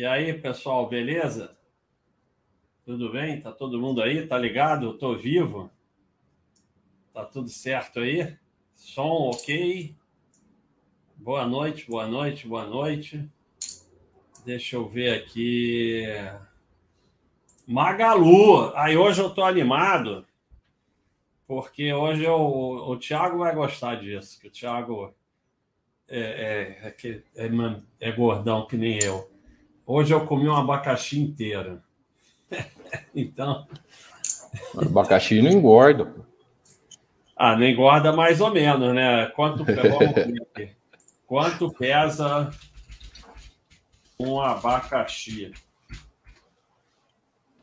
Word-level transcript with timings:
E 0.00 0.06
aí, 0.06 0.32
pessoal, 0.32 0.88
beleza? 0.88 1.54
Tudo 2.86 3.12
bem? 3.12 3.38
Tá 3.38 3.52
todo 3.52 3.78
mundo 3.78 4.00
aí? 4.00 4.26
Tá 4.26 4.38
ligado? 4.38 4.86
Eu 4.86 4.96
tô 4.96 5.14
vivo? 5.14 5.70
Tá 7.12 7.22
tudo 7.22 7.50
certo 7.50 8.00
aí? 8.00 8.34
Som 8.74 9.28
ok? 9.28 9.94
Boa 11.16 11.46
noite, 11.46 11.86
boa 11.86 12.06
noite, 12.06 12.48
boa 12.48 12.64
noite. 12.64 13.28
Deixa 14.42 14.76
eu 14.76 14.88
ver 14.88 15.18
aqui. 15.18 16.02
Magalu. 17.66 18.74
Aí 18.76 18.96
hoje 18.96 19.20
eu 19.20 19.28
tô 19.28 19.44
animado 19.44 20.26
porque 21.46 21.92
hoje 21.92 22.24
eu, 22.24 22.40
o 22.40 22.96
Thiago 22.96 23.36
vai 23.36 23.54
gostar 23.54 23.96
disso, 23.96 24.40
que 24.40 24.48
o 24.48 24.50
Thiago 24.50 25.14
é, 26.08 26.18
é, 26.18 26.96
é, 27.04 27.46
é, 27.46 28.08
é 28.08 28.12
gordão 28.12 28.66
que 28.66 28.78
nem 28.78 28.98
eu. 29.02 29.29
Hoje 29.92 30.14
eu 30.14 30.24
comi 30.24 30.48
um 30.48 30.54
abacaxi 30.54 31.18
inteiro. 31.18 31.82
então. 33.12 33.66
Abacaxi 34.80 35.42
não 35.42 35.50
engorda. 35.50 36.14
Ah, 37.36 37.56
não 37.56 37.66
engorda 37.66 38.12
mais 38.12 38.40
ou 38.40 38.52
menos, 38.52 38.94
né? 38.94 39.26
Quanto, 39.34 39.64
Quanto 41.26 41.72
pesa 41.72 42.52
um 44.16 44.40
abacaxi? 44.40 45.50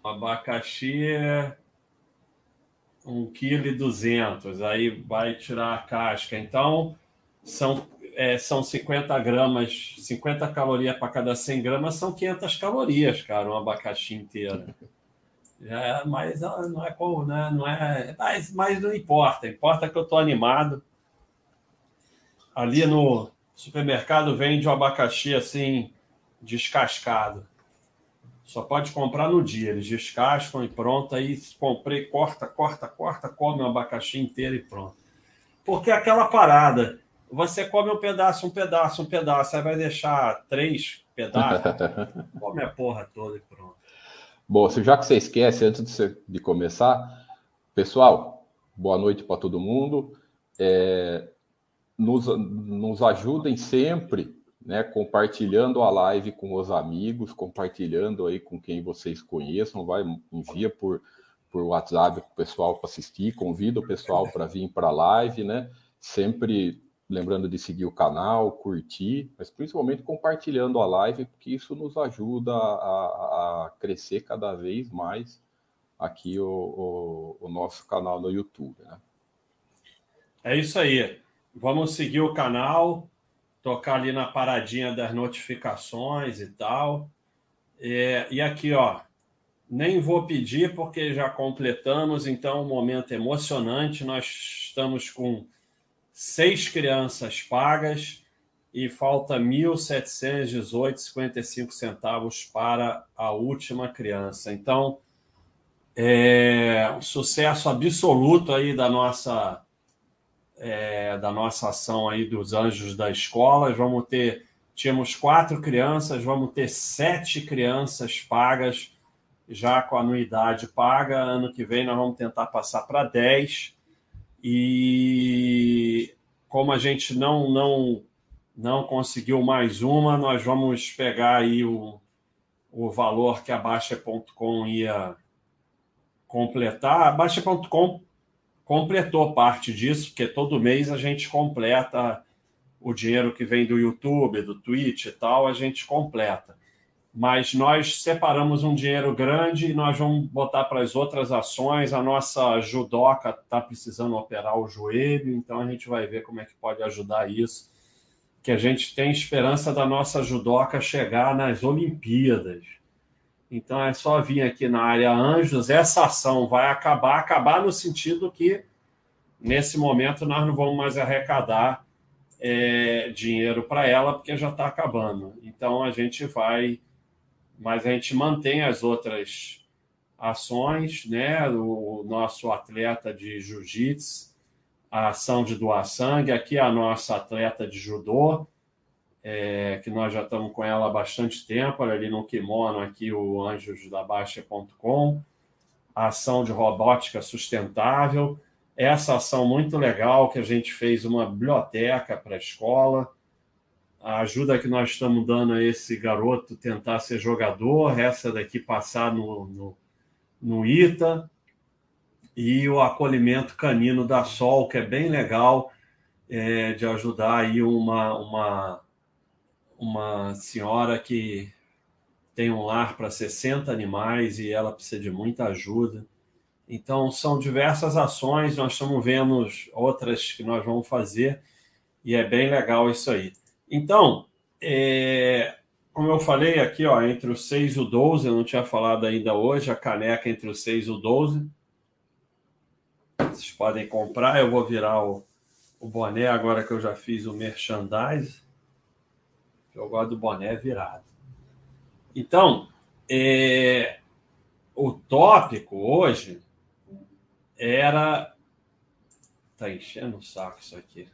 Um 0.03 0.09
abacaxi 0.09 1.05
é 1.05 1.55
1,2 3.05 4.41
kg, 4.41 4.65
aí 4.65 4.89
vai 4.89 5.35
tirar 5.35 5.75
a 5.75 5.77
casca. 5.77 6.37
Então, 6.37 6.99
são, 7.41 7.87
é, 8.17 8.35
são 8.35 8.63
50 8.63 9.17
gramas, 9.19 9.93
50 9.99 10.47
calorias 10.47 10.97
para 10.97 11.07
cada 11.09 11.35
100 11.35 11.61
gramas, 11.61 11.95
são 11.95 12.11
500 12.11 12.55
calorias, 12.55 13.21
cara, 13.21 13.47
um 13.47 13.55
abacaxi 13.55 14.15
inteiro. 14.15 14.73
É, 15.61 16.03
mas 16.03 16.41
ah, 16.41 16.67
não 16.67 16.83
é 16.83 16.91
como, 16.91 17.23
né? 17.27 17.51
Não 17.53 17.67
é, 17.67 18.15
mas, 18.17 18.51
mas 18.51 18.81
não 18.81 18.91
importa, 18.91 19.47
importa 19.47 19.87
que 19.87 19.95
eu 19.95 20.01
estou 20.01 20.17
animado. 20.17 20.83
Ali 22.55 22.87
no 22.87 23.29
supermercado 23.55 24.35
vende 24.35 24.67
o 24.67 24.71
um 24.71 24.73
abacaxi 24.73 25.35
assim, 25.35 25.93
descascado. 26.41 27.45
Só 28.43 28.63
pode 28.63 28.91
comprar 28.93 29.29
no 29.29 29.43
dia. 29.43 29.71
Eles 29.71 29.85
descascam 29.85 30.63
e 30.63 30.67
pronto. 30.67 31.13
Aí 31.13 31.39
comprei, 31.59 32.05
corta, 32.05 32.47
corta, 32.47 32.87
corta, 32.87 33.29
come 33.29 33.61
o 33.61 33.67
abacaxi 33.67 34.19
inteiro 34.19 34.55
e 34.55 34.61
pronto. 34.61 34.95
Porque 35.63 35.91
aquela 35.91 36.25
parada, 36.25 36.99
você 37.31 37.65
come 37.65 37.89
um 37.91 37.97
pedaço, 37.97 38.47
um 38.47 38.49
pedaço, 38.49 39.01
um 39.01 39.05
pedaço, 39.05 39.55
aí 39.55 39.61
vai 39.61 39.75
deixar 39.75 40.45
três 40.49 41.05
pedaços, 41.15 41.61
come 42.39 42.63
a 42.63 42.69
porra 42.69 43.09
toda 43.13 43.37
e 43.37 43.39
pronto. 43.41 43.75
Bom, 44.47 44.69
já 44.69 44.97
que 44.97 45.05
você 45.05 45.17
esquece, 45.17 45.65
antes 45.65 45.83
de, 45.83 45.89
você, 45.89 46.17
de 46.27 46.39
começar, 46.39 47.25
pessoal, 47.75 48.45
boa 48.75 48.97
noite 48.97 49.23
para 49.23 49.37
todo 49.37 49.59
mundo. 49.59 50.13
É, 50.59 51.27
nos, 51.97 52.27
nos 52.27 53.01
ajudem 53.01 53.57
sempre 53.57 54.35
né, 54.65 54.83
compartilhando 54.83 55.81
a 55.81 55.89
live 55.89 56.31
com 56.31 56.55
os 56.55 56.71
amigos, 56.71 57.33
compartilhando 57.33 58.25
aí 58.25 58.39
com 58.39 58.59
quem 58.59 58.81
vocês 58.81 59.21
conheçam, 59.21 59.85
vai 59.85 60.03
envia 60.31 60.69
por 60.69 61.01
por 61.51 61.63
WhatsApp 61.63 62.21
para 62.21 62.29
o 62.29 62.35
pessoal 62.35 62.77
para 62.77 62.89
assistir, 62.89 63.33
convida 63.33 63.79
o 63.79 63.87
pessoal 63.87 64.29
para 64.31 64.45
vir 64.45 64.69
para 64.69 64.87
a 64.87 64.91
live, 64.91 65.43
né? 65.43 65.69
Sempre 65.99 66.81
lembrando 67.09 67.47
de 67.47 67.57
seguir 67.57 67.85
o 67.85 67.91
canal, 67.91 68.51
curtir, 68.51 69.31
mas 69.37 69.49
principalmente 69.49 70.03
compartilhando 70.03 70.79
a 70.79 70.85
live, 70.85 71.25
porque 71.25 71.51
isso 71.51 71.75
nos 71.75 71.95
ajuda 71.95 72.53
a, 72.53 73.65
a 73.65 73.71
crescer 73.79 74.21
cada 74.21 74.53
vez 74.53 74.91
mais 74.91 75.41
aqui 75.97 76.39
o, 76.39 76.47
o, 76.47 77.37
o 77.47 77.49
nosso 77.49 77.87
canal 77.87 78.19
no 78.19 78.29
YouTube, 78.29 78.75
né? 78.83 78.97
É 80.43 80.55
isso 80.55 80.79
aí. 80.79 81.19
Vamos 81.53 81.95
seguir 81.95 82.21
o 82.21 82.33
canal, 82.33 83.09
tocar 83.63 83.95
ali 83.95 84.11
na 84.11 84.27
paradinha 84.27 84.93
das 84.93 85.13
notificações 85.13 86.39
e 86.39 86.51
tal. 86.51 87.09
É, 87.79 88.27
e 88.29 88.39
aqui, 88.39 88.73
ó, 88.73 89.01
nem 89.69 89.99
vou 89.99 90.25
pedir 90.25 90.73
porque 90.75 91.13
já 91.13 91.29
completamos, 91.29 92.27
então, 92.27 92.61
um 92.61 92.67
momento 92.67 93.11
emocionante. 93.11 94.05
Nós 94.05 94.25
estamos 94.25 95.09
com 95.09 95.45
seis 96.19 96.67
crianças 96.67 97.43
pagas 97.43 98.25
e 98.73 98.89
falta 98.89 99.37
R$ 99.37 99.43
1.718,55 99.43 101.69
centavos 101.69 102.43
para 102.43 103.05
a 103.15 103.29
última 103.29 103.89
criança. 103.89 104.51
Então, 104.51 104.97
é 105.95 106.91
um 106.97 107.03
sucesso 107.03 107.69
absoluto 107.69 108.51
aí 108.51 108.75
da 108.75 108.89
nossa 108.89 109.63
é, 110.57 111.19
da 111.19 111.31
nossa 111.31 111.69
ação 111.69 112.09
aí 112.09 112.27
dos 112.27 112.51
anjos 112.51 112.97
da 112.97 113.11
escola. 113.11 113.71
Vamos 113.71 114.07
ter, 114.07 114.47
tínhamos 114.73 115.15
quatro 115.15 115.61
crianças, 115.61 116.23
vamos 116.23 116.51
ter 116.51 116.67
sete 116.67 117.41
crianças 117.41 118.21
pagas 118.21 118.91
já 119.47 119.83
com 119.83 119.95
anuidade 119.95 120.67
paga. 120.67 121.19
Ano 121.19 121.53
que 121.53 121.63
vem 121.63 121.85
nós 121.85 121.95
vamos 121.95 122.17
tentar 122.17 122.47
passar 122.47 122.87
para 122.87 123.03
10. 123.03 123.76
E 124.43 126.13
como 126.47 126.71
a 126.71 126.77
gente 126.77 127.17
não 127.17 127.51
não 127.51 128.03
não 128.55 128.83
conseguiu 128.83 129.43
mais 129.43 129.83
uma, 129.83 130.17
nós 130.17 130.43
vamos 130.43 130.89
pegar 130.91 131.37
aí 131.37 131.63
o, 131.63 132.01
o 132.71 132.89
valor 132.89 133.43
que 133.43 133.51
a 133.51 133.57
Baixa.com 133.57 134.65
ia 134.65 135.15
completar. 136.27 137.07
A 137.07 137.11
Baixa.com 137.11 138.01
completou 138.65 139.33
parte 139.33 139.71
disso, 139.71 140.09
porque 140.09 140.27
todo 140.27 140.59
mês 140.59 140.91
a 140.91 140.97
gente 140.97 141.29
completa 141.29 142.23
o 142.81 142.93
dinheiro 142.93 143.33
que 143.33 143.45
vem 143.45 143.65
do 143.65 143.77
YouTube, 143.77 144.41
do 144.41 144.59
Twitch 144.59 145.05
e 145.05 145.11
tal, 145.11 145.47
a 145.47 145.53
gente 145.53 145.85
completa. 145.85 146.57
Mas 147.19 147.55
nós 147.55 148.03
separamos 148.03 148.63
um 148.63 148.75
dinheiro 148.75 149.11
grande 149.15 149.71
e 149.71 149.73
nós 149.73 149.97
vamos 149.97 150.27
botar 150.27 150.65
para 150.65 150.81
as 150.81 150.95
outras 150.95 151.31
ações. 151.31 151.91
A 151.91 152.03
nossa 152.03 152.61
judoca 152.61 153.31
está 153.31 153.59
precisando 153.59 154.15
operar 154.15 154.55
o 154.55 154.67
joelho, 154.67 155.35
então 155.35 155.59
a 155.59 155.65
gente 155.65 155.89
vai 155.89 156.05
ver 156.05 156.21
como 156.21 156.39
é 156.39 156.45
que 156.45 156.53
pode 156.61 156.83
ajudar 156.83 157.27
isso. 157.27 157.71
Que 158.43 158.51
a 158.51 158.57
gente 158.57 158.93
tem 158.93 159.09
esperança 159.09 159.73
da 159.73 159.83
nossa 159.83 160.21
judoca 160.21 160.79
chegar 160.79 161.35
nas 161.35 161.63
Olimpíadas. 161.63 162.63
Então 163.49 163.83
é 163.83 163.93
só 163.93 164.21
vir 164.21 164.43
aqui 164.43 164.67
na 164.67 164.83
área 164.83 165.11
Anjos. 165.11 165.71
Essa 165.71 166.05
ação 166.05 166.47
vai 166.47 166.69
acabar 166.69 167.17
acabar 167.17 167.63
no 167.63 167.71
sentido 167.71 168.31
que, 168.31 168.63
nesse 169.41 169.79
momento, 169.79 170.23
nós 170.23 170.45
não 170.45 170.55
vamos 170.55 170.77
mais 170.77 170.99
arrecadar 170.99 171.83
é, 172.39 173.09
dinheiro 173.09 173.63
para 173.63 173.87
ela, 173.87 174.13
porque 174.13 174.37
já 174.37 174.49
está 174.49 174.67
acabando. 174.67 175.33
Então 175.41 175.83
a 175.83 175.89
gente 175.89 176.23
vai. 176.27 176.79
Mas 177.57 177.85
a 177.85 177.89
gente 177.89 178.15
mantém 178.15 178.61
as 178.61 178.83
outras 178.83 179.65
ações, 180.17 181.05
né? 181.05 181.47
O 181.49 182.03
nosso 182.07 182.51
atleta 182.51 183.13
de 183.13 183.39
jiu-jitsu, 183.39 184.35
a 184.89 185.09
ação 185.09 185.43
de 185.43 185.55
doar 185.55 185.85
sangue, 185.85 186.31
aqui 186.31 186.57
a 186.57 186.71
nossa 186.71 187.15
atleta 187.15 187.67
de 187.67 187.77
judô, 187.77 188.47
é, 189.23 189.81
que 189.83 189.89
nós 189.89 190.13
já 190.13 190.23
estamos 190.23 190.53
com 190.53 190.63
ela 190.63 190.87
há 190.87 190.89
bastante 190.89 191.45
tempo, 191.45 191.83
olha 191.83 191.93
ali 191.93 192.09
no 192.09 192.25
kimono 192.25 192.79
aqui, 192.79 193.11
o 193.11 193.43
anjosdabaixa.com, 193.43 195.21
a 195.93 196.07
ação 196.07 196.43
de 196.43 196.51
robótica 196.51 197.21
sustentável, 197.21 198.39
essa 198.75 199.15
ação 199.15 199.47
muito 199.47 199.77
legal 199.77 200.29
que 200.29 200.39
a 200.39 200.43
gente 200.43 200.71
fez 200.71 201.03
uma 201.03 201.25
biblioteca 201.25 202.15
para 202.15 202.35
a 202.35 202.37
escola, 202.37 203.11
a 204.07 204.21
ajuda 204.21 204.57
que 204.57 204.67
nós 204.67 204.91
estamos 204.91 205.25
dando 205.27 205.53
a 205.53 205.61
esse 205.61 205.97
garoto 205.97 206.55
tentar 206.55 206.99
ser 206.99 207.19
jogador, 207.19 207.99
essa 207.99 208.31
daqui 208.31 208.59
passar 208.59 209.13
no, 209.13 209.45
no, 209.47 209.77
no 210.41 210.65
ITA, 210.65 211.29
e 212.35 212.69
o 212.69 212.79
acolhimento 212.79 213.55
canino 213.55 214.07
da 214.07 214.23
Sol, 214.23 214.69
que 214.69 214.77
é 214.77 214.85
bem 214.85 215.09
legal, 215.09 215.73
é, 216.29 216.73
de 216.73 216.85
ajudar 216.85 217.39
aí 217.39 217.61
uma, 217.61 218.17
uma 218.17 218.81
uma 219.77 220.33
senhora 220.35 220.97
que 220.97 221.51
tem 222.33 222.49
um 222.49 222.63
lar 222.63 222.97
para 222.97 223.11
60 223.11 223.71
animais 223.71 224.39
e 224.39 224.51
ela 224.51 224.71
precisa 224.71 225.01
de 225.01 225.11
muita 225.11 225.45
ajuda. 225.45 226.05
Então, 226.67 227.11
são 227.11 227.39
diversas 227.39 227.95
ações, 227.95 228.57
nós 228.57 228.73
estamos 228.73 229.03
vendo 229.03 229.47
outras 229.73 230.31
que 230.31 230.43
nós 230.43 230.65
vamos 230.65 230.87
fazer 230.87 231.41
e 232.03 232.15
é 232.15 232.23
bem 232.23 232.49
legal 232.49 232.89
isso 232.89 233.11
aí. 233.11 233.33
Então, 233.69 234.27
é, 234.61 235.57
como 235.93 236.09
eu 236.09 236.19
falei 236.19 236.59
aqui, 236.59 236.85
ó, 236.85 237.01
entre 237.01 237.29
o 237.29 237.35
6 237.35 237.75
e 237.75 237.79
o 237.79 237.85
12, 237.85 238.27
eu 238.27 238.35
não 238.35 238.43
tinha 238.43 238.63
falado 238.63 239.05
ainda 239.05 239.33
hoje, 239.33 239.71
a 239.71 239.75
caneca 239.75 240.29
entre 240.29 240.49
o 240.49 240.55
6 240.55 240.87
e 240.87 240.91
o 240.91 240.97
12. 240.97 241.49
Vocês 243.17 243.51
podem 243.51 243.87
comprar, 243.87 244.39
eu 244.39 244.49
vou 244.49 244.65
virar 244.65 245.03
o, 245.03 245.25
o 245.79 245.87
boné 245.87 246.27
agora 246.27 246.63
que 246.63 246.71
eu 246.71 246.79
já 246.79 246.95
fiz 246.95 247.25
o 247.25 247.33
merchandise. 247.33 248.41
Eu 249.73 249.89
gosto 249.89 250.11
do 250.11 250.17
boné 250.17 250.55
virado. 250.55 251.03
Então, 252.15 252.69
é, 253.09 253.99
o 254.75 254.91
tópico 254.91 255.77
hoje 255.77 256.41
era. 257.57 258.35
Tá 259.57 259.69
enchendo 259.69 260.17
o 260.17 260.23
saco 260.23 260.59
isso 260.59 260.77
aqui. 260.77 261.09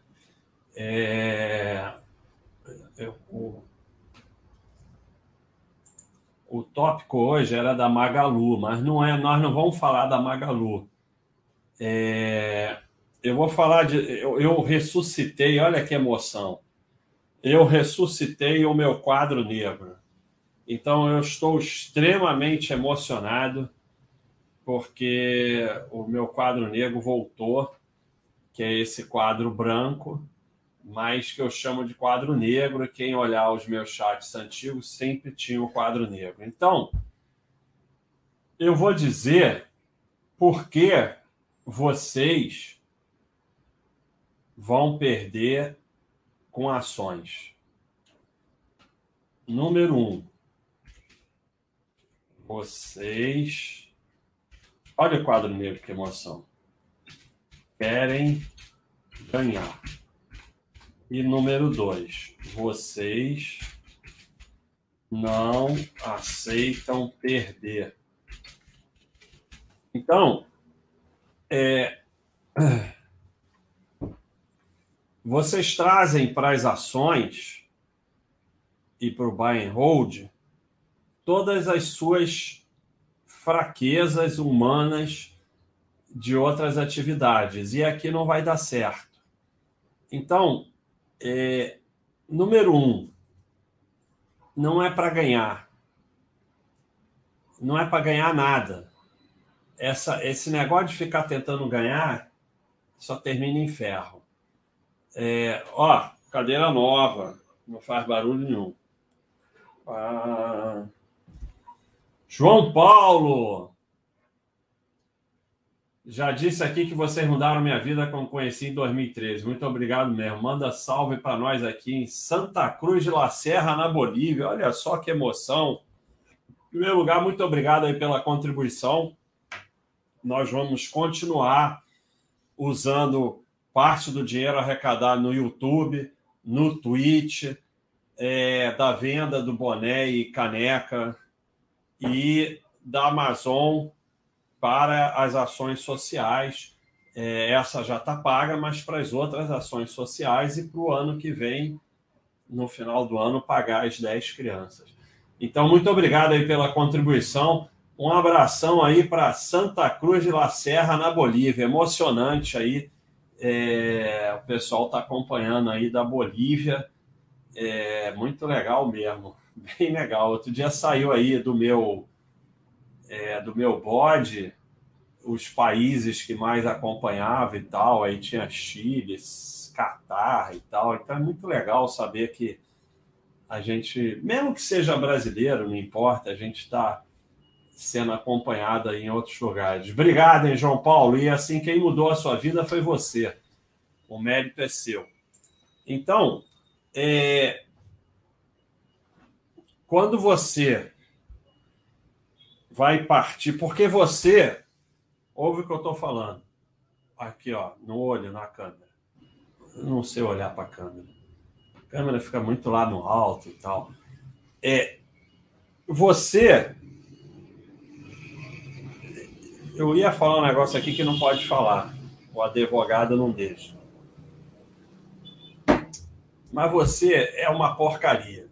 É, 0.75 1.93
o, 3.29 3.63
o 6.47 6.63
tópico 6.63 7.17
hoje 7.17 7.55
era 7.55 7.73
da 7.73 7.89
Magalu, 7.89 8.59
mas 8.59 8.81
não 8.81 9.03
é, 9.03 9.17
nós 9.17 9.41
não 9.41 9.53
vamos 9.53 9.77
falar 9.77 10.05
da 10.05 10.21
Magalu. 10.21 10.87
É, 11.79 12.77
eu 13.23 13.35
vou 13.35 13.49
falar 13.49 13.83
de. 13.83 13.97
Eu, 13.97 14.39
eu, 14.39 14.61
ressuscitei, 14.61 15.59
olha 15.59 15.83
que 15.83 15.93
emoção. 15.93 16.59
Eu 17.41 17.65
ressuscitei 17.65 18.65
o 18.65 18.73
meu 18.73 18.99
quadro 18.99 19.43
negro. 19.43 19.95
Então 20.67 21.09
eu 21.09 21.19
estou 21.19 21.57
extremamente 21.57 22.71
emocionado 22.71 23.69
porque 24.63 25.65
o 25.91 26.07
meu 26.07 26.27
quadro 26.27 26.69
negro 26.69 27.01
voltou, 27.01 27.75
que 28.53 28.63
é 28.63 28.71
esse 28.71 29.05
quadro 29.07 29.51
branco, 29.51 30.25
mas 30.83 31.31
que 31.31 31.41
eu 31.41 31.49
chamo 31.49 31.85
de 31.85 31.93
quadro 31.93 32.35
negro. 32.35 32.87
Quem 32.87 33.15
olhar 33.15 33.51
os 33.51 33.65
meus 33.65 33.89
chats 33.89 34.35
antigos 34.35 34.89
sempre 34.89 35.31
tinha 35.31 35.61
o 35.61 35.69
quadro 35.69 36.09
negro. 36.09 36.43
Então, 36.43 36.91
eu 38.59 38.75
vou 38.75 38.93
dizer 38.93 39.67
por 40.37 40.67
que 40.67 40.91
vocês 41.65 42.81
vão 44.57 44.97
perder 44.97 45.77
com 46.51 46.69
ações. 46.69 47.55
Número 49.47 49.97
um, 49.97 50.25
vocês. 52.45 53.89
Olha 54.95 55.19
o 55.19 55.23
quadro 55.23 55.49
negro, 55.49 55.81
que 55.81 55.91
emoção. 55.91 56.45
Querem 57.77 58.45
ganhar. 59.31 59.81
E 61.13 61.21
número 61.21 61.69
dois, 61.69 62.35
vocês 62.55 63.59
não 65.11 65.67
aceitam 66.03 67.13
perder. 67.21 67.95
Então, 69.93 70.47
é, 71.51 72.01
vocês 75.23 75.75
trazem 75.75 76.33
para 76.33 76.49
as 76.49 76.65
ações 76.65 77.63
e 78.99 79.11
para 79.11 79.27
o 79.27 79.31
buy 79.31 79.67
and 79.67 79.71
hold 79.71 80.27
todas 81.23 81.67
as 81.67 81.89
suas 81.89 82.65
fraquezas 83.27 84.39
humanas 84.39 85.37
de 86.09 86.35
outras 86.35 86.75
atividades. 86.75 87.75
E 87.75 87.83
aqui 87.83 88.09
não 88.09 88.25
vai 88.25 88.41
dar 88.41 88.57
certo. 88.57 89.23
Então, 90.11 90.72
é, 91.23 91.79
número 92.27 92.75
um, 92.75 93.09
não 94.55 94.83
é 94.83 94.91
para 94.91 95.09
ganhar. 95.09 95.69
Não 97.59 97.79
é 97.79 97.85
para 97.85 98.03
ganhar 98.03 98.33
nada. 98.33 98.91
Essa, 99.77 100.23
esse 100.25 100.51
negócio 100.51 100.87
de 100.87 100.95
ficar 100.95 101.23
tentando 101.23 101.67
ganhar 101.69 102.29
só 102.97 103.15
termina 103.15 103.59
em 103.59 103.67
ferro. 103.69 104.21
É, 105.15 105.65
ó, 105.73 106.09
cadeira 106.29 106.69
nova, 106.71 107.39
não 107.65 107.79
faz 107.79 108.05
barulho 108.05 108.39
nenhum. 108.39 108.73
Ah, 109.87 110.85
João 112.27 112.73
Paulo! 112.73 113.72
Já 116.05 116.31
disse 116.31 116.61
aqui 116.61 116.85
que 116.85 116.93
vocês 116.93 117.25
mudaram 117.29 117.61
minha 117.61 117.79
vida 117.79 118.05
como 118.07 118.27
conheci 118.27 118.67
em 118.67 118.73
2013. 118.73 119.45
Muito 119.45 119.65
obrigado 119.65 120.13
mesmo. 120.13 120.41
Manda 120.41 120.69
salve 120.69 121.15
para 121.15 121.37
nós 121.37 121.63
aqui 121.63 121.95
em 121.95 122.07
Santa 122.07 122.69
Cruz 122.69 123.05
de 123.05 123.09
La 123.09 123.29
Serra, 123.29 123.77
na 123.77 123.87
Bolívia. 123.87 124.49
Olha 124.49 124.73
só 124.73 124.97
que 124.97 125.11
emoção. 125.11 125.79
Em 126.49 126.69
primeiro 126.71 126.97
lugar, 126.97 127.21
muito 127.21 127.41
obrigado 127.41 127.85
aí 127.85 127.93
pela 127.93 128.19
contribuição. 128.19 129.15
Nós 130.21 130.51
vamos 130.51 130.89
continuar 130.89 131.81
usando 132.57 133.41
parte 133.73 134.11
do 134.11 134.25
dinheiro 134.25 134.59
arrecadado 134.59 135.21
no 135.21 135.33
YouTube, 135.33 136.11
no 136.43 136.81
Twitch, 136.81 137.55
é, 138.17 138.73
da 138.73 138.91
venda 138.91 139.41
do 139.41 139.53
boné 139.53 140.05
e 140.09 140.25
caneca 140.25 141.15
e 142.01 142.59
da 142.83 143.07
Amazon 143.07 143.87
para 144.63 145.09
as 145.15 145.35
ações 145.35 145.81
sociais. 145.81 146.73
É, 147.13 147.51
essa 147.51 147.83
já 147.83 147.97
está 147.97 148.15
paga, 148.15 148.55
mas 148.55 148.81
para 148.81 148.99
as 148.99 149.11
outras 149.11 149.51
ações 149.51 149.91
sociais 149.91 150.57
e 150.57 150.69
para 150.69 150.79
o 150.79 150.89
ano 150.89 151.17
que 151.17 151.33
vem, 151.33 151.77
no 152.49 152.69
final 152.69 153.05
do 153.05 153.17
ano, 153.17 153.41
pagar 153.41 153.85
as 153.85 153.99
10 153.99 154.31
crianças. 154.31 154.95
Então, 155.37 155.67
muito 155.67 155.89
obrigado 155.89 156.31
aí 156.31 156.47
pela 156.47 156.71
contribuição. 156.71 157.67
Um 157.99 158.09
abração 158.09 158.81
aí 158.81 159.03
para 159.03 159.33
Santa 159.33 159.89
Cruz 159.89 160.23
de 160.23 160.31
La 160.31 160.47
Serra, 160.47 160.95
na 160.95 161.11
Bolívia. 161.11 161.65
Emocionante 161.65 162.57
aí 162.57 162.89
é, 163.41 164.33
o 164.41 164.47
pessoal 164.47 164.85
está 164.85 164.99
acompanhando 164.99 165.69
aí 165.69 165.89
da 165.89 166.05
Bolívia. 166.05 166.87
É 167.53 168.13
muito 168.13 168.45
legal 168.45 168.89
mesmo, 168.89 169.35
bem 169.77 169.91
legal. 169.91 170.31
Outro 170.31 170.49
dia 170.49 170.69
saiu 170.69 171.11
aí 171.11 171.37
do 171.37 171.53
meu 171.53 172.07
é, 173.09 173.41
do 173.41 173.55
meu 173.55 173.79
bode 173.79 174.53
os 175.23 175.47
países 175.47 176.21
que 176.21 176.35
mais 176.35 176.65
acompanhava 176.65 177.57
e 177.57 177.63
tal. 177.63 178.03
Aí 178.03 178.19
tinha 178.19 178.49
Chile, 178.49 179.17
Catar 179.73 180.55
e 180.55 180.59
tal. 180.59 180.95
Então 180.95 181.15
é 181.15 181.19
muito 181.19 181.47
legal 181.47 181.87
saber 181.87 182.31
que 182.31 182.59
a 183.49 183.59
gente, 183.59 184.19
mesmo 184.23 184.53
que 184.53 184.61
seja 184.61 184.95
brasileiro, 184.97 185.67
não 185.67 185.75
importa, 185.75 186.29
a 186.29 186.35
gente 186.35 186.59
está 186.59 187.03
sendo 187.71 188.13
acompanhada 188.13 188.97
em 188.97 189.09
outros 189.09 189.39
lugares. 189.39 189.91
Obrigado, 189.91 190.47
hein, 190.47 190.55
João 190.55 190.77
Paulo. 190.77 191.17
E 191.17 191.27
assim, 191.27 191.59
quem 191.59 191.79
mudou 191.79 192.11
a 192.11 192.15
sua 192.15 192.35
vida 192.35 192.63
foi 192.63 192.81
você. 192.81 193.35
O 194.07 194.19
mérito 194.19 194.61
é 194.61 194.67
seu. 194.67 195.07
Então, 195.87 196.43
é... 196.93 197.63
quando 199.87 200.19
você 200.19 200.92
vai 202.73 203.03
partir, 203.03 203.53
porque 203.53 203.87
você 203.87 204.61
ouve 205.33 205.61
o 205.61 205.67
que 205.67 205.71
eu 205.71 205.77
estou 205.77 205.95
falando. 205.95 206.41
Aqui, 207.17 207.53
ó, 207.53 207.73
no 207.85 207.97
olho, 207.97 208.31
na 208.31 208.47
câmera. 208.47 208.89
Eu 209.75 209.85
não 209.85 210.03
sei 210.03 210.23
olhar 210.23 210.53
para 210.53 210.63
a 210.63 210.67
câmera. 210.67 211.07
A 211.75 211.81
câmera 211.89 212.19
fica 212.19 212.39
muito 212.39 212.69
lá 212.69 212.89
no 212.89 213.07
alto 213.07 213.47
e 213.47 213.53
tal. 213.53 213.91
É, 214.61 214.99
você 215.87 216.75
eu 219.75 219.95
ia 219.95 220.11
falar 220.11 220.39
um 220.39 220.45
negócio 220.45 220.77
aqui 220.77 220.93
que 220.93 221.03
não 221.03 221.17
pode 221.17 221.47
falar. 221.47 221.93
O 222.33 222.41
advogado 222.41 223.15
não 223.15 223.31
deixa. 223.31 223.75
Mas 226.51 226.71
você 226.71 227.33
é 227.35 227.49
uma 227.49 227.75
porcaria. 227.75 228.47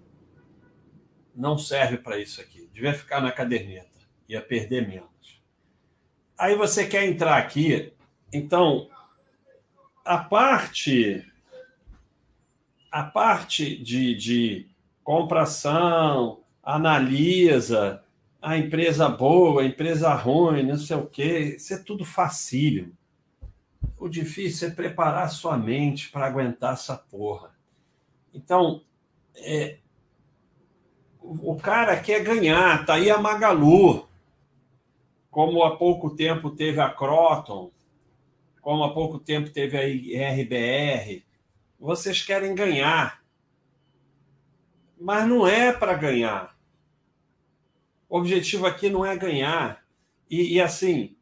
Não 1.35 1.57
serve 1.57 1.97
para 1.97 2.19
isso 2.19 2.41
aqui. 2.41 2.67
Devia 2.73 2.93
ficar 2.93 3.21
na 3.21 3.31
caderneta. 3.31 3.90
Ia 4.31 4.41
perder 4.41 4.88
menos. 4.88 5.41
Aí 6.38 6.55
você 6.55 6.88
quer 6.88 7.05
entrar 7.05 7.38
aqui. 7.38 7.91
Então, 8.31 8.88
a 10.05 10.17
parte 10.17 11.29
a 12.89 13.03
parte 13.03 13.75
de, 13.77 14.15
de 14.15 14.69
compração, 15.03 16.41
analisa, 16.63 18.01
a 18.41 18.57
empresa 18.57 19.09
boa, 19.09 19.61
a 19.61 19.65
empresa 19.65 20.13
ruim, 20.13 20.63
não 20.63 20.77
sei 20.77 20.95
o 20.95 21.07
quê. 21.07 21.55
Isso 21.57 21.73
é 21.73 21.77
tudo 21.77 22.05
facílimo. 22.05 22.93
O 23.97 24.07
difícil 24.07 24.69
é 24.69 24.71
preparar 24.71 25.29
sua 25.29 25.57
mente 25.57 26.09
para 26.09 26.25
aguentar 26.25 26.73
essa 26.73 26.95
porra. 26.95 27.51
Então, 28.33 28.81
é, 29.35 29.77
o 31.21 31.55
cara 31.57 32.00
quer 32.00 32.23
ganhar, 32.23 32.85
tá 32.85 32.93
aí 32.93 33.11
a 33.11 33.17
Magalu, 33.17 34.07
como 35.31 35.63
há 35.63 35.77
pouco 35.77 36.13
tempo 36.13 36.51
teve 36.51 36.81
a 36.81 36.89
Croton, 36.89 37.71
como 38.61 38.83
há 38.83 38.93
pouco 38.93 39.17
tempo 39.17 39.50
teve 39.50 39.77
a 39.77 40.31
RBR. 40.33 41.25
Vocês 41.79 42.21
querem 42.21 42.53
ganhar, 42.53 43.23
mas 45.00 45.27
não 45.27 45.47
é 45.47 45.71
para 45.71 45.93
ganhar. 45.93 46.55
O 48.09 48.17
objetivo 48.17 48.67
aqui 48.67 48.89
não 48.89 49.05
é 49.05 49.15
ganhar. 49.17 49.83
E, 50.29 50.55
e 50.55 50.61
assim, 50.61 51.15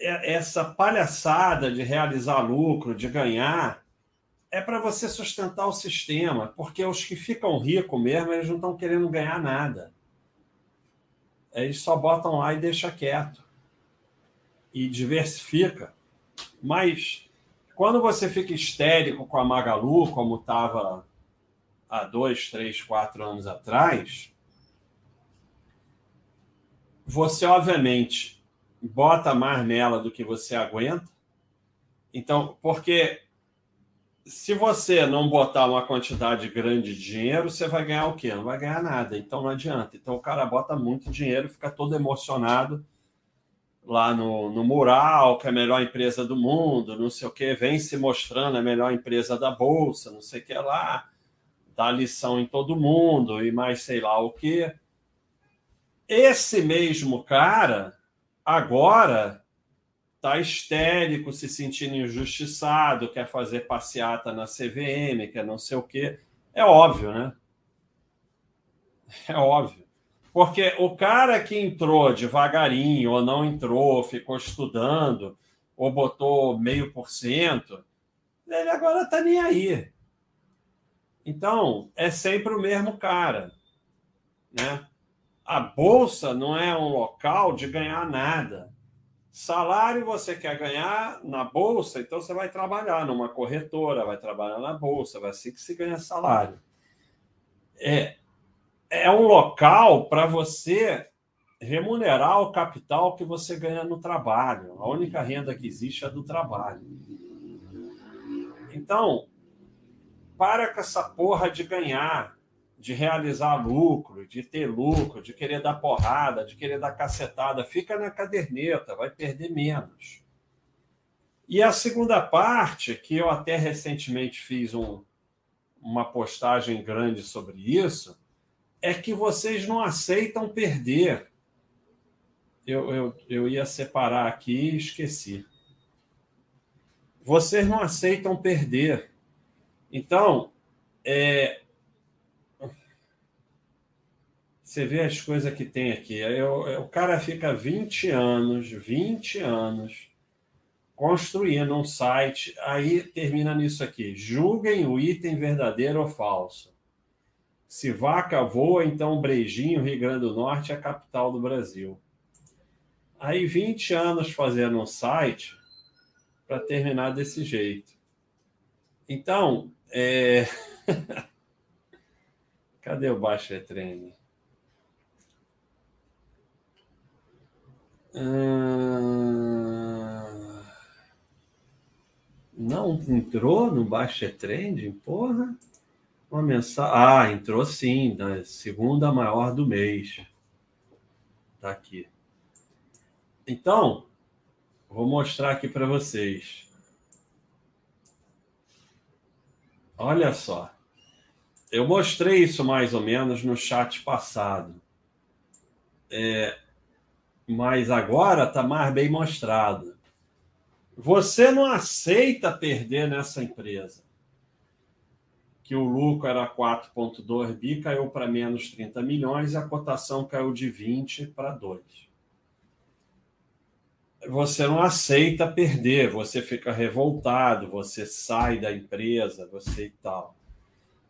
é, 0.00 0.32
essa 0.32 0.64
palhaçada 0.64 1.70
de 1.70 1.82
realizar 1.82 2.40
lucro, 2.40 2.94
de 2.94 3.06
ganhar, 3.06 3.84
é 4.50 4.62
para 4.62 4.80
você 4.80 5.08
sustentar 5.08 5.66
o 5.66 5.72
sistema, 5.72 6.48
porque 6.56 6.84
os 6.84 7.04
que 7.04 7.16
ficam 7.16 7.58
ricos 7.58 8.02
mesmo, 8.02 8.32
eles 8.32 8.48
não 8.48 8.56
estão 8.56 8.76
querendo 8.76 9.08
ganhar 9.10 9.40
nada. 9.40 9.93
Eles 11.54 11.80
só 11.80 11.96
botam 11.96 12.38
lá 12.38 12.52
e 12.52 12.60
deixa 12.60 12.90
quieto. 12.90 13.44
E 14.72 14.88
diversifica. 14.88 15.94
Mas 16.60 17.30
quando 17.74 18.02
você 18.02 18.28
fica 18.28 18.52
histérico 18.52 19.26
com 19.26 19.38
a 19.38 19.44
Magalu, 19.44 20.10
como 20.10 20.36
estava 20.36 21.06
há 21.88 22.04
dois, 22.04 22.50
três, 22.50 22.82
quatro 22.82 23.24
anos 23.24 23.46
atrás, 23.46 24.34
você 27.06 27.46
obviamente 27.46 28.42
bota 28.80 29.34
mais 29.34 29.64
nela 29.66 29.98
do 29.98 30.10
que 30.10 30.24
você 30.24 30.56
aguenta. 30.56 31.08
Então, 32.12 32.56
porque 32.60 33.23
se 34.26 34.54
você 34.54 35.06
não 35.06 35.28
botar 35.28 35.66
uma 35.66 35.86
quantidade 35.86 36.48
grande 36.48 36.94
de 36.94 37.02
dinheiro, 37.02 37.50
você 37.50 37.68
vai 37.68 37.84
ganhar 37.84 38.06
o 38.06 38.14
quê? 38.14 38.34
Não 38.34 38.44
vai 38.44 38.58
ganhar 38.58 38.82
nada. 38.82 39.18
Então 39.18 39.42
não 39.42 39.50
adianta. 39.50 39.96
Então 39.96 40.14
o 40.14 40.20
cara 40.20 40.46
bota 40.46 40.74
muito 40.74 41.10
dinheiro, 41.10 41.48
fica 41.48 41.70
todo 41.70 41.94
emocionado 41.94 42.84
lá 43.86 44.14
no, 44.14 44.50
no 44.50 44.64
mural, 44.64 45.36
que 45.38 45.46
é 45.46 45.50
a 45.50 45.52
melhor 45.52 45.82
empresa 45.82 46.24
do 46.24 46.34
mundo, 46.34 46.98
não 46.98 47.10
sei 47.10 47.28
o 47.28 47.30
quê, 47.30 47.54
vem 47.54 47.78
se 47.78 47.98
mostrando 47.98 48.56
a 48.56 48.62
melhor 48.62 48.90
empresa 48.92 49.38
da 49.38 49.50
Bolsa, 49.50 50.10
não 50.10 50.22
sei 50.22 50.40
o 50.40 50.44
que 50.44 50.54
lá, 50.54 51.10
dá 51.76 51.90
lição 51.90 52.40
em 52.40 52.46
todo 52.46 52.76
mundo 52.76 53.44
e 53.44 53.52
mais 53.52 53.82
sei 53.82 54.00
lá 54.00 54.18
o 54.18 54.30
quê. 54.30 54.74
Esse 56.08 56.62
mesmo 56.62 57.24
cara, 57.24 57.94
agora 58.42 59.43
está 60.24 60.40
histérico, 60.40 61.30
se 61.32 61.46
sentindo 61.50 61.96
injustiçado, 61.96 63.12
quer 63.12 63.28
fazer 63.28 63.66
passeata 63.66 64.32
na 64.32 64.46
CVM, 64.46 65.30
quer 65.30 65.44
não 65.44 65.58
sei 65.58 65.76
o 65.76 65.82
quê. 65.82 66.18
É 66.54 66.64
óbvio, 66.64 67.12
né? 67.12 67.34
É 69.28 69.36
óbvio. 69.36 69.84
Porque 70.32 70.74
o 70.78 70.96
cara 70.96 71.40
que 71.44 71.56
entrou 71.58 72.12
devagarinho, 72.12 73.12
ou 73.12 73.22
não 73.22 73.44
entrou, 73.44 74.02
ficou 74.02 74.36
estudando, 74.36 75.38
ou 75.76 75.92
botou 75.92 76.58
meio 76.58 76.90
por 76.90 77.10
cento, 77.10 77.84
ele 78.48 78.70
agora 78.70 79.02
está 79.02 79.20
nem 79.20 79.38
aí. 79.38 79.92
Então, 81.24 81.92
é 81.94 82.10
sempre 82.10 82.54
o 82.54 82.60
mesmo 82.60 82.96
cara. 82.96 83.52
Né? 84.50 84.86
A 85.44 85.60
bolsa 85.60 86.32
não 86.32 86.56
é 86.56 86.76
um 86.76 86.88
local 86.88 87.54
de 87.54 87.68
ganhar 87.68 88.08
nada. 88.08 88.73
Salário 89.34 90.06
você 90.06 90.36
quer 90.36 90.56
ganhar 90.56 91.18
na 91.24 91.42
bolsa, 91.42 91.98
então 91.98 92.20
você 92.20 92.32
vai 92.32 92.48
trabalhar 92.48 93.04
numa 93.04 93.28
corretora, 93.28 94.06
vai 94.06 94.16
trabalhar 94.16 94.60
na 94.60 94.74
bolsa, 94.74 95.18
vai 95.18 95.30
assim 95.30 95.50
que 95.50 95.60
se 95.60 95.74
ganha 95.74 95.98
salário. 95.98 96.60
É, 97.76 98.14
é 98.88 99.10
um 99.10 99.22
local 99.22 100.08
para 100.08 100.24
você 100.24 101.08
remunerar 101.60 102.42
o 102.42 102.52
capital 102.52 103.16
que 103.16 103.24
você 103.24 103.56
ganha 103.56 103.82
no 103.82 103.98
trabalho. 103.98 104.76
A 104.78 104.88
única 104.88 105.20
renda 105.20 105.52
que 105.52 105.66
existe 105.66 106.04
é 106.04 106.08
do 106.08 106.22
trabalho. 106.22 106.86
Então, 108.72 109.26
para 110.38 110.72
com 110.72 110.78
essa 110.78 111.08
porra 111.08 111.50
de 111.50 111.64
ganhar 111.64 112.33
de 112.84 112.92
realizar 112.92 113.66
lucro, 113.66 114.28
de 114.28 114.42
ter 114.42 114.66
lucro, 114.66 115.22
de 115.22 115.32
querer 115.32 115.62
dar 115.62 115.72
porrada, 115.72 116.44
de 116.44 116.54
querer 116.54 116.78
dar 116.78 116.92
cacetada. 116.92 117.64
Fica 117.64 117.98
na 117.98 118.10
caderneta, 118.10 118.94
vai 118.94 119.08
perder 119.08 119.50
menos. 119.50 120.22
E 121.48 121.62
a 121.62 121.72
segunda 121.72 122.20
parte, 122.20 122.94
que 122.94 123.16
eu 123.16 123.30
até 123.30 123.56
recentemente 123.56 124.38
fiz 124.38 124.74
um, 124.74 125.02
uma 125.80 126.04
postagem 126.04 126.84
grande 126.84 127.22
sobre 127.22 127.58
isso, 127.58 128.20
é 128.82 128.92
que 128.92 129.14
vocês 129.14 129.66
não 129.66 129.80
aceitam 129.80 130.46
perder. 130.46 131.32
Eu, 132.66 132.94
eu, 132.94 133.16
eu 133.30 133.48
ia 133.48 133.64
separar 133.64 134.26
aqui 134.26 134.72
e 134.72 134.76
esqueci. 134.76 135.46
Vocês 137.22 137.66
não 137.66 137.80
aceitam 137.80 138.36
perder. 138.36 139.10
Então, 139.90 140.52
é, 141.02 141.63
Você 144.74 144.86
vê 144.86 145.02
as 145.02 145.20
coisas 145.20 145.54
que 145.54 145.64
tem 145.64 145.92
aqui. 145.92 146.18
Eu, 146.18 146.66
eu, 146.66 146.80
o 146.82 146.88
cara 146.88 147.20
fica 147.20 147.54
20 147.54 148.10
anos, 148.10 148.68
20 148.68 149.38
anos 149.38 150.10
construindo 150.96 151.76
um 151.76 151.84
site, 151.84 152.52
aí 152.58 153.04
termina 153.04 153.54
nisso 153.54 153.84
aqui. 153.84 154.16
Julguem 154.16 154.84
o 154.84 154.98
item 154.98 155.38
verdadeiro 155.38 156.00
ou 156.00 156.08
falso. 156.08 156.74
Se 157.68 157.92
vaca 157.92 158.42
voa, 158.42 158.84
então 158.84 159.20
Brejinho, 159.20 159.84
Rio 159.84 160.00
Grande 160.00 160.26
do 160.26 160.34
Norte, 160.34 160.72
é 160.72 160.74
a 160.74 160.80
capital 160.80 161.30
do 161.30 161.40
Brasil. 161.40 161.96
Aí 163.16 163.46
20 163.46 163.94
anos 163.94 164.32
fazendo 164.32 164.80
um 164.80 164.86
site 164.86 165.56
para 166.48 166.58
terminar 166.58 167.10
desse 167.10 167.44
jeito. 167.44 167.92
Então, 169.08 169.70
é... 169.92 170.48
cadê 172.82 173.08
o 173.08 173.20
Baixa 173.20 173.60
Treine? 173.60 174.12
Ah, 178.16 178.94
não 182.56 182.94
entrou 183.08 183.72
no 183.72 183.84
Baixa 183.84 184.30
Trend? 184.30 184.90
Porra. 185.04 185.56
Uma 186.30 186.42
mensagem. 186.42 186.92
Ah, 186.94 187.30
entrou 187.32 187.64
sim, 187.64 188.16
da 188.16 188.44
segunda 188.44 189.12
maior 189.12 189.54
do 189.54 189.66
mês. 189.66 190.20
Tá 191.60 191.70
aqui. 191.70 192.08
Então, 193.46 194.06
vou 194.88 195.06
mostrar 195.06 195.50
aqui 195.52 195.68
para 195.68 195.86
vocês. 195.86 196.68
Olha 199.96 200.32
só. 200.32 200.74
Eu 201.70 201.86
mostrei 201.86 202.44
isso 202.44 202.64
mais 202.64 202.94
ou 202.94 203.00
menos 203.00 203.42
no 203.42 203.56
chat 203.56 204.02
passado. 204.02 204.80
É, 206.10 206.58
mas 207.46 207.90
agora 207.90 208.44
está 208.44 208.62
mais 208.62 208.92
bem 208.92 209.10
mostrado. 209.10 209.94
Você 210.96 211.50
não 211.50 211.66
aceita 211.66 212.52
perder 212.52 213.08
nessa 213.08 213.42
empresa. 213.42 214.02
Que 215.62 215.74
o 215.74 215.84
lucro 215.84 216.28
era 216.28 216.46
4,2 216.46 217.54
bi, 217.54 217.80
caiu 217.80 218.08
para 218.10 218.28
menos 218.28 218.70
30 218.70 219.02
milhões 219.02 219.52
e 219.52 219.56
a 219.56 219.66
cotação 219.66 220.24
caiu 220.24 220.52
de 220.52 220.70
20 220.70 221.28
para 221.28 221.52
2. 221.52 221.82
Você 224.28 224.66
não 224.66 224.82
aceita 224.82 225.50
perder, 225.50 226.10
você 226.10 226.40
fica 226.40 226.72
revoltado, 226.72 227.68
você 227.68 228.06
sai 228.06 228.58
da 228.58 228.72
empresa, 228.72 229.46
você 229.50 229.86
e 229.86 229.90
tal. 230.02 230.36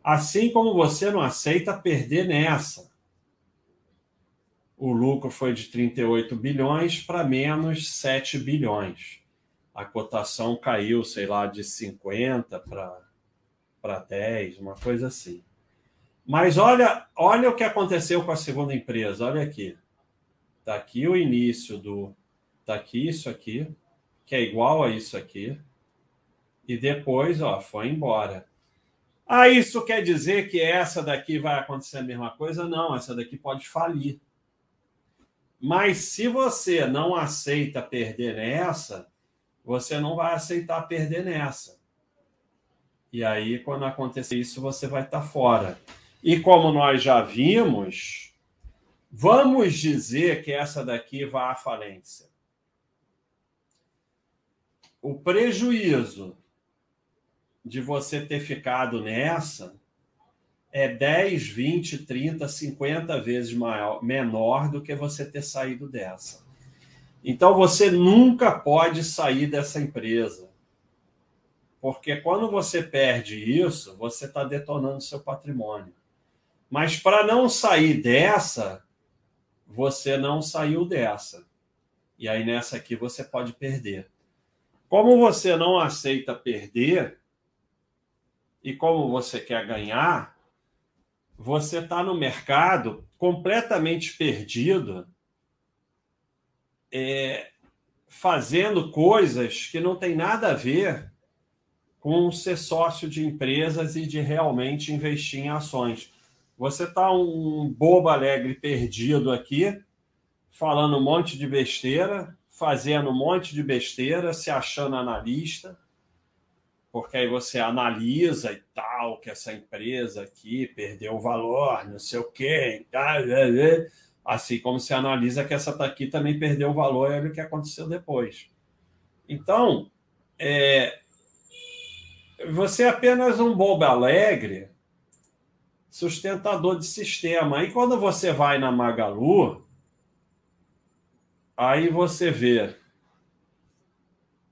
Assim 0.03 0.51
como 0.51 0.73
você 0.73 1.11
não 1.11 1.21
aceita 1.21 1.77
perder 1.77 2.27
nessa 2.27 2.89
o 4.77 4.91
lucro 4.91 5.29
foi 5.29 5.53
de 5.53 5.65
38 5.65 6.35
bilhões 6.35 7.01
para 7.01 7.23
menos 7.23 7.91
7 7.93 8.37
bilhões. 8.39 9.19
A 9.73 9.85
cotação 9.85 10.55
caiu, 10.55 11.03
sei 11.03 11.25
lá, 11.25 11.47
de 11.47 11.63
50 11.63 12.59
para 13.81 13.99
10, 13.99 14.59
uma 14.59 14.75
coisa 14.75 15.07
assim. 15.07 15.43
Mas 16.25 16.57
olha, 16.57 17.05
olha 17.15 17.49
o 17.49 17.55
que 17.55 17.63
aconteceu 17.63 18.23
com 18.23 18.31
a 18.31 18.35
segunda 18.35 18.73
empresa. 18.73 19.25
Olha 19.25 19.43
aqui. 19.43 19.77
Está 20.59 20.75
aqui 20.75 21.07
o 21.07 21.15
início 21.15 21.77
do. 21.77 22.15
Está 22.61 22.75
aqui 22.75 23.07
isso 23.07 23.29
aqui, 23.29 23.67
que 24.25 24.33
é 24.33 24.41
igual 24.41 24.83
a 24.83 24.89
isso 24.89 25.15
aqui. 25.15 25.59
E 26.67 26.75
depois, 26.75 27.41
ó, 27.41 27.61
foi 27.61 27.89
embora. 27.89 28.47
Ah, 29.27 29.47
isso 29.47 29.85
quer 29.85 30.01
dizer 30.01 30.49
que 30.49 30.59
essa 30.59 31.03
daqui 31.03 31.37
vai 31.37 31.59
acontecer 31.59 31.99
a 31.99 32.03
mesma 32.03 32.31
coisa? 32.31 32.67
Não, 32.67 32.95
essa 32.95 33.15
daqui 33.15 33.37
pode 33.37 33.67
falir. 33.67 34.19
Mas 35.59 35.97
se 35.97 36.27
você 36.27 36.85
não 36.85 37.15
aceita 37.15 37.81
perder 37.81 38.35
nessa, 38.35 39.07
você 39.63 39.99
não 39.99 40.15
vai 40.15 40.33
aceitar 40.33 40.81
perder 40.83 41.23
nessa. 41.23 41.79
E 43.11 43.23
aí, 43.23 43.59
quando 43.59 43.85
acontecer 43.85 44.37
isso, 44.37 44.61
você 44.61 44.87
vai 44.87 45.03
estar 45.03 45.21
fora. 45.21 45.79
E 46.21 46.39
como 46.39 46.71
nós 46.71 47.01
já 47.01 47.21
vimos, 47.21 48.33
vamos 49.09 49.73
dizer 49.75 50.43
que 50.43 50.51
essa 50.51 50.83
daqui 50.83 51.25
vai 51.25 51.51
à 51.51 51.55
falência. 51.55 52.27
O 55.01 55.15
prejuízo 55.15 56.37
de 57.63 57.79
você 57.79 58.25
ter 58.25 58.39
ficado 58.41 59.01
nessa 59.01 59.79
é 60.77 60.89
10, 60.89 61.47
20, 61.47 61.99
30, 61.99 62.49
50 62.49 63.21
vezes 63.21 63.53
maior, 63.53 64.03
menor 64.03 64.69
do 64.69 64.81
que 64.81 64.93
você 64.93 65.23
ter 65.23 65.41
saído 65.41 65.87
dessa. 65.87 66.45
Então 67.23 67.55
você 67.55 67.89
nunca 67.89 68.51
pode 68.51 69.01
sair 69.01 69.47
dessa 69.47 69.79
empresa. 69.79 70.49
Porque 71.79 72.17
quando 72.17 72.51
você 72.51 72.83
perde 72.83 73.37
isso, 73.37 73.95
você 73.95 74.25
está 74.25 74.43
detonando 74.43 74.99
seu 74.99 75.21
patrimônio. 75.21 75.93
Mas 76.69 76.99
para 76.99 77.25
não 77.25 77.47
sair 77.47 78.01
dessa, 78.01 78.83
você 79.65 80.17
não 80.17 80.41
saiu 80.41 80.83
dessa. 80.83 81.45
E 82.19 82.27
aí 82.27 82.45
nessa 82.45 82.75
aqui 82.75 82.97
você 82.97 83.23
pode 83.23 83.53
perder. 83.53 84.09
Como 84.89 85.17
você 85.19 85.55
não 85.55 85.79
aceita 85.79 86.35
perder, 86.35 87.17
e 88.61 88.75
como 88.75 89.09
você 89.09 89.39
quer 89.39 89.65
ganhar, 89.65 90.34
você 91.37 91.79
está 91.79 92.03
no 92.03 92.15
mercado 92.17 93.07
completamente 93.17 94.17
perdido, 94.17 95.07
é, 96.91 97.51
fazendo 98.07 98.91
coisas 98.91 99.67
que 99.67 99.79
não 99.79 99.95
tem 99.95 100.15
nada 100.15 100.51
a 100.51 100.53
ver 100.53 101.11
com 101.99 102.31
ser 102.31 102.57
sócio 102.57 103.09
de 103.09 103.25
empresas 103.25 103.95
e 103.95 104.05
de 104.05 104.19
realmente 104.19 104.93
investir 104.93 105.39
em 105.39 105.49
ações. 105.49 106.13
Você 106.57 106.83
está 106.83 107.11
um 107.11 107.67
bobo 107.67 108.09
alegre 108.09 108.53
perdido 108.53 109.31
aqui, 109.31 109.81
falando 110.51 110.97
um 110.97 111.03
monte 111.03 111.37
de 111.37 111.47
besteira, 111.47 112.37
fazendo 112.47 113.09
um 113.09 113.17
monte 113.17 113.53
de 113.53 113.61
besteira, 113.61 114.33
se 114.33 114.49
achando 114.49 114.95
analista, 114.95 115.77
porque 116.95 117.17
aí 117.17 117.27
você 117.27 117.59
analisa 117.59 118.53
e 118.53 118.63
tal, 118.73 119.19
que 119.19 119.29
essa 119.29 119.51
empresa 119.51 120.21
aqui 120.23 120.65
perdeu 120.65 121.15
o 121.15 121.19
valor, 121.19 121.85
não 121.89 121.99
sei 121.99 122.19
o 122.19 122.31
quê, 122.31 122.85
tal, 122.89 123.17
assim 124.23 124.59
como 124.59 124.79
se 124.79 124.93
analisa 124.93 125.43
que 125.43 125.53
essa 125.53 125.71
aqui 125.83 126.07
também 126.07 126.39
perdeu 126.39 126.69
o 126.69 126.73
valor 126.73 127.11
e 127.11 127.15
olha 127.15 127.29
o 127.29 127.33
que 127.33 127.41
aconteceu 127.41 127.89
depois. 127.89 128.49
Então, 129.27 129.91
é, 130.39 131.01
você 132.49 132.83
é 132.83 132.87
apenas 132.87 133.41
um 133.41 133.53
bobo 133.53 133.83
alegre, 133.83 134.69
sustentador 135.89 136.79
de 136.79 136.85
sistema. 136.85 137.61
E 137.61 137.73
quando 137.73 137.99
você 137.99 138.31
vai 138.31 138.57
na 138.57 138.71
Magalu, 138.71 139.67
aí 141.57 141.89
você 141.89 142.31
vê 142.31 142.73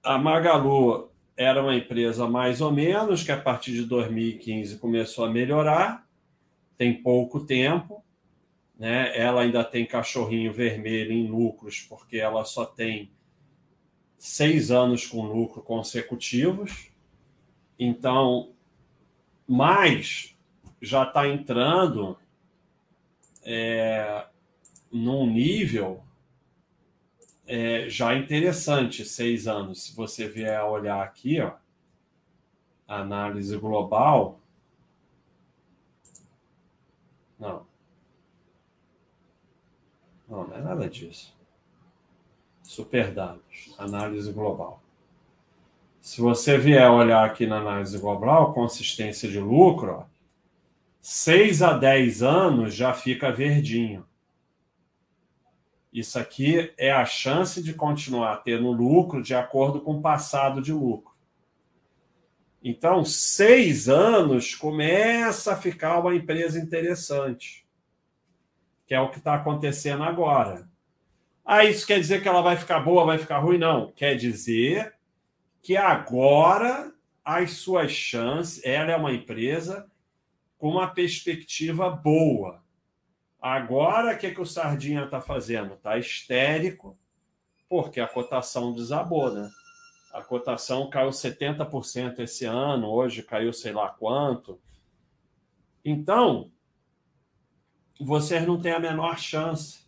a 0.03 0.17
Magalu 0.17 1.12
era 1.35 1.61
uma 1.61 1.75
empresa 1.75 2.27
mais 2.27 2.61
ou 2.61 2.71
menos, 2.71 3.23
que 3.23 3.31
a 3.31 3.39
partir 3.39 3.71
de 3.71 3.85
2015 3.85 4.77
começou 4.77 5.25
a 5.25 5.29
melhorar, 5.29 6.07
tem 6.77 7.01
pouco 7.01 7.39
tempo, 7.45 8.03
né? 8.77 9.17
ela 9.17 9.41
ainda 9.41 9.63
tem 9.63 9.85
cachorrinho 9.85 10.53
vermelho 10.53 11.11
em 11.11 11.27
lucros, 11.27 11.81
porque 11.81 12.17
ela 12.17 12.43
só 12.45 12.65
tem 12.65 13.11
seis 14.17 14.71
anos 14.71 15.05
com 15.07 15.25
lucro 15.25 15.61
consecutivos, 15.61 16.91
então, 17.77 18.51
mas 19.47 20.35
já 20.81 21.03
está 21.03 21.27
entrando 21.27 22.17
é, 23.43 24.25
num 24.91 25.25
nível 25.25 26.02
é, 27.45 27.89
já 27.89 28.15
interessante, 28.15 29.05
seis 29.05 29.47
anos. 29.47 29.83
Se 29.83 29.95
você 29.95 30.27
vier 30.27 30.63
olhar 30.63 31.01
aqui, 31.03 31.41
ó, 31.41 31.53
análise 32.87 33.55
global. 33.57 34.39
Não. 37.39 37.65
Não, 40.27 40.47
não 40.47 40.55
é 40.55 40.61
nada 40.61 40.89
disso. 40.89 41.35
Super 42.63 43.13
dados, 43.13 43.75
análise 43.77 44.31
global. 44.31 44.81
Se 46.01 46.19
você 46.21 46.57
vier 46.57 46.89
olhar 46.89 47.25
aqui 47.25 47.45
na 47.45 47.59
análise 47.59 47.97
global, 47.97 48.53
consistência 48.53 49.29
de 49.29 49.39
lucro, 49.39 49.91
ó, 49.99 50.05
6 51.01 51.61
a 51.61 51.73
10 51.77 52.23
anos 52.23 52.73
já 52.73 52.93
fica 52.93 53.31
verdinho. 53.31 54.05
Isso 55.93 56.17
aqui 56.17 56.73
é 56.75 56.91
a 56.91 57.05
chance 57.05 57.61
de 57.61 57.75
continuar 57.75 58.37
tendo 58.37 58.71
lucro 58.71 59.21
de 59.21 59.35
acordo 59.35 59.79
com 59.79 59.97
o 59.97 60.01
passado 60.01 60.59
de 60.59 60.73
lucro. 60.73 61.13
Então, 62.63 63.05
seis 63.05 63.87
anos 63.87 64.55
começa 64.55 65.53
a 65.53 65.57
ficar 65.57 65.99
uma 65.99 66.15
empresa 66.15 66.57
interessante, 66.57 67.67
que 68.87 68.95
é 68.95 68.99
o 68.99 69.11
que 69.11 69.19
está 69.19 69.35
acontecendo 69.35 70.03
agora. 70.03 70.67
Ah, 71.45 71.63
isso 71.63 71.85
quer 71.85 71.99
dizer 71.99 72.23
que 72.23 72.27
ela 72.27 72.41
vai 72.41 72.55
ficar 72.55 72.79
boa, 72.79 73.05
vai 73.05 73.19
ficar 73.19 73.37
ruim? 73.39 73.59
Não. 73.59 73.91
Quer 73.91 74.15
dizer 74.15 74.95
que 75.61 75.77
agora 75.77 76.91
as 77.23 77.51
suas 77.51 77.91
chances, 77.91 78.63
ela 78.65 78.91
é 78.91 78.95
uma 78.95 79.13
empresa 79.13 79.85
com 80.57 80.69
uma 80.69 80.87
perspectiva 80.87 81.89
boa. 81.89 82.62
Agora, 83.43 84.15
o 84.15 84.17
que, 84.17 84.31
que 84.31 84.39
o 84.39 84.45
Sardinha 84.45 85.03
está 85.03 85.19
fazendo? 85.19 85.73
Está 85.73 85.97
histérico, 85.97 86.97
porque 87.67 87.99
a 87.99 88.07
cotação 88.07 88.71
desabou, 88.71 89.33
né? 89.33 89.51
A 90.13 90.21
cotação 90.21 90.89
caiu 90.89 91.09
70% 91.09 92.19
esse 92.19 92.45
ano, 92.45 92.87
hoje 92.87 93.21
caiu 93.21 93.51
sei 93.51 93.73
lá 93.73 93.89
quanto. 93.89 94.61
Então, 95.83 96.53
vocês 97.99 98.47
não 98.47 98.61
têm 98.61 98.71
a 98.71 98.79
menor 98.79 99.19
chance. 99.19 99.85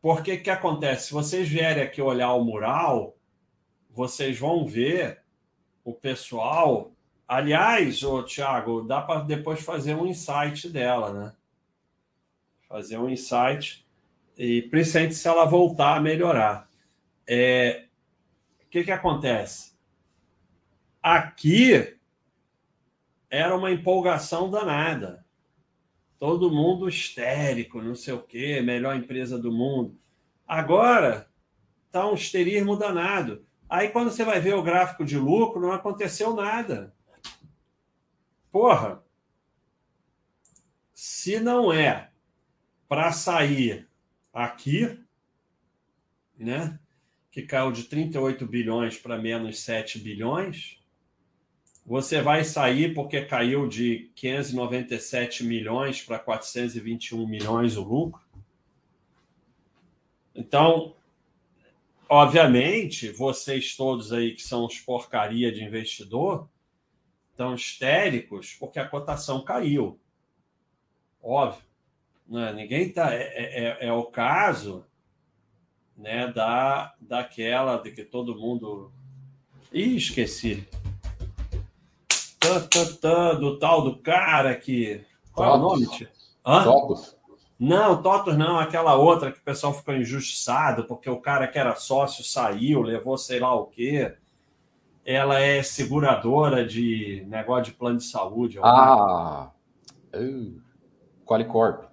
Porque 0.00 0.34
o 0.34 0.42
que 0.44 0.48
acontece? 0.48 1.08
Se 1.08 1.12
vocês 1.12 1.48
vierem 1.48 1.82
aqui 1.82 2.00
olhar 2.00 2.32
o 2.34 2.44
mural, 2.44 3.16
vocês 3.90 4.38
vão 4.38 4.64
ver 4.64 5.24
o 5.82 5.92
pessoal. 5.92 6.92
Aliás, 7.26 8.04
ô, 8.04 8.22
Thiago, 8.22 8.82
dá 8.82 9.00
para 9.00 9.22
depois 9.22 9.60
fazer 9.62 9.96
um 9.96 10.06
insight 10.06 10.68
dela, 10.68 11.12
né? 11.12 11.37
Fazer 12.68 12.98
um 12.98 13.08
insight, 13.08 13.86
e 14.36 14.62
principalmente 14.62 15.14
se 15.14 15.26
ela 15.26 15.44
voltar 15.44 15.96
a 15.96 16.00
melhorar. 16.00 16.68
É, 17.26 17.86
o 18.62 18.68
que, 18.68 18.84
que 18.84 18.92
acontece? 18.92 19.72
Aqui 21.02 21.96
era 23.30 23.56
uma 23.56 23.70
empolgação 23.70 24.50
danada. 24.50 25.24
Todo 26.18 26.50
mundo 26.50 26.88
histérico, 26.88 27.80
não 27.80 27.94
sei 27.94 28.14
o 28.14 28.22
quê, 28.22 28.60
melhor 28.60 28.96
empresa 28.96 29.38
do 29.38 29.52
mundo. 29.52 29.98
Agora 30.46 31.28
está 31.86 32.08
um 32.08 32.14
histerismo 32.14 32.76
danado. 32.76 33.46
Aí 33.68 33.88
quando 33.90 34.10
você 34.10 34.24
vai 34.24 34.40
ver 34.40 34.54
o 34.54 34.62
gráfico 34.62 35.04
de 35.04 35.16
lucro, 35.16 35.60
não 35.60 35.72
aconteceu 35.72 36.34
nada. 36.34 36.94
Porra! 38.50 39.02
Se 40.92 41.38
não 41.38 41.72
é 41.72 42.07
para 42.88 43.12
sair 43.12 43.86
aqui, 44.32 44.98
né, 46.36 46.78
que 47.30 47.42
caiu 47.42 47.70
de 47.70 47.84
38 47.84 48.46
bilhões 48.46 48.96
para 48.96 49.18
menos 49.18 49.60
7 49.60 49.98
bilhões, 49.98 50.78
você 51.84 52.20
vai 52.20 52.44
sair 52.44 52.94
porque 52.94 53.24
caiu 53.24 53.68
de 53.68 54.10
597 54.14 55.44
milhões 55.44 56.02
para 56.02 56.18
421 56.18 57.26
milhões 57.26 57.76
o 57.76 57.82
lucro. 57.82 58.22
Então, 60.34 60.94
obviamente, 62.08 63.10
vocês 63.10 63.74
todos 63.74 64.12
aí 64.12 64.34
que 64.34 64.42
são 64.42 64.66
os 64.66 64.78
porcaria 64.78 65.50
de 65.50 65.64
investidor 65.64 66.48
estão 67.30 67.54
histéricos 67.54 68.54
porque 68.54 68.78
a 68.78 68.88
cotação 68.88 69.42
caiu. 69.42 69.98
Óbvio. 71.22 71.67
Né? 72.28 72.52
Ninguém 72.52 72.92
tá. 72.92 73.14
É, 73.14 73.22
é, 73.22 73.64
é, 73.64 73.86
é, 73.86 73.92
o 73.92 74.04
caso 74.04 74.84
né, 75.96 76.28
da, 76.28 76.94
daquela 77.00 77.78
de 77.78 77.90
que 77.90 78.04
todo 78.04 78.36
mundo. 78.36 78.92
Ih, 79.72 79.96
esqueci. 79.96 80.68
Tá, 82.38 82.60
tá, 82.60 82.84
tá, 83.00 83.32
do 83.34 83.58
tal 83.58 83.82
do 83.82 83.98
cara 83.98 84.54
que. 84.54 85.04
Qual 85.32 85.54
é 85.54 85.56
o 85.56 85.60
nome? 85.60 85.86
Hã? 86.44 86.64
Totos. 86.64 87.16
Não, 87.58 88.00
Totos 88.00 88.36
não, 88.36 88.58
aquela 88.58 88.94
outra 88.94 89.32
que 89.32 89.40
o 89.40 89.42
pessoal 89.42 89.74
ficou 89.74 89.94
injustiçado 89.94 90.84
porque 90.84 91.10
o 91.10 91.20
cara 91.20 91.48
que 91.48 91.58
era 91.58 91.74
sócio 91.74 92.22
saiu, 92.22 92.82
levou 92.82 93.18
sei 93.18 93.40
lá 93.40 93.52
o 93.54 93.66
quê. 93.66 94.14
Ela 95.04 95.40
é 95.40 95.62
seguradora 95.62 96.64
de 96.66 97.24
negócio 97.26 97.64
de 97.64 97.72
plano 97.72 97.98
de 97.98 98.04
saúde. 98.04 98.60
Ah, 98.62 99.50
uh, 100.14 100.60
Qualicorp. 101.24 101.87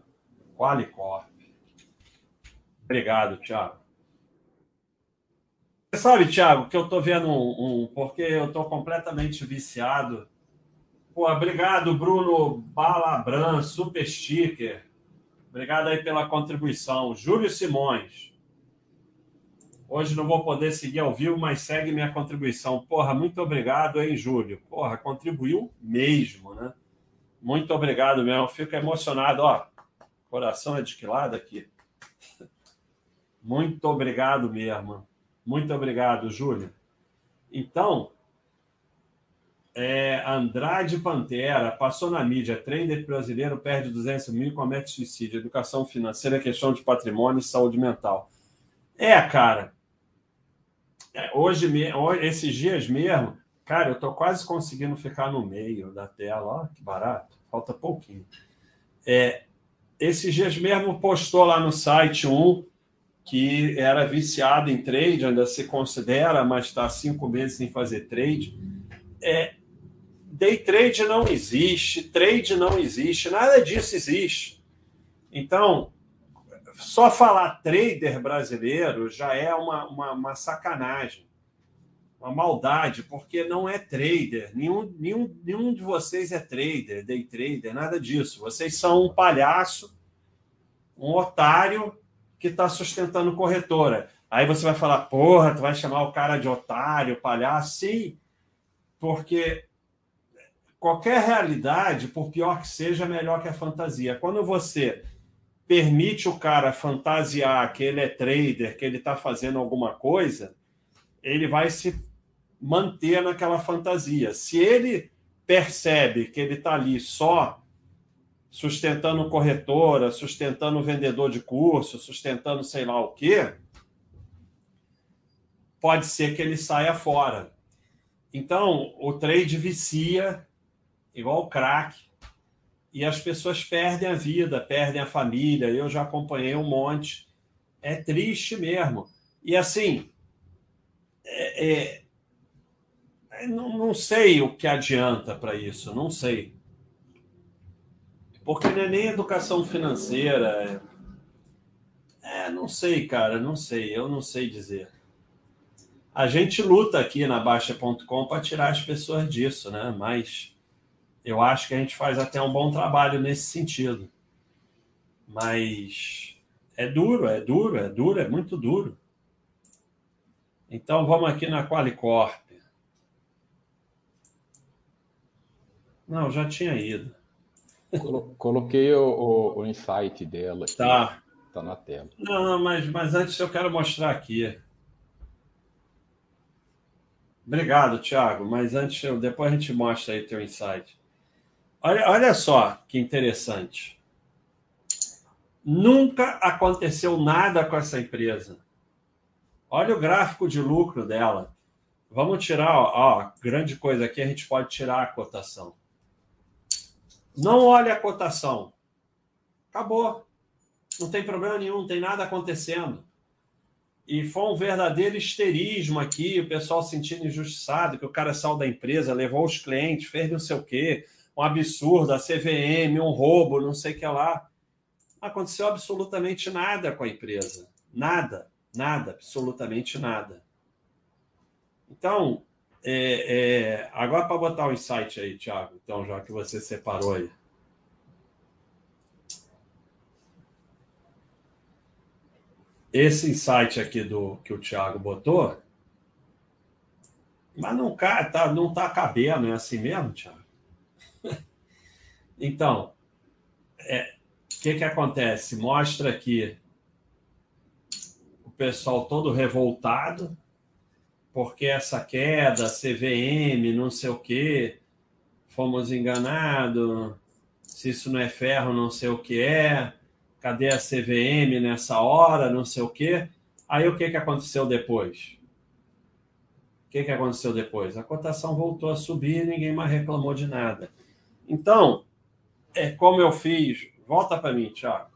Qualicorp. 0.57 1.25
Obrigado, 2.83 3.37
Thiago. 3.37 3.75
Você 5.91 6.01
sabe, 6.01 6.27
Thiago, 6.27 6.67
que 6.67 6.75
eu 6.75 6.83
estou 6.83 7.01
vendo 7.01 7.27
um, 7.27 7.83
um, 7.83 7.87
porque 7.87 8.21
eu 8.21 8.47
estou 8.47 8.65
completamente 8.65 9.45
viciado. 9.45 10.27
Pô, 11.13 11.31
obrigado, 11.31 11.97
Bruno 11.97 12.57
Balabran, 12.57 13.61
super 13.61 14.05
sticker. 14.05 14.85
Obrigado 15.49 15.87
aí 15.87 16.03
pela 16.03 16.27
contribuição. 16.27 17.15
Júlio 17.15 17.49
Simões. 17.49 18.33
Hoje 19.87 20.15
não 20.15 20.27
vou 20.27 20.43
poder 20.43 20.73
seguir 20.73 20.99
ao 20.99 21.13
vivo, 21.13 21.37
mas 21.37 21.61
segue 21.61 21.91
minha 21.93 22.11
contribuição. 22.11 22.85
Porra, 22.85 23.13
muito 23.13 23.39
obrigado, 23.41 24.01
hein, 24.01 24.17
Júlio? 24.17 24.59
Porra, 24.69 24.97
contribuiu 24.97 25.71
mesmo, 25.79 26.53
né? 26.55 26.73
Muito 27.41 27.73
obrigado 27.73 28.23
mesmo. 28.23 28.47
Fico 28.49 28.75
emocionado, 28.75 29.43
ó. 29.43 29.65
Coração 30.35 30.75
é 30.75 30.81
de 30.81 30.97
que 30.97 31.07
lado 31.07 31.33
aqui? 31.33 31.65
Muito 33.41 33.85
obrigado 33.85 34.51
mesmo. 34.51 35.07
Muito 35.45 35.73
obrigado, 35.73 36.29
Júlio. 36.29 36.73
Então, 37.49 38.11
é, 39.73 40.21
Andrade 40.27 40.99
Pantera, 40.99 41.71
passou 41.71 42.11
na 42.11 42.21
mídia, 42.21 42.61
trader 42.61 43.05
brasileiro 43.05 43.57
perde 43.59 43.89
200 43.91 44.27
mil 44.27 44.49
e 44.49 44.51
comete 44.51 44.91
suicídio. 44.91 45.39
Educação 45.39 45.85
financeira, 45.85 46.37
questão 46.37 46.73
de 46.73 46.83
patrimônio 46.83 47.39
e 47.39 47.41
saúde 47.41 47.79
mental. 47.79 48.29
É, 48.97 49.21
cara. 49.21 49.73
É, 51.13 51.31
hoje, 51.33 51.71
esses 52.19 52.53
dias 52.53 52.89
mesmo, 52.89 53.37
cara, 53.63 53.91
eu 53.91 53.97
tô 53.97 54.13
quase 54.13 54.45
conseguindo 54.45 54.97
ficar 54.97 55.31
no 55.31 55.45
meio 55.45 55.93
da 55.93 56.05
tela. 56.09 56.45
Ó, 56.45 56.67
que 56.67 56.83
barato. 56.83 57.39
Falta 57.49 57.73
pouquinho. 57.73 58.25
É, 59.07 59.44
esses 59.99 60.33
dias 60.33 60.57
mesmo 60.57 60.99
postou 60.99 61.45
lá 61.45 61.59
no 61.59 61.71
site 61.71 62.27
um 62.27 62.65
que 63.23 63.77
era 63.79 64.05
viciado 64.05 64.69
em 64.69 64.77
trade, 64.77 65.25
ainda 65.25 65.47
se 65.47 65.63
considera, 65.63 66.43
mas 66.43 66.65
está 66.65 66.87
cinco 66.89 67.27
meses 67.27 67.57
sem 67.57 67.71
fazer 67.71 68.01
trade. 68.01 68.59
É, 69.21 69.55
day 70.23 70.57
trade 70.57 71.03
não 71.03 71.27
existe, 71.27 72.03
trade 72.03 72.55
não 72.55 72.77
existe, 72.77 73.29
nada 73.31 73.59
disso 73.61 73.95
existe. 73.95 74.63
Então, 75.31 75.91
só 76.75 77.09
falar 77.09 77.61
trader 77.63 78.21
brasileiro 78.21 79.09
já 79.09 79.33
é 79.33 79.53
uma, 79.55 79.87
uma, 79.87 80.11
uma 80.11 80.35
sacanagem, 80.35 81.24
uma 82.25 82.33
maldade, 82.33 83.03
porque 83.03 83.43
não 83.43 83.69
é 83.69 83.77
trader. 83.77 84.51
Nenhum, 84.55 84.91
nenhum, 84.97 85.35
nenhum 85.43 85.73
de 85.73 85.83
vocês 85.83 86.31
é 86.31 86.39
trader, 86.39 87.05
day 87.05 87.23
trader, 87.23 87.73
nada 87.73 87.99
disso. 87.99 88.39
Vocês 88.39 88.75
são 88.77 89.05
um 89.05 89.13
palhaço, 89.13 89.95
um 90.97 91.11
otário 91.11 91.95
que 92.39 92.47
está 92.47 92.67
sustentando 92.67 93.35
corretora. 93.35 94.09
Aí 94.29 94.47
você 94.47 94.65
vai 94.65 94.73
falar, 94.73 95.01
porra, 95.01 95.53
tu 95.53 95.61
vai 95.61 95.75
chamar 95.75 96.01
o 96.01 96.11
cara 96.11 96.37
de 96.37 96.47
otário, 96.47 97.21
palhaço? 97.21 97.77
Sim, 97.77 98.17
porque 98.99 99.65
qualquer 100.79 101.21
realidade, 101.21 102.07
por 102.07 102.31
pior 102.31 102.59
que 102.59 102.67
seja, 102.67 103.05
é 103.05 103.07
melhor 103.07 103.41
que 103.41 103.49
a 103.49 103.53
fantasia. 103.53 104.15
Quando 104.15 104.43
você 104.43 105.03
permite 105.67 106.27
o 106.27 106.39
cara 106.39 106.73
fantasiar 106.73 107.71
que 107.71 107.83
ele 107.83 107.99
é 107.99 108.09
trader, 108.09 108.77
que 108.77 108.85
ele 108.85 108.97
está 108.97 109.15
fazendo 109.15 109.59
alguma 109.59 109.93
coisa, 109.93 110.55
ele 111.21 111.47
vai 111.47 111.69
se 111.69 112.05
manter 112.59 113.21
naquela 113.21 113.59
fantasia. 113.59 114.33
Se 114.33 114.57
ele 114.57 115.11
percebe 115.45 116.25
que 116.27 116.39
ele 116.39 116.55
está 116.55 116.73
ali 116.73 116.99
só 116.99 117.61
sustentando 118.49 119.29
corretora, 119.29 120.11
sustentando 120.11 120.81
vendedor 120.81 121.29
de 121.29 121.41
curso, 121.41 121.99
sustentando 121.99 122.63
sei 122.63 122.85
lá 122.85 122.99
o 122.99 123.13
quê, 123.13 123.53
pode 125.79 126.05
ser 126.05 126.35
que 126.35 126.41
ele 126.41 126.57
saia 126.57 126.93
fora. 126.93 127.53
Então, 128.33 128.93
o 128.99 129.13
trade 129.13 129.57
vicia 129.57 130.45
igual 131.15 131.43
o 131.43 131.47
crack, 131.47 131.97
e 132.93 133.03
as 133.03 133.19
pessoas 133.19 133.63
perdem 133.63 134.07
a 134.07 134.13
vida, 134.13 134.59
perdem 134.59 135.01
a 135.01 135.05
família. 135.05 135.67
Eu 135.67 135.89
já 135.89 136.03
acompanhei 136.03 136.55
um 136.55 136.63
monte. 136.63 137.27
É 137.81 137.95
triste 137.95 138.55
mesmo. 138.55 139.07
E 139.43 139.55
assim, 139.55 140.09
é, 141.25 141.71
é, 141.71 142.04
não, 143.47 143.77
não 143.77 143.93
sei 143.93 144.41
o 144.41 144.55
que 144.55 144.67
adianta 144.67 145.35
para 145.35 145.55
isso, 145.55 145.93
não 145.93 146.09
sei. 146.09 146.53
Porque 148.43 148.67
não 148.67 148.81
é 148.83 148.89
nem 148.89 149.07
educação 149.07 149.65
financeira. 149.65 150.81
É, 152.21 152.49
não 152.49 152.67
sei, 152.67 153.07
cara, 153.07 153.39
não 153.39 153.55
sei, 153.55 153.95
eu 153.95 154.07
não 154.07 154.21
sei 154.21 154.49
dizer. 154.49 154.89
A 156.13 156.27
gente 156.27 156.61
luta 156.61 156.99
aqui 156.99 157.27
na 157.27 157.39
Baixa.com 157.39 158.25
para 158.27 158.41
tirar 158.41 158.69
as 158.69 158.81
pessoas 158.81 159.29
disso, 159.29 159.69
né? 159.69 159.93
Mas 159.97 160.55
eu 161.25 161.41
acho 161.41 161.67
que 161.67 161.73
a 161.73 161.77
gente 161.77 161.95
faz 161.95 162.19
até 162.19 162.41
um 162.41 162.53
bom 162.53 162.71
trabalho 162.71 163.19
nesse 163.19 163.43
sentido. 163.43 164.09
Mas 165.27 166.37
é 166.77 166.87
duro, 166.87 167.27
é 167.27 167.41
duro, 167.41 167.77
é 167.77 167.89
duro, 167.89 168.19
é 168.19 168.27
muito 168.27 168.55
duro. 168.55 168.97
Então 170.69 171.05
vamos 171.05 171.29
aqui 171.29 171.47
na 171.47 171.67
Qualicorp. 171.67 172.44
Não, 176.07 176.29
já 176.31 176.47
tinha 176.47 176.75
ido. 176.75 177.13
Coloquei 178.37 178.93
o, 178.93 179.07
o, 179.07 179.59
o 179.59 179.65
insight 179.65 180.25
dela 180.25 180.65
aqui. 180.65 180.77
Tá. 180.77 181.21
Tá 181.53 181.63
na 181.63 181.75
tela. 181.75 182.09
Não, 182.19 182.61
mas, 182.61 182.85
mas 182.87 183.15
antes 183.15 183.39
eu 183.39 183.49
quero 183.49 183.71
mostrar 183.71 184.11
aqui. 184.11 184.59
Obrigado, 187.47 187.99
Thiago. 187.99 188.43
Mas 188.43 188.75
antes, 188.75 189.01
eu, 189.03 189.19
depois 189.19 189.51
a 189.51 189.55
gente 189.55 189.71
mostra 189.71 190.15
aí 190.15 190.23
teu 190.23 190.41
insight. 190.41 190.99
Olha, 191.81 192.09
olha 192.09 192.33
só 192.33 192.83
que 192.87 192.99
interessante. 192.99 193.97
Nunca 195.63 196.31
aconteceu 196.41 197.17
nada 197.17 197.63
com 197.63 197.77
essa 197.77 197.99
empresa. 197.99 198.59
Olha 199.69 199.95
o 199.95 199.99
gráfico 199.99 200.47
de 200.47 200.61
lucro 200.61 201.07
dela. 201.07 201.55
Vamos 202.09 202.43
tirar, 202.43 202.77
ó, 202.77 202.91
ó, 202.93 203.31
grande 203.41 203.75
coisa 203.75 204.05
aqui, 204.05 204.21
a 204.21 204.27
gente 204.27 204.47
pode 204.47 204.69
tirar 204.69 205.01
a 205.01 205.07
cotação. 205.07 205.73
Não 207.37 207.65
olhe 207.65 207.91
a 207.91 207.99
cotação. 207.99 208.73
Acabou. 209.69 210.25
Não 210.99 211.11
tem 211.11 211.23
problema 211.23 211.57
nenhum, 211.57 211.79
não 211.79 211.87
tem 211.87 211.99
nada 211.99 212.23
acontecendo. 212.23 213.03
E 214.07 214.23
foi 214.23 214.43
um 214.43 214.55
verdadeiro 214.55 215.17
histerismo 215.17 215.99
aqui, 215.99 216.39
o 216.39 216.47
pessoal 216.47 216.83
sentindo 216.83 217.25
injustiçado, 217.25 217.97
que 217.97 218.05
o 218.05 218.11
cara 218.11 218.33
saiu 218.33 218.55
da 218.55 218.67
empresa, 218.67 219.13
levou 219.13 219.43
os 219.43 219.57
clientes, 219.57 220.09
fez 220.09 220.31
não 220.31 220.39
sei 220.39 220.55
o 220.55 220.63
quê, 220.63 221.05
um 221.35 221.41
absurdo, 221.41 222.13
a 222.13 222.19
CVM, 222.19 222.99
um 223.01 223.09
roubo, 223.09 223.59
não 223.59 223.73
sei 223.73 223.93
o 223.93 223.99
que 223.99 224.05
lá. 224.05 224.47
Não 225.19 225.27
aconteceu 225.27 225.67
absolutamente 225.67 226.51
nada 226.51 226.91
com 226.91 227.03
a 227.03 227.07
empresa. 227.07 227.67
Nada, 227.91 228.47
nada, 228.75 229.11
absolutamente 229.11 229.97
nada. 229.97 230.43
Então, 231.89 232.43
é, 232.87 233.81
é, 233.81 233.89
agora 233.93 234.27
para 234.27 234.37
botar 234.37 234.67
o 234.67 234.71
insight 234.71 235.19
aí, 235.19 235.35
Thiago, 235.39 235.73
então, 235.83 236.05
já 236.05 236.21
que 236.21 236.31
você 236.31 236.61
separou 236.61 237.15
aí. 237.15 237.31
Esse 242.93 243.31
insight 243.31 243.79
aqui 243.79 244.03
do 244.03 244.37
que 244.37 244.53
o 244.53 244.59
Thiago 244.59 244.99
botou, 244.99 245.59
mas 247.57 247.75
não 247.75 247.95
tá, 247.95 248.53
não 248.53 248.71
tá 248.71 248.87
cabendo, 248.89 249.47
é 249.47 249.53
assim 249.53 249.79
mesmo, 249.79 250.13
Thiago? 250.13 250.45
Então, 252.37 252.93
o 253.79 253.81
é, 253.83 254.13
que, 254.61 254.75
que 254.75 254.83
acontece? 254.83 255.55
Mostra 255.55 256.09
aqui 256.09 256.57
o 258.43 258.51
pessoal 258.51 259.05
todo 259.05 259.31
revoltado, 259.31 260.37
porque 261.35 261.65
essa 261.65 261.99
queda, 261.99 262.69
CVM, 262.69 263.75
não 263.75 263.91
sei 263.91 264.09
o 264.09 264.17
quê, 264.17 264.79
fomos 265.49 265.91
enganados, 265.91 267.13
se 267.61 267.89
isso 267.89 268.09
não 268.09 268.21
é 268.21 268.29
ferro, 268.29 268.71
não 268.71 268.89
sei 268.89 269.09
o 269.09 269.17
que 269.17 269.41
é, 269.41 269.91
cadê 270.39 270.69
a 270.69 270.77
CVM 270.77 271.59
nessa 271.61 271.99
hora, 271.99 272.49
não 272.49 272.63
sei 272.63 272.83
o 272.83 272.87
quê. 272.87 273.27
Aí 273.67 273.85
o 273.85 273.97
que, 273.97 274.09
que 274.09 274.15
aconteceu 274.15 274.65
depois? 274.65 275.37
O 276.87 276.89
que, 276.91 277.03
que 277.03 277.11
aconteceu 277.11 277.51
depois? 277.51 277.97
A 277.97 278.03
cotação 278.03 278.55
voltou 278.55 278.89
a 278.89 278.95
subir 278.95 279.43
e 279.43 279.45
ninguém 279.45 279.73
mais 279.73 279.91
reclamou 279.91 280.33
de 280.33 280.47
nada. 280.47 280.89
Então, 281.49 282.05
é 282.73 282.91
como 282.91 283.19
eu 283.19 283.33
fiz. 283.33 283.89
Volta 284.07 284.37
para 284.37 284.53
mim, 284.53 284.69
Tiago. 284.69 285.11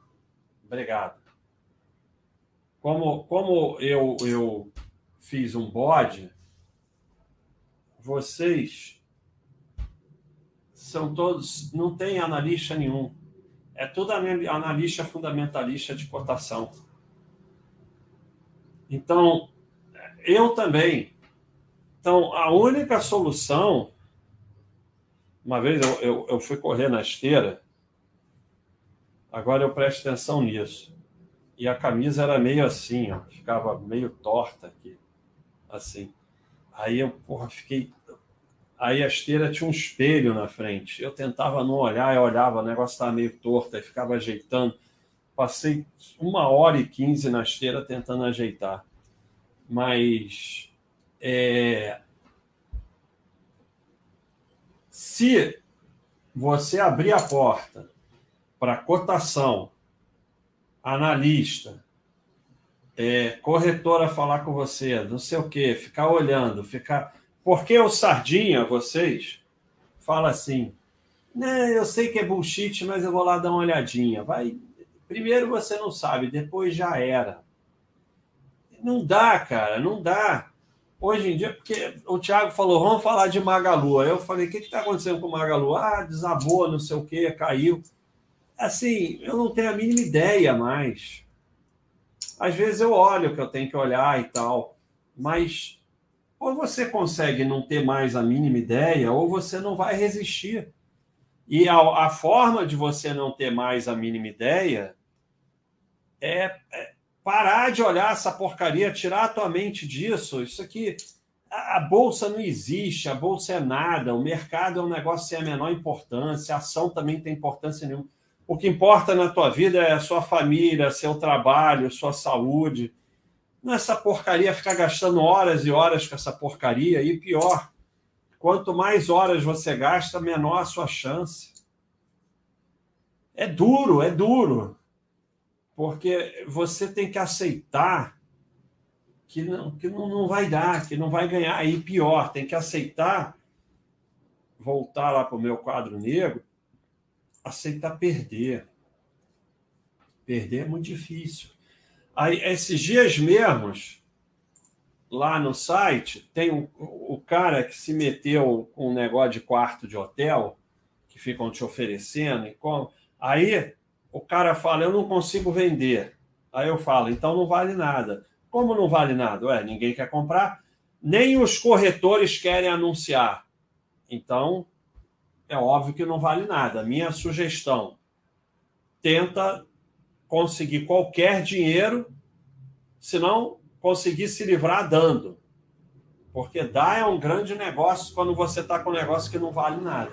Obrigado. 0.65 1.17
Como, 2.82 3.23
como 3.23 3.79
eu, 3.79 4.17
eu 4.19 4.69
fiz 5.19 5.53
um 5.53 5.69
bode, 5.69 6.32
vocês 7.99 8.99
são 10.73 11.13
todos. 11.13 11.71
Não 11.73 11.95
tem 11.95 12.19
analista 12.19 12.75
nenhum. 12.75 13.13
É 13.75 13.86
tudo 13.86 14.12
analista 14.12 15.05
fundamentalista 15.05 15.93
de 15.93 16.08
cotação. 16.08 16.71
Então, 18.89 19.49
eu 20.25 20.55
também. 20.55 21.13
Então, 21.99 22.34
a 22.34 22.51
única 22.51 22.99
solução 22.99 23.93
uma 25.49 25.60
vez 25.60 25.82
eu, 25.82 26.01
eu, 26.01 26.27
eu 26.29 26.39
fui 26.39 26.58
correr 26.58 26.89
na 26.89 27.01
esteira, 27.01 27.60
agora 29.32 29.63
eu 29.63 29.73
presto 29.73 30.08
atenção 30.08 30.43
nisso. 30.43 30.95
e 31.58 31.67
a 31.67 31.73
camisa 31.73 32.21
era 32.21 32.38
meio 32.38 32.63
assim, 32.63 33.12
ó, 33.12 33.21
ficava 33.21 33.79
meio 33.79 34.12
torta 34.12 34.67
aqui, 34.67 34.98
assim. 35.69 36.13
Aí 36.73 36.99
eu, 36.99 37.12
porra, 37.12 37.49
fiquei. 37.49 37.91
Aí 38.77 39.03
a 39.03 39.08
esteira 39.08 39.51
tinha 39.51 39.67
um 39.67 39.71
espelho 39.71 40.34
na 40.34 40.47
frente. 40.47 41.03
Eu 41.03 41.12
tentava 41.12 41.63
não 41.63 41.73
olhar, 41.73 42.15
eu 42.15 42.21
olhava, 42.21 42.60
o 42.60 42.65
negócio 42.65 42.93
estava 42.93 43.12
meio 43.12 43.38
torto, 43.38 43.75
aí 43.75 43.82
ficava 43.82 44.15
ajeitando. 44.15 44.77
Passei 45.36 45.86
uma 46.19 46.47
hora 46.47 46.77
e 46.77 46.88
quinze 46.88 47.29
na 47.29 47.43
esteira 47.43 47.84
tentando 47.84 48.23
ajeitar. 48.23 48.86
Mas 49.69 50.69
é... 51.19 52.01
se 54.89 55.60
você 56.34 56.79
abrir 56.79 57.12
a 57.12 57.21
porta 57.21 57.89
para 58.58 58.77
cotação, 58.77 59.71
analista, 60.82 61.84
é, 62.99 63.29
corretora 63.41 64.09
falar 64.09 64.39
com 64.39 64.51
você, 64.51 65.01
não 65.05 65.17
sei 65.17 65.38
o 65.38 65.47
quê, 65.47 65.73
ficar 65.73 66.09
olhando, 66.12 66.65
ficar. 66.65 67.15
Porque 67.41 67.79
o 67.79 67.88
Sardinha, 67.88 68.65
vocês, 68.65 69.39
fala 70.01 70.29
assim: 70.29 70.75
né, 71.33 71.77
eu 71.77 71.85
sei 71.85 72.09
que 72.09 72.19
é 72.19 72.25
bullshit, 72.25 72.83
mas 72.83 73.05
eu 73.05 73.12
vou 73.13 73.23
lá 73.23 73.38
dar 73.38 73.51
uma 73.51 73.59
olhadinha. 73.59 74.21
Vai. 74.21 74.57
Primeiro 75.07 75.47
você 75.47 75.77
não 75.77 75.89
sabe, 75.89 76.29
depois 76.29 76.75
já 76.75 76.99
era. 76.99 77.41
Não 78.83 79.05
dá, 79.05 79.39
cara, 79.39 79.79
não 79.79 80.01
dá. 80.01 80.49
Hoje 80.99 81.31
em 81.31 81.38
dia, 81.38 81.53
porque 81.53 81.95
o 82.05 82.19
Thiago 82.19 82.51
falou, 82.51 82.83
vamos 82.83 83.01
falar 83.01 83.27
de 83.27 83.39
Magalu. 83.39 84.01
Aí 84.01 84.09
eu 84.09 84.19
falei, 84.19 84.47
o 84.47 84.51
que 84.51 84.57
está 84.57 84.81
acontecendo 84.81 85.21
com 85.21 85.27
o 85.27 85.31
Magalu? 85.31 85.73
Ah, 85.73 86.03
desabou, 86.03 86.69
não 86.69 86.79
sei 86.79 86.97
o 86.97 87.05
quê, 87.05 87.31
caiu. 87.31 87.81
Assim, 88.57 89.19
eu 89.21 89.38
não 89.38 89.53
tenho 89.53 89.69
a 89.69 89.73
mínima 89.73 90.01
ideia 90.01 90.53
mais. 90.53 91.28
Às 92.39 92.56
vezes 92.56 92.80
eu 92.80 92.93
olho 92.93 93.36
que 93.36 93.41
eu 93.41 93.47
tenho 93.47 93.69
que 93.69 93.75
olhar 93.75 94.19
e 94.19 94.23
tal, 94.25 94.78
mas 95.15 95.80
ou 96.39 96.56
você 96.56 96.86
consegue 96.89 97.43
não 97.43 97.62
ter 97.62 97.84
mais 97.84 98.15
a 98.15 98.23
mínima 98.23 98.58
ideia, 98.58 99.12
ou 99.12 99.28
você 99.28 99.60
não 99.60 99.75
vai 99.75 99.95
resistir. 99.95 100.73
E 101.45 101.67
a, 101.67 101.75
a 101.75 102.10
forma 102.10 102.65
de 102.65 102.78
você 102.78 103.13
não 103.13 103.32
ter 103.32 103.52
mais 103.52 103.88
a 103.88 103.95
mínima 103.95 104.28
ideia 104.28 104.95
é, 106.21 106.56
é, 106.71 106.93
parar 107.23 107.71
de 107.71 107.82
olhar 107.82 108.13
essa 108.13 108.32
porcaria, 108.32 108.93
tirar 108.93 109.25
a 109.25 109.30
tua 109.30 109.49
mente 109.49 109.86
disso. 109.86 110.41
Isso 110.41 110.62
aqui, 110.62 110.95
a, 111.52 111.78
a 111.78 111.80
bolsa 111.82 112.30
não 112.30 112.39
existe, 112.39 113.10
a 113.10 113.15
bolsa 113.15 113.54
é 113.54 113.60
nada, 113.60 114.15
o 114.15 114.23
mercado 114.23 114.80
é 114.80 114.84
um 114.84 114.89
negócio 114.89 115.28
sem 115.28 115.39
a 115.39 115.41
menor 115.41 115.71
importância, 115.71 116.56
a 116.56 116.60
ação 116.60 116.89
também 116.89 117.19
tem 117.19 117.34
importância 117.34 117.86
nenhuma. 117.86 118.08
O 118.49 118.57
que 118.57 118.67
importa 118.67 119.13
na 119.13 119.29
tua 119.29 119.51
vida 119.51 119.77
é 119.77 119.91
a 119.91 119.99
sua 119.99 120.23
família, 120.23 120.89
seu 120.89 121.13
trabalho, 121.19 121.91
sua 121.91 122.12
saúde. 122.12 122.91
Não 123.62 123.73
é 123.73 123.75
essa 123.75 123.95
porcaria 123.95 124.55
ficar 124.55 124.73
gastando 124.73 125.21
horas 125.21 125.67
e 125.67 125.71
horas 125.71 126.07
com 126.07 126.15
essa 126.15 126.31
porcaria. 126.31 126.99
E 127.03 127.19
pior, 127.19 127.71
quanto 128.39 128.73
mais 128.73 129.07
horas 129.07 129.43
você 129.43 129.77
gasta, 129.77 130.19
menor 130.19 130.62
a 130.62 130.65
sua 130.65 130.88
chance. 130.88 131.53
É 133.35 133.45
duro, 133.45 134.01
é 134.01 134.09
duro. 134.09 134.75
Porque 135.75 136.43
você 136.47 136.91
tem 136.91 137.12
que 137.12 137.19
aceitar 137.19 138.17
que 139.27 139.43
não, 139.43 139.77
que 139.77 139.88
não, 139.88 140.09
não 140.09 140.27
vai 140.27 140.49
dar, 140.49 140.88
que 140.88 140.97
não 140.97 141.12
vai 141.12 141.27
ganhar. 141.27 141.63
E 141.63 141.79
pior, 141.79 142.31
tem 142.31 142.47
que 142.47 142.55
aceitar, 142.55 143.38
voltar 144.59 145.12
lá 145.12 145.23
para 145.23 145.38
o 145.38 145.41
meu 145.41 145.55
quadro 145.55 145.99
negro, 145.99 146.43
aceitar 147.43 147.97
perder. 147.97 148.67
Perder 150.25 150.60
é 150.60 150.65
muito 150.65 150.86
difícil. 150.86 151.49
Aí, 152.15 152.41
esses 152.43 152.80
dias 152.80 153.17
mesmos, 153.17 154.04
lá 155.10 155.39
no 155.39 155.54
site, 155.54 156.30
tem 156.34 156.52
o, 156.52 156.69
o 156.78 157.21
cara 157.25 157.63
que 157.63 157.75
se 157.75 157.93
meteu 157.93 158.69
com 158.75 158.91
um 158.91 158.93
negócio 158.93 159.32
de 159.32 159.41
quarto 159.41 159.88
de 159.88 159.97
hotel, 159.97 160.60
que 161.08 161.17
ficam 161.17 161.52
te 161.52 161.63
oferecendo, 161.63 162.47
e 162.47 162.54
como. 162.54 162.91
Aí 163.19 163.73
o 164.12 164.21
cara 164.21 164.54
fala: 164.54 164.84
Eu 164.84 164.93
não 164.93 165.08
consigo 165.08 165.52
vender. 165.52 166.17
Aí 166.52 166.67
eu 166.67 166.78
falo: 166.78 167.10
Então 167.10 167.36
não 167.36 167.47
vale 167.47 167.73
nada. 167.73 168.25
Como 168.49 168.75
não 168.75 168.89
vale 168.89 169.13
nada? 169.13 169.45
Ué, 169.47 169.63
ninguém 169.63 169.93
quer 169.93 170.10
comprar, 170.10 170.63
nem 171.02 171.38
os 171.38 171.58
corretores 171.58 172.38
querem 172.38 172.69
anunciar. 172.69 173.45
Então 174.10 174.65
é 175.49 175.57
óbvio 175.57 175.95
que 175.95 176.05
não 176.05 176.19
vale 176.19 176.45
nada. 176.45 176.83
Minha 176.83 177.12
sugestão: 177.12 177.97
tenta 179.01 179.65
conseguir 180.27 180.85
qualquer 180.85 181.41
dinheiro, 181.41 182.05
se 182.99 183.17
não 183.17 183.59
conseguir 183.81 184.27
se 184.27 184.45
livrar 184.45 184.88
dando. 184.88 185.39
Porque 186.31 186.63
dar 186.63 186.99
é 186.99 187.05
um 187.05 187.19
grande 187.19 187.55
negócio 187.55 188.13
quando 188.13 188.35
você 188.35 188.59
está 188.59 188.79
com 188.79 188.91
um 188.91 188.93
negócio 188.93 189.31
que 189.31 189.39
não 189.39 189.51
vale 189.51 189.81
nada. 189.81 190.12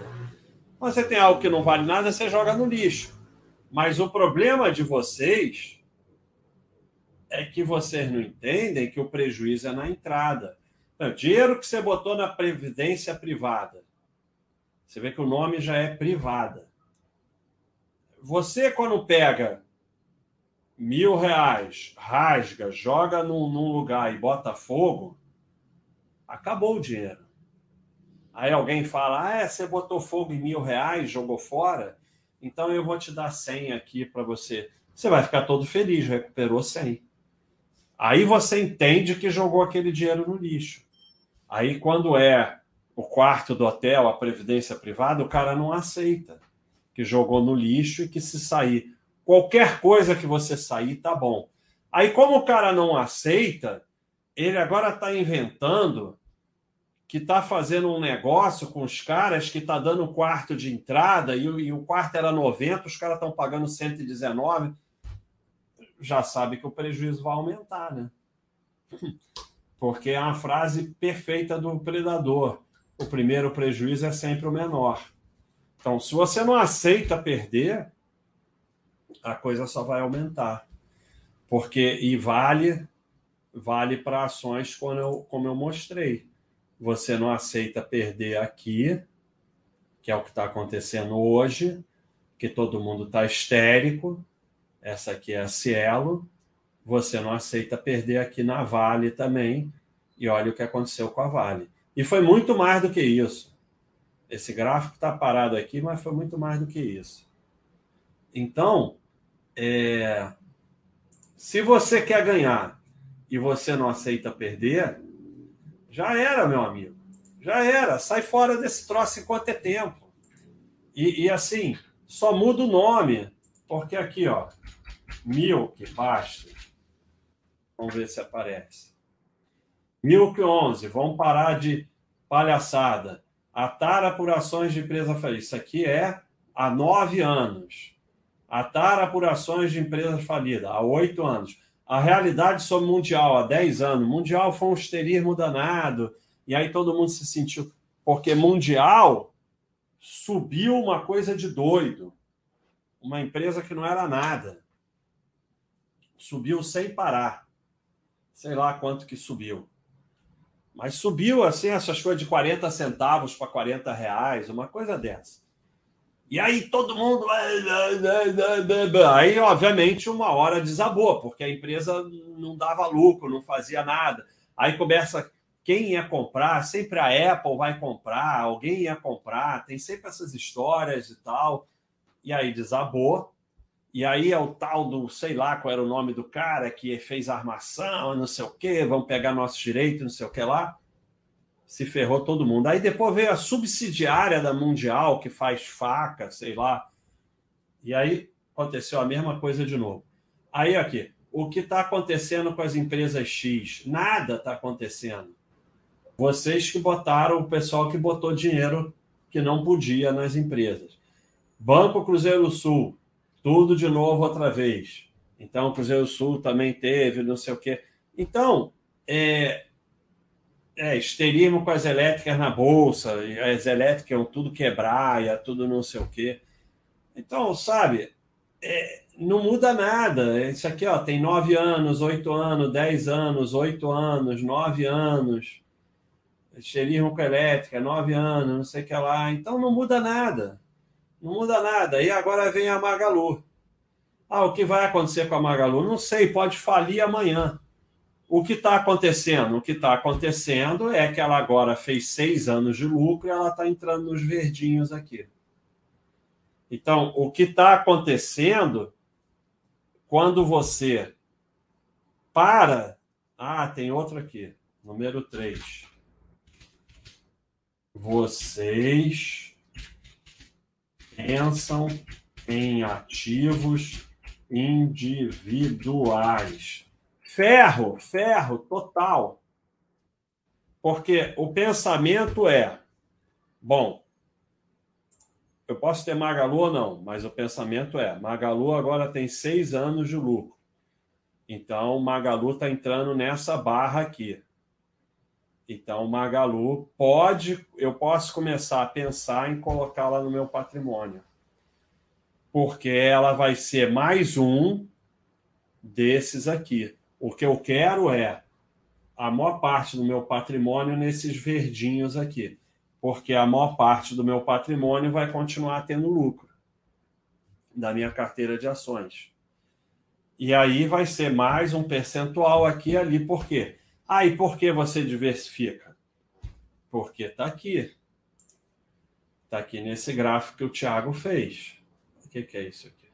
Quando 0.79 0.95
você 0.95 1.05
tem 1.05 1.19
algo 1.19 1.41
que 1.41 1.51
não 1.51 1.63
vale 1.63 1.85
nada, 1.85 2.11
você 2.11 2.29
joga 2.29 2.55
no 2.55 2.65
lixo. 2.65 3.15
Mas 3.71 4.01
o 4.01 4.09
problema 4.09 4.73
de 4.73 4.83
vocês 4.83 5.79
é 7.29 7.45
que 7.45 7.63
vocês 7.63 8.11
não 8.11 8.21
entendem 8.21 8.91
que 8.91 9.01
o 9.01 9.11
prejuízo 9.11 9.69
é 9.69 9.73
na 9.73 9.89
entrada. 9.89 10.57
O 10.99 11.11
dinheiro 11.11 11.59
que 11.59 11.67
você 11.67 11.83
botou 11.83 12.17
na 12.17 12.29
previdência 12.29 13.15
privada, 13.15 13.85
você 14.87 15.01
vê 15.01 15.11
que 15.11 15.21
o 15.21 15.27
nome 15.27 15.61
já 15.61 15.77
é 15.77 15.95
privada. 15.95 16.69
Você, 18.23 18.71
quando 18.71 19.05
pega 19.05 19.63
mil 20.77 21.17
reais, 21.17 21.95
rasga, 21.97 22.71
joga 22.71 23.23
num, 23.23 23.49
num 23.49 23.73
lugar 23.73 24.15
e 24.15 24.19
bota 24.19 24.55
fogo, 24.55 25.19
acabou 26.27 26.77
o 26.77 26.81
dinheiro. 26.81 27.27
Aí 28.33 28.53
alguém 28.53 28.85
fala: 28.85 29.29
Ah, 29.29 29.37
é, 29.39 29.49
você 29.49 29.67
botou 29.67 30.01
fogo 30.01 30.33
em 30.33 30.41
mil 30.41 30.61
reais, 30.61 31.11
jogou 31.11 31.39
fora, 31.39 31.99
então 32.41 32.71
eu 32.71 32.85
vou 32.85 32.99
te 32.99 33.11
dar 33.11 33.31
100 33.31 33.73
aqui 33.73 34.05
para 34.05 34.23
você. 34.23 34.71
Você 34.95 35.09
vai 35.09 35.23
ficar 35.23 35.43
todo 35.43 35.65
feliz, 35.65 36.07
recuperou 36.07 36.63
100. 36.63 37.03
Aí 37.99 38.25
você 38.25 38.63
entende 38.63 39.15
que 39.15 39.31
jogou 39.31 39.63
aquele 39.63 39.91
dinheiro 39.91 40.29
no 40.29 40.37
lixo. 40.37 40.85
Aí 41.49 41.79
quando 41.79 42.17
é 42.17 42.61
o 42.97 43.05
quarto 43.05 43.55
do 43.55 43.67
hotel, 43.67 44.09
a 44.09 44.17
previdência 44.17 44.75
privada, 44.75 45.23
o 45.23 45.29
cara 45.29 45.55
não 45.55 45.71
aceita. 45.71 46.41
Que 46.95 47.05
jogou 47.05 47.45
no 47.45 47.55
lixo 47.55 48.05
e 48.05 48.09
que 48.09 48.23
se 48.23 48.41
sair 48.41 48.97
qualquer 49.23 49.81
coisa 49.81 50.15
que 50.15 50.27
você 50.27 50.57
sair, 50.57 50.97
tá 50.97 51.15
bom. 51.15 51.49
Aí, 51.93 52.13
como 52.13 52.37
o 52.37 52.45
cara 52.45 52.73
não 52.73 52.97
aceita, 52.97 53.83
ele 54.35 54.57
agora 54.57 54.91
está 54.91 55.15
inventando 55.15 56.19
que 57.09 57.19
está 57.19 57.43
fazendo 57.43 57.93
um 57.93 58.01
negócio 58.01 58.69
com 58.69 58.83
os 58.83 59.01
caras 59.01 59.51
que 59.51 59.59
está 59.59 59.79
dando 59.79 60.13
quarto 60.13 60.57
de 60.57 60.73
entrada 60.73 61.37
e, 61.37 61.45
e 61.45 61.73
o 61.73 61.85
quarto 61.85 62.17
era 62.17 62.33
90, 62.33 62.87
os 62.87 62.97
caras 62.97 63.17
estão 63.17 63.31
pagando 63.31 63.69
119. 63.69 64.75
Já 66.01 66.23
sabe 66.23 66.57
que 66.57 66.67
o 66.67 66.71
prejuízo 66.71 67.23
vai 67.23 67.35
aumentar, 67.35 67.95
né? 67.95 68.11
Porque 69.79 70.11
é 70.11 70.21
uma 70.21 70.35
frase 70.35 70.95
perfeita 70.99 71.59
do 71.59 71.79
predador 71.79 72.66
o 72.99 73.07
primeiro 73.07 73.51
prejuízo 73.51 74.07
é 74.07 74.13
sempre 74.13 74.47
o 74.47 74.53
menor. 74.53 75.11
Então, 75.79 76.01
se 76.01 76.15
você 76.15 76.43
não 76.43 76.55
aceita 76.55 77.21
perder, 77.23 77.93
a 79.23 79.35
coisa 79.35 79.67
só 79.67 79.85
vai 79.85 80.01
aumentar. 80.01 80.67
Porque, 81.49 81.99
e 82.01 82.17
vale, 82.17 82.89
vale 83.53 83.97
para 83.99 84.25
ações 84.25 84.75
como 84.75 84.99
eu, 84.99 85.27
como 85.29 85.47
eu 85.47 85.55
mostrei. 85.55 86.27
Você 86.81 87.17
não 87.17 87.31
aceita 87.31 87.83
perder 87.83 88.39
aqui, 88.39 89.01
que 90.03 90.11
é 90.11 90.17
o 90.17 90.23
que 90.23 90.31
está 90.31 90.45
acontecendo 90.45 91.17
hoje, 91.19 91.85
que 92.39 92.49
todo 92.49 92.83
mundo 92.83 93.05
está 93.05 93.25
histérico. 93.25 94.25
Essa 94.81 95.13
aqui 95.13 95.33
é 95.33 95.41
a 95.41 95.49
Cielo. 95.49 96.29
Você 96.85 97.21
não 97.21 97.33
aceita 97.33 97.77
perder 97.77 98.19
aqui 98.19 98.43
na 98.43 98.63
Vale 98.63 99.11
também. 99.11 99.73
E 100.19 100.29
olha 100.29 100.51
o 100.51 100.55
que 100.55 100.63
aconteceu 100.63 101.11
com 101.11 101.21
a 101.21 101.29
Vale. 101.29 101.71
E 101.97 102.05
foi 102.05 102.21
muito 102.21 102.57
mais 102.57 102.83
do 102.83 102.91
que 102.91 103.01
isso. 103.01 103.57
Esse 104.29 104.53
gráfico 104.53 104.95
está 104.95 105.17
parado 105.17 105.57
aqui, 105.57 105.81
mas 105.81 106.03
foi 106.03 106.13
muito 106.13 106.37
mais 106.37 106.61
do 106.61 106.67
que 106.67 106.79
isso. 106.79 107.27
Então, 108.35 108.99
é... 109.57 110.33
se 111.37 111.63
você 111.63 112.03
quer 112.03 112.25
ganhar 112.25 112.79
e 113.31 113.39
você 113.39 113.75
não 113.75 113.89
aceita 113.89 114.31
perder, 114.31 115.01
já 115.91 116.15
era, 116.15 116.47
meu 116.47 116.61
amigo. 116.61 116.95
Já 117.41 117.65
era. 117.65 117.99
Sai 117.99 118.21
fora 118.21 118.59
desse 118.59 118.87
troço 118.87 119.21
enquanto 119.21 119.49
é 119.49 119.55
tempo. 119.55 120.13
E, 120.95 121.25
e 121.25 121.31
assim, 121.31 121.79
só 122.07 122.37
muda 122.37 122.63
o 122.63 122.67
nome. 122.67 123.33
Porque 123.67 123.97
aqui, 123.97 124.29
ó, 124.29 124.49
mil 125.25 125.69
que 125.69 125.89
basta. 125.91 126.51
Vamos 127.79 127.95
ver 127.95 128.09
se 128.09 128.21
aparece. 128.21 128.96
Milk 130.07 130.41
11, 130.41 130.87
vamos 130.87 131.17
parar 131.17 131.59
de 131.59 131.85
palhaçada. 132.29 133.25
Atar 133.53 134.05
apurações 134.05 134.73
de 134.73 134.79
empresa 134.79 135.17
falida. 135.17 135.41
Isso 135.41 135.57
aqui 135.57 135.85
é 135.85 136.23
há 136.55 136.71
nove 136.71 137.21
anos. 137.21 137.93
A 138.49 138.63
tara 138.63 139.09
por 139.09 139.25
ações 139.25 139.73
de 139.73 139.81
empresas 139.81 140.23
falidas, 140.23 140.71
há 140.71 140.81
oito 140.81 141.27
anos. 141.27 141.61
A 141.85 142.01
realidade 142.01 142.63
sobre 142.63 142.87
Mundial, 142.87 143.37
há 143.37 143.49
dez 143.49 143.83
anos. 143.83 144.07
Mundial 144.07 144.53
foi 144.53 144.69
um 144.69 144.75
esterismo 144.75 145.35
danado, 145.35 146.15
e 146.47 146.55
aí 146.55 146.71
todo 146.71 146.95
mundo 146.95 147.09
se 147.09 147.27
sentiu. 147.27 147.73
Porque 148.05 148.33
Mundial 148.33 149.35
subiu 149.99 150.77
uma 150.77 151.05
coisa 151.05 151.37
de 151.37 151.49
doido. 151.49 152.13
Uma 153.01 153.21
empresa 153.21 153.61
que 153.61 153.75
não 153.75 153.85
era 153.85 154.07
nada. 154.07 154.63
Subiu 156.17 156.63
sem 156.63 156.95
parar. 156.95 157.49
Sei 158.33 158.55
lá 158.55 158.73
quanto 158.75 159.05
que 159.05 159.17
subiu. 159.17 159.69
Mas 160.77 160.97
subiu 160.97 161.43
assim, 161.43 161.69
essas 161.69 162.03
coisas 162.03 162.21
de 162.21 162.29
40 162.29 162.71
centavos 162.71 163.35
para 163.35 163.47
40 163.47 163.93
reais, 163.95 164.51
uma 164.51 164.69
coisa 164.69 164.99
dessa. 164.99 165.41
E 166.31 166.39
aí 166.39 166.69
todo 166.69 166.95
mundo. 166.95 167.27
Aí, 169.15 169.39
obviamente, 169.39 170.11
uma 170.11 170.31
hora 170.33 170.61
desabou, 170.61 171.21
porque 171.23 171.43
a 171.43 171.49
empresa 171.49 172.05
não 172.37 172.57
dava 172.59 172.87
lucro, 172.89 173.31
não 173.31 173.41
fazia 173.43 173.83
nada. 173.83 174.27
Aí 174.55 174.77
começa. 174.77 175.33
Quem 175.65 175.93
ia 175.93 176.07
comprar? 176.07 176.63
Sempre 176.63 176.99
a 176.99 177.33
Apple 177.33 177.57
vai 177.57 177.81
comprar, 177.81 178.43
alguém 178.43 178.83
ia 178.83 178.95
comprar, 178.95 179.65
tem 179.67 179.79
sempre 179.79 180.09
essas 180.09 180.33
histórias 180.33 181.11
e 181.11 181.17
tal. 181.23 181.67
E 182.23 182.33
aí 182.33 182.53
desabou. 182.53 183.33
E 183.97 184.05
aí 184.05 184.31
é 184.31 184.39
o 184.39 184.49
tal 184.49 184.91
do, 184.91 185.09
sei 185.09 185.33
lá 185.33 185.57
qual 185.57 185.73
era 185.73 185.83
o 185.83 185.89
nome 185.89 186.13
do 186.13 186.23
cara 186.23 186.71
que 186.71 186.99
fez 186.99 187.31
armação, 187.31 188.15
não 188.15 188.27
sei 188.27 188.45
o 188.45 188.51
quê, 188.51 188.85
vão 188.85 189.01
pegar 189.01 189.35
nossos 189.35 189.59
direitos, 189.59 190.03
não 190.03 190.11
sei 190.11 190.27
o 190.27 190.31
que 190.31 190.43
lá. 190.43 190.77
Se 191.65 191.87
ferrou 191.87 192.23
todo 192.23 192.45
mundo. 192.45 192.67
Aí 192.67 192.79
depois 192.79 193.15
veio 193.15 193.31
a 193.31 193.37
subsidiária 193.37 194.43
da 194.43 194.53
Mundial, 194.53 195.19
que 195.19 195.31
faz 195.31 195.67
faca, 195.67 196.31
sei 196.31 196.55
lá. 196.55 196.91
E 197.83 197.95
aí 197.95 198.29
aconteceu 198.53 199.01
a 199.01 199.07
mesma 199.07 199.41
coisa 199.41 199.65
de 199.65 199.79
novo. 199.79 200.05
Aí 200.53 200.77
aqui, 200.77 201.11
o 201.33 201.49
que 201.49 201.61
está 201.61 201.81
acontecendo 201.81 202.55
com 202.55 202.61
as 202.61 202.77
empresas 202.77 203.27
X? 203.27 203.83
Nada 203.87 204.35
está 204.35 204.53
acontecendo. 204.53 205.35
Vocês 206.19 206.71
que 206.71 206.79
botaram, 206.79 207.39
o 207.39 207.49
pessoal 207.49 207.91
que 207.91 207.97
botou 207.97 208.35
dinheiro 208.35 208.95
que 209.31 209.41
não 209.41 209.65
podia 209.65 210.13
nas 210.13 210.37
empresas. 210.37 210.99
Banco 211.59 212.05
Cruzeiro 212.05 212.51
Sul, 212.51 212.95
tudo 213.47 213.77
de 213.77 213.89
novo 213.89 214.25
outra 214.25 214.51
vez. 214.51 215.09
Então, 215.39 215.69
o 215.69 215.73
Cruzeiro 215.73 216.05
Sul 216.05 216.43
também 216.43 216.73
teve, 216.73 217.23
não 217.23 217.37
sei 217.37 217.55
o 217.55 217.57
quê. 217.57 217.81
Então, 218.19 218.73
é, 219.07 219.67
é 220.77 220.97
esterismo 220.97 221.65
com 221.65 221.71
as 221.71 221.85
elétricas 221.85 222.37
na 222.37 222.51
bolsa, 222.51 223.15
as 223.55 223.65
elétricas 223.65 224.11
iam 224.11 224.25
tudo 224.25 224.51
quebrar, 224.51 225.23
ia 225.23 225.37
tudo 225.39 225.69
não 225.69 225.81
sei 225.81 226.01
o 226.01 226.09
quê. 226.09 226.41
Então, 227.15 227.55
sabe, 227.55 228.13
é, 228.61 229.05
não 229.17 229.45
muda 229.45 229.73
nada. 229.73 230.51
Isso 230.51 230.67
aqui 230.67 230.85
ó, 230.85 230.99
tem 230.99 231.21
nove 231.21 231.57
anos, 231.57 232.03
oito 232.03 232.33
anos, 232.33 232.73
dez 232.73 233.07
anos, 233.07 233.55
oito 233.55 233.93
anos, 233.93 234.43
nove 234.43 234.87
anos. 234.87 235.63
Esterismo 236.57 237.15
com 237.15 237.23
elétrica, 237.23 237.79
nove 237.79 238.13
anos, 238.13 238.57
não 238.57 238.65
sei 238.65 238.83
o 238.83 238.87
que 238.87 238.93
lá. 238.93 239.31
Então, 239.31 239.57
não 239.57 239.71
muda 239.71 240.01
nada. 240.01 240.61
Não 241.21 241.35
muda 241.35 241.63
nada. 241.63 242.03
E 242.03 242.11
agora 242.11 242.51
vem 242.51 242.69
a 242.69 242.79
Magalu. 242.79 243.43
Ah, 244.29 244.45
o 244.45 244.53
que 244.53 244.65
vai 244.65 244.85
acontecer 244.85 245.29
com 245.29 245.37
a 245.37 245.43
Magalu? 245.43 245.85
Não 245.85 245.97
sei, 245.97 246.33
pode 246.33 246.59
falir 246.59 247.01
amanhã. 247.01 247.61
O 248.29 248.43
que 248.43 248.55
está 248.55 248.75
acontecendo? 248.75 249.57
O 249.57 249.63
que 249.63 249.73
está 249.73 249.95
acontecendo 249.95 250.91
é 250.91 251.13
que 251.13 251.21
ela 251.21 251.37
agora 251.37 251.77
fez 251.77 252.09
seis 252.09 252.49
anos 252.49 252.77
de 252.77 252.85
lucro 252.85 253.29
e 253.29 253.31
ela 253.31 253.51
está 253.51 253.69
entrando 253.69 254.07
nos 254.07 254.21
verdinhos 254.21 254.93
aqui. 254.93 255.29
Então, 256.69 257.13
o 257.17 257.31
que 257.31 257.45
está 257.45 257.75
acontecendo 257.75 258.93
quando 260.09 260.45
você 260.45 261.15
para. 262.33 262.99
Ah, 263.39 263.69
tem 263.69 263.93
outro 263.93 264.19
aqui, 264.19 264.55
número 264.83 265.23
3. 265.23 265.87
Vocês 267.95 269.46
pensam 271.17 271.89
em 272.47 272.85
ativos 272.85 274.09
individuais. 274.51 276.85
Ferro, 277.21 277.97
ferro 277.99 278.59
total. 278.59 279.43
Porque 280.81 281.35
o 281.37 281.53
pensamento 281.53 282.49
é: 282.49 282.81
bom, 283.61 284.05
eu 285.67 285.75
posso 285.75 286.05
ter 286.05 286.15
Magalu 286.15 286.59
ou 286.59 286.73
não, 286.73 287.03
mas 287.03 287.25
o 287.25 287.31
pensamento 287.31 287.99
é: 287.99 288.17
Magalu 288.19 288.73
agora 288.73 289.11
tem 289.11 289.27
seis 289.27 289.75
anos 289.75 290.09
de 290.09 290.15
lucro. 290.17 290.55
Então, 291.49 291.99
Magalu 291.99 292.53
está 292.53 292.71
entrando 292.71 293.15
nessa 293.15 293.57
barra 293.57 294.03
aqui. 294.03 294.43
Então, 295.69 296.07
Magalu 296.07 296.89
pode, 296.97 297.67
eu 297.77 297.95
posso 297.95 298.33
começar 298.33 298.83
a 298.83 298.87
pensar 298.87 299.51
em 299.51 299.61
colocá-la 299.61 300.23
no 300.23 300.31
meu 300.31 300.47
patrimônio. 300.47 301.23
Porque 302.53 302.89
ela 302.89 303.33
vai 303.33 303.57
ser 303.57 303.91
mais 303.91 304.37
um 304.37 304.87
desses 305.83 306.47
aqui. 306.47 306.97
O 307.19 307.33
que 307.33 307.45
eu 307.45 307.59
quero 307.59 308.11
é 308.11 308.45
a 309.17 309.31
maior 309.31 309.59
parte 309.59 309.97
do 309.97 310.05
meu 310.05 310.23
patrimônio 310.23 310.97
nesses 310.97 311.37
verdinhos 311.37 312.17
aqui. 312.17 312.59
Porque 313.01 313.35
a 313.35 313.45
maior 313.45 313.77
parte 313.77 314.15
do 314.15 314.23
meu 314.23 314.43
patrimônio 314.43 315.11
vai 315.11 315.31
continuar 315.33 315.83
tendo 315.83 316.09
lucro 316.09 316.49
da 317.75 317.93
minha 317.93 318.11
carteira 318.11 318.57
de 318.57 318.69
ações. 318.69 319.33
E 320.39 320.55
aí 320.55 320.87
vai 320.87 321.07
ser 321.07 321.33
mais 321.33 321.75
um 321.75 321.83
percentual 321.83 322.65
aqui 322.65 322.93
e 322.93 322.97
ali. 322.97 323.19
Por 323.19 323.47
quê? 323.47 323.79
Ah, 324.09 324.25
e 324.25 324.37
por 324.37 324.57
que 324.57 324.71
você 324.71 325.05
diversifica? 325.05 325.97
Porque 326.91 327.25
está 327.25 327.47
aqui. 327.47 327.97
Está 329.45 329.59
aqui 329.59 329.81
nesse 329.81 330.13
gráfico 330.13 330.59
que 330.59 330.65
o 330.65 330.71
Thiago 330.71 331.13
fez. 331.13 331.79
O 332.25 332.29
que, 332.29 332.43
que 332.43 332.57
é 332.57 332.69
isso 332.69 332.87
aqui? 332.89 333.07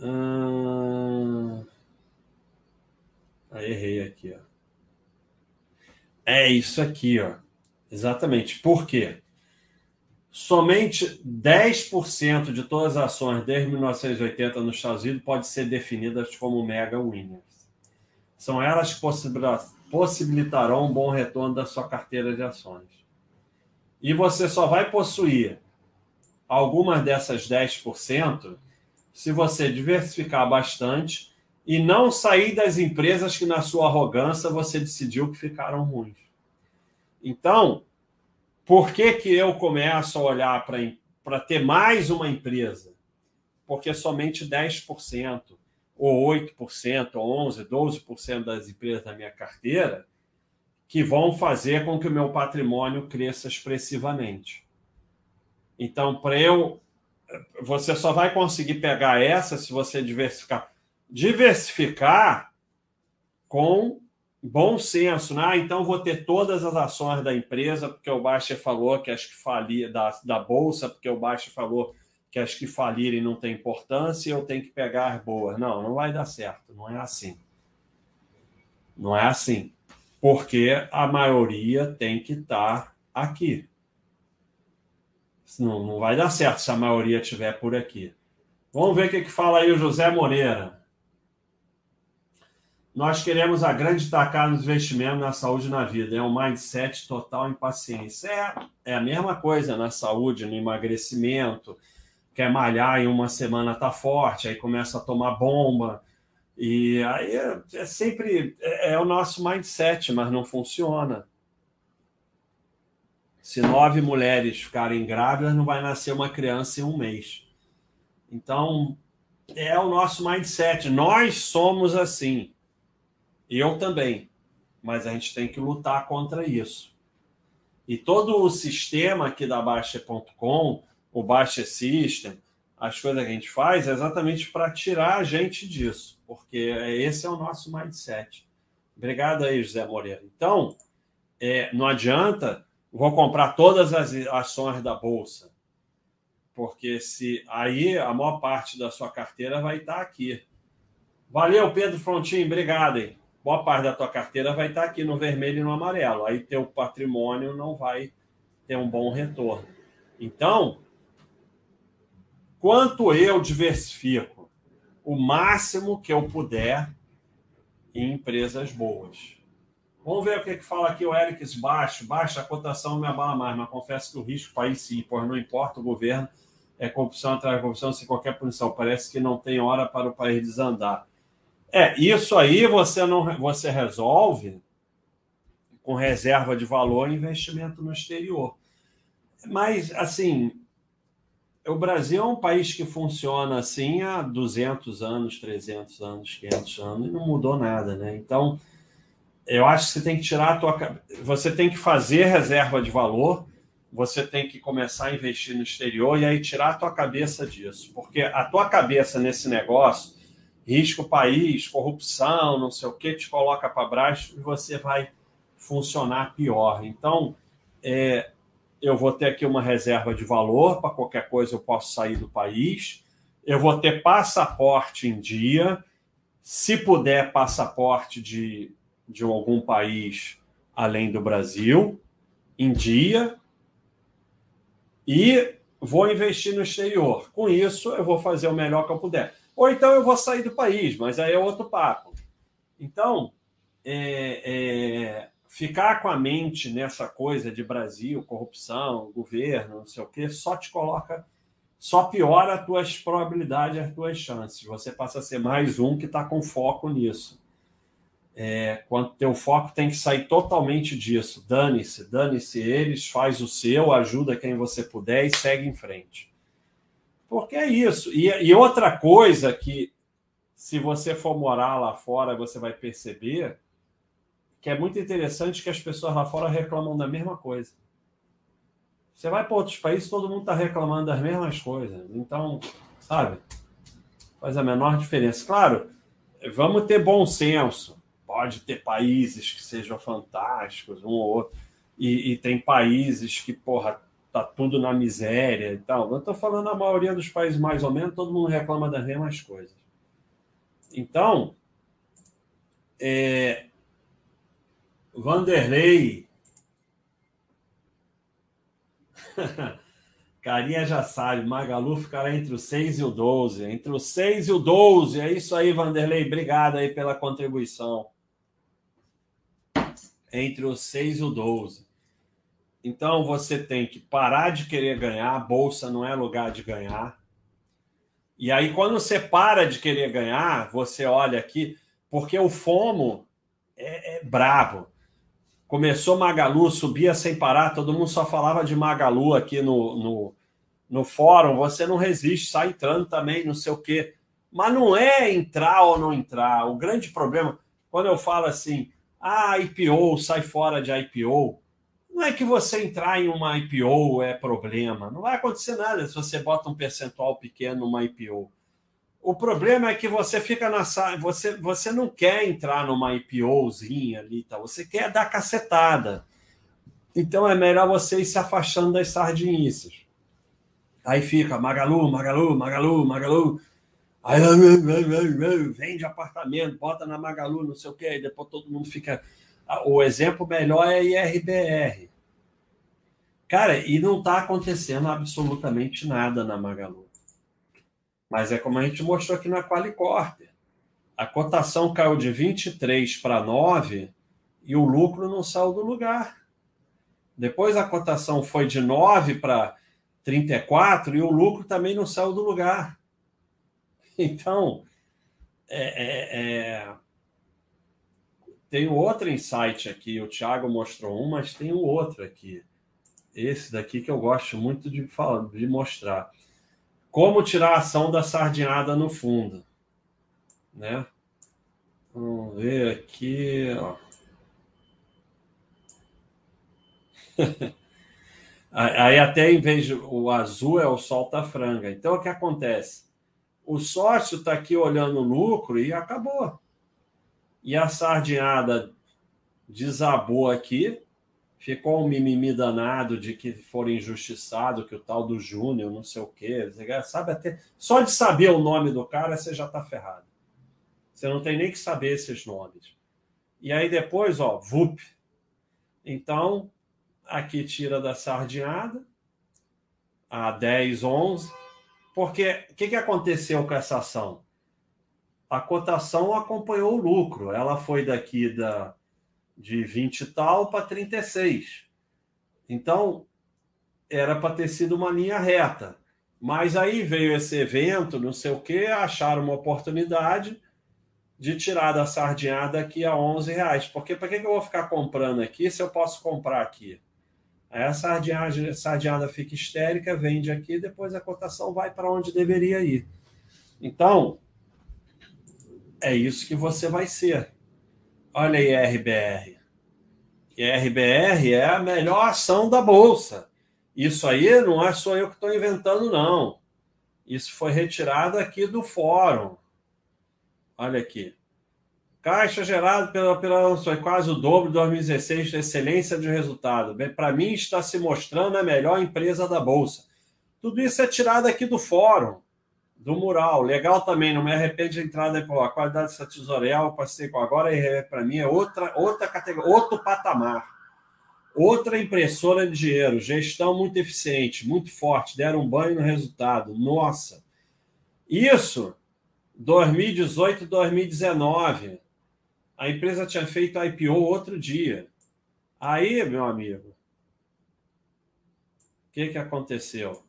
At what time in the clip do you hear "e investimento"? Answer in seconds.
187.10-187.82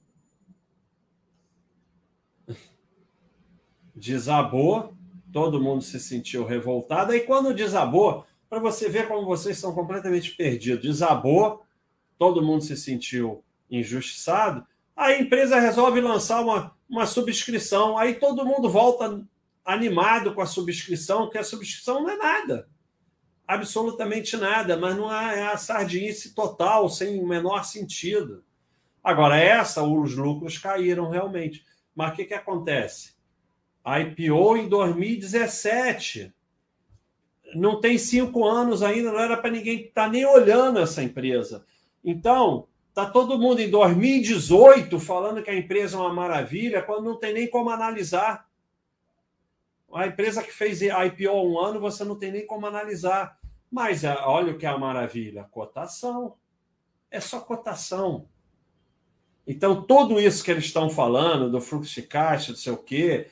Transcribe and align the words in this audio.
Desabou, 4.04 4.93
todo 5.32 5.62
mundo 5.62 5.82
se 5.82 5.97
sentiu 5.97 6.45
revoltado. 6.45 7.14
Aí, 7.14 7.22
quando 7.22 7.54
desabou, 7.54 8.26
para 8.49 8.60
você 8.60 8.89
ver 8.89 9.08
como 9.08 9.26
vocês 9.26 9.58
são 9.58 9.74
completamente 9.74 10.32
perdidos, 10.32 10.84
desabou, 10.84 11.64
todo 12.20 12.43
mundo 12.43 12.66
se 12.66 12.76
sentiu 12.76 13.41
injustiçado. 13.72 14.68
A 14.93 15.14
empresa 15.14 15.58
resolve 15.58 16.01
lançar 16.01 16.41
uma, 16.41 16.76
uma 16.89 17.06
subscrição. 17.06 17.97
Aí 17.97 18.16
todo 18.16 18.45
mundo 18.45 18.70
volta 18.70 19.24
animado 19.64 20.34
com 20.34 20.41
a 20.41 20.45
subscrição, 20.45 21.30
que 21.30 21.38
a 21.38 21.43
subscrição 21.43 22.04
não 22.04 22.10
é 22.10 22.18
nada. 22.18 22.68
Absolutamente 23.47 24.36
nada, 24.36 24.76
mas 24.76 24.97
não 24.97 25.10
é, 25.10 25.39
é 25.39 25.47
a 25.47 25.56
sardinice 25.58 26.36
total, 26.36 26.89
sem 26.89 27.18
o 27.22 27.26
menor 27.26 27.64
sentido. 27.64 28.43
Agora, 29.01 29.39
essa, 29.39 29.82
os 29.82 30.14
lucros 30.14 30.58
caíram 30.58 31.10
realmente. 31.10 31.66
Mas 31.95 32.12
o 32.12 32.16
que, 32.18 32.26
que 32.26 32.34
acontece? 32.34 33.12
A 33.84 33.99
IPO 33.99 34.57
em 34.57 34.69
2017. 34.69 36.34
Não 37.55 37.79
tem 37.79 37.97
cinco 37.97 38.45
anos 38.45 38.81
ainda, 38.81 39.11
não 39.11 39.19
era 39.19 39.38
para 39.38 39.51
ninguém 39.51 39.81
estar 39.81 40.05
tá 40.05 40.09
nem 40.09 40.25
olhando 40.25 40.79
essa 40.79 41.03
empresa. 41.03 41.65
Então, 42.03 42.67
está 42.89 43.05
todo 43.09 43.38
mundo 43.38 43.59
em 43.59 43.69
2018 43.69 44.99
falando 44.99 45.43
que 45.43 45.49
a 45.49 45.55
empresa 45.55 45.97
é 45.97 45.99
uma 45.99 46.13
maravilha, 46.13 46.81
quando 46.81 47.05
não 47.05 47.17
tem 47.17 47.34
nem 47.34 47.47
como 47.47 47.69
analisar. 47.69 48.47
A 49.93 50.07
empresa 50.07 50.41
que 50.41 50.51
fez 50.51 50.81
IPO 50.81 51.29
há 51.29 51.43
um 51.43 51.59
ano, 51.59 51.79
você 51.79 52.03
não 52.03 52.17
tem 52.17 52.31
nem 52.31 52.45
como 52.45 52.65
analisar. 52.65 53.38
Mas 53.69 54.03
é, 54.03 54.15
olha 54.19 54.53
o 54.53 54.57
que 54.57 54.65
é 54.65 54.69
a 54.69 54.77
maravilha: 54.77 55.43
cotação. 55.45 56.36
É 57.11 57.19
só 57.19 57.39
cotação. 57.39 58.27
Então, 59.45 59.81
tudo 59.84 60.19
isso 60.19 60.43
que 60.43 60.51
eles 60.51 60.65
estão 60.65 60.89
falando, 60.89 61.51
do 61.51 61.59
fluxo 61.59 61.93
de 61.93 62.03
caixa, 62.03 62.51
não 62.51 62.57
sei 62.57 62.71
o 62.71 62.77
quê, 62.77 63.29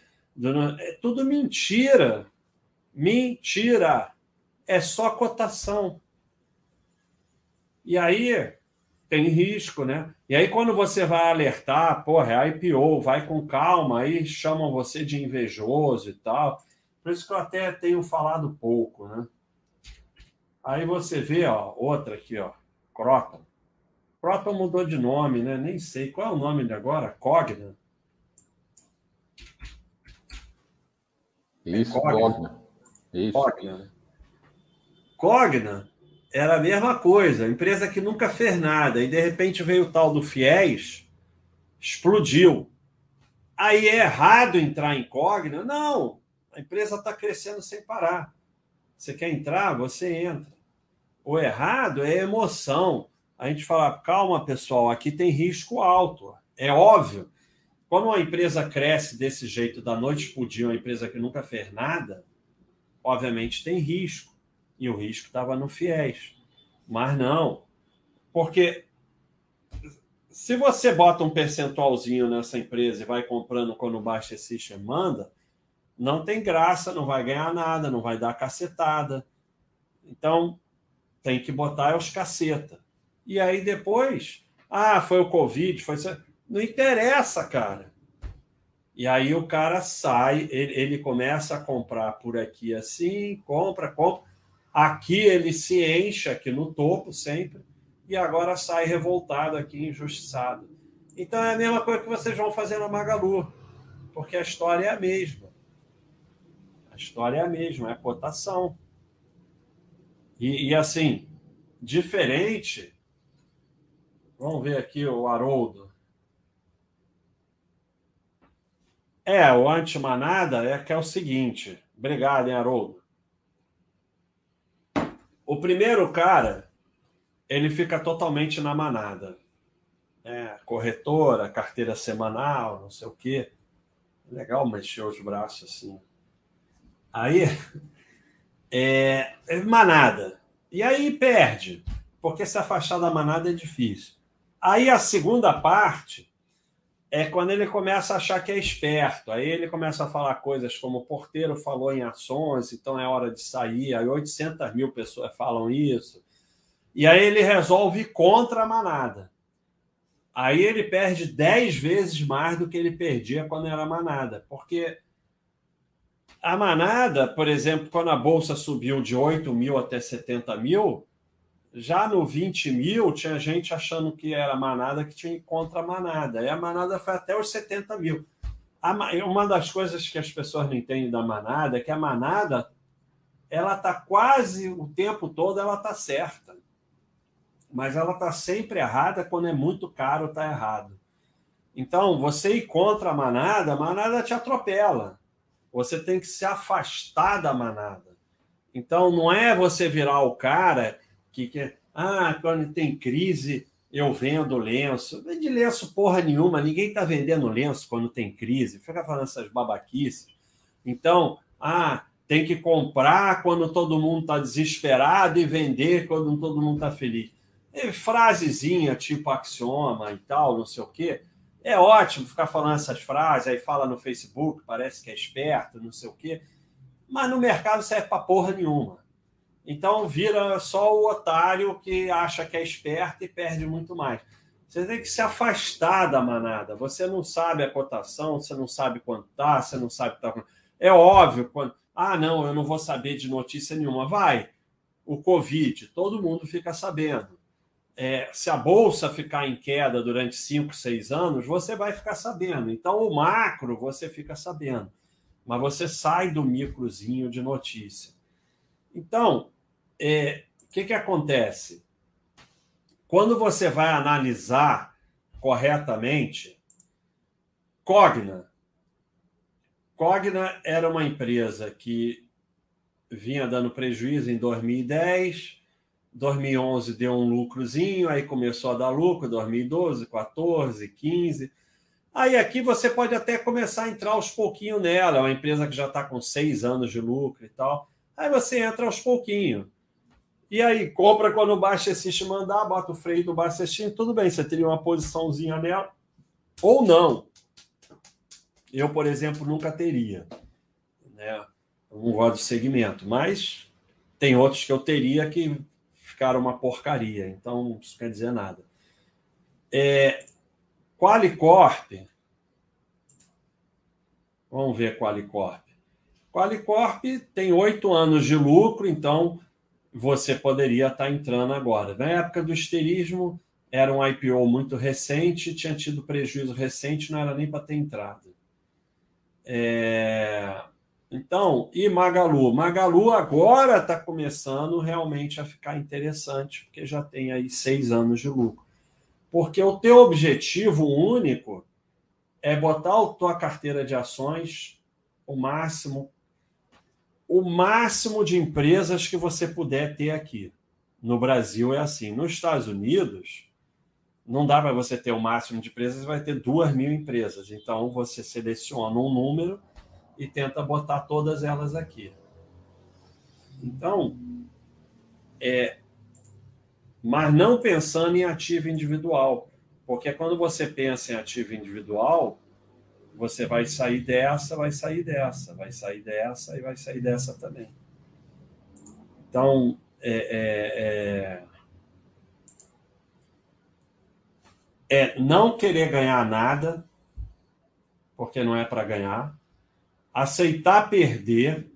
é 0.80 0.94
tudo 1.02 1.26
mentira. 1.26 2.28
Mentira. 2.94 4.12
É 4.68 4.80
só 4.80 5.12
cotação. 5.12 6.00
E 7.84 7.98
aí, 7.98 8.54
tem 9.10 9.28
risco, 9.28 9.84
né? 9.84 10.14
E 10.30 10.36
aí, 10.36 10.48
quando 10.48 10.74
você 10.74 11.06
vai 11.06 11.30
alertar, 11.30 12.06
porra, 12.06 12.46
é 12.46 12.48
IPO, 12.48 13.02
vai 13.02 13.28
com 13.28 13.46
calma, 13.46 14.02
aí 14.02 14.26
chamam 14.26 14.72
você 14.72 15.04
de 15.04 15.22
invejoso 15.22 16.10
e 16.10 16.14
tal. 16.14 16.64
Por 17.04 17.12
isso 17.12 17.28
que 17.28 17.34
eu 17.34 17.38
até 17.38 17.72
tenho 17.72 18.02
falado 18.04 18.58
pouco, 18.62 19.08
né? 19.08 19.28
Aí 20.64 20.86
você 20.86 21.20
vê, 21.20 21.46
ó, 21.46 21.74
outra 21.76 22.16
aqui, 22.16 22.38
ó, 22.38 22.52
Croton. 22.94 23.42
Croton 24.22 24.54
mudou 24.54 24.86
de 24.86 24.98
nome, 24.98 25.42
né? 25.42 25.58
Nem 25.58 25.80
sei. 25.80 26.12
Qual 26.12 26.28
é 26.28 26.32
o 26.32 26.38
nome 26.38 26.64
de 26.64 26.74
agora? 26.74 27.10
Cogna? 27.20 27.76
Isso, 31.66 31.98
é 31.98 32.02
Cogna. 32.02 32.20
Cogna. 32.20 32.62
Isso. 33.14 33.34
Cogna. 33.34 33.92
Cogna 35.18 35.92
era 36.34 36.56
a 36.56 36.60
mesma 36.60 36.98
coisa, 36.98 37.48
empresa 37.48 37.88
que 37.88 38.00
nunca 38.00 38.30
fez 38.30 38.60
nada, 38.60 39.02
e 39.02 39.08
de 39.08 39.20
repente 39.20 39.62
veio 39.64 39.84
o 39.84 39.92
tal 39.92 40.14
do 40.14 40.24
FIES, 40.24 41.06
explodiu. 41.80 42.72
Aí 43.58 43.88
é 43.88 43.98
errado 43.98 44.58
entrar 44.58 44.96
em 44.96 45.04
Cogna? 45.04 45.64
Não, 45.64 46.20
a 46.54 46.60
empresa 46.60 46.96
está 46.96 47.14
crescendo 47.14 47.62
sem 47.62 47.82
parar. 47.82 48.34
Você 48.98 49.14
quer 49.14 49.30
entrar? 49.30 49.78
Você 49.78 50.14
entra. 50.14 50.52
O 51.24 51.38
errado 51.38 52.04
é 52.04 52.18
emoção. 52.18 53.10
A 53.38 53.48
gente 53.50 53.66
fala, 53.66 53.98
calma, 53.98 54.46
pessoal, 54.46 54.90
aqui 54.90 55.12
tem 55.12 55.32
risco 55.32 55.82
alto. 55.82 56.34
É 56.58 56.72
óbvio. 56.72 57.30
Quando 57.92 58.06
uma 58.06 58.22
empresa 58.22 58.70
cresce 58.70 59.20
desse 59.20 59.46
jeito, 59.46 59.82
da 59.82 60.00
noite 60.00 60.30
para 60.30 60.44
o 60.44 60.48
dia, 60.48 60.66
uma 60.66 60.76
empresa 60.76 61.10
que 61.10 61.20
nunca 61.20 61.44
fez 61.44 61.74
nada, 61.74 62.24
obviamente 63.04 63.66
tem 63.66 63.80
risco 63.80 64.34
e 64.80 64.88
o 64.88 64.96
risco 64.96 65.28
estava 65.28 65.58
no 65.58 65.68
FIES. 65.68 66.34
Mas 66.88 67.18
não, 67.18 67.66
porque 68.32 68.86
se 70.30 70.56
você 70.56 70.96
bota 70.96 71.26
um 71.26 71.30
percentualzinho 71.30 72.30
nessa 72.30 72.58
empresa 72.58 73.04
e 73.04 73.06
vai 73.06 73.24
comprando 73.24 73.76
quando 73.76 73.98
o 73.98 74.02
Baixa 74.02 74.38
System 74.38 74.78
manda, 74.78 75.30
não 75.98 76.24
tem 76.24 76.42
graça, 76.42 76.94
não 76.94 77.06
vai 77.06 77.26
ganhar 77.26 77.54
nada, 77.54 77.92
não 77.92 78.02
vai 78.02 78.18
dar 78.18 78.36
cacetada. 78.36 79.28
Então, 80.06 80.58
tem 81.22 81.42
que 81.42 81.52
botar 81.52 81.98
os 81.98 82.10
caceta. 82.10 82.80
E 83.26 83.38
aí 83.38 83.60
depois, 83.60 84.46
ah, 84.70 85.02
foi 85.02 85.20
o 85.20 85.30
Covid, 85.30 85.84
foi. 85.84 85.98
Não 86.52 86.62
interessa, 86.62 87.48
cara. 87.48 87.94
E 88.94 89.08
aí 89.08 89.34
o 89.34 89.48
cara 89.48 89.80
sai, 89.80 90.50
ele, 90.52 90.74
ele 90.74 90.98
começa 90.98 91.56
a 91.56 91.64
comprar 91.64 92.12
por 92.12 92.38
aqui 92.38 92.76
assim, 92.76 93.38
compra, 93.46 93.90
compra. 93.90 94.30
Aqui 94.74 95.18
ele 95.18 95.54
se 95.54 95.82
enche, 95.82 96.28
aqui 96.28 96.52
no 96.52 96.74
topo 96.74 97.14
sempre, 97.14 97.62
e 98.06 98.18
agora 98.18 98.58
sai 98.58 98.84
revoltado 98.84 99.56
aqui, 99.56 99.88
injustiçado. 99.88 100.70
Então 101.16 101.42
é 101.42 101.54
a 101.54 101.58
mesma 101.58 101.86
coisa 101.86 102.04
que 102.04 102.10
vocês 102.10 102.36
vão 102.36 102.52
fazer 102.52 102.80
na 102.80 102.90
Magalu, 102.90 103.50
porque 104.14 104.36
a 104.36 104.42
história 104.42 104.88
é 104.88 104.90
a 104.90 105.00
mesma. 105.00 105.50
A 106.92 106.98
história 106.98 107.38
é 107.38 107.42
a 107.42 107.48
mesma, 107.48 107.92
é 107.92 107.94
a 107.94 107.98
cotação. 107.98 108.78
E, 110.38 110.68
e 110.68 110.76
assim, 110.76 111.30
diferente. 111.82 112.94
Vamos 114.38 114.62
ver 114.62 114.76
aqui 114.76 115.06
o 115.06 115.30
Haroldo. 115.30 115.91
É, 119.24 119.52
o 119.54 119.70
anti-manada 119.70 120.64
é 120.64 120.80
que 120.80 120.92
é 120.92 120.98
o 120.98 121.04
seguinte. 121.04 121.82
Obrigado, 121.96 122.48
hein, 122.48 122.56
Haroldo. 122.56 123.02
O 125.46 125.60
primeiro 125.60 126.12
cara, 126.12 126.72
ele 127.48 127.70
fica 127.70 128.00
totalmente 128.00 128.60
na 128.60 128.74
manada. 128.74 129.38
É, 130.24 130.58
corretora, 130.66 131.50
carteira 131.50 131.96
semanal, 131.96 132.82
não 132.82 132.90
sei 132.90 133.08
o 133.08 133.12
quê. 133.12 133.52
Legal 134.32 134.68
mexer 134.68 135.04
os 135.04 135.20
braços 135.22 135.70
assim. 135.70 136.00
Aí, 137.14 137.44
é, 138.72 139.36
é 139.48 139.62
manada. 139.64 140.40
E 140.72 140.82
aí 140.82 141.12
perde, 141.12 141.84
porque 142.22 142.46
se 142.46 142.58
afastar 142.58 142.98
da 142.98 143.12
manada 143.12 143.50
é 143.50 143.54
difícil. 143.54 144.14
Aí 144.60 144.90
a 144.90 144.98
segunda 144.98 145.52
parte 145.52 146.31
é 147.12 147.26
quando 147.26 147.52
ele 147.52 147.68
começa 147.68 148.14
a 148.14 148.18
achar 148.18 148.42
que 148.42 148.54
é 148.54 148.58
esperto. 148.58 149.32
Aí 149.34 149.46
ele 149.48 149.68
começa 149.68 150.06
a 150.06 150.08
falar 150.08 150.36
coisas 150.36 150.78
como 150.78 151.00
o 151.00 151.06
porteiro 151.06 151.58
falou 151.58 151.94
em 151.94 152.02
ações, 152.02 152.72
então 152.72 152.98
é 152.98 153.06
hora 153.06 153.30
de 153.30 153.42
sair. 153.42 153.94
Aí 153.94 154.08
800 154.08 154.74
mil 154.74 154.94
pessoas 154.94 155.36
falam 155.36 155.70
isso. 155.70 156.24
E 156.96 157.06
aí 157.06 157.22
ele 157.26 157.42
resolve 157.42 158.00
ir 158.00 158.14
contra 158.14 158.64
a 158.64 158.66
manada. 158.66 159.30
Aí 160.34 160.64
ele 160.64 160.86
perde 160.86 161.26
10 161.26 161.76
vezes 161.76 162.26
mais 162.26 162.58
do 162.58 162.70
que 162.70 162.78
ele 162.78 162.92
perdia 162.92 163.44
quando 163.44 163.68
era 163.68 163.86
manada. 163.86 164.46
Porque 164.48 164.98
a 166.42 166.56
manada, 166.56 167.28
por 167.28 167.50
exemplo, 167.50 167.90
quando 167.90 168.10
a 168.10 168.16
bolsa 168.16 168.56
subiu 168.56 169.02
de 169.02 169.18
8 169.18 169.54
mil 169.54 169.78
até 169.78 170.00
70 170.00 170.56
mil, 170.56 171.06
já 171.74 172.08
no 172.08 172.26
20 172.26 172.72
mil 172.72 173.14
tinha 173.14 173.40
gente 173.40 173.74
achando 173.74 174.12
que 174.12 174.34
era 174.34 174.56
manada 174.56 175.06
que 175.06 175.16
tinha 175.16 175.42
contra 175.42 175.82
manada. 175.82 176.42
E 176.42 176.50
a 176.50 176.58
manada 176.58 177.00
foi 177.00 177.14
até 177.14 177.36
os 177.36 177.50
70 177.50 177.98
mil. 177.98 178.26
Uma 179.26 179.48
das 179.48 179.72
coisas 179.72 180.08
que 180.08 180.18
as 180.18 180.32
pessoas 180.32 180.68
não 180.68 180.74
entendem 180.74 181.10
da 181.10 181.22
manada 181.22 181.78
é 181.78 181.82
que 181.82 181.92
a 181.92 181.98
manada 181.98 182.70
ela 183.50 183.76
está 183.76 183.94
quase 183.94 184.70
o 184.70 184.88
tempo 184.96 185.30
todo 185.30 185.60
ela 185.60 185.76
está 185.76 185.94
certa. 185.94 186.56
Mas 187.72 187.96
ela 187.96 188.14
está 188.14 188.32
sempre 188.32 188.80
errada 188.80 189.24
quando 189.24 189.48
é 189.48 189.54
muito 189.54 189.90
caro, 189.90 190.26
está 190.26 190.46
errado. 190.46 191.00
Então, 191.74 192.20
você 192.20 192.56
ir 192.56 192.68
contra 192.68 193.12
a 193.12 193.14
manada, 193.14 193.72
a 193.72 193.78
manada 193.78 194.22
te 194.24 194.34
atropela. 194.34 195.18
Você 195.72 196.04
tem 196.04 196.20
que 196.20 196.26
se 196.26 196.44
afastar 196.44 197.42
da 197.42 197.54
manada. 197.54 198.12
Então, 198.74 199.10
não 199.10 199.32
é 199.32 199.56
você 199.56 199.88
virar 199.88 200.22
o 200.22 200.36
cara 200.36 201.00
que 201.32 201.48
quer. 201.48 201.80
Ah, 201.94 202.38
quando 202.42 202.74
tem 202.74 202.96
crise, 202.96 203.68
eu 203.92 204.14
vendo 204.14 204.58
lenço. 204.58 205.24
Não 205.26 205.38
de 205.38 205.50
lenço 205.50 205.94
porra 205.94 206.22
nenhuma. 206.22 206.62
Ninguém 206.62 206.90
está 206.90 207.04
vendendo 207.04 207.48
lenço 207.48 207.88
quando 207.90 208.10
tem 208.10 208.32
crise. 208.32 208.80
Fica 208.80 209.04
falando 209.04 209.24
essas 209.24 209.52
babaquices. 209.52 210.28
Então, 210.86 211.38
ah, 211.60 212.06
tem 212.28 212.46
que 212.46 212.56
comprar 212.56 213.44
quando 213.44 213.72
todo 213.72 214.00
mundo 214.00 214.22
está 214.22 214.40
desesperado 214.40 215.38
e 215.38 215.46
vender 215.46 216.08
quando 216.08 216.38
todo 216.38 216.62
mundo 216.62 216.76
está 216.76 216.90
feliz. 216.90 217.30
E 217.74 217.92
frasezinha 217.92 218.96
tipo 218.96 219.30
axioma 219.30 220.12
e 220.12 220.18
tal, 220.18 220.58
não 220.58 220.66
sei 220.66 220.84
o 220.84 220.88
quê. 220.88 221.24
É 221.64 221.78
ótimo 221.78 222.26
ficar 222.26 222.48
falando 222.48 222.76
essas 222.76 223.02
frases, 223.02 223.48
aí 223.48 223.60
fala 223.60 223.86
no 223.86 223.98
Facebook, 223.98 224.64
parece 224.66 225.04
que 225.04 225.12
é 225.12 225.14
esperto, 225.14 225.80
não 225.80 225.92
sei 225.92 226.10
o 226.10 226.14
quê. 226.14 226.42
Mas 227.08 227.30
no 227.30 227.38
mercado 227.38 227.84
serve 227.84 228.08
para 228.08 228.24
porra 228.24 228.54
nenhuma. 228.54 229.01
Então 229.66 230.08
vira 230.08 230.60
só 230.60 230.94
o 230.94 231.10
otário 231.10 231.80
que 231.80 232.10
acha 232.10 232.46
que 232.46 232.58
é 232.58 232.64
esperto 232.64 233.24
e 233.24 233.28
perde 233.28 233.66
muito 233.66 233.96
mais. 233.96 234.22
Você 234.68 234.86
tem 234.86 235.00
que 235.00 235.06
se 235.06 235.22
afastar 235.22 236.08
da 236.08 236.22
manada. 236.22 236.76
Você 236.76 237.06
não 237.06 237.24
sabe 237.24 237.64
a 237.64 237.70
cotação, 237.70 238.40
você 238.40 238.54
não 238.56 238.68
sabe 238.68 239.00
quanto 239.00 239.28
está, 239.30 239.62
você 239.62 239.78
não 239.78 239.90
sabe 239.90 240.20
tá... 240.22 240.34
É 240.80 240.92
óbvio 240.92 241.50
quando. 241.50 241.74
Ah, 241.94 242.18
não, 242.18 242.46
eu 242.48 242.54
não 242.54 242.64
vou 242.64 242.80
saber 242.80 243.18
de 243.18 243.30
notícia 243.30 243.76
nenhuma. 243.76 244.08
Vai. 244.08 244.50
O 245.06 245.22
Covid, 245.22 245.88
todo 245.88 246.22
mundo 246.22 246.48
fica 246.48 246.74
sabendo 246.74 247.42
é, 247.96 248.30
se 248.34 248.50
a 248.50 248.58
bolsa 248.58 249.10
ficar 249.10 249.48
em 249.48 249.56
queda 249.56 250.02
durante 250.02 250.36
5, 250.36 250.74
6 250.74 251.12
anos, 251.12 251.46
você 251.46 251.76
vai 251.76 251.92
ficar 251.92 252.16
sabendo. 252.16 252.72
Então, 252.72 252.98
o 252.98 253.16
macro 253.16 253.78
você 253.78 254.10
fica 254.10 254.36
sabendo, 254.36 254.92
mas 255.46 255.62
você 255.62 255.88
sai 255.88 256.32
do 256.32 256.44
microzinho 256.44 257.30
de 257.30 257.42
notícia. 257.42 258.14
Então, 258.94 259.52
é, 260.00 260.46
o 260.64 260.68
que, 260.68 260.84
que 260.84 260.94
acontece? 260.94 261.84
Quando 263.08 263.38
você 263.38 263.70
vai 263.70 263.90
analisar 263.90 264.96
corretamente, 265.40 266.62
Cogna. 267.84 268.50
Cogna 269.96 270.62
era 270.64 270.90
uma 270.90 271.04
empresa 271.04 271.70
que 271.72 272.26
vinha 273.10 273.48
dando 273.48 273.72
prejuízo 273.72 274.32
em 274.32 274.38
2010, 274.38 275.62
2011 276.14 276.98
deu 276.98 277.14
um 277.14 277.30
lucrozinho, 277.30 278.10
aí 278.10 278.24
começou 278.24 278.72
a 278.72 278.78
dar 278.78 278.90
lucro, 278.90 279.30
2012, 279.30 280.06
14, 280.06 280.88
15. 280.88 281.52
Aí 282.14 282.36
aqui 282.36 282.62
você 282.62 282.90
pode 282.90 283.16
até 283.16 283.38
começar 283.38 283.86
a 283.86 283.90
entrar 283.90 284.12
aos 284.12 284.32
pouquinhos 284.32 284.82
nela, 284.82 285.18
é 285.18 285.22
uma 285.22 285.32
empresa 285.32 285.68
que 285.68 285.76
já 285.76 285.88
está 285.88 286.04
com 286.04 286.22
seis 286.22 286.64
anos 286.64 286.92
de 286.92 287.02
lucro 287.02 287.46
e 287.46 287.50
tal. 287.50 287.91
Aí 288.16 288.30
você 288.30 288.60
entra 288.60 288.86
aos 288.86 289.00
pouquinhos. 289.00 289.68
E 290.50 290.62
aí, 290.62 290.92
compra 290.92 291.32
quando 291.32 291.54
o 291.54 291.60
Baixa 291.60 291.96
System 291.96 292.28
mandar, 292.28 292.66
bota 292.66 292.92
o 292.92 292.96
freio 292.96 293.24
do 293.24 293.34
Baixa 293.34 293.66
System, 293.66 293.90
tudo 293.90 294.14
bem, 294.14 294.30
você 294.30 294.44
teria 294.44 294.68
uma 294.68 294.84
posiçãozinha 294.84 295.58
nela. 295.58 295.92
Ou 296.62 296.86
não. 296.86 297.26
Eu, 298.74 298.90
por 298.90 299.08
exemplo, 299.08 299.46
nunca 299.46 299.72
teria. 299.72 300.28
Né? 301.14 301.46
Eu 301.90 302.00
não 302.00 302.32
de 302.32 302.42
segmento, 302.42 303.08
mas 303.08 303.72
tem 304.20 304.36
outros 304.36 304.66
que 304.66 304.72
eu 304.72 304.80
teria 304.80 305.30
que 305.30 305.60
ficaram 305.94 306.40
uma 306.40 306.58
porcaria. 306.58 307.28
Então, 307.28 307.80
isso 307.82 307.98
quer 307.98 308.10
dizer 308.10 308.32
nada. 308.32 308.64
É, 309.72 310.26
Qualicorp. 310.98 311.94
Vamos 314.52 314.78
ver 314.78 315.00
Qualicorp. 315.00 315.71
Qualicorp 316.32 317.04
tem 317.34 317.52
oito 317.52 317.92
anos 317.94 318.26
de 318.26 318.36
lucro, 318.36 318.88
então 318.88 319.40
você 319.94 320.34
poderia 320.34 320.88
estar 320.88 321.12
entrando 321.12 321.54
agora. 321.54 321.96
Na 321.96 322.10
época 322.10 322.42
do 322.42 322.54
esterismo, 322.54 323.40
era 323.72 323.94
um 323.94 324.06
IPO 324.06 324.46
muito 324.48 324.76
recente, 324.76 325.54
tinha 325.54 325.76
tido 325.76 326.04
prejuízo 326.04 326.54
recente, 326.54 327.12
não 327.12 327.20
era 327.20 327.34
nem 327.34 327.50
para 327.50 327.64
ter 327.64 327.76
entrado. 327.76 328.34
É... 329.46 330.62
Então, 331.10 331.70
e 331.74 331.90
Magalu? 331.90 332.54
Magalu 332.54 333.12
agora 333.12 333.80
está 333.80 334.00
começando 334.00 334.80
realmente 334.80 335.42
a 335.42 335.46
ficar 335.46 335.78
interessante, 335.78 336.64
porque 336.66 336.86
já 336.86 337.04
tem 337.04 337.34
aí 337.34 337.50
seis 337.50 337.92
anos 337.92 338.22
de 338.22 338.30
lucro. 338.30 338.66
Porque 339.30 339.62
o 339.62 339.78
teu 339.78 339.98
objetivo 339.98 340.86
único 340.86 341.66
é 342.42 342.56
botar 342.56 343.02
a 343.02 343.08
tua 343.08 343.36
carteira 343.36 343.84
de 343.84 343.94
ações 343.94 344.80
o 345.28 345.36
máximo 345.36 346.10
o 347.34 347.42
máximo 347.50 348.26
de 348.26 348.38
empresas 348.38 349.08
que 349.08 349.16
você 349.16 349.48
puder 349.48 349.96
ter 349.96 350.10
aqui. 350.10 350.52
No 351.02 351.18
Brasil 351.18 351.74
é 351.74 351.78
assim. 351.78 352.12
Nos 352.12 352.34
Estados 352.34 352.68
Unidos, 352.68 353.50
não 354.28 354.46
dá 354.46 354.62
para 354.62 354.74
você 354.74 354.98
ter 354.98 355.14
o 355.14 355.20
máximo 355.20 355.62
de 355.62 355.70
empresas, 355.70 356.04
vai 356.04 356.22
ter 356.22 356.42
duas 356.42 356.76
mil 356.76 356.92
empresas. 356.92 357.50
Então, 357.50 357.90
você 357.90 358.22
seleciona 358.22 359.00
um 359.00 359.14
número 359.14 359.62
e 360.18 360.28
tenta 360.28 360.62
botar 360.62 361.00
todas 361.04 361.42
elas 361.42 361.74
aqui. 361.74 362.12
Então, 363.64 364.20
é, 365.40 365.78
mas 367.02 367.34
não 367.34 367.62
pensando 367.62 368.18
em 368.18 368.26
ativo 368.26 368.68
individual, 368.68 369.50
porque 369.88 370.12
quando 370.12 370.38
você 370.38 370.68
pensa 370.68 371.14
em 371.14 371.16
ativo 371.16 371.54
individual, 371.54 372.42
você 373.16 373.46
vai 373.46 373.66
sair 373.66 374.02
dessa, 374.02 374.56
vai 374.56 374.72
sair 374.72 375.04
dessa, 375.04 375.54
vai 375.54 375.72
sair 375.72 376.02
dessa 376.02 376.58
e 376.58 376.62
vai 376.62 376.76
sair 376.76 377.02
dessa 377.02 377.38
também. 377.38 377.70
Então, 379.30 379.80
é, 380.02 381.44
é, 384.90 385.04
é 385.14 385.20
não 385.20 385.58
querer 385.58 385.90
ganhar 385.90 386.26
nada, 386.26 386.84
porque 388.18 388.44
não 388.44 388.56
é 388.56 388.66
para 388.66 388.84
ganhar, 388.84 389.40
aceitar 390.14 390.90
perder 390.90 391.72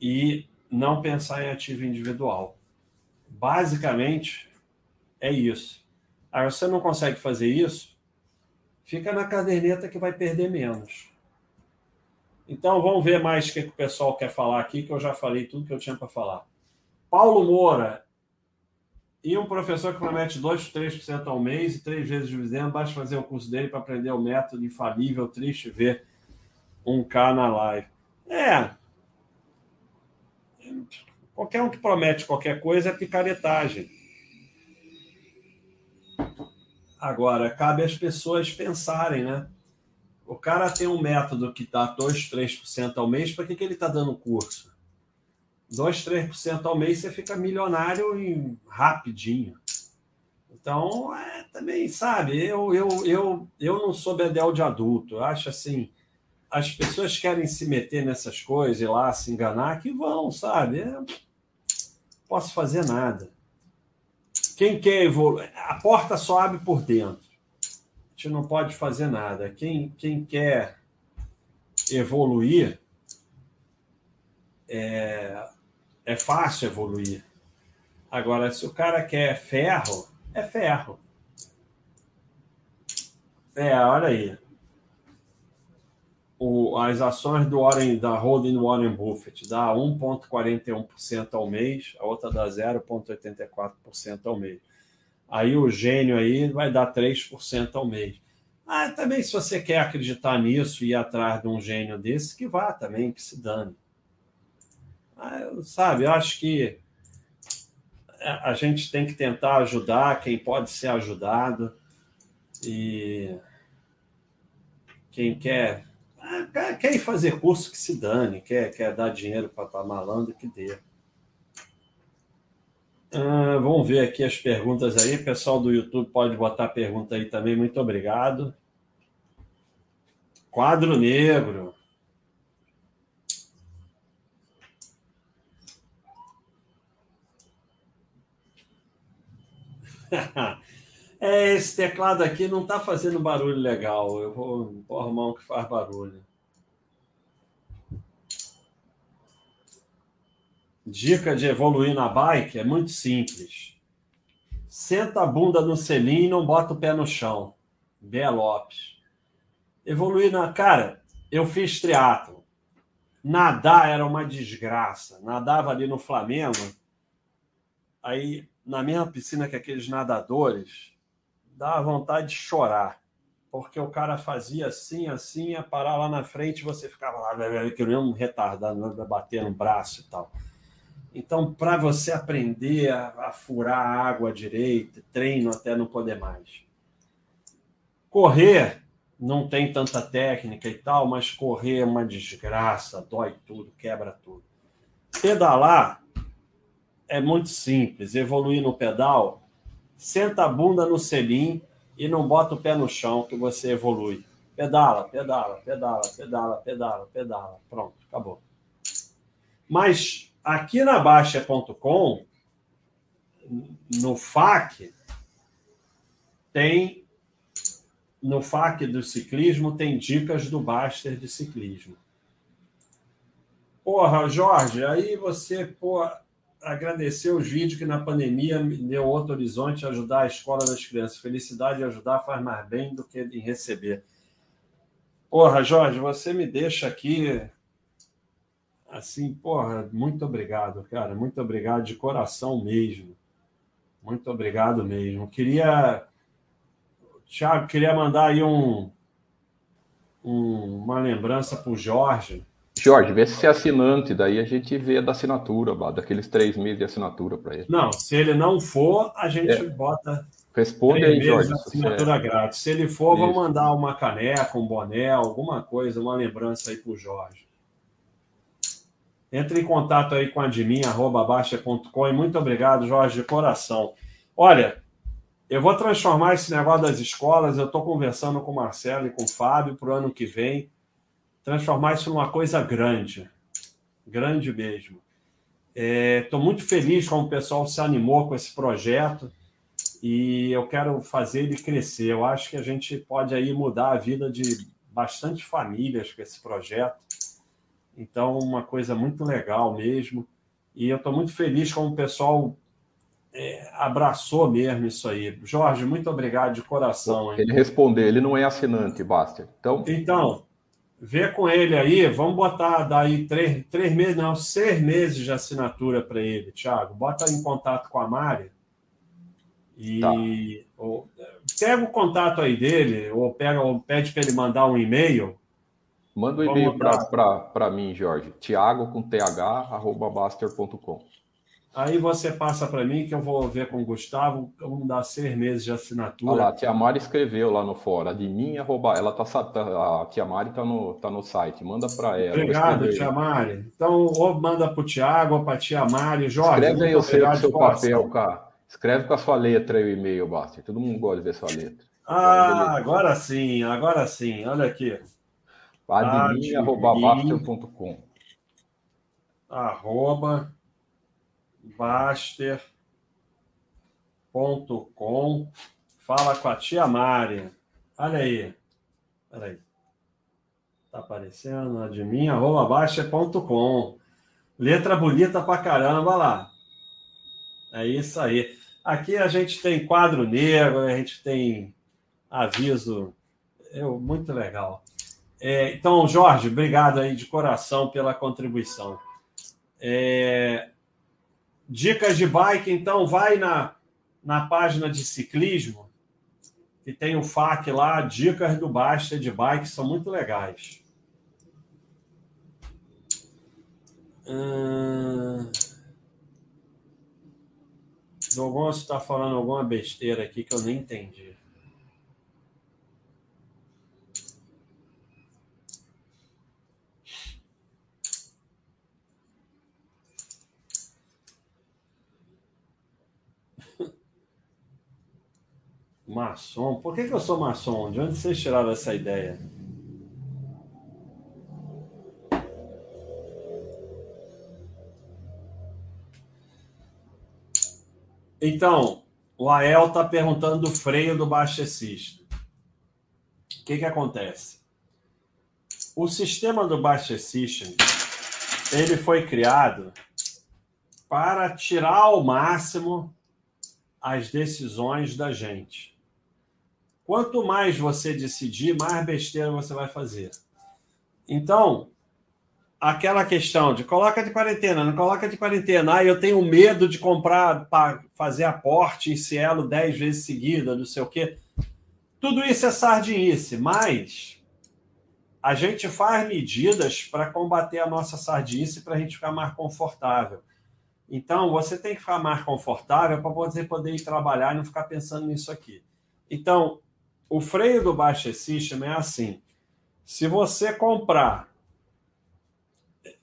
e 0.00 0.48
não 0.70 1.02
pensar 1.02 1.44
em 1.44 1.50
ativo 1.50 1.84
individual. 1.84 2.58
Basicamente, 3.28 4.50
é 5.20 5.30
isso. 5.30 5.86
Aí 6.32 6.44
você 6.44 6.66
não 6.66 6.80
consegue 6.80 7.18
fazer 7.18 7.48
isso, 7.48 7.89
fica 8.90 9.12
na 9.12 9.24
caderneta 9.24 9.88
que 9.88 9.98
vai 10.00 10.12
perder 10.12 10.50
menos. 10.50 11.08
Então, 12.48 12.82
vamos 12.82 13.04
ver 13.04 13.22
mais 13.22 13.48
o 13.48 13.52
que, 13.52 13.60
o 13.60 13.70
pessoal 13.70 14.16
quer 14.16 14.28
falar 14.28 14.58
aqui, 14.58 14.82
que 14.82 14.92
eu 14.92 14.98
já 14.98 15.14
falei 15.14 15.46
tudo 15.46 15.64
que 15.64 15.72
eu 15.72 15.78
tinha 15.78 15.94
para 15.94 16.08
falar. 16.08 16.44
Paulo 17.08 17.44
Moura. 17.44 18.04
E 19.22 19.38
um 19.38 19.46
professor 19.46 19.92
que 19.92 20.00
promete 20.00 20.40
2, 20.40 20.72
3% 20.72 21.26
ao 21.26 21.38
mês 21.38 21.76
e 21.76 21.84
três 21.84 22.08
vezes 22.08 22.28
dividendo, 22.28 22.72
basta 22.72 22.92
fazer 22.92 23.16
o 23.16 23.22
curso 23.22 23.48
dele 23.48 23.68
para 23.68 23.78
aprender 23.78 24.10
o 24.10 24.20
método 24.20 24.64
infalível, 24.64 25.28
triste 25.28 25.70
ver 25.70 26.04
um 26.84 27.04
K 27.04 27.32
na 27.32 27.46
live. 27.46 27.86
É, 28.28 28.70
Qualquer 31.34 31.62
um 31.62 31.70
que 31.70 31.78
promete 31.78 32.26
qualquer 32.26 32.60
coisa 32.60 32.90
é 32.90 32.92
picaretagem. 32.92 33.90
Agora, 37.00 37.48
cabe 37.48 37.82
às 37.82 37.96
pessoas 37.96 38.52
pensarem, 38.52 39.24
né? 39.24 39.48
O 40.26 40.36
cara 40.36 40.70
tem 40.70 40.86
um 40.86 41.00
método 41.00 41.52
que 41.52 41.66
dá 41.66 41.86
2, 41.86 42.30
3% 42.30 42.92
ao 42.96 43.08
mês, 43.08 43.32
para 43.32 43.46
que, 43.46 43.56
que 43.56 43.64
ele 43.64 43.74
está 43.74 43.88
dando 43.88 44.16
curso? 44.16 44.70
2, 45.70 46.04
3% 46.04 46.64
ao 46.66 46.78
mês 46.78 46.98
você 46.98 47.10
fica 47.10 47.34
milionário 47.36 48.18
em 48.18 48.58
rapidinho. 48.68 49.58
Então, 50.50 51.14
é, 51.16 51.44
também, 51.52 51.88
sabe, 51.88 52.36
eu, 52.36 52.74
eu, 52.74 52.88
eu, 53.06 53.48
eu 53.58 53.78
não 53.78 53.94
sou 53.94 54.14
bedel 54.14 54.52
de 54.52 54.60
adulto. 54.60 55.16
Eu 55.16 55.24
acho 55.24 55.48
assim, 55.48 55.90
as 56.50 56.70
pessoas 56.70 57.16
querem 57.16 57.46
se 57.46 57.66
meter 57.66 58.04
nessas 58.04 58.42
coisas 58.42 58.82
e 58.82 58.86
lá 58.86 59.10
se 59.12 59.32
enganar, 59.32 59.80
que 59.80 59.90
vão, 59.90 60.30
sabe? 60.30 60.80
Eu 60.80 61.06
posso 62.28 62.52
fazer 62.52 62.84
nada. 62.84 63.32
Quem 64.60 64.78
quer 64.78 65.04
evoluir, 65.04 65.50
a 65.56 65.76
porta 65.76 66.18
só 66.18 66.40
abre 66.40 66.58
por 66.58 66.82
dentro. 66.82 67.26
A 67.64 68.10
gente 68.14 68.28
não 68.28 68.46
pode 68.46 68.76
fazer 68.76 69.06
nada. 69.06 69.48
Quem, 69.48 69.88
quem 69.96 70.22
quer 70.22 70.76
evoluir, 71.90 72.78
é, 74.68 75.48
é 76.04 76.14
fácil 76.14 76.68
evoluir. 76.68 77.24
Agora, 78.10 78.52
se 78.52 78.66
o 78.66 78.70
cara 78.70 79.02
quer 79.02 79.34
ferro, 79.40 80.06
é 80.34 80.42
ferro. 80.42 81.00
É, 83.56 83.74
olha 83.76 84.08
aí 84.08 84.38
o, 86.42 86.78
as 86.78 87.02
ações 87.02 87.46
do 87.46 87.60
Warren, 87.60 87.98
da 87.98 88.18
holding 88.18 88.56
Warren 88.56 88.96
Buffett 88.96 89.46
dá 89.46 89.74
1,41% 89.74 91.34
ao 91.34 91.50
mês, 91.50 91.94
a 92.00 92.06
outra 92.06 92.30
dá 92.30 92.48
0,84% 92.48 94.20
ao 94.24 94.40
mês. 94.40 94.58
Aí 95.28 95.54
o 95.54 95.68
gênio 95.68 96.16
aí 96.16 96.48
vai 96.48 96.72
dar 96.72 96.94
3% 96.94 97.74
ao 97.74 97.86
mês. 97.86 98.18
Ah, 98.66 98.88
também 98.88 99.22
se 99.22 99.34
você 99.34 99.60
quer 99.60 99.80
acreditar 99.80 100.40
nisso 100.40 100.82
e 100.82 100.88
ir 100.88 100.94
atrás 100.94 101.42
de 101.42 101.48
um 101.48 101.60
gênio 101.60 101.98
desse, 101.98 102.34
que 102.34 102.48
vá 102.48 102.72
também, 102.72 103.12
que 103.12 103.20
se 103.20 103.38
dane. 103.38 103.76
Ah, 105.18 105.46
sabe, 105.62 106.04
eu 106.04 106.10
acho 106.10 106.40
que 106.40 106.78
a 108.18 108.54
gente 108.54 108.90
tem 108.90 109.04
que 109.04 109.12
tentar 109.12 109.58
ajudar 109.58 110.20
quem 110.20 110.38
pode 110.38 110.70
ser 110.70 110.88
ajudado 110.88 111.76
e 112.64 113.36
quem 115.10 115.38
quer 115.38 115.89
quer 116.78 116.94
ir 116.94 116.98
fazer 116.98 117.40
curso 117.40 117.70
que 117.70 117.78
se 117.78 118.00
dane, 118.00 118.40
quer, 118.40 118.70
quer 118.74 118.94
dar 118.94 119.10
dinheiro 119.10 119.48
para 119.48 119.84
malandro 119.84 120.34
que 120.34 120.46
dê. 120.46 120.78
Ah, 123.12 123.58
vamos 123.60 123.88
ver 123.88 124.00
aqui 124.00 124.22
as 124.22 124.36
perguntas 124.36 124.96
aí. 125.04 125.18
Pessoal 125.18 125.60
do 125.60 125.72
YouTube 125.72 126.10
pode 126.10 126.36
botar 126.36 126.68
pergunta 126.68 127.16
aí 127.16 127.24
também. 127.24 127.56
Muito 127.56 127.80
obrigado. 127.80 128.54
Quadro 130.50 130.96
negro. 130.96 131.74
É, 141.20 141.52
esse 141.54 141.76
teclado 141.76 142.24
aqui 142.24 142.48
não 142.48 142.62
está 142.62 142.80
fazendo 142.80 143.20
barulho 143.20 143.56
legal. 143.56 144.18
Eu 144.22 144.32
vou, 144.32 144.82
vou 144.88 145.00
arrumar 145.00 145.28
um 145.28 145.34
que 145.34 145.44
faz 145.44 145.68
barulho. 145.68 146.24
Dica 150.86 151.36
de 151.36 151.46
evoluir 151.46 151.94
na 151.94 152.08
bike 152.08 152.58
é 152.58 152.64
muito 152.64 152.90
simples. 152.90 153.78
Senta 154.66 155.22
a 155.22 155.26
bunda 155.26 155.60
no 155.60 155.76
selim 155.76 156.24
e 156.24 156.28
não 156.28 156.46
bota 156.46 156.72
o 156.72 156.76
pé 156.76 156.94
no 156.94 157.06
chão. 157.06 157.54
Bea 158.00 158.30
Lopes. 158.30 158.96
Evoluir 159.84 160.32
na. 160.32 160.50
Cara, 160.54 161.02
eu 161.30 161.46
fiz 161.46 161.80
triatlo. 161.82 162.42
Nadar 163.22 163.90
era 163.90 164.06
uma 164.06 164.24
desgraça. 164.24 165.20
Nadava 165.20 165.70
ali 165.70 165.86
no 165.86 165.98
Flamengo. 165.98 166.56
Aí, 168.02 168.48
na 168.64 168.82
mesma 168.82 169.06
piscina 169.06 169.46
que 169.46 169.56
aqueles 169.56 169.86
nadadores, 169.86 170.94
dá 171.60 171.78
vontade 171.82 172.28
de 172.28 172.34
chorar. 172.36 172.98
Porque 173.52 173.78
o 173.78 173.90
cara 173.90 174.16
fazia 174.16 174.68
assim, 174.68 175.08
assim, 175.08 175.50
ia 175.50 175.62
parar 175.62 175.98
lá 175.98 176.08
na 176.08 176.24
frente, 176.24 176.64
você 176.64 176.88
ficava 176.88 177.18
lá, 177.18 177.70
querendo 177.70 178.08
um 178.08 178.12
retardado, 178.12 178.80
né, 178.80 179.04
bater 179.04 179.44
no 179.44 179.50
braço 179.50 180.00
e 180.00 180.04
tal. 180.04 180.32
Então, 181.14 181.52
para 181.52 181.76
você 181.76 182.12
aprender 182.12 182.88
a, 182.90 183.08
a, 183.26 183.32
furar 183.32 183.78
a 183.78 184.08
água 184.08 184.32
direito, 184.32 185.02
treino 185.12 185.50
até 185.50 185.76
não 185.76 185.84
poder 185.84 186.18
mais. 186.18 186.64
Correr 188.08 188.82
não 189.18 189.46
tem 189.46 189.70
tanta 189.70 190.00
técnica 190.00 190.66
e 190.66 190.78
tal, 190.78 191.06
mas 191.06 191.30
correr 191.30 191.80
é 191.80 191.84
uma 191.84 192.06
desgraça, 192.06 193.02
dói 193.02 193.36
tudo, 193.44 193.70
quebra 193.76 194.12
tudo. 194.12 194.44
Pedalar 195.20 196.02
é 197.06 197.20
muito 197.20 197.50
simples, 197.50 198.14
evoluir 198.14 198.62
no 198.62 198.72
pedal 198.72 199.49
senta 200.00 200.46
a 200.46 200.48
bunda 200.48 200.86
no 200.86 200.98
selim 200.98 201.60
e 201.96 202.08
não 202.08 202.26
bota 202.26 202.54
o 202.54 202.60
pé 202.60 202.74
no 202.74 202.88
chão 202.88 203.24
que 203.24 203.36
você 203.36 203.72
evolui. 203.72 204.24
Pedala, 204.56 205.04
pedala, 205.04 205.56
pedala, 205.56 206.00
pedala, 206.16 206.56
pedala, 206.56 207.06
pedala. 207.12 207.60
Pronto, 207.68 207.92
acabou. 208.08 208.40
Mas 209.68 210.32
aqui 210.42 210.82
na 210.82 210.98
Baixa.com, 210.98 212.24
no 213.94 214.16
FAQ, 214.16 214.94
tem. 216.50 217.04
No 218.22 218.40
FAQ 218.42 218.86
do 218.86 219.02
ciclismo, 219.02 219.76
tem 219.76 219.98
dicas 219.98 220.48
do 220.48 220.60
Baster 220.60 221.16
de 221.16 221.28
ciclismo. 221.28 221.94
Porra, 223.84 224.28
Jorge, 224.28 224.82
aí 224.84 225.16
você, 225.16 225.66
pô, 225.66 226.06
agradecer 226.62 227.30
os 227.30 227.48
vídeos 227.48 227.78
que 227.78 227.86
na 227.86 228.00
pandemia 228.00 228.62
me 228.62 228.76
deu 228.76 229.04
outro 229.06 229.32
horizonte 229.32 229.86
ajudar 229.86 230.22
a 230.22 230.26
escola 230.26 230.60
das 230.60 230.84
crianças. 230.84 231.18
Felicidade 231.18 231.82
ajudar 231.82 232.20
faz 232.20 232.42
mais 232.42 232.68
bem 232.68 232.94
do 232.94 233.04
que 233.04 233.20
em 233.20 233.40
receber. 233.40 234.04
Porra, 235.30 235.62
Jorge, 235.62 235.98
você 235.98 236.32
me 236.32 236.46
deixa 236.46 236.86
aqui 236.86 237.40
assim, 238.88 239.32
porra, 239.32 239.88
muito 239.92 240.24
obrigado, 240.24 240.82
cara, 240.90 241.14
muito 241.14 241.40
obrigado 241.40 241.84
de 241.84 241.94
coração 241.94 242.62
mesmo. 242.62 243.16
Muito 244.02 244.30
obrigado 244.30 244.84
mesmo. 244.84 245.28
Queria 245.28 246.04
Tiago, 247.26 247.68
queria 247.68 247.94
mandar 247.94 248.30
aí 248.30 248.42
um, 248.42 248.90
um 250.24 250.82
uma 250.82 250.98
lembrança 251.00 251.56
para 251.56 251.70
o 251.70 251.76
Jorge 251.76 252.44
Jorge, 252.82 253.12
vê 253.12 253.26
se 253.26 253.46
é 253.46 253.50
assinante, 253.50 254.14
daí 254.14 254.38
a 254.38 254.44
gente 254.44 254.76
vê 254.78 255.02
da 255.02 255.12
assinatura, 255.12 255.74
daqueles 255.92 256.26
três 256.28 256.56
meses 256.56 256.78
de 256.78 256.84
assinatura 256.84 257.36
para 257.36 257.54
ele. 257.54 257.66
Não, 257.68 257.92
se 257.92 258.16
ele 258.16 258.32
não 258.32 258.58
for, 258.58 259.12
a 259.14 259.28
gente 259.28 259.52
é. 259.52 259.68
bota. 259.68 260.26
Responde 260.54 261.04
aí, 261.04 261.20
Jorge. 261.20 261.52
Assinatura 261.52 262.14
é... 262.14 262.18
grátis. 262.18 262.58
Se 262.58 262.70
ele 262.70 262.88
for, 262.88 263.14
Isso. 263.14 263.20
vamos 263.20 263.36
mandar 263.36 263.72
uma 263.72 263.94
caneca, 263.94 264.58
um 264.58 264.66
boné, 264.66 265.10
alguma 265.10 265.62
coisa, 265.62 266.00
uma 266.00 266.16
lembrança 266.16 266.70
aí 266.70 266.76
para 266.78 266.92
o 266.92 266.96
Jorge. 266.96 267.46
Entre 269.30 269.60
em 269.60 269.64
contato 269.64 270.14
aí 270.14 270.28
com 270.28 270.40
a 270.40 270.46
admin, 270.46 270.84
arroba 270.84 271.22
baixa.com 271.22 272.08
e 272.08 272.12
muito 272.12 272.38
obrigado, 272.38 272.86
Jorge, 272.86 273.20
de 273.20 273.24
coração. 273.24 273.92
Olha, 274.36 274.82
Eu 275.48 275.60
vou 275.60 275.74
transformar 275.76 276.34
esse 276.34 276.50
negócio 276.54 276.82
das 276.82 277.00
escolas. 277.00 277.58
Eu 277.58 277.66
estou 277.66 277.84
conversando 277.84 278.40
com 278.40 278.52
o 278.52 278.54
Marcelo 278.54 279.08
e 279.08 279.10
com 279.10 279.24
o 279.24 279.28
Fábio 279.28 279.74
para 279.74 279.88
o 279.88 279.92
ano 279.92 280.10
que 280.10 280.24
vem 280.24 280.70
transformar 281.50 281.94
isso 281.94 282.10
numa 282.10 282.30
coisa 282.30 282.62
grande, 282.62 283.28
grande 284.06 284.52
mesmo. 284.52 285.00
Estou 285.74 286.40
é, 286.40 286.42
muito 286.42 286.62
feliz 286.62 287.08
como 287.08 287.26
o 287.26 287.28
pessoal 287.28 287.66
se 287.66 287.80
animou 287.80 288.28
com 288.28 288.36
esse 288.36 288.54
projeto 288.54 289.32
e 290.00 290.52
eu 290.52 290.68
quero 290.68 291.00
fazer 291.00 291.40
ele 291.40 291.56
crescer. 291.56 292.12
Eu 292.12 292.24
acho 292.24 292.50
que 292.50 292.56
a 292.56 292.62
gente 292.62 292.96
pode 292.98 293.34
aí 293.34 293.52
mudar 293.52 293.90
a 293.90 293.98
vida 293.98 294.30
de 294.30 294.64
bastante 294.92 295.44
famílias 295.44 296.12
com 296.12 296.22
esse 296.22 296.40
projeto. 296.40 297.02
Então, 297.98 298.38
uma 298.38 298.62
coisa 298.62 298.94
muito 298.94 299.24
legal 299.24 299.76
mesmo. 299.76 300.28
E 300.72 300.88
eu 300.88 300.98
estou 300.98 301.12
muito 301.12 301.32
feliz 301.32 301.72
como 301.72 301.88
o 301.88 301.96
pessoal 301.96 302.56
é, 303.34 303.68
abraçou 303.74 304.48
mesmo 304.48 304.86
isso 304.86 305.08
aí. 305.08 305.36
Jorge, 305.42 305.84
muito 305.84 306.08
obrigado 306.08 306.54
de 306.54 306.62
coração. 306.62 307.32
Hein? 307.32 307.40
Ele 307.40 307.52
respondeu, 307.52 308.06
ele 308.06 308.20
não 308.20 308.36
é 308.36 308.44
assinante, 308.44 309.02
Basta. 309.02 309.48
Então, 309.58 309.84
então 309.88 310.48
vê 311.00 311.28
com 311.28 311.48
ele 311.48 311.76
aí, 311.76 312.06
vamos 312.08 312.36
botar 312.36 312.84
daí 312.84 313.26
três, 313.26 313.64
três 313.70 313.94
meses, 313.94 314.16
não, 314.16 314.36
seis 314.36 314.82
meses 314.82 315.16
de 315.16 315.32
assinatura 315.32 316.02
para 316.02 316.20
ele, 316.20 316.52
Thiago. 316.52 316.94
Bota 316.94 317.24
em 317.30 317.42
contato 317.42 317.88
com 317.88 317.98
a 317.98 318.06
Mari 318.06 318.50
e 319.78 319.98
tá. 319.98 320.12
ou, 320.76 321.08
pega 321.58 321.82
o 321.82 321.90
contato 321.90 322.42
aí 322.42 322.54
dele, 322.54 323.10
ou, 323.10 323.32
pega, 323.32 323.62
ou 323.62 323.80
pede 323.80 324.12
para 324.12 324.22
ele 324.22 324.32
mandar 324.32 324.66
um 324.66 324.76
e-mail. 324.76 325.36
Manda 326.14 326.42
um 326.42 326.44
e-mail 326.44 326.76
para 326.76 327.70
mim, 327.70 327.94
Jorge. 327.94 328.30
Tiago 328.38 328.92
com 328.92 329.00
th, 329.00 329.22
arroba 329.40 330.10
baster.com. 330.10 331.00
Aí 331.72 331.98
você 331.98 332.32
passa 332.32 332.66
para 332.66 332.84
mim 332.84 333.06
que 333.06 333.14
eu 333.14 333.20
vou 333.20 333.46
ver 333.46 333.68
com 333.68 333.80
o 333.80 333.84
Gustavo, 333.84 334.52
vamos 334.58 334.88
dar 334.88 335.04
seis 335.04 335.36
meses 335.36 335.62
de 335.62 335.70
assinatura. 335.70 336.32
Olha 336.32 336.42
lá, 336.42 336.48
a 336.48 336.52
Tia 336.52 336.74
Mari 336.74 336.98
escreveu 336.98 337.48
lá 337.48 337.64
no 337.64 337.76
fórum, 337.76 338.12
de 338.12 338.28
mim 338.28 338.58
arroba, 338.58 338.94
ela 338.94 339.12
tá, 339.12 339.24
tá, 339.24 340.02
a 340.02 340.06
Tia 340.06 340.24
Mari 340.24 340.50
tá 340.50 340.64
no, 340.64 340.94
tá 340.94 341.08
no 341.08 341.22
site, 341.22 341.64
manda 341.64 341.86
para 341.96 342.18
ela. 342.20 342.34
Obrigado, 342.34 342.90
Tia 342.90 343.12
Mari. 343.12 343.70
Então, 343.72 343.92
ou 343.92 344.40
manda 344.40 344.68
para 344.68 344.80
o 344.80 344.84
Tiago, 344.84 345.36
ou 345.36 345.44
para 345.44 345.54
a 345.54 345.58
Tia 345.58 345.84
Mari. 345.84 346.28
Jorge, 346.28 346.60
Escreve 346.60 346.84
aí 346.86 346.96
o 346.96 347.02
seu, 347.02 347.36
seu 347.36 347.52
papel, 347.52 348.08
cara. 348.08 348.48
Escreve 348.66 349.04
com 349.04 349.14
a 349.14 349.18
sua 349.18 349.36
letra 349.36 349.78
aí 349.78 349.84
o 349.84 349.90
e-mail, 349.90 350.26
Basti. 350.26 350.62
Todo 350.62 350.80
mundo 350.80 350.98
gosta 350.98 351.18
de 351.18 351.22
ver 351.22 351.34
sua 351.34 351.48
letra. 351.50 351.86
Ah, 352.04 352.76
agora 352.76 353.14
sim, 353.14 353.62
agora 353.62 354.06
sim. 354.08 354.44
Olha 354.44 354.66
aqui. 354.66 354.98
Admin, 355.88 356.56
arroba 356.56 356.92
arroba 359.48 360.52
baster.com. 361.80 362.68
Fala 365.98 366.36
com 366.36 366.48
a 366.48 366.56
tia 366.56 366.86
Mari. 366.86 367.50
Olha 367.96 368.18
aí. 368.18 368.54
Olha 369.32 369.46
aí. 369.46 369.58
Tá 370.92 370.98
aparecendo 370.98 371.88
de 371.88 372.28
arroba 372.28 372.68
baster.com. 372.68 373.98
Letra 374.58 374.94
bonita 374.94 375.40
pra 375.40 375.56
caramba, 375.56 376.16
lá. 376.16 376.50
É 377.72 377.86
isso 377.86 378.20
aí. 378.20 378.54
Aqui 378.84 379.16
a 379.16 379.26
gente 379.26 379.62
tem 379.62 379.86
quadro 379.86 380.28
negro, 380.28 380.80
a 380.80 380.94
gente 380.94 381.22
tem 381.22 381.74
aviso. 382.30 383.14
É 383.72 383.82
muito 383.82 384.34
legal. 384.34 384.84
É, 385.40 385.72
então, 385.72 386.06
Jorge, 386.06 386.48
obrigado 386.48 387.00
aí 387.00 387.16
de 387.16 387.24
coração 387.24 387.88
pela 387.88 388.12
contribuição. 388.12 388.98
É, 389.80 390.68
Dicas 391.72 392.18
de 392.18 392.26
bike, 392.26 392.68
então, 392.68 393.06
vai 393.06 393.38
na, 393.38 393.76
na 394.24 394.46
página 394.46 394.90
de 394.90 395.04
ciclismo, 395.04 395.88
que 396.82 396.92
tem 396.92 397.14
o 397.14 397.22
FAQ 397.22 397.70
lá, 397.70 398.00
dicas 398.00 398.58
do 398.58 398.68
Basta 398.68 399.16
de 399.16 399.30
bike, 399.30 399.68
são 399.68 399.86
muito 399.86 400.10
legais. 400.10 400.82
Hum... 404.26 405.48
Dogonço 408.34 408.80
está 408.80 408.98
falando 408.98 409.36
alguma 409.36 409.62
besteira 409.62 410.24
aqui 410.24 410.42
que 410.42 410.52
eu 410.52 410.60
nem 410.62 410.78
entendi. 410.78 411.29
Maçom? 426.10 426.80
Por 426.80 426.92
que, 426.92 427.04
que 427.04 427.14
eu 427.14 427.20
sou 427.20 427.38
maçom? 427.38 427.92
De 427.92 428.00
onde 428.00 428.16
vocês 428.16 428.40
tiraram 428.40 428.70
essa 428.72 428.92
ideia? 428.92 429.38
Então, 438.42 439.04
o 439.38 439.48
Ael 439.48 439.86
está 439.86 440.02
perguntando 440.02 440.62
do 440.62 440.70
freio 440.70 441.16
do 441.16 441.26
baixecista. 441.26 442.24
O 443.60 443.64
que, 443.64 443.78
que 443.78 443.84
acontece? 443.84 444.58
O 445.94 446.08
sistema 446.08 446.66
do 446.66 446.82
baixecista 446.82 447.66
ele 448.72 448.96
foi 448.96 449.26
criado 449.26 449.92
para 451.08 451.54
tirar 451.54 451.94
ao 451.94 452.24
máximo 452.24 453.14
as 454.00 454.30
decisões 454.30 455.16
da 455.16 455.30
gente. 455.30 455.99
Quanto 457.10 457.44
mais 457.44 457.76
você 457.76 458.14
decidir, 458.14 458.76
mais 458.78 459.04
besteira 459.04 459.50
você 459.50 459.74
vai 459.74 459.88
fazer. 459.88 460.30
Então, 461.28 461.90
aquela 462.80 463.24
questão 463.24 463.74
de 463.74 463.82
coloca 463.82 464.22
de 464.22 464.30
quarentena, 464.30 464.84
não 464.84 464.94
coloca 464.94 465.28
de 465.28 465.36
quarentena. 465.36 465.96
Ah, 465.96 466.04
eu 466.04 466.20
tenho 466.20 466.40
medo 466.40 466.88
de 466.88 467.00
comprar 467.00 467.64
para 467.64 468.04
fazer 468.14 468.44
aporte 468.44 469.10
em 469.10 469.16
Cielo 469.16 469.66
dez 469.66 469.98
vezes 469.98 470.24
seguida, 470.24 470.76
não 470.76 470.84
sei 470.84 471.02
o 471.02 471.06
quê. 471.06 471.36
Tudo 472.20 472.44
isso 472.44 472.64
é 472.64 472.70
sardinice, 472.70 473.56
mas 473.56 474.40
a 475.42 475.52
gente 475.56 475.88
faz 475.88 476.28
medidas 476.28 477.02
para 477.02 477.28
combater 477.28 477.80
a 477.80 477.90
nossa 477.90 478.16
sardinice 478.16 478.82
para 478.82 478.94
a 478.94 478.98
gente 478.98 479.16
ficar 479.16 479.32
mais 479.32 479.52
confortável. 479.54 480.42
Então, 481.10 481.50
você 481.50 481.76
tem 481.76 481.94
que 481.94 482.00
ficar 482.02 482.20
mais 482.20 482.44
confortável 482.44 483.20
para 483.20 483.32
você 483.32 483.64
poder 483.64 483.96
ir 483.96 484.04
trabalhar 484.04 484.54
e 484.54 484.58
não 484.58 484.64
ficar 484.64 484.84
pensando 484.84 485.26
nisso 485.26 485.50
aqui. 485.50 485.82
Então, 486.30 486.78
o 487.30 487.40
freio 487.40 487.84
do 487.84 487.94
Baixa 487.94 488.32
System 488.32 488.82
é 488.82 488.92
assim. 488.92 489.40
Se 490.04 490.26
você 490.26 490.74
comprar 490.74 491.48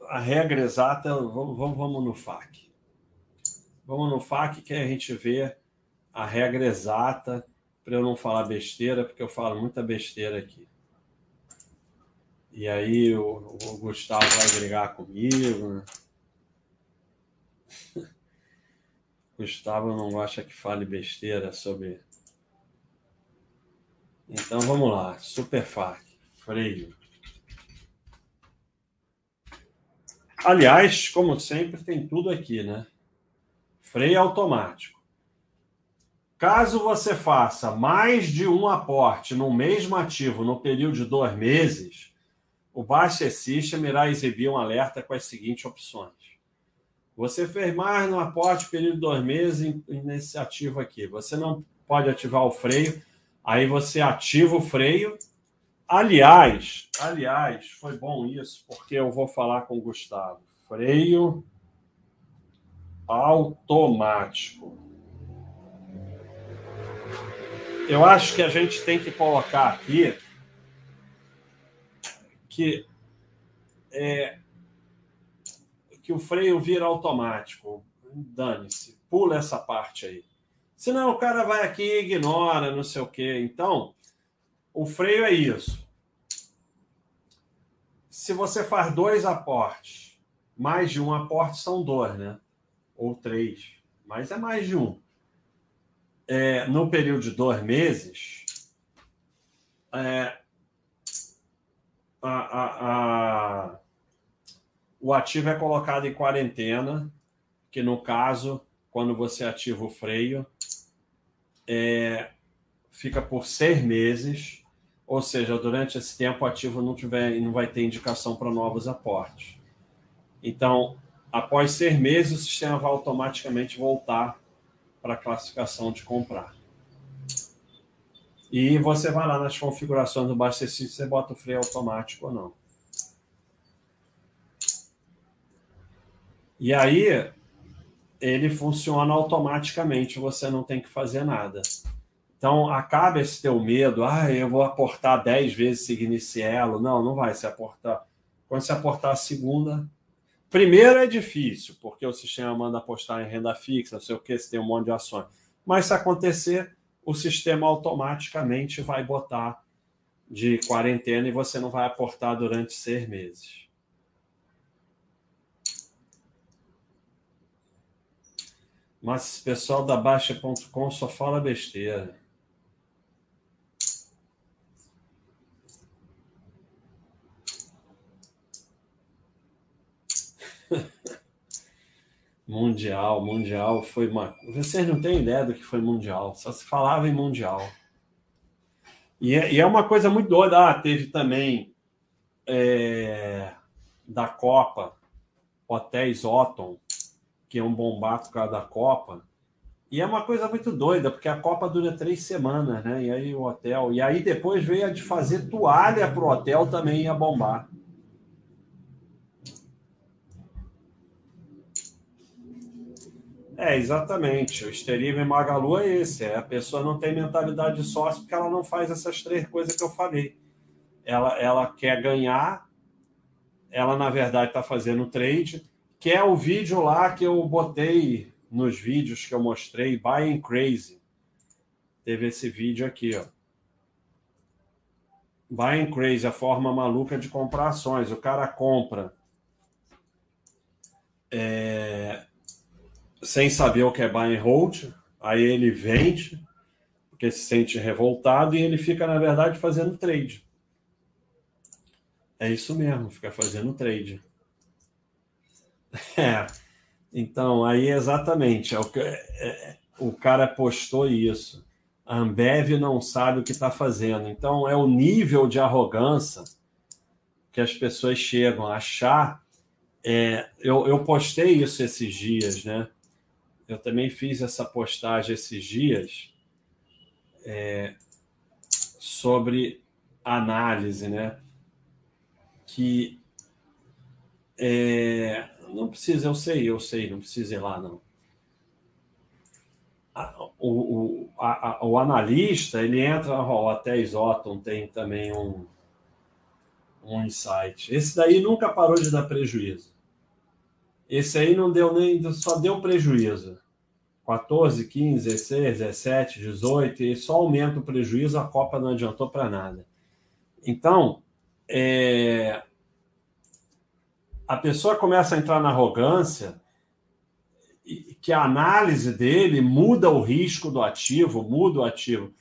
a 0.07 0.17
regra 0.17 0.61
exata, 0.61 1.13
vamos, 1.13 1.57
vamos 1.57 2.05
no 2.05 2.13
FAQ. 2.13 2.71
Vamos 3.85 4.09
no 4.09 4.21
FAQ 4.21 4.61
que 4.61 4.73
a 4.73 4.87
gente 4.87 5.13
vê 5.13 5.57
a 6.13 6.25
regra 6.25 6.65
exata, 6.65 7.45
para 7.83 7.95
eu 7.95 8.01
não 8.01 8.15
falar 8.15 8.45
besteira, 8.45 9.03
porque 9.03 9.21
eu 9.21 9.27
falo 9.27 9.59
muita 9.59 9.83
besteira 9.83 10.37
aqui. 10.37 10.67
E 12.49 12.65
aí 12.67 13.13
o, 13.13 13.57
o 13.61 13.77
Gustavo 13.77 14.25
vai 14.25 14.59
brigar 14.59 14.95
comigo. 14.95 15.73
Né? 15.73 15.85
Gustavo 19.37 19.95
não 19.95 20.09
gosta 20.11 20.43
que 20.43 20.53
fale 20.53 20.85
besteira 20.85 21.51
sobre 21.51 22.06
então 24.29 24.59
vamos 24.59 24.91
lá, 24.91 25.17
Superfac, 25.19 26.01
freio. 26.33 26.95
Aliás, 30.43 31.09
como 31.09 31.39
sempre, 31.39 31.83
tem 31.83 32.07
tudo 32.07 32.29
aqui, 32.29 32.63
né? 32.63 32.85
Freio 33.81 34.19
automático. 34.19 34.97
Caso 36.37 36.79
você 36.79 37.15
faça 37.15 37.71
mais 37.71 38.27
de 38.27 38.47
um 38.47 38.67
aporte 38.67 39.33
no 39.33 39.51
mesmo 39.51 39.95
ativo 39.95 40.43
no 40.43 40.59
período 40.59 40.95
de 40.95 41.05
dois 41.05 41.35
meses, 41.35 42.13
o 42.71 42.83
Baixa 42.83 43.27
System 43.31 43.85
irá 43.85 44.07
exibir 44.07 44.47
um 44.49 44.57
alerta 44.57 45.01
com 45.01 45.15
as 45.15 45.23
seguintes 45.23 45.65
opções. 45.65 46.13
Você 47.15 47.47
fez 47.47 47.73
mais 47.73 48.07
no 48.07 48.19
aporte 48.19 48.69
período 48.69 48.95
de 48.95 49.01
dois 49.01 49.23
meses 49.23 49.75
nesse 49.87 50.37
ativo 50.37 50.79
aqui. 50.79 51.07
Você 51.07 51.35
não 51.35 51.65
pode 51.87 52.07
ativar 52.07 52.43
o 52.43 52.51
freio 52.51 53.01
Aí 53.47 53.65
você 53.65 54.01
ativa 54.01 54.57
o 54.57 54.61
freio. 54.61 55.17
Aliás, 55.87 56.89
aliás, 56.99 57.71
foi 57.71 57.97
bom 57.97 58.25
isso, 58.25 58.65
porque 58.67 58.95
eu 58.95 59.09
vou 59.09 59.25
falar 59.25 59.61
com 59.61 59.77
o 59.77 59.81
Gustavo. 59.81 60.41
Freio 60.67 61.45
automático. 63.07 64.77
Eu 67.87 68.03
acho 68.03 68.35
que 68.35 68.41
a 68.41 68.49
gente 68.49 68.83
tem 68.83 68.99
que 68.99 69.11
colocar 69.11 69.69
aqui 69.69 70.13
que 72.49 72.85
é, 73.93 74.39
que 76.03 76.11
o 76.11 76.19
freio 76.19 76.59
vira 76.59 76.83
automático. 76.83 77.81
Dane-se, 78.13 78.99
pula 79.09 79.37
essa 79.37 79.57
parte 79.57 80.05
aí. 80.05 80.26
Senão 80.77 81.09
o 81.09 81.17
cara 81.17 81.43
vai 81.43 81.65
aqui 81.65 81.81
e 81.81 82.01
ignora, 82.01 82.73
não 82.73 82.83
sei 82.83 83.01
o 83.01 83.07
quê. 83.07 83.39
Então, 83.41 83.95
o 84.71 84.85
freio 84.85 85.25
é 85.25 85.31
isso. 85.31 85.89
Se 88.11 88.31
você 88.31 88.63
faz 88.63 88.93
dois 88.93 89.25
aportes, 89.25 90.21
mais 90.55 90.91
de 90.91 91.01
um 91.01 91.11
aporte 91.11 91.57
são 91.57 91.83
dois, 91.83 92.15
né? 92.17 92.39
Ou 92.95 93.15
três, 93.15 93.73
mas 94.05 94.29
é 94.29 94.37
mais 94.37 94.67
de 94.67 94.75
um. 94.75 95.01
É, 96.27 96.67
no 96.67 96.91
período 96.91 97.21
de 97.21 97.31
dois 97.31 97.63
meses, 97.63 98.45
é, 99.91 100.37
a, 102.21 102.29
a, 102.29 102.91
a, 103.71 103.79
o 104.99 105.11
ativo 105.11 105.49
é 105.49 105.55
colocado 105.55 106.05
em 106.05 106.13
quarentena, 106.13 107.11
que 107.71 107.81
no 107.81 107.99
caso, 107.99 108.66
quando 108.97 109.15
você 109.15 109.43
ativa 109.43 109.85
o 109.85 109.91
freio, 109.91 110.43
é, 111.67 112.31
fica 112.89 113.21
por 113.21 113.45
seis 113.45 113.79
meses, 113.79 114.63
ou 115.05 115.21
seja, 115.21 115.55
durante 115.55 115.99
esse 115.99 116.17
tempo 116.17 116.43
o 116.43 116.47
ativo 116.47 116.81
não, 116.81 116.95
tiver, 116.95 117.39
não 117.39 117.51
vai 117.51 117.67
ter 117.67 117.83
indicação 117.83 118.35
para 118.35 118.49
novos 118.49 118.87
aportes. 118.87 119.55
Então, 120.41 120.97
após 121.31 121.73
seis 121.73 121.99
meses, 121.99 122.39
o 122.39 122.43
sistema 122.43 122.79
vai 122.79 122.89
automaticamente 122.89 123.77
voltar 123.77 124.41
para 124.99 125.13
a 125.13 125.17
classificação 125.17 125.91
de 125.91 126.01
comprar. 126.01 126.55
E 128.51 128.79
você 128.79 129.11
vai 129.11 129.27
lá 129.27 129.37
nas 129.37 129.59
configurações 129.59 130.25
do 130.25 130.33
abastecimento, 130.33 130.95
você 130.95 131.05
bota 131.05 131.33
o 131.33 131.35
freio 131.35 131.59
automático 131.59 132.25
ou 132.25 132.33
não. 132.33 132.53
E 136.59 136.73
aí, 136.73 137.31
ele 138.19 138.49
funciona 138.49 139.13
automaticamente, 139.13 140.19
você 140.19 140.49
não 140.49 140.63
tem 140.63 140.81
que 140.81 140.89
fazer 140.89 141.23
nada. 141.23 141.61
Então, 142.37 142.69
acaba 142.69 143.19
esse 143.19 143.41
teu 143.41 143.59
medo, 143.59 144.03
ah, 144.03 144.31
eu 144.31 144.47
vou 144.47 144.61
aportar 144.61 145.23
10 145.23 145.53
vezes 145.53 145.85
seguindo 145.85 146.13
esse. 146.13 146.43
Não, 146.79 147.03
não 147.03 147.15
vai 147.15 147.33
se 147.33 147.47
aportar. 147.47 148.05
Quando 148.47 148.61
você 148.61 148.71
aportar 148.71 149.11
a 149.11 149.15
segunda, 149.15 149.89
primeiro 150.49 150.99
é 150.99 151.07
difícil, 151.07 151.75
porque 151.81 152.05
o 152.05 152.13
sistema 152.13 152.55
manda 152.55 152.77
apostar 152.77 153.21
em 153.21 153.29
renda 153.29 153.55
fixa, 153.55 153.95
não 153.95 154.01
sei 154.01 154.15
o 154.15 154.19
que, 154.19 154.37
você 154.37 154.51
tem 154.51 154.59
um 154.59 154.65
monte 154.65 154.85
de 154.85 154.91
ações. 154.91 155.25
Mas 155.65 155.87
se 155.87 155.93
acontecer, 155.93 156.77
o 157.03 157.13
sistema 157.13 157.67
automaticamente 157.67 158.81
vai 158.81 159.03
botar 159.03 159.63
de 160.29 160.59
quarentena 160.67 161.27
e 161.27 161.31
você 161.31 161.59
não 161.59 161.69
vai 161.69 161.85
aportar 161.85 162.37
durante 162.37 162.73
seis 162.73 163.07
meses. 163.07 163.66
Mas 169.07 169.23
esse 169.23 169.41
pessoal 169.41 169.85
da 169.85 169.95
Baixa.com 169.95 170.91
só 170.91 171.07
fala 171.07 171.39
besteira. 171.39 172.13
mundial, 182.45 183.23
mundial 183.25 183.81
foi 183.81 184.09
uma. 184.09 184.35
Vocês 184.53 184.85
não 184.85 184.99
têm 184.99 185.21
ideia 185.21 185.45
do 185.45 185.53
que 185.53 185.63
foi 185.63 185.79
mundial, 185.79 186.35
só 186.35 186.51
se 186.51 186.65
falava 186.65 187.07
em 187.07 187.13
mundial. 187.13 187.61
E 189.21 189.35
é, 189.35 189.53
e 189.53 189.61
é 189.61 189.65
uma 189.65 189.87
coisa 189.87 190.09
muito 190.09 190.27
doida. 190.27 190.67
Ah, 190.67 190.81
teve 190.81 191.07
também 191.07 191.73
é, 192.45 193.53
da 194.05 194.27
Copa, 194.27 194.97
Hotéis 195.65 196.25
Otton, 196.25 196.77
que 197.49 197.59
é 197.59 197.63
um 197.63 197.73
bombado 197.73 198.23
por 198.23 198.33
causa 198.33 198.51
da 198.51 198.61
Copa. 198.61 199.21
E 199.89 200.01
é 200.01 200.05
uma 200.05 200.23
coisa 200.23 200.49
muito 200.49 200.71
doida, 200.71 201.09
porque 201.09 201.29
a 201.29 201.39
Copa 201.39 201.69
dura 201.69 201.95
três 201.95 202.23
semanas, 202.23 202.83
né? 202.83 203.03
E 203.03 203.11
aí 203.11 203.33
o 203.33 203.43
hotel. 203.43 203.93
E 203.93 204.01
aí 204.01 204.21
depois 204.21 204.63
veio 204.63 204.85
a 204.85 204.89
de 204.89 205.01
fazer 205.01 205.49
toalha 205.49 206.11
para 206.11 206.23
o 206.23 206.29
hotel 206.29 206.67
também 206.67 207.03
ia 207.03 207.13
bombar. 207.13 207.69
É, 213.57 213.75
exatamente. 213.75 214.65
O 214.65 214.69
esterismo 214.69 215.19
em 215.19 215.25
Magalu 215.25 215.79
é 215.79 215.87
esse. 215.87 216.23
É, 216.23 216.35
a 216.35 216.43
pessoa 216.43 216.83
não 216.83 216.99
tem 216.99 217.15
mentalidade 217.15 217.81
de 217.81 217.83
sócio 217.83 218.21
porque 218.21 218.35
ela 218.35 218.49
não 218.49 218.63
faz 218.63 218.91
essas 218.91 219.23
três 219.23 219.47
coisas 219.47 219.75
que 219.75 219.83
eu 219.83 219.89
falei. 219.89 220.37
Ela, 221.03 221.39
ela 221.39 221.65
quer 221.73 221.99
ganhar, 222.01 222.69
ela 223.71 223.97
na 223.97 224.09
verdade 224.11 224.49
está 224.49 224.61
fazendo 224.61 225.07
trade, 225.07 225.65
que 225.99 226.09
é 226.11 226.23
o 226.23 226.35
vídeo 226.35 226.81
lá 226.81 227.13
que 227.13 227.23
eu 227.23 227.43
botei 227.47 228.33
nos 228.49 228.79
vídeos 228.79 229.25
que 229.25 229.33
eu 229.33 229.41
mostrei, 229.41 229.97
Buying 229.97 230.41
Crazy. 230.41 231.01
Teve 232.03 232.27
esse 232.27 232.49
vídeo 232.49 232.85
aqui, 232.85 233.15
ó. 233.15 233.25
Buying 235.49 235.91
Crazy, 235.91 236.27
a 236.27 236.31
forma 236.31 236.73
maluca 236.73 237.17
de 237.17 237.29
comprar 237.29 237.69
ações. 237.69 238.11
O 238.11 238.17
cara 238.17 238.47
compra 238.47 239.13
é, 241.31 242.25
sem 243.21 243.49
saber 243.49 243.83
o 243.83 243.91
que 243.91 244.01
é 244.01 244.09
buy 244.09 244.35
and 244.35 244.41
hold, 244.41 244.85
aí 245.19 245.41
ele 245.41 245.71
vende, 245.71 246.41
porque 247.09 247.31
se 247.31 247.39
sente 247.39 247.77
revoltado, 247.77 248.55
e 248.55 248.61
ele 248.61 248.77
fica, 248.77 249.07
na 249.07 249.19
verdade, 249.19 249.59
fazendo 249.59 249.97
trade. 249.97 250.45
É 252.39 252.49
isso 252.49 252.75
mesmo, 252.75 253.09
fica 253.09 253.31
fazendo 253.31 253.73
trade. 253.73 254.23
É. 256.17 256.47
Então, 257.13 257.65
aí 257.65 257.89
exatamente, 257.89 258.75
é 258.75 258.79
o, 258.79 258.83
que, 258.83 258.99
é, 258.99 259.13
é, 259.39 259.77
o 259.97 260.11
cara 260.11 260.47
postou 260.47 261.07
isso. 261.07 261.65
A 262.05 262.17
Ambev 262.17 262.71
não 262.79 263.01
sabe 263.01 263.39
o 263.39 263.43
que 263.43 263.51
está 263.51 263.71
fazendo. 263.71 264.27
Então, 264.27 264.67
é 264.69 264.75
o 264.75 264.87
nível 264.87 265.47
de 265.47 265.59
arrogância 265.59 266.43
que 267.51 267.61
as 267.61 267.73
pessoas 267.73 268.19
chegam 268.19 268.67
a 268.67 268.75
achar. 268.75 269.43
É, 270.03 270.49
eu, 270.59 270.87
eu 270.87 271.03
postei 271.03 271.63
isso 271.63 271.81
esses 271.81 272.13
dias, 272.13 272.63
né? 272.63 272.87
Eu 273.67 273.77
também 273.77 274.09
fiz 274.09 274.41
essa 274.41 274.63
postagem 274.63 275.33
esses 275.33 275.63
dias 275.63 276.33
é, 277.45 277.95
sobre 278.69 279.81
análise, 280.23 281.07
né? 281.07 281.39
Que 282.65 283.19
é, 284.57 285.49
não 285.69 285.87
precisa, 285.87 286.27
eu 286.27 286.35
sei, 286.35 286.69
eu 286.69 286.79
sei, 286.79 287.09
não 287.09 287.19
precisa 287.19 287.55
ir 287.55 287.59
lá, 287.59 287.79
não. 287.79 288.01
O, 290.57 290.69
o, 290.69 291.29
a, 291.37 291.85
o 291.85 291.99
analista, 291.99 292.81
ele 292.81 292.99
entra, 292.99 293.33
ó, 293.33 293.69
até 293.69 293.97
Isoton 293.97 294.57
tem 294.57 294.87
também 294.87 295.31
um, 295.31 295.65
um 297.03 297.23
insight. 297.23 297.93
Esse 297.93 298.15
daí 298.15 298.41
nunca 298.41 298.69
parou 298.69 298.95
de 298.95 299.11
dar 299.11 299.23
prejuízo. 299.23 299.93
Esse 301.09 301.37
aí 301.37 301.55
não 301.55 301.71
deu 301.71 301.93
nem, 301.93 302.33
só 302.33 302.57
deu 302.57 302.81
prejuízo. 302.81 303.59
14, 304.25 304.87
15, 304.87 305.23
16, 305.23 305.77
17, 305.79 306.39
18, 306.41 307.03
e 307.03 307.15
só 307.15 307.35
aumenta 307.35 307.79
o 307.79 307.83
prejuízo, 307.83 308.37
a 308.37 308.45
Copa 308.45 308.77
não 308.77 308.89
adiantou 308.89 309.29
para 309.29 309.49
nada. 309.49 309.85
Então, 310.65 311.21
é, 311.69 312.61
a 314.47 314.55
pessoa 314.55 314.95
começa 314.95 315.35
a 315.35 315.37
entrar 315.37 315.59
na 315.59 315.69
arrogância 315.69 316.61
que 318.21 318.31
a 318.33 318.43
análise 318.43 319.17
dele 319.17 319.61
muda 319.61 320.09
o 320.09 320.21
risco 320.21 320.69
do 320.69 320.81
ativo, 320.81 321.43
muda 321.43 321.79
o 321.79 321.83
ativo. 321.83 322.33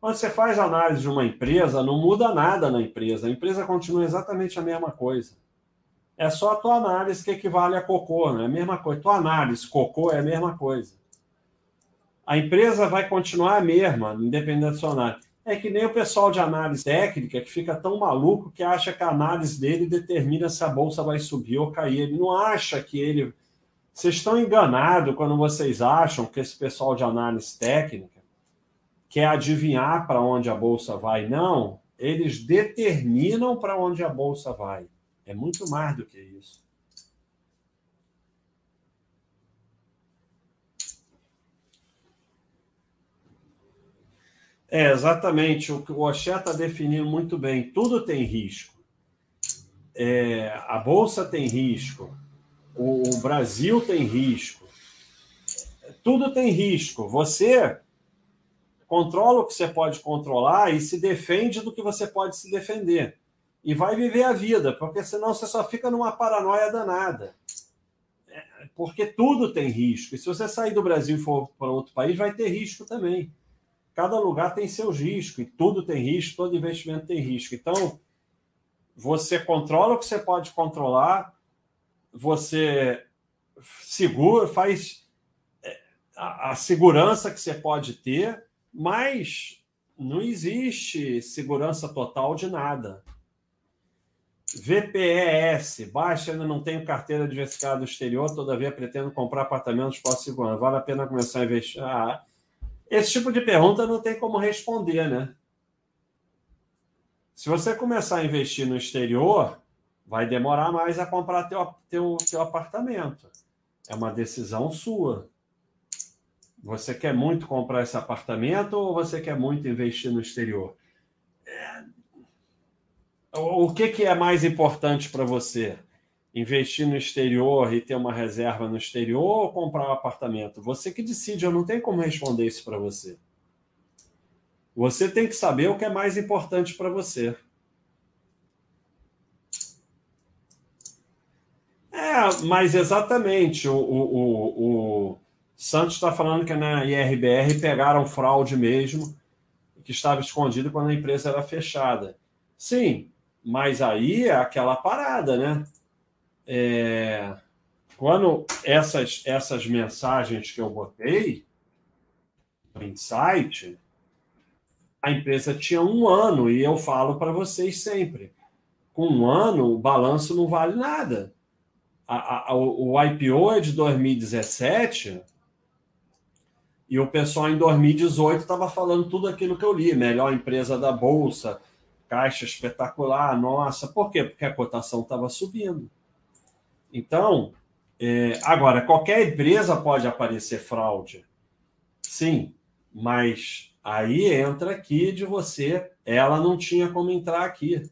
Quando 0.00 0.16
você 0.16 0.28
faz 0.28 0.58
análise 0.58 1.02
de 1.02 1.08
uma 1.08 1.24
empresa, 1.24 1.82
não 1.82 1.98
muda 2.00 2.34
nada 2.34 2.70
na 2.70 2.80
empresa. 2.80 3.26
A 3.26 3.30
empresa 3.30 3.66
continua 3.66 4.04
exatamente 4.04 4.58
a 4.58 4.62
mesma 4.62 4.90
coisa. 4.90 5.36
É 6.16 6.30
só 6.30 6.52
a 6.52 6.56
tua 6.56 6.76
análise 6.76 7.24
que 7.24 7.30
equivale 7.30 7.76
a 7.76 7.82
cocô, 7.82 8.32
não 8.32 8.42
é 8.42 8.44
a 8.44 8.48
mesma 8.48 8.78
coisa. 8.78 9.00
Tua 9.00 9.16
análise, 9.16 9.66
cocô 9.66 10.12
é 10.12 10.18
a 10.18 10.22
mesma 10.22 10.56
coisa. 10.56 10.94
A 12.26 12.38
empresa 12.38 12.88
vai 12.88 13.08
continuar 13.08 13.56
a 13.56 13.60
mesma, 13.60 14.14
independente 14.14 14.72
do 14.72 14.78
seu 14.78 14.90
análise. 14.90 15.26
É 15.44 15.56
que 15.56 15.68
nem 15.68 15.84
o 15.84 15.92
pessoal 15.92 16.30
de 16.30 16.40
análise 16.40 16.82
técnica 16.82 17.40
que 17.40 17.50
fica 17.50 17.76
tão 17.76 17.98
maluco 17.98 18.50
que 18.50 18.62
acha 18.62 18.92
que 18.94 19.02
a 19.02 19.10
análise 19.10 19.60
dele 19.60 19.86
determina 19.86 20.48
se 20.48 20.64
a 20.64 20.68
bolsa 20.68 21.02
vai 21.02 21.18
subir 21.18 21.58
ou 21.58 21.70
cair. 21.70 22.00
Ele 22.00 22.18
não 22.18 22.32
acha 22.32 22.82
que 22.82 22.98
ele. 22.98 23.34
Vocês 23.92 24.14
estão 24.14 24.40
enganados 24.40 25.14
quando 25.14 25.36
vocês 25.36 25.82
acham 25.82 26.24
que 26.24 26.40
esse 26.40 26.56
pessoal 26.56 26.94
de 26.94 27.04
análise 27.04 27.58
técnica 27.58 28.20
quer 29.08 29.26
adivinhar 29.26 30.06
para 30.06 30.20
onde 30.20 30.48
a 30.48 30.54
bolsa 30.54 30.96
vai. 30.96 31.28
Não, 31.28 31.78
eles 31.98 32.42
determinam 32.42 33.56
para 33.56 33.78
onde 33.78 34.02
a 34.02 34.08
bolsa 34.08 34.52
vai. 34.52 34.86
É 35.26 35.34
muito 35.34 35.68
mais 35.68 35.94
do 35.96 36.06
que 36.06 36.18
isso. 36.18 36.63
É, 44.70 44.90
exatamente. 44.90 45.72
O 45.72 45.82
que 45.82 45.92
o 45.92 46.00
Oxé 46.00 46.34
está 46.34 46.52
definindo 46.52 47.06
muito 47.06 47.38
bem. 47.38 47.70
Tudo 47.70 48.04
tem 48.04 48.24
risco. 48.24 48.74
É, 49.94 50.48
a 50.66 50.78
Bolsa 50.78 51.24
tem 51.24 51.46
risco. 51.46 52.16
O, 52.74 53.14
o 53.14 53.18
Brasil 53.18 53.80
tem 53.80 54.04
risco. 54.04 54.66
Tudo 56.02 56.32
tem 56.32 56.50
risco. 56.50 57.08
Você 57.08 57.78
controla 58.86 59.40
o 59.40 59.46
que 59.46 59.54
você 59.54 59.68
pode 59.68 60.00
controlar 60.00 60.72
e 60.72 60.80
se 60.80 61.00
defende 61.00 61.60
do 61.60 61.72
que 61.72 61.82
você 61.82 62.06
pode 62.06 62.36
se 62.36 62.50
defender. 62.50 63.16
E 63.64 63.74
vai 63.74 63.96
viver 63.96 64.24
a 64.24 64.32
vida, 64.32 64.72
porque 64.72 65.02
senão 65.02 65.32
você 65.32 65.46
só 65.46 65.64
fica 65.64 65.90
numa 65.90 66.12
paranoia 66.12 66.70
danada. 66.70 67.34
É, 68.28 68.42
porque 68.74 69.06
tudo 69.06 69.52
tem 69.52 69.68
risco. 69.68 70.14
E 70.14 70.18
se 70.18 70.26
você 70.26 70.46
sair 70.48 70.74
do 70.74 70.82
Brasil 70.82 71.16
e 71.16 71.20
for 71.20 71.48
para 71.58 71.70
outro 71.70 71.94
país, 71.94 72.16
vai 72.16 72.34
ter 72.34 72.48
risco 72.48 72.84
também. 72.84 73.32
Cada 73.94 74.18
lugar 74.18 74.54
tem 74.54 74.66
seus 74.66 74.98
riscos, 74.98 75.38
e 75.38 75.46
tudo 75.46 75.84
tem 75.84 76.02
risco, 76.02 76.36
todo 76.36 76.56
investimento 76.56 77.06
tem 77.06 77.20
risco. 77.20 77.54
Então, 77.54 78.00
você 78.96 79.38
controla 79.38 79.94
o 79.94 79.98
que 79.98 80.04
você 80.04 80.18
pode 80.18 80.50
controlar, 80.52 81.32
você 82.12 83.04
segura, 83.82 84.46
faz 84.48 85.08
é, 85.62 85.80
a, 86.16 86.54
segurança 86.54 87.30
que 87.30 87.40
você 87.40 87.54
pode 87.54 87.94
ter, 87.94 88.44
mas 88.72 89.62
não 89.98 90.20
existe 90.20 91.22
segurança 91.22 91.88
total 91.88 92.34
de 92.34 92.48
nada. 92.48 93.02
VPES, 94.56 95.90
baixa, 95.92 96.32
ainda 96.32 96.46
não 96.46 96.62
tenho 96.62 96.84
carteira 96.84 97.26
diversificada 97.26 97.78
do 97.78 97.84
exterior, 97.84 98.32
todavia 98.32 98.70
pretendo 98.70 99.10
comprar 99.10 99.42
apartamentos 99.42 99.98
próximo 99.98 100.42
ano. 100.44 100.58
Vale 100.58 100.76
a 100.76 100.80
pena 100.80 101.06
começar 101.06 101.40
a 101.40 101.44
investir? 101.44 101.82
Ah, 101.82 102.24
esse 102.94 103.12
tipo 103.12 103.32
de 103.32 103.40
pergunta 103.40 103.86
não 103.86 104.00
tem 104.00 104.18
como 104.18 104.38
responder, 104.38 105.08
né? 105.08 105.34
Se 107.34 107.48
você 107.48 107.74
começar 107.74 108.18
a 108.18 108.24
investir 108.24 108.66
no 108.66 108.76
exterior, 108.76 109.60
vai 110.06 110.26
demorar 110.26 110.70
mais 110.70 110.98
a 110.98 111.06
comprar 111.06 111.44
teu, 111.44 111.74
teu, 111.88 112.16
teu 112.30 112.40
apartamento. 112.40 113.28
É 113.88 113.94
uma 113.94 114.12
decisão 114.12 114.70
sua. 114.70 115.28
Você 116.62 116.94
quer 116.94 117.12
muito 117.12 117.46
comprar 117.46 117.82
esse 117.82 117.96
apartamento 117.96 118.74
ou 118.74 118.94
você 118.94 119.20
quer 119.20 119.38
muito 119.38 119.68
investir 119.68 120.10
no 120.10 120.20
exterior? 120.20 120.76
É... 121.46 121.84
O 123.36 123.74
que, 123.74 123.88
que 123.88 124.04
é 124.04 124.14
mais 124.14 124.44
importante 124.44 125.10
para 125.10 125.24
você? 125.24 125.78
Investir 126.34 126.86
no 126.86 126.96
exterior 126.96 127.72
e 127.72 127.80
ter 127.80 127.94
uma 127.94 128.12
reserva 128.12 128.68
no 128.68 128.76
exterior 128.76 129.22
ou 129.22 129.52
comprar 129.52 129.88
um 129.88 129.92
apartamento? 129.92 130.60
Você 130.60 130.90
que 130.90 131.02
decide, 131.02 131.44
eu 131.44 131.52
não 131.52 131.64
tenho 131.64 131.80
como 131.80 132.02
responder 132.02 132.44
isso 132.44 132.64
para 132.64 132.76
você. 132.76 133.16
Você 134.74 135.08
tem 135.08 135.28
que 135.28 135.34
saber 135.34 135.68
o 135.70 135.78
que 135.78 135.84
é 135.84 135.90
mais 135.90 136.16
importante 136.16 136.74
para 136.74 136.90
você. 136.90 137.36
É, 141.92 142.42
mas 142.42 142.74
exatamente. 142.74 143.68
O, 143.68 143.76
o, 143.76 144.16
o, 144.16 145.10
o 145.12 145.18
Santos 145.56 145.94
está 145.94 146.12
falando 146.12 146.44
que 146.44 146.54
na 146.54 146.84
IRBR 146.84 147.60
pegaram 147.60 148.04
fraude 148.06 148.56
mesmo, 148.56 149.16
que 149.84 149.92
estava 149.92 150.20
escondido 150.20 150.70
quando 150.70 150.88
a 150.90 150.94
empresa 150.94 151.30
era 151.30 151.42
fechada. 151.42 152.16
Sim, 152.58 153.10
mas 153.44 153.80
aí 153.80 154.24
é 154.24 154.34
aquela 154.34 154.74
parada, 154.74 155.36
né? 155.36 155.64
É, 156.46 157.36
quando 157.96 158.44
essas, 158.64 159.22
essas 159.24 159.66
mensagens 159.66 160.50
que 160.50 160.60
eu 160.60 160.68
botei 160.68 161.46
no 162.74 162.82
insight, 162.82 163.78
a 165.00 165.10
empresa 165.10 165.54
tinha 165.54 165.82
um 165.82 166.08
ano, 166.08 166.50
e 166.50 166.62
eu 166.62 166.76
falo 166.76 167.18
para 167.18 167.32
vocês 167.32 167.82
sempre: 167.82 168.32
com 168.92 169.06
um 169.06 169.30
ano, 169.30 169.72
o 169.72 169.78
balanço 169.78 170.34
não 170.34 170.48
vale 170.48 170.76
nada. 170.76 171.32
A, 172.06 172.50
a, 172.50 172.54
o 172.54 173.02
IPO 173.02 173.52
é 173.52 173.60
de 173.60 173.72
2017 173.72 175.22
e 176.88 176.98
o 176.98 177.06
pessoal 177.06 177.48
em 177.48 177.56
2018 177.56 178.42
estava 178.42 178.68
falando 178.68 179.08
tudo 179.08 179.26
aquilo 179.26 179.56
que 179.56 179.64
eu 179.64 179.72
li: 179.72 179.94
melhor 179.94 180.32
empresa 180.32 180.78
da 180.78 180.92
Bolsa, 180.92 181.60
caixa 182.08 182.44
espetacular, 182.44 183.40
nossa. 183.40 183.88
Por 183.88 184.10
quê? 184.10 184.24
Porque 184.24 184.44
a 184.44 184.54
cotação 184.54 185.00
estava 185.00 185.28
subindo. 185.28 185.90
Então, 186.94 187.52
é, 188.00 188.40
agora, 188.44 188.80
qualquer 188.80 189.28
empresa 189.28 189.76
pode 189.76 190.06
aparecer 190.06 190.60
fraude. 190.60 191.26
Sim, 192.00 192.54
mas 192.90 193.74
Aí 193.84 194.32
entra 194.32 194.70
aqui 194.70 195.12
de 195.12 195.26
você, 195.26 195.90
ela 196.06 196.40
não 196.40 196.56
tinha 196.56 196.88
como 196.88 197.10
entrar 197.10 197.44
aqui. 197.44 197.82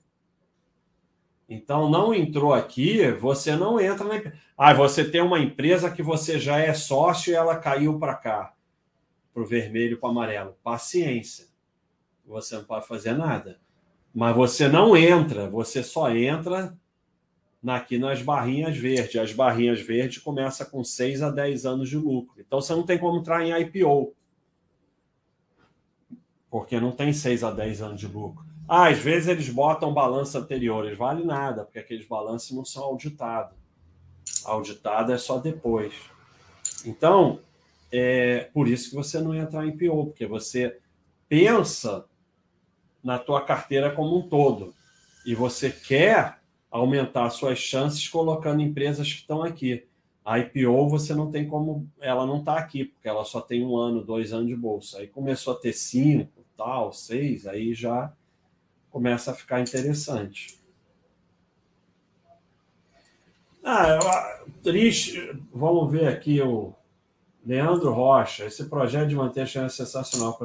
Então, 1.47 1.91
não 1.91 2.15
entrou 2.15 2.55
aqui, 2.55 3.13
você 3.13 3.55
não 3.55 3.79
entra 3.79 4.07
na. 4.07 4.33
Ah, 4.57 4.73
você 4.73 5.05
tem 5.05 5.21
uma 5.21 5.39
empresa 5.39 5.91
que 5.91 6.03
você 6.03 6.39
já 6.39 6.59
é 6.59 6.73
sócio 6.73 7.31
e 7.31 7.35
ela 7.35 7.59
caiu 7.59 7.99
para 7.99 8.15
cá, 8.15 8.55
para 9.35 9.43
o 9.43 9.47
vermelho 9.47 9.99
para 9.99 10.07
o 10.07 10.11
amarelo. 10.11 10.57
Paciência. 10.65 11.49
Você 12.25 12.57
não 12.57 12.65
pode 12.65 12.89
fazer 12.89 13.13
nada. 13.13 13.61
Mas 14.15 14.35
você 14.35 14.69
não 14.69 14.97
entra, 14.97 15.51
você 15.51 15.83
só 15.83 16.11
entra 16.11 16.75
aqui 17.67 17.99
nas 17.99 18.23
barrinhas 18.23 18.77
verdes. 18.77 19.17
As 19.17 19.33
barrinhas 19.33 19.81
verdes 19.81 20.23
começam 20.23 20.67
com 20.67 20.83
6 20.83 21.23
a 21.23 21.31
10 21.31 21.67
anos 21.67 21.89
de 21.89 21.97
lucro. 21.97 22.41
Então, 22.41 22.61
você 22.61 22.75
não 22.75 22.83
tem 22.85 22.99
como 22.99 23.19
entrar 23.19 23.45
em 23.45 23.53
IPO 23.61 24.15
porque 26.53 26.79
não 26.79 26.93
tem 26.93 27.15
6 27.15 27.45
a 27.45 27.51
10 27.51 27.81
anos 27.81 27.99
de 27.99 28.07
lucro. 28.07 28.45
Ah, 28.69 28.89
às 28.89 28.99
vezes 28.99 29.27
eles 29.27 29.49
botam 29.49 29.95
balanço 29.95 30.37
anteriores, 30.37 30.99
vale 30.99 31.25
nada, 31.25 31.65
porque 31.65 31.79
aqueles 31.79 32.07
balanços 32.07 32.55
não 32.55 32.63
são 32.63 32.85
auditados. 32.85 33.57
Auditado 34.45 35.13
é 35.13 35.17
só 35.17 35.39
depois. 35.39 35.95
Então, 36.85 37.41
é 37.91 38.51
por 38.53 38.69
isso 38.69 38.91
que 38.91 38.97
você 38.97 39.19
não 39.19 39.35
entra 39.35 39.65
em 39.65 39.75
PO, 39.75 40.09
porque 40.09 40.27
você 40.27 40.79
pensa 41.27 42.05
na 43.03 43.19
tua 43.19 43.41
carteira 43.41 43.91
como 43.91 44.19
um 44.19 44.29
todo 44.29 44.75
e 45.25 45.35
você 45.35 45.71
quer 45.71 46.39
aumentar 46.73 47.29
suas 47.29 47.59
chances 47.59 48.09
colocando 48.09 48.63
empresas 48.63 49.07
que 49.13 49.21
estão 49.21 49.43
aqui. 49.43 49.85
A 50.25 50.39
IPO 50.39 50.89
você 50.89 51.15
não 51.15 51.31
tem 51.31 51.47
como, 51.47 51.87
ela 52.01 52.25
não 52.27 52.39
está 52.39 52.57
aqui, 52.57 52.87
porque 52.87 53.09
ela 53.09 53.25
só 53.25 53.41
tem 53.41 53.65
um 53.65 53.77
ano, 53.77 54.03
dois 54.03 54.33
anos 54.33 54.49
de 54.49 54.57
bolsa. 54.57 54.99
Aí 54.99 55.07
começou 55.07 55.53
a 55.53 55.57
ter 55.57 55.75
cinco, 55.75 56.43
tal, 56.57 56.93
seis, 56.93 57.47
aí 57.47 57.75
já 57.75 58.13
começa 58.91 59.33
a 59.33 59.35
ficar 59.35 59.61
interessante. 59.61 60.59
Ah, 63.65 64.43
triste. 64.63 65.39
Vamos 65.53 65.91
ver 65.93 66.09
aqui 66.09 66.41
o 66.41 66.73
Leandro 67.45 67.93
Rocha. 67.93 68.47
Esse 68.47 68.65
projeto 68.65 69.09
de 69.09 69.15
manter 69.15 69.43
a 69.43 69.47
chance 69.47 69.81
é 69.81 69.85
sensacional. 69.85 70.39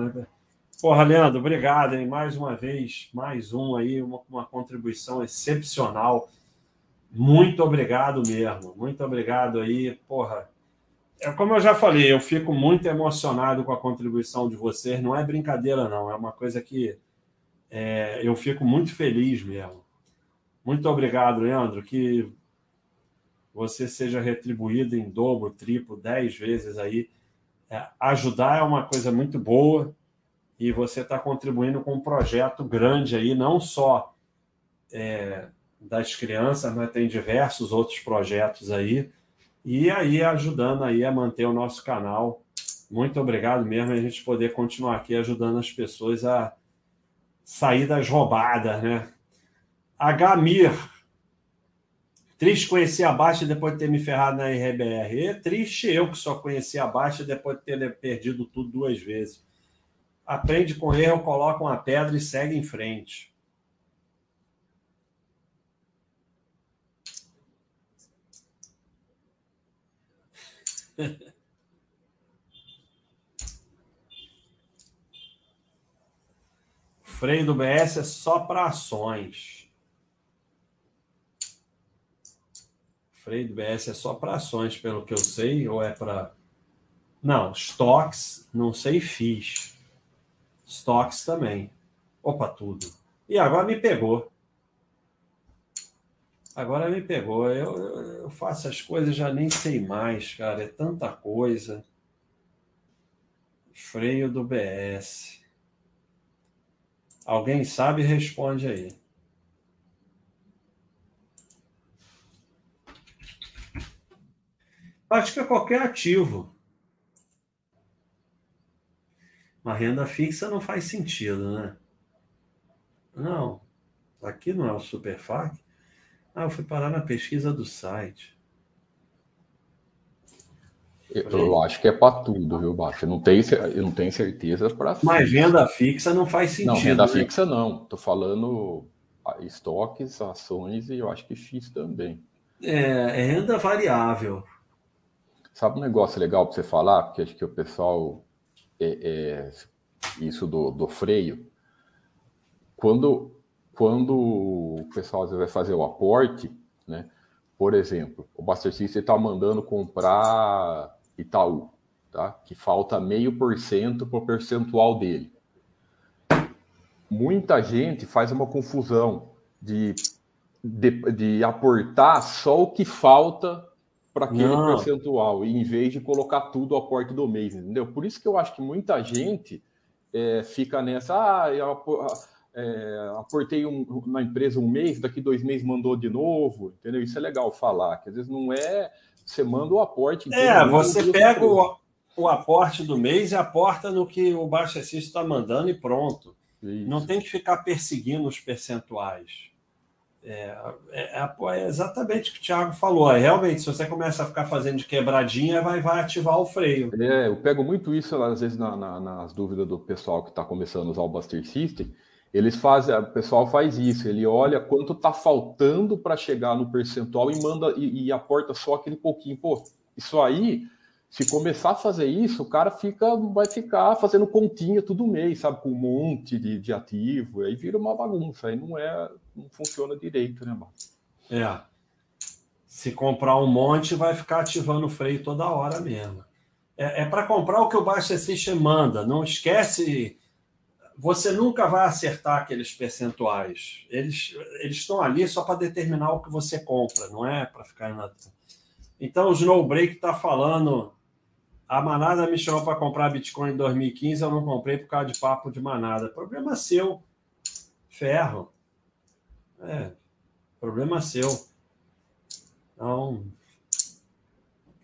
Porra, 0.80 1.02
Leandro, 1.02 1.40
obrigado, 1.40 1.96
hein? 1.96 2.06
Mais 2.06 2.38
uma 2.38 2.56
vez, 2.56 3.10
mais 3.12 3.52
um 3.52 3.76
aí, 3.76 4.00
uma, 4.00 4.22
uma 4.30 4.46
contribuição 4.46 5.24
excepcional. 5.24 6.30
Muito 7.12 7.64
obrigado 7.64 8.22
mesmo. 8.28 8.76
Muito 8.78 9.04
obrigado 9.04 9.60
aí. 9.60 10.00
Porra, 10.08 10.48
é 11.20 11.32
como 11.32 11.56
eu 11.56 11.60
já 11.60 11.74
falei, 11.74 12.14
eu 12.14 12.20
fico 12.20 12.54
muito 12.54 12.88
emocionado 12.88 13.64
com 13.64 13.72
a 13.72 13.80
contribuição 13.80 14.48
de 14.48 14.56
vocês. 14.56 15.02
Não 15.02 15.16
é 15.16 15.26
brincadeira, 15.26 15.90
não. 15.90 16.12
É 16.12 16.16
uma 16.16 16.32
coisa 16.32 16.62
que 16.62 16.96
é, 17.72 18.22
eu 18.24 18.36
fico 18.36 18.64
muito 18.64 18.94
feliz 18.94 19.42
mesmo. 19.42 19.84
Muito 20.64 20.88
obrigado, 20.88 21.42
Leandro. 21.42 21.82
Que 21.82 22.32
você 23.52 23.88
seja 23.88 24.22
retribuído 24.22 24.96
em 24.96 25.10
dobro, 25.10 25.50
triplo, 25.50 25.98
dez 25.98 26.38
vezes 26.38 26.78
aí. 26.78 27.10
É, 27.68 27.88
ajudar 28.00 28.60
é 28.60 28.62
uma 28.62 28.84
coisa 28.84 29.12
muito 29.12 29.40
boa 29.40 29.97
e 30.60 30.72
você 30.72 31.02
está 31.02 31.20
contribuindo 31.20 31.82
com 31.82 31.94
um 31.94 32.00
projeto 32.00 32.64
grande 32.64 33.16
aí, 33.16 33.36
não 33.36 33.60
só 33.60 34.16
é, 34.92 35.48
das 35.80 36.16
crianças, 36.16 36.74
mas 36.74 36.92
tem 36.92 37.08
diversos 37.08 37.72
outros 37.72 38.00
projetos 38.00 38.72
aí 38.72 39.12
e 39.64 39.92
aí 39.92 40.24
ajudando 40.24 40.84
aí 40.84 41.04
a 41.04 41.12
manter 41.12 41.46
o 41.46 41.54
nosso 41.54 41.84
canal. 41.84 42.42
Muito 42.90 43.20
obrigado 43.20 43.66
mesmo 43.66 43.92
a 43.92 44.00
gente 44.00 44.24
poder 44.24 44.54
continuar 44.54 44.96
aqui 44.96 45.16
ajudando 45.16 45.60
as 45.60 45.72
pessoas 45.72 46.24
a 46.24 46.56
sair 47.44 47.86
das 47.86 48.08
roubadas, 48.08 48.82
né? 48.82 49.12
Gamir. 50.18 50.72
Triste 52.38 52.68
conhecer 52.68 53.04
a 53.04 53.12
Baixa 53.12 53.46
depois 53.46 53.74
de 53.74 53.80
ter 53.80 53.90
me 53.90 54.00
ferrado 54.00 54.38
na 54.38 54.50
RBR. 54.50 55.26
É 55.26 55.34
triste 55.34 55.88
eu 55.88 56.12
que 56.12 56.18
só 56.18 56.36
conheci 56.36 56.78
a 56.78 56.86
Baixa 56.86 57.24
depois 57.24 57.58
de 57.58 57.64
ter 57.64 58.00
perdido 58.00 58.46
tudo 58.46 58.70
duas 58.70 59.00
vezes. 59.00 59.47
Aprende 60.28 60.76
com 60.76 60.94
erro, 60.94 61.24
coloca 61.24 61.64
uma 61.64 61.78
pedra 61.78 62.16
e 62.18 62.22
segue 62.22 62.56
em 62.56 62.64
frente. 62.64 63.34
freio 77.02 77.46
do 77.46 77.56
BS 77.56 77.98
é 77.98 78.04
só 78.04 78.42
para 78.42 78.66
ações. 78.66 79.68
freio 83.28 83.48
do 83.50 83.54
BS 83.56 83.90
é 83.90 83.94
só 83.94 84.14
para 84.14 84.36
ações, 84.36 84.78
pelo 84.78 85.06
que 85.06 85.14
eu 85.14 85.18
sei, 85.18 85.68
ou 85.68 85.84
é 85.84 85.92
para. 85.92 86.34
Não, 87.22 87.52
estoques, 87.52 88.48
não 88.54 88.72
sei, 88.72 89.02
fiz. 89.02 89.77
Stocks 90.68 91.24
também. 91.24 91.72
Opa, 92.22 92.50
tudo. 92.50 92.86
E 93.30 93.40
agora 93.40 93.66
me 93.66 93.80
pegou. 93.80 94.30
Agora 96.54 96.90
me 96.90 97.02
pegou. 97.02 97.50
Eu, 97.50 97.76
eu 98.24 98.30
faço 98.30 98.68
as 98.68 98.82
coisas 98.82 99.16
já 99.16 99.34
nem 99.34 99.50
sei 99.50 99.80
mais, 99.80 100.36
cara. 100.36 100.64
É 100.64 100.68
tanta 100.68 101.10
coisa. 101.10 101.86
Freio 103.74 104.30
do 104.30 104.44
BS. 104.44 105.42
Alguém 107.26 107.64
sabe? 107.64 108.02
Responde 108.02 108.68
aí. 108.68 108.98
Que 115.34 115.40
é 115.40 115.44
qualquer 115.46 115.82
ativo. 115.82 116.57
Uma 119.68 119.76
renda 119.76 120.06
fixa 120.06 120.50
não 120.50 120.62
faz 120.62 120.86
sentido, 120.86 121.52
né? 121.52 121.76
Não. 123.14 123.60
Aqui 124.24 124.54
não 124.54 124.66
é 124.66 124.72
o 124.72 124.80
Superfac. 124.80 125.60
Ah, 126.34 126.44
eu 126.44 126.50
fui 126.50 126.64
parar 126.64 126.90
na 126.90 127.02
pesquisa 127.02 127.52
do 127.52 127.66
site. 127.66 128.34
Eu, 131.10 131.62
acho 131.62 131.82
que 131.82 131.88
é 131.90 131.92
para 131.92 132.24
tudo, 132.24 132.60
viu, 132.60 132.74
Baixo? 132.74 133.04
Eu 133.04 133.10
não 133.10 133.20
tenho, 133.20 133.44
eu 133.76 133.84
não 133.84 133.92
tenho 133.92 134.10
certeza 134.10 134.70
para. 134.70 134.98
Mas 135.04 135.30
renda 135.30 135.68
fixa 135.68 136.14
não 136.14 136.26
faz 136.26 136.52
sentido. 136.52 136.68
Não, 136.68 136.80
renda 136.80 137.06
né? 137.06 137.12
fixa 137.12 137.46
não. 137.46 137.84
Estou 137.84 138.00
falando 138.00 138.88
estoques, 139.42 140.22
ações 140.22 140.90
e 140.90 141.00
eu 141.00 141.12
acho 141.12 141.28
que 141.28 141.36
X 141.36 141.70
também. 141.72 142.24
É, 142.64 142.72
é 142.72 143.26
renda 143.26 143.58
variável. 143.58 144.46
Sabe 145.54 145.78
um 145.78 145.82
negócio 145.82 146.22
legal 146.22 146.46
para 146.46 146.56
você 146.56 146.64
falar? 146.64 147.04
Porque 147.04 147.24
acho 147.24 147.36
que 147.36 147.44
o 147.44 147.50
pessoal. 147.50 148.24
É, 148.80 149.50
é, 149.50 149.52
isso 150.20 150.46
do, 150.48 150.72
do 150.72 150.88
freio. 150.88 151.46
Quando, 152.76 153.32
quando 153.74 154.16
o 154.16 154.90
pessoal 154.94 155.28
vai 155.28 155.48
fazer 155.48 155.74
o 155.74 155.84
aporte, 155.84 156.52
né? 156.88 157.10
Por 157.58 157.74
exemplo, 157.74 158.28
o 158.36 158.44
Buster 158.44 158.72
System 158.72 159.00
está 159.00 159.18
mandando 159.18 159.64
comprar 159.64 160.96
Itaú, 161.18 161.72
tá? 162.12 162.32
que 162.46 162.54
falta 162.54 163.00
meio 163.00 163.36
por 163.36 163.58
cento 163.58 164.06
para 164.06 164.20
o 164.20 164.26
percentual 164.26 165.00
dele. 165.00 165.32
Muita 167.10 167.62
gente 167.62 168.06
faz 168.06 168.32
uma 168.32 168.46
confusão 168.46 169.30
de, 169.60 169.96
de, 170.64 170.92
de 171.14 171.44
aportar 171.44 172.22
só 172.22 172.62
o 172.62 172.72
que 172.72 172.86
falta 172.86 173.68
para 174.18 174.26
aquele 174.26 174.48
Não. 174.48 174.76
percentual, 174.76 175.46
em 175.46 175.64
vez 175.64 175.94
de 175.94 176.02
colocar 176.02 176.50
tudo 176.50 176.74
ao 176.74 176.82
aporte 176.82 177.14
do 177.14 177.28
mês, 177.28 177.54
entendeu? 177.54 177.86
Por 177.86 178.04
isso 178.04 178.20
que 178.20 178.28
eu 178.28 178.36
acho 178.36 178.56
que 178.56 178.62
muita 178.64 179.00
gente 179.04 179.64
é, 180.12 180.42
fica 180.44 180.82
nessa, 180.82 181.44
ah, 181.44 181.54
eu 181.54 181.84
é, 182.56 183.12
aportei 183.20 183.64
um, 183.64 183.86
na 184.08 184.24
empresa 184.24 184.60
um 184.60 184.68
mês, 184.68 185.00
daqui 185.00 185.22
dois 185.22 185.44
meses 185.44 185.64
mandou 185.64 185.96
de 185.96 186.10
novo, 186.10 186.74
entendeu? 186.80 187.04
Isso 187.04 187.16
é 187.16 187.22
legal 187.22 187.52
falar, 187.52 187.98
que 187.98 188.10
às 188.10 188.16
vezes 188.16 188.32
não 188.32 188.52
é, 188.52 188.92
você 189.24 189.44
manda 189.44 189.76
o 189.76 189.80
aporte. 189.80 190.34
É, 190.34 190.66
você 190.66 191.12
pega 191.12 191.46
o, 191.46 191.78
o 192.18 192.28
aporte 192.28 192.82
do 192.82 192.98
mês 192.98 193.34
e 193.34 193.36
aporta 193.36 193.92
no 193.92 194.08
que 194.08 194.34
o 194.34 194.48
Baixa 194.48 194.80
está 194.80 195.24
mandando 195.24 195.70
e 195.70 195.76
pronto. 195.76 196.36
Isso. 196.64 196.90
Não 196.90 197.06
tem 197.06 197.22
que 197.22 197.30
ficar 197.30 197.58
perseguindo 197.58 198.28
os 198.28 198.40
percentuais. 198.40 199.52
É, 200.30 200.58
é, 200.92 201.24
é, 201.24 201.36
é, 201.54 201.68
exatamente 201.68 202.32
o 202.32 202.34
que 202.34 202.40
o 202.40 202.44
Thiago 202.44 202.74
falou. 202.74 203.10
É, 203.10 203.18
realmente, 203.18 203.62
se 203.62 203.66
você 203.66 203.86
começa 203.86 204.24
a 204.24 204.26
ficar 204.26 204.46
fazendo 204.46 204.78
de 204.78 204.86
quebradinha, 204.86 205.62
vai, 205.62 205.80
vai 205.80 206.02
ativar 206.02 206.38
o 206.38 206.46
freio. 206.46 206.92
É, 207.02 207.28
eu 207.28 207.38
pego 207.38 207.64
muito 207.64 207.96
isso, 207.96 208.22
às 208.22 208.42
vezes, 208.42 208.58
na, 208.58 208.76
na, 208.76 209.00
nas 209.00 209.32
dúvidas 209.32 209.66
do 209.66 209.80
pessoal 209.80 210.22
que 210.24 210.30
está 210.30 210.44
começando 210.44 210.88
a 210.88 210.92
usar 210.92 211.02
o 211.02 211.08
Buster 211.08 211.48
System. 211.48 211.96
Eles 212.34 212.58
fazem, 212.58 212.94
o 212.94 213.06
pessoal 213.06 213.48
faz 213.48 213.78
isso, 213.78 214.10
ele 214.10 214.26
olha 214.26 214.60
quanto 214.60 214.92
está 214.92 215.14
faltando 215.14 215.98
para 215.98 216.18
chegar 216.18 216.58
no 216.58 216.70
percentual 216.70 217.32
e 217.32 217.42
manda 217.42 217.74
e, 217.78 218.08
e 218.08 218.12
aporta 218.12 218.54
só 218.54 218.76
aquele 218.76 218.98
pouquinho. 218.98 219.38
Pô, 219.38 219.64
isso 219.96 220.22
aí 220.22 220.68
se 221.10 221.30
começar 221.30 221.72
a 221.72 221.76
fazer 221.76 222.06
isso, 222.06 222.44
o 222.44 222.50
cara 222.50 222.70
fica, 222.70 223.16
vai 223.16 223.46
ficar 223.46 223.96
fazendo 223.96 224.28
continha 224.28 224.82
todo 224.82 225.08
mês, 225.08 225.40
sabe, 225.40 225.62
com 225.62 225.70
um 225.70 225.76
monte 225.76 226.38
de, 226.38 226.60
de 226.60 226.74
ativo, 226.74 227.44
aí 227.44 227.56
vira 227.56 227.78
uma 227.78 227.96
bagunça, 227.96 228.48
aí 228.48 228.58
não 228.58 228.78
é, 228.78 229.10
não 229.38 229.50
funciona 229.50 229.96
direito, 229.96 230.46
né, 230.46 230.52
mano? 230.52 230.74
É. 231.30 231.62
Se 232.66 232.92
comprar 232.92 233.38
um 233.38 233.48
monte, 233.48 233.96
vai 233.96 234.16
ficar 234.16 234.42
ativando 234.42 234.88
o 234.88 234.90
freio 234.90 235.24
toda 235.24 235.50
hora 235.50 235.80
mesmo. 235.80 236.24
É, 236.76 237.04
é 237.04 237.06
para 237.06 237.26
comprar 237.26 237.62
o 237.62 237.70
que 237.70 237.78
o 237.78 237.84
Baixa 237.84 238.18
System 238.18 238.56
manda. 238.56 239.06
Não 239.06 239.24
esquece. 239.24 240.20
Você 240.98 241.32
nunca 241.32 241.68
vai 241.68 241.86
acertar 241.86 242.42
aqueles 242.42 242.74
percentuais. 242.74 243.86
Eles, 243.90 244.36
estão 244.64 245.02
ali 245.02 245.28
só 245.28 245.44
para 245.44 245.56
determinar 245.60 246.12
o 246.12 246.22
que 246.22 246.30
você 246.30 246.60
compra, 246.60 247.08
não 247.10 247.26
é 247.26 247.46
para 247.46 247.64
ficar 247.64 247.94
na. 247.96 248.12
Então 249.00 249.30
o 249.30 249.34
Snowbreak 249.34 249.94
está 249.94 250.14
falando 250.14 250.98
a 251.68 251.82
Manada 251.82 252.30
me 252.32 252.38
chamou 252.38 252.64
para 252.64 252.78
comprar 252.78 253.10
Bitcoin 253.10 253.52
em 253.52 253.58
2015, 253.58 254.22
eu 254.22 254.32
não 254.32 254.46
comprei 254.46 254.78
por 254.78 254.88
causa 254.88 255.12
de 255.12 255.20
papo 255.20 255.52
de 255.52 255.60
Manada. 255.60 256.08
Problema 256.08 256.56
seu. 256.56 257.04
Ferro. 257.90 258.54
É, 259.62 259.92
problema 260.60 261.02
seu. 261.02 261.48
Então, 262.74 263.24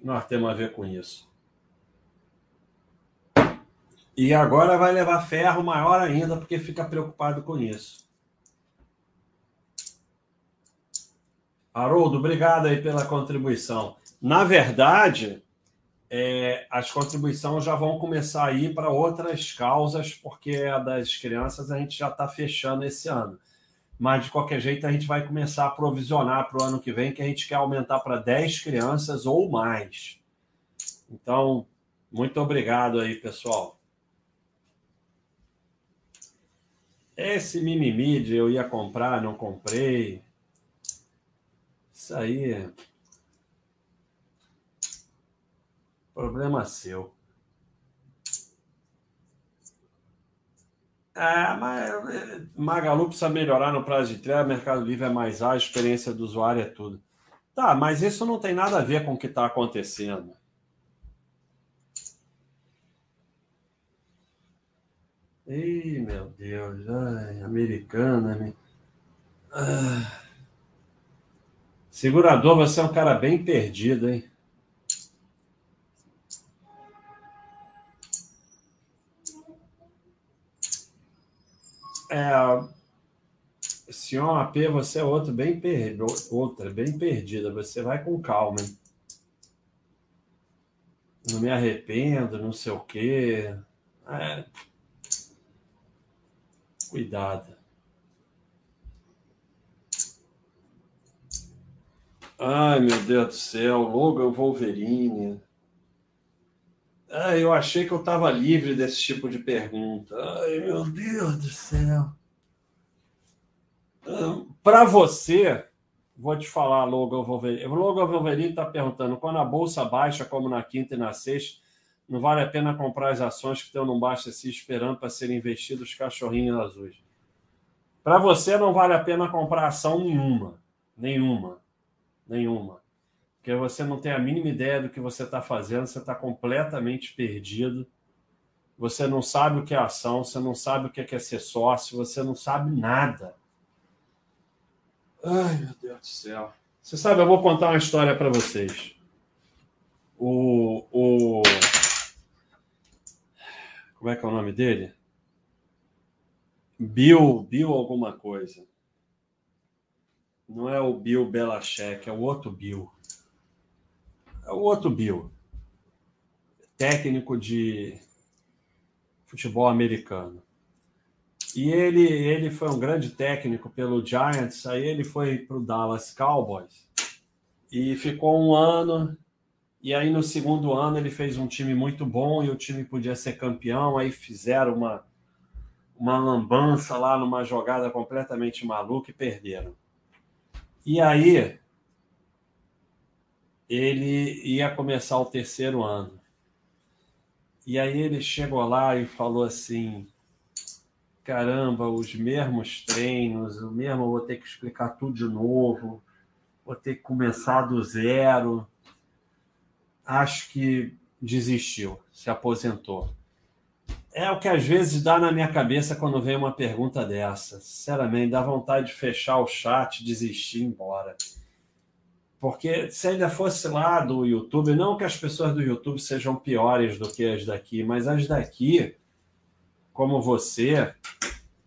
nós 0.01 0.25
temos 0.25 0.49
a 0.49 0.53
ver 0.53 0.73
com 0.73 0.85
isso. 0.85 1.31
E 4.15 4.33
agora 4.33 4.77
vai 4.77 4.91
levar 4.91 5.21
ferro 5.21 5.63
maior 5.63 5.99
ainda, 5.99 6.37
porque 6.37 6.59
fica 6.59 6.85
preocupado 6.85 7.41
com 7.41 7.57
isso. 7.57 8.03
Haroldo, 11.73 12.19
obrigado 12.19 12.67
aí 12.67 12.79
pela 12.81 13.05
contribuição. 13.05 13.95
Na 14.21 14.43
verdade, 14.43 15.43
é, 16.07 16.67
as 16.69 16.91
contribuições 16.91 17.63
já 17.63 17.75
vão 17.75 17.97
começar 17.97 18.45
a 18.45 18.51
ir 18.51 18.75
para 18.75 18.89
outras 18.89 19.51
causas, 19.51 20.13
porque 20.13 20.57
a 20.57 20.77
das 20.77 21.17
crianças 21.17 21.71
a 21.71 21.79
gente 21.79 21.97
já 21.97 22.09
está 22.09 22.27
fechando 22.27 22.85
esse 22.85 23.09
ano. 23.09 23.39
Mas, 24.03 24.25
de 24.25 24.31
qualquer 24.31 24.59
jeito, 24.59 24.85
a 24.85 24.91
gente 24.91 25.07
vai 25.07 25.25
começar 25.25 25.65
a 25.65 25.71
provisionar 25.71 26.49
para 26.49 26.61
o 26.61 26.65
ano 26.65 26.81
que 26.81 26.91
vem, 26.91 27.13
que 27.13 27.21
a 27.21 27.25
gente 27.25 27.47
quer 27.47 27.55
aumentar 27.55 28.01
para 28.01 28.17
10 28.17 28.59
crianças 28.59 29.25
ou 29.25 29.49
mais. 29.49 30.19
Então, 31.09 31.65
muito 32.11 32.38
obrigado 32.41 32.99
aí, 32.99 33.15
pessoal. 33.15 33.80
Esse 37.15 37.61
mimimi 37.61 38.21
de 38.21 38.35
eu 38.35 38.49
ia 38.49 38.65
comprar, 38.65 39.21
não 39.21 39.35
comprei. 39.35 40.21
Isso 41.93 42.13
aí 42.13 42.69
Problema 46.13 46.65
seu. 46.65 47.15
É, 51.15 51.56
mas 51.56 52.10
é, 52.15 52.41
Magalu 52.56 53.06
precisa 53.06 53.30
melhorar 53.30 53.72
no 53.72 53.84
prazo 53.84 54.14
de 54.14 54.19
entrega, 54.19 54.44
Mercado 54.44 54.84
Livre 54.84 55.06
é 55.06 55.10
mais 55.10 55.41
ágil, 55.44 55.68
experiência 55.68 56.11
do 56.14 56.23
usuário 56.23 56.61
é 56.61 56.65
tudo. 56.65 57.02
Tá, 57.53 57.76
mas 57.76 58.02
isso 58.02 58.26
não 58.26 58.40
tem 58.40 58.53
nada 58.53 58.80
a 58.80 58.84
ver 58.84 59.06
com 59.06 59.14
o 59.14 59.18
que 59.18 59.27
está 59.27 59.45
acontecendo. 59.45 60.34
Ih, 65.48 65.99
meu 65.99 66.30
Deus, 66.30 66.90
ai, 66.90 67.44
americana, 67.44 68.35
me... 68.35 68.56
Ah. 69.52 70.23
Segurador, 71.91 72.56
você 72.56 72.80
é 72.80 72.84
um 72.84 72.91
cara 72.91 73.14
bem 73.14 73.44
perdido, 73.44 74.10
hein? 74.10 74.32
É, 82.14 82.31
Sion 83.91 84.35
AP, 84.35 84.68
você 84.72 84.99
é 84.99 85.03
outro 85.03 85.34
bem 85.34 85.60
per... 85.60 85.98
outra, 86.30 86.69
bem 86.69 86.95
perdida. 86.95 87.52
Você 87.52 87.81
vai 87.81 88.03
com 88.03 88.22
calma, 88.22 88.61
hein? 88.61 88.77
Não 91.31 91.40
me 91.40 91.49
arrependo, 91.49 92.38
não 92.38 92.53
sei 92.53 92.72
o 92.72 92.80
quê. 92.81 93.57
É... 94.07 94.45
Cuidado. 96.88 97.57
Ai, 102.38 102.80
meu 102.80 103.02
Deus 103.03 103.27
do 103.27 103.34
céu, 103.34 103.81
Logan 103.81 104.31
Wolverine. 104.31 105.41
Ah, 107.15 107.38
eu 107.38 107.53
achei 107.53 107.85
que 107.85 107.91
eu 107.91 107.99
estava 107.99 108.31
livre 108.31 108.73
desse 108.73 108.99
tipo 108.99 109.30
de 109.30 109.38
pergunta. 109.38 110.15
Ai, 110.18 110.61
meu 110.61 110.84
Deus 110.84 111.38
do 111.38 111.48
céu. 111.48 112.11
Para 114.64 114.84
você, 114.84 115.64
vou 116.18 116.35
te 116.35 116.48
falar, 116.48 116.85
Logan 116.85 117.22
Wolverine. 117.22 117.68
O 117.68 117.76
Logan 117.76 118.07
Wolverine 118.07 118.49
está 118.49 118.65
perguntando: 118.65 119.18
quando 119.18 119.38
a 119.38 119.45
bolsa 119.45 119.85
baixa, 119.85 120.26
como 120.26 120.49
na 120.49 120.64
quinta 120.64 120.95
e 120.95 120.98
na 120.98 121.14
sexta, 121.14 121.61
não 122.10 122.19
vale 122.19 122.41
a 122.41 122.49
pena 122.49 122.73
comprar 122.73 123.11
as 123.11 123.22
ações 123.22 123.60
que 123.60 123.68
estão 123.68 123.85
no 123.85 123.99
baixo 123.99 124.30
assim 124.30 124.49
esperando 124.49 124.98
para 124.98 125.07
serem 125.07 125.38
investidos 125.38 125.90
os 125.90 125.95
cachorrinhos 125.95 126.60
azuis. 126.60 126.95
Para 128.03 128.18
você 128.18 128.57
não 128.57 128.73
vale 128.73 128.94
a 128.94 129.03
pena 129.03 129.30
comprar 129.30 129.68
ação 129.68 129.99
nenhuma, 129.99 130.60
nenhuma, 130.98 131.60
nenhuma, 132.27 132.81
porque 133.43 133.53
você 133.55 133.83
não 133.83 133.99
tem 133.99 134.13
a 134.13 134.19
mínima 134.19 134.47
ideia 134.47 134.81
do 134.81 134.89
que 134.89 135.01
você 135.01 135.23
está 135.23 135.41
fazendo, 135.41 135.85
você 135.85 135.99
está 135.99 136.15
completamente 136.15 137.13
perdido. 137.13 137.85
Você 138.77 139.05
não 139.05 139.21
sabe 139.21 139.59
o 139.59 139.65
que 139.65 139.73
é 139.73 139.77
ação, 139.77 140.23
você 140.23 140.39
não 140.39 140.55
sabe 140.55 140.87
o 140.87 140.89
que 140.89 141.01
é 141.01 141.19
ser 141.19 141.39
sócio, 141.39 141.97
você 141.97 142.23
não 142.23 142.35
sabe 142.35 142.71
nada. 142.71 143.35
Ai, 145.21 145.57
meu 145.57 145.73
Deus 145.81 145.99
do 145.99 146.07
céu. 146.07 146.53
Você 146.81 146.95
sabe, 146.95 147.19
eu 147.19 147.27
vou 147.27 147.41
contar 147.41 147.67
uma 147.67 147.77
história 147.77 148.15
para 148.15 148.29
vocês. 148.29 148.95
O, 150.17 150.85
o. 150.89 151.43
Como 153.95 154.09
é 154.09 154.15
que 154.15 154.25
é 154.25 154.29
o 154.29 154.31
nome 154.31 154.53
dele? 154.53 154.93
Bill, 156.79 157.43
Bill 157.43 157.73
alguma 157.73 158.13
coisa. 158.13 158.65
Não 160.47 160.69
é 160.69 160.79
o 160.79 160.97
Bill 160.97 161.29
Belichick, 161.29 162.07
é 162.07 162.13
o 162.13 162.21
outro 162.21 162.49
Bill. 162.49 162.89
É 164.45 164.51
o 164.51 164.59
outro 164.59 164.89
Bill. 164.89 165.31
Técnico 166.77 167.37
de 167.37 167.97
futebol 169.25 169.67
americano. 169.67 170.41
E 171.55 171.69
ele, 171.69 172.01
ele 172.01 172.49
foi 172.49 172.69
um 172.69 172.79
grande 172.79 173.11
técnico 173.11 173.69
pelo 173.69 174.03
Giants, 174.03 174.65
aí 174.65 174.83
ele 174.83 175.03
foi 175.03 175.37
para 175.37 175.57
o 175.57 175.63
Dallas 175.63 176.11
Cowboys 176.11 176.89
e 177.71 177.95
ficou 177.95 178.39
um 178.39 178.55
ano. 178.55 179.17
E 179.81 179.93
aí 179.93 180.09
no 180.09 180.23
segundo 180.23 180.73
ano 180.73 180.97
ele 180.97 181.11
fez 181.11 181.37
um 181.37 181.47
time 181.47 181.75
muito 181.75 182.05
bom 182.05 182.43
e 182.43 182.49
o 182.49 182.55
time 182.55 182.83
podia 182.83 183.15
ser 183.15 183.33
campeão. 183.33 183.97
Aí 183.97 184.11
fizeram 184.11 184.75
uma, 184.75 185.05
uma 185.97 186.17
lambança 186.17 186.97
lá 186.97 187.17
numa 187.17 187.43
jogada 187.43 187.89
completamente 187.89 188.65
maluca 188.65 189.11
e 189.11 189.13
perderam. 189.13 189.75
E 190.85 191.01
aí 191.01 191.59
ele 193.73 194.41
ia 194.43 194.69
começar 194.69 195.17
o 195.19 195.25
terceiro 195.25 195.83
ano. 195.83 196.19
E 197.65 197.79
aí 197.79 197.99
ele 197.99 198.21
chegou 198.21 198.61
lá 198.67 198.95
e 198.95 199.05
falou 199.05 199.43
assim: 199.43 200.07
caramba, 201.23 201.89
os 201.89 202.13
mesmos 202.13 202.83
treinos, 202.85 203.61
o 203.61 203.71
mesmo, 203.71 204.09
vou 204.09 204.21
ter 204.21 204.37
que 204.37 204.45
explicar 204.45 204.89
tudo 204.89 205.13
de 205.13 205.23
novo, 205.23 206.03
vou 206.65 206.75
ter 206.75 206.95
que 206.95 207.01
começar 207.01 207.63
do 207.63 207.81
zero. 207.81 208.67
Acho 210.05 210.51
que 210.51 210.95
desistiu, 211.21 211.99
se 212.11 212.29
aposentou. 212.29 213.15
É 214.13 214.29
o 214.29 214.39
que 214.39 214.47
às 214.47 214.63
vezes 214.63 215.01
dá 215.01 215.17
na 215.17 215.31
minha 215.31 215.51
cabeça 215.51 215.95
quando 215.95 216.21
vem 216.21 216.35
uma 216.35 216.51
pergunta 216.51 217.03
dessa. 217.05 217.59
Sinceramente, 217.59 218.31
dá 218.31 218.43
vontade 218.43 218.87
de 218.87 218.93
fechar 218.93 219.39
o 219.39 219.47
chat, 219.47 220.03
desistir 220.03 220.59
e 220.59 220.61
ir 220.61 220.65
embora. 220.65 221.15
Porque 222.43 222.91
se 222.91 223.07
ainda 223.07 223.29
fosse 223.29 223.69
lá 223.69 224.01
do 224.01 224.25
YouTube, 224.25 224.75
não 224.75 224.97
que 224.97 225.05
as 225.05 225.15
pessoas 225.15 225.53
do 225.53 225.61
YouTube 225.61 225.97
sejam 225.97 226.35
piores 226.35 226.99
do 226.99 227.09
que 227.09 227.23
as 227.23 227.45
daqui, 227.45 227.85
mas 227.85 228.05
as 228.05 228.27
daqui 228.27 228.97
como 229.93 230.21
você, 230.21 230.93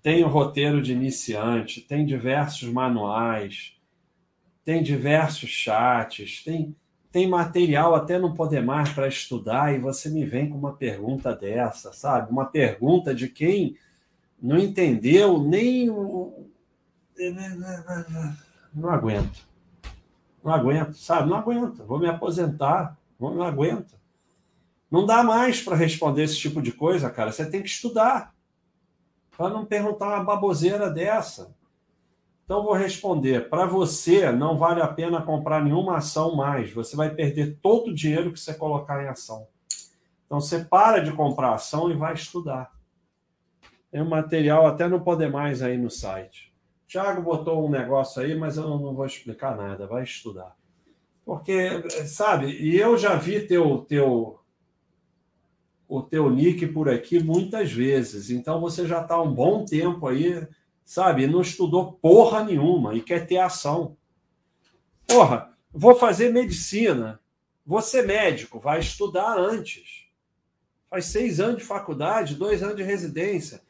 tem 0.02 0.22
o 0.22 0.28
roteiro 0.28 0.82
de 0.82 0.92
iniciante, 0.92 1.80
tem 1.80 2.04
diversos 2.04 2.68
manuais, 2.68 3.72
tem 4.62 4.82
diversos 4.82 5.48
chats, 5.48 6.44
tem, 6.44 6.76
tem 7.10 7.26
material 7.26 7.94
até 7.94 8.18
não 8.18 8.34
poder 8.34 8.62
mais 8.62 8.90
para 8.90 9.08
estudar 9.08 9.74
e 9.74 9.78
você 9.78 10.10
me 10.10 10.26
vem 10.26 10.50
com 10.50 10.58
uma 10.58 10.76
pergunta 10.76 11.34
dessa, 11.34 11.90
sabe? 11.94 12.30
Uma 12.30 12.44
pergunta 12.44 13.14
de 13.14 13.30
quem 13.30 13.78
não 14.38 14.58
entendeu 14.58 15.42
nem 15.42 15.88
o. 15.88 16.50
Não 18.74 18.90
aguento. 18.90 19.55
Não 20.46 20.54
aguento, 20.54 20.94
sabe? 20.94 21.28
Não 21.28 21.36
aguento. 21.36 21.84
Vou 21.84 21.98
me 21.98 22.06
aposentar. 22.06 22.96
Não 23.18 23.42
aguento. 23.42 23.96
Não 24.88 25.04
dá 25.04 25.24
mais 25.24 25.60
para 25.60 25.74
responder 25.74 26.22
esse 26.22 26.38
tipo 26.38 26.62
de 26.62 26.70
coisa, 26.70 27.10
cara. 27.10 27.32
Você 27.32 27.50
tem 27.50 27.60
que 27.60 27.68
estudar 27.68 28.32
para 29.36 29.50
não 29.50 29.66
perguntar 29.66 30.06
uma 30.06 30.22
baboseira 30.22 30.88
dessa. 30.88 31.52
Então, 32.44 32.62
vou 32.62 32.74
responder: 32.74 33.50
para 33.50 33.66
você, 33.66 34.30
não 34.30 34.56
vale 34.56 34.80
a 34.80 34.86
pena 34.86 35.20
comprar 35.20 35.64
nenhuma 35.64 35.96
ação 35.96 36.36
mais. 36.36 36.72
Você 36.72 36.94
vai 36.94 37.10
perder 37.10 37.58
todo 37.60 37.88
o 37.88 37.94
dinheiro 37.94 38.32
que 38.32 38.38
você 38.38 38.54
colocar 38.54 39.02
em 39.02 39.08
ação. 39.08 39.48
Então, 40.26 40.40
você 40.40 40.64
para 40.64 41.00
de 41.00 41.10
comprar 41.10 41.54
ação 41.54 41.90
e 41.90 41.94
vai 41.94 42.14
estudar. 42.14 42.70
Tem 43.90 44.00
um 44.00 44.08
material 44.08 44.64
até 44.64 44.86
não 44.86 45.00
poder 45.00 45.28
mais 45.28 45.60
aí 45.60 45.76
no 45.76 45.90
site. 45.90 46.54
Tiago 46.86 47.22
botou 47.22 47.66
um 47.66 47.70
negócio 47.70 48.22
aí, 48.22 48.34
mas 48.34 48.56
eu 48.56 48.68
não 48.68 48.94
vou 48.94 49.06
explicar 49.06 49.56
nada. 49.56 49.86
Vai 49.86 50.04
estudar. 50.04 50.56
Porque, 51.24 51.82
sabe, 52.06 52.46
e 52.52 52.78
eu 52.78 52.96
já 52.96 53.16
vi 53.16 53.44
teu, 53.46 53.78
teu, 53.78 54.38
o 55.88 56.00
teu 56.00 56.30
nick 56.30 56.66
por 56.68 56.88
aqui 56.88 57.18
muitas 57.18 57.72
vezes. 57.72 58.30
Então 58.30 58.60
você 58.60 58.86
já 58.86 59.02
está 59.02 59.20
um 59.20 59.34
bom 59.34 59.64
tempo 59.64 60.06
aí, 60.06 60.46
sabe? 60.84 61.26
Não 61.26 61.40
estudou 61.40 61.94
porra 61.94 62.44
nenhuma 62.44 62.94
e 62.94 63.02
quer 63.02 63.26
ter 63.26 63.38
ação. 63.38 63.96
Porra, 65.06 65.52
vou 65.72 65.96
fazer 65.96 66.32
medicina. 66.32 67.20
Ser 67.82 68.06
médico, 68.06 68.60
vai 68.60 68.78
estudar 68.78 69.36
antes. 69.36 70.06
Faz 70.88 71.06
seis 71.06 71.40
anos 71.40 71.58
de 71.58 71.64
faculdade, 71.64 72.36
dois 72.36 72.62
anos 72.62 72.76
de 72.76 72.84
residência. 72.84 73.60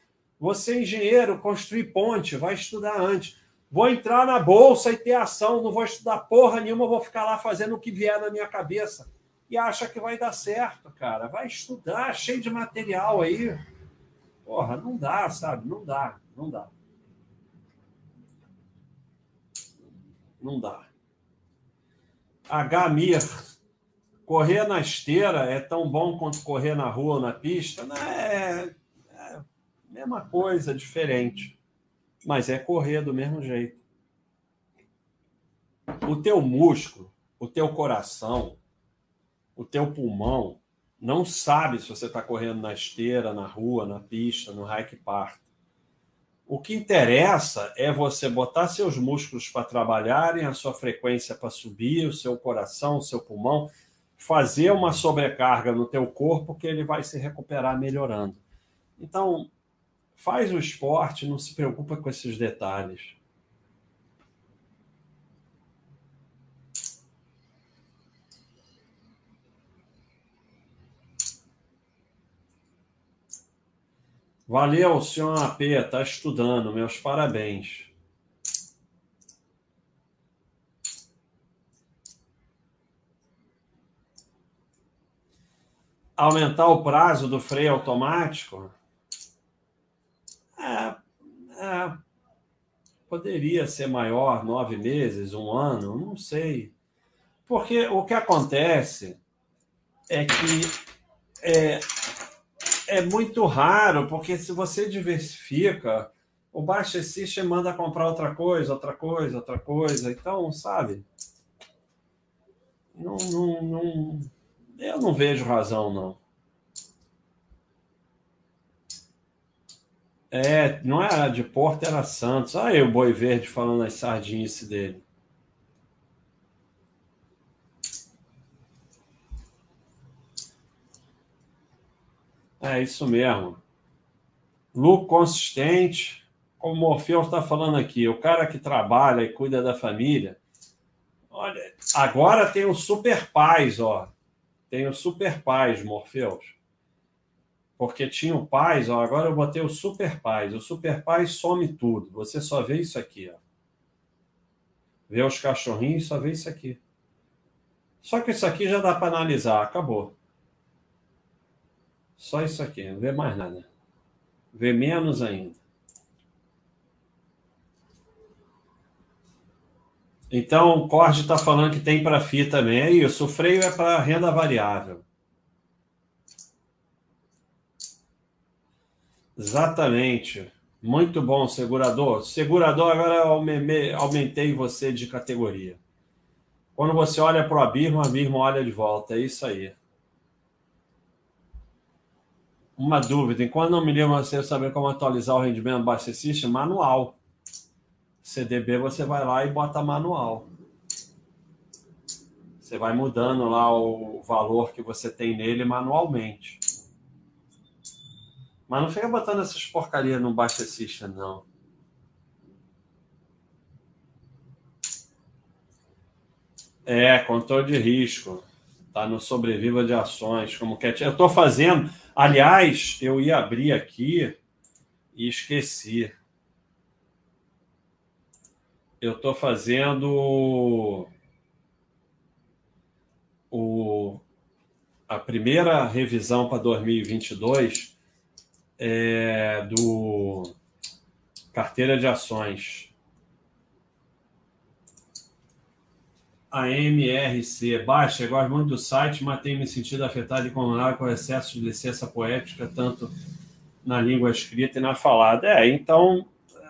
Ser 0.55 0.81
engenheiro, 0.81 1.39
construir 1.39 1.85
ponte, 1.85 2.35
vai 2.35 2.53
estudar 2.53 2.99
antes. 3.01 3.39
Vou 3.69 3.89
entrar 3.89 4.25
na 4.25 4.39
bolsa 4.39 4.91
e 4.91 4.97
ter 4.97 5.13
ação, 5.13 5.61
não 5.61 5.71
vou 5.71 5.83
estudar 5.83 6.19
porra 6.19 6.61
nenhuma, 6.61 6.87
vou 6.87 7.01
ficar 7.01 7.25
lá 7.25 7.37
fazendo 7.37 7.75
o 7.75 7.79
que 7.79 7.91
vier 7.91 8.19
na 8.21 8.29
minha 8.29 8.47
cabeça 8.47 9.11
e 9.49 9.57
acha 9.57 9.87
que 9.87 9.99
vai 9.99 10.17
dar 10.17 10.33
certo, 10.33 10.91
cara. 10.91 11.27
Vai 11.27 11.47
estudar, 11.47 12.13
cheio 12.13 12.41
de 12.41 12.49
material 12.49 13.21
aí. 13.21 13.57
Porra, 14.45 14.77
não 14.77 14.97
dá, 14.97 15.29
sabe? 15.29 15.67
Não 15.67 15.83
dá, 15.83 16.17
não 16.35 16.49
dá. 16.49 16.67
Não 20.41 20.59
dá. 20.59 20.87
Mir, 22.93 23.19
correr 24.25 24.67
na 24.67 24.79
esteira 24.79 25.45
é 25.45 25.59
tão 25.59 25.89
bom 25.89 26.17
quanto 26.17 26.43
correr 26.43 26.75
na 26.75 26.89
rua 26.89 27.19
na 27.19 27.33
pista? 27.33 27.83
Não 27.83 27.95
é 27.95 28.73
mesma 29.97 30.21
coisa, 30.21 30.73
diferente. 30.73 31.59
Mas 32.25 32.49
é 32.49 32.59
correr 32.59 33.01
do 33.01 33.13
mesmo 33.13 33.41
jeito. 33.41 33.77
O 36.07 36.15
teu 36.17 36.41
músculo, 36.41 37.11
o 37.39 37.47
teu 37.47 37.69
coração, 37.69 38.57
o 39.55 39.63
teu 39.63 39.91
pulmão 39.91 40.59
não 40.99 41.23
sabe 41.23 41.79
se 41.79 41.89
você 41.89 42.07
está 42.07 42.21
correndo 42.21 42.61
na 42.61 42.73
esteira, 42.73 43.33
na 43.33 43.45
rua, 43.45 43.85
na 43.85 43.99
pista, 43.99 44.51
no 44.51 44.65
hike 44.65 44.95
park. 44.97 45.39
O 46.45 46.59
que 46.59 46.73
interessa 46.73 47.73
é 47.75 47.91
você 47.91 48.29
botar 48.29 48.67
seus 48.67 48.97
músculos 48.97 49.49
para 49.49 49.65
trabalharem, 49.65 50.45
a 50.45 50.53
sua 50.53 50.73
frequência 50.73 51.35
para 51.35 51.49
subir, 51.49 52.07
o 52.07 52.13
seu 52.13 52.37
coração, 52.37 52.97
o 52.97 53.01
seu 53.01 53.19
pulmão, 53.19 53.69
fazer 54.17 54.71
uma 54.71 54.91
sobrecarga 54.93 55.71
no 55.71 55.85
teu 55.85 56.07
corpo 56.07 56.55
que 56.55 56.65
ele 56.65 56.83
vai 56.83 57.03
se 57.03 57.19
recuperar 57.19 57.77
melhorando. 57.79 58.37
Então, 58.99 59.51
faz 60.17 60.51
o 60.51 60.57
esporte, 60.57 61.27
não 61.27 61.37
se 61.39 61.53
preocupa 61.55 61.95
com 61.95 62.09
esses 62.09 62.37
detalhes. 62.37 63.15
Valeu, 74.47 75.01
senhor 75.01 75.37
AP, 75.37 75.61
está 75.61 76.01
estudando, 76.01 76.73
meus 76.73 76.97
parabéns. 76.97 77.85
Aumentar 86.15 86.67
o 86.67 86.81
prazo 86.81 87.27
do 87.27 87.39
freio 87.39 87.73
automático? 87.73 88.71
É, 90.59 90.95
é, 91.63 91.97
poderia 93.09 93.67
ser 93.67 93.87
maior, 93.87 94.43
nove 94.43 94.77
meses, 94.77 95.33
um 95.33 95.51
ano, 95.51 95.97
não 95.97 96.17
sei. 96.17 96.73
Porque 97.47 97.87
o 97.87 98.03
que 98.03 98.13
acontece 98.13 99.19
é 100.09 100.25
que 100.25 100.61
é, 101.41 101.79
é 102.87 103.01
muito 103.01 103.45
raro, 103.45 104.07
porque 104.07 104.37
se 104.37 104.51
você 104.51 104.89
diversifica, 104.89 106.11
o 106.51 106.61
Baixa 106.61 107.03
System 107.03 107.45
manda 107.45 107.73
comprar 107.73 108.07
outra 108.07 108.33
coisa, 108.33 108.73
outra 108.73 108.93
coisa, 108.93 109.37
outra 109.37 109.59
coisa. 109.59 110.11
Então, 110.11 110.51
sabe? 110.51 111.05
Não, 112.95 113.15
não, 113.31 113.61
não, 113.61 114.19
eu 114.79 114.99
não 114.99 115.13
vejo 115.13 115.45
razão, 115.45 115.93
não. 115.93 116.17
É, 120.29 120.81
não 120.83 121.01
era 121.01 121.29
de 121.29 121.43
Porto, 121.43 121.83
era 121.83 122.03
Santos. 122.03 122.55
Aí 122.55 122.81
o 122.81 122.91
Boi 122.91 123.13
Verde 123.13 123.47
falando 123.47 123.83
as 123.83 123.93
sardinhas 123.93 124.61
dele. 124.63 125.01
É 132.59 132.81
isso 132.81 133.07
mesmo. 133.07 133.57
Lucro 134.75 135.07
consistente, 135.07 136.27
como 136.59 136.73
o 136.73 136.77
Morfeu 136.77 137.21
está 137.21 137.41
falando 137.41 137.77
aqui, 137.77 138.07
o 138.07 138.19
cara 138.19 138.45
que 138.45 138.59
trabalha 138.59 139.21
e 139.21 139.31
cuida 139.31 139.61
da 139.61 139.73
família. 139.73 140.37
Olha, 141.29 141.61
agora 141.95 142.51
tem 142.51 142.65
o 142.65 142.73
Super 142.73 143.31
Pais, 143.31 143.79
ó. 143.79 144.11
Tem 144.69 144.87
o 144.87 144.93
Super 144.93 145.41
Pais, 145.41 145.83
Morfeus. 145.83 146.56
Porque 147.77 148.07
tinha 148.09 148.35
o 148.35 148.47
Pais, 148.47 148.89
ó, 148.89 149.03
agora 149.03 149.29
eu 149.29 149.35
botei 149.35 149.61
o 149.61 149.69
Super 149.69 150.19
Pais. 150.19 150.53
O 150.53 150.59
Super 150.59 151.03
Pais 151.03 151.31
some 151.31 151.67
tudo. 151.73 152.09
Você 152.11 152.41
só 152.41 152.63
vê 152.63 152.79
isso 152.79 152.97
aqui, 152.97 153.29
ó. 153.29 153.37
Vê 155.09 155.21
os 155.21 155.39
cachorrinhos 155.39 156.03
e 156.03 156.07
só 156.07 156.19
vê 156.19 156.31
isso 156.31 156.49
aqui. 156.49 156.79
Só 158.01 158.21
que 158.21 158.31
isso 158.31 158.45
aqui 158.45 158.67
já 158.67 158.79
dá 158.79 158.95
para 158.95 159.07
analisar, 159.07 159.61
acabou. 159.61 160.15
Só 162.15 162.41
isso 162.41 162.63
aqui, 162.63 162.89
não 162.89 162.99
vê 162.99 163.11
mais 163.11 163.37
nada. 163.37 163.67
Vê 164.53 164.73
menos 164.73 165.21
ainda. 165.21 165.55
Então, 170.31 170.71
o 170.79 170.87
Cord 170.89 171.21
está 171.21 171.37
falando 171.37 171.71
que 171.71 171.79
tem 171.79 172.03
para 172.03 172.19
FI 172.19 172.49
também. 172.49 172.81
É 172.81 172.91
isso, 172.91 173.25
o 173.25 173.29
freio 173.29 173.61
é 173.61 173.71
para 173.71 173.99
renda 173.99 174.31
variável. 174.31 175.05
Exatamente. 179.37 180.51
Muito 180.81 181.21
bom, 181.21 181.47
segurador. 181.47 182.23
Segurador, 182.23 182.91
agora 182.91 183.15
eu 183.15 183.97
aumentei 183.99 184.53
você 184.53 184.91
de 184.91 185.07
categoria. 185.07 185.77
Quando 186.75 186.93
você 186.93 187.19
olha 187.19 187.47
para 187.47 187.57
o 187.57 187.59
Abirmo, 187.59 187.97
o 187.97 188.05
Abirmo 188.05 188.37
olha 188.37 188.63
de 188.63 188.71
volta. 188.71 189.15
É 189.15 189.19
isso 189.19 189.45
aí. 189.45 189.73
Uma 192.77 192.99
dúvida. 192.99 193.43
Enquanto 193.43 193.71
não 193.71 193.83
me 193.83 193.91
lembro 193.91 194.15
você 194.17 194.43
saber 194.43 194.71
como 194.71 194.87
atualizar 194.87 195.35
o 195.35 195.41
rendimento 195.41 195.85
System, 195.99 196.49
manual. 196.49 197.17
CDB 198.21 198.77
você 198.77 199.05
vai 199.05 199.25
lá 199.25 199.45
e 199.45 199.51
bota 199.51 199.81
manual. 199.81 200.47
Você 202.59 202.77
vai 202.77 202.93
mudando 202.93 203.49
lá 203.49 203.73
o 203.73 204.21
valor 204.21 204.71
que 204.73 204.81
você 204.81 205.09
tem 205.09 205.35
nele 205.35 205.63
manualmente. 205.63 206.59
Mas 208.67 208.81
não 208.81 208.91
fica 208.91 209.07
botando 209.07 209.41
essas 209.41 209.65
porcarias 209.65 210.21
no 210.21 210.33
Baixa 210.33 210.63
System, 210.63 211.09
não. 211.09 211.45
É, 216.85 217.19
controle 217.19 217.71
de 217.71 217.77
risco. 217.77 218.43
Tá 218.93 219.07
no 219.07 219.19
sobreviva 219.19 219.83
de 219.83 219.93
ações, 219.93 220.57
como 220.57 220.77
que 220.77 220.87
Eu 220.87 221.11
estou 221.11 221.29
fazendo. 221.29 221.89
Aliás, 222.15 222.97
eu 223.01 223.21
ia 223.21 223.37
abrir 223.37 223.71
aqui 223.71 224.35
e 225.15 225.27
esqueci 225.27 226.11
eu 228.99 229.13
estou 229.13 229.33
fazendo 229.33 231.07
o, 233.49 234.19
a 235.07 235.19
primeira 235.19 235.85
revisão 235.85 236.49
para 236.49 236.57
2022 236.57 237.96
é, 238.79 239.67
do 239.69 240.55
carteira 241.53 241.97
de 241.97 242.07
ações. 242.07 242.93
A 246.49 246.69
MRC. 246.69 247.79
Baixa, 247.79 248.23
eu 248.23 248.29
gosto 248.29 248.49
muito 248.49 248.69
do 248.69 248.77
site, 248.77 249.23
mas 249.23 249.41
tenho 249.41 249.59
me 249.59 249.67
sentido 249.67 250.03
afetado 250.03 250.47
e 250.47 250.49
incomodado 250.49 250.97
com 250.97 251.05
o 251.05 251.09
excesso 251.09 251.53
de 251.53 251.59
licença 251.59 252.07
poética, 252.07 252.67
tanto 252.73 253.11
na 253.85 254.01
língua 254.01 254.31
escrita 254.31 254.79
e 254.79 254.81
na 254.81 254.95
falada. 254.95 255.47
É, 255.47 255.67
então 255.67 256.25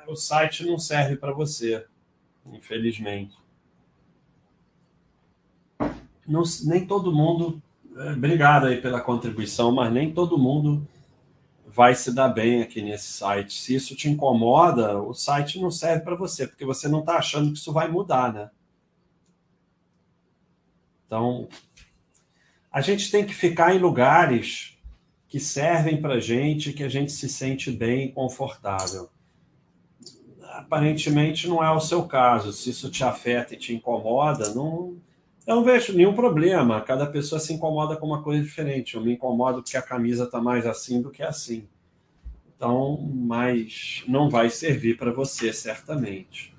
o 0.07 0.15
site 0.15 0.65
não 0.65 0.77
serve 0.77 1.15
para 1.15 1.31
você 1.31 1.85
infelizmente. 2.53 3.35
Não, 6.27 6.43
nem 6.65 6.85
todo 6.85 7.13
mundo. 7.13 7.61
É, 7.95 8.11
obrigado 8.11 8.67
aí 8.67 8.81
pela 8.81 9.01
contribuição, 9.01 9.71
mas 9.71 9.91
nem 9.91 10.13
todo 10.13 10.37
mundo 10.37 10.85
vai 11.77 11.93
se 11.93 12.11
dar 12.11 12.29
bem 12.29 12.63
aqui 12.63 12.81
nesse 12.81 13.13
site. 13.13 13.53
Se 13.53 13.75
isso 13.75 13.95
te 13.95 14.09
incomoda, 14.09 14.99
o 14.99 15.13
site 15.13 15.61
não 15.61 15.69
serve 15.69 16.03
para 16.03 16.15
você, 16.15 16.47
porque 16.47 16.65
você 16.65 16.87
não 16.87 17.01
está 17.01 17.17
achando 17.17 17.51
que 17.51 17.59
isso 17.59 17.71
vai 17.71 17.87
mudar, 17.87 18.33
né? 18.33 18.49
Então, 21.05 21.47
a 22.71 22.81
gente 22.81 23.11
tem 23.11 23.23
que 23.23 23.33
ficar 23.33 23.75
em 23.75 23.79
lugares 23.79 24.75
que 25.27 25.39
servem 25.39 26.01
para 26.01 26.19
gente, 26.19 26.73
que 26.73 26.83
a 26.83 26.89
gente 26.89 27.11
se 27.11 27.29
sente 27.29 27.69
bem 27.69 28.07
e 28.07 28.11
confortável 28.11 29.09
aparentemente 30.57 31.47
não 31.47 31.63
é 31.63 31.71
o 31.71 31.79
seu 31.79 32.03
caso. 32.07 32.51
Se 32.51 32.71
isso 32.71 32.89
te 32.89 33.03
afeta 33.03 33.53
e 33.53 33.57
te 33.57 33.75
incomoda, 33.75 34.53
não, 34.55 34.97
eu 35.47 35.55
não 35.55 35.63
vejo 35.63 35.93
nenhum 35.93 36.13
problema. 36.13 36.81
Cada 36.81 37.07
pessoa 37.07 37.39
se 37.39 37.53
incomoda 37.53 37.95
com 37.95 38.05
uma 38.05 38.21
coisa 38.21 38.43
diferente. 38.43 38.95
Eu 38.95 39.01
me 39.01 39.13
incomodo 39.13 39.63
porque 39.63 39.77
a 39.77 39.81
camisa 39.81 40.25
está 40.25 40.41
mais 40.41 40.65
assim 40.65 41.01
do 41.01 41.09
que 41.09 41.23
assim. 41.23 41.67
Então, 42.55 42.99
mas 43.13 44.03
não 44.07 44.29
vai 44.29 44.49
servir 44.49 44.97
para 44.97 45.11
você, 45.11 45.53
certamente. 45.53 46.55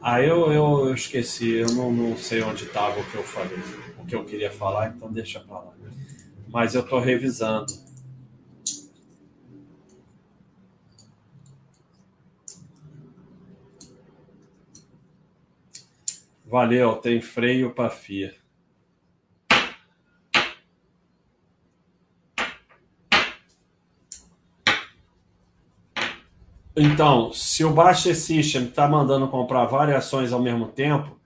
Ah, 0.00 0.22
eu, 0.22 0.52
eu, 0.52 0.86
eu 0.86 0.94
esqueci, 0.94 1.56
eu 1.56 1.70
não, 1.72 1.92
não 1.92 2.16
sei 2.16 2.42
onde 2.42 2.64
estava 2.64 3.00
o 3.00 3.10
que 3.10 3.16
eu 3.16 3.22
falei, 3.22 3.58
o 3.98 4.06
que 4.06 4.14
eu 4.14 4.24
queria 4.24 4.50
falar, 4.50 4.94
então 4.94 5.12
deixa 5.12 5.40
para 5.40 5.58
lá 5.58 5.78
mas 6.50 6.74
eu 6.74 6.80
estou 6.82 6.98
revisando. 6.98 7.72
Valeu, 16.48 16.96
tem 16.96 17.20
freio 17.20 17.74
para 17.74 17.90
FIA. 17.90 18.34
Então, 26.74 27.30
se 27.34 27.62
o 27.64 27.74
Baixa 27.74 28.14
System 28.14 28.64
está 28.64 28.88
mandando 28.88 29.28
comprar 29.28 29.66
variações 29.66 30.32
ao 30.32 30.40
mesmo 30.40 30.68
tempo, 30.68 31.20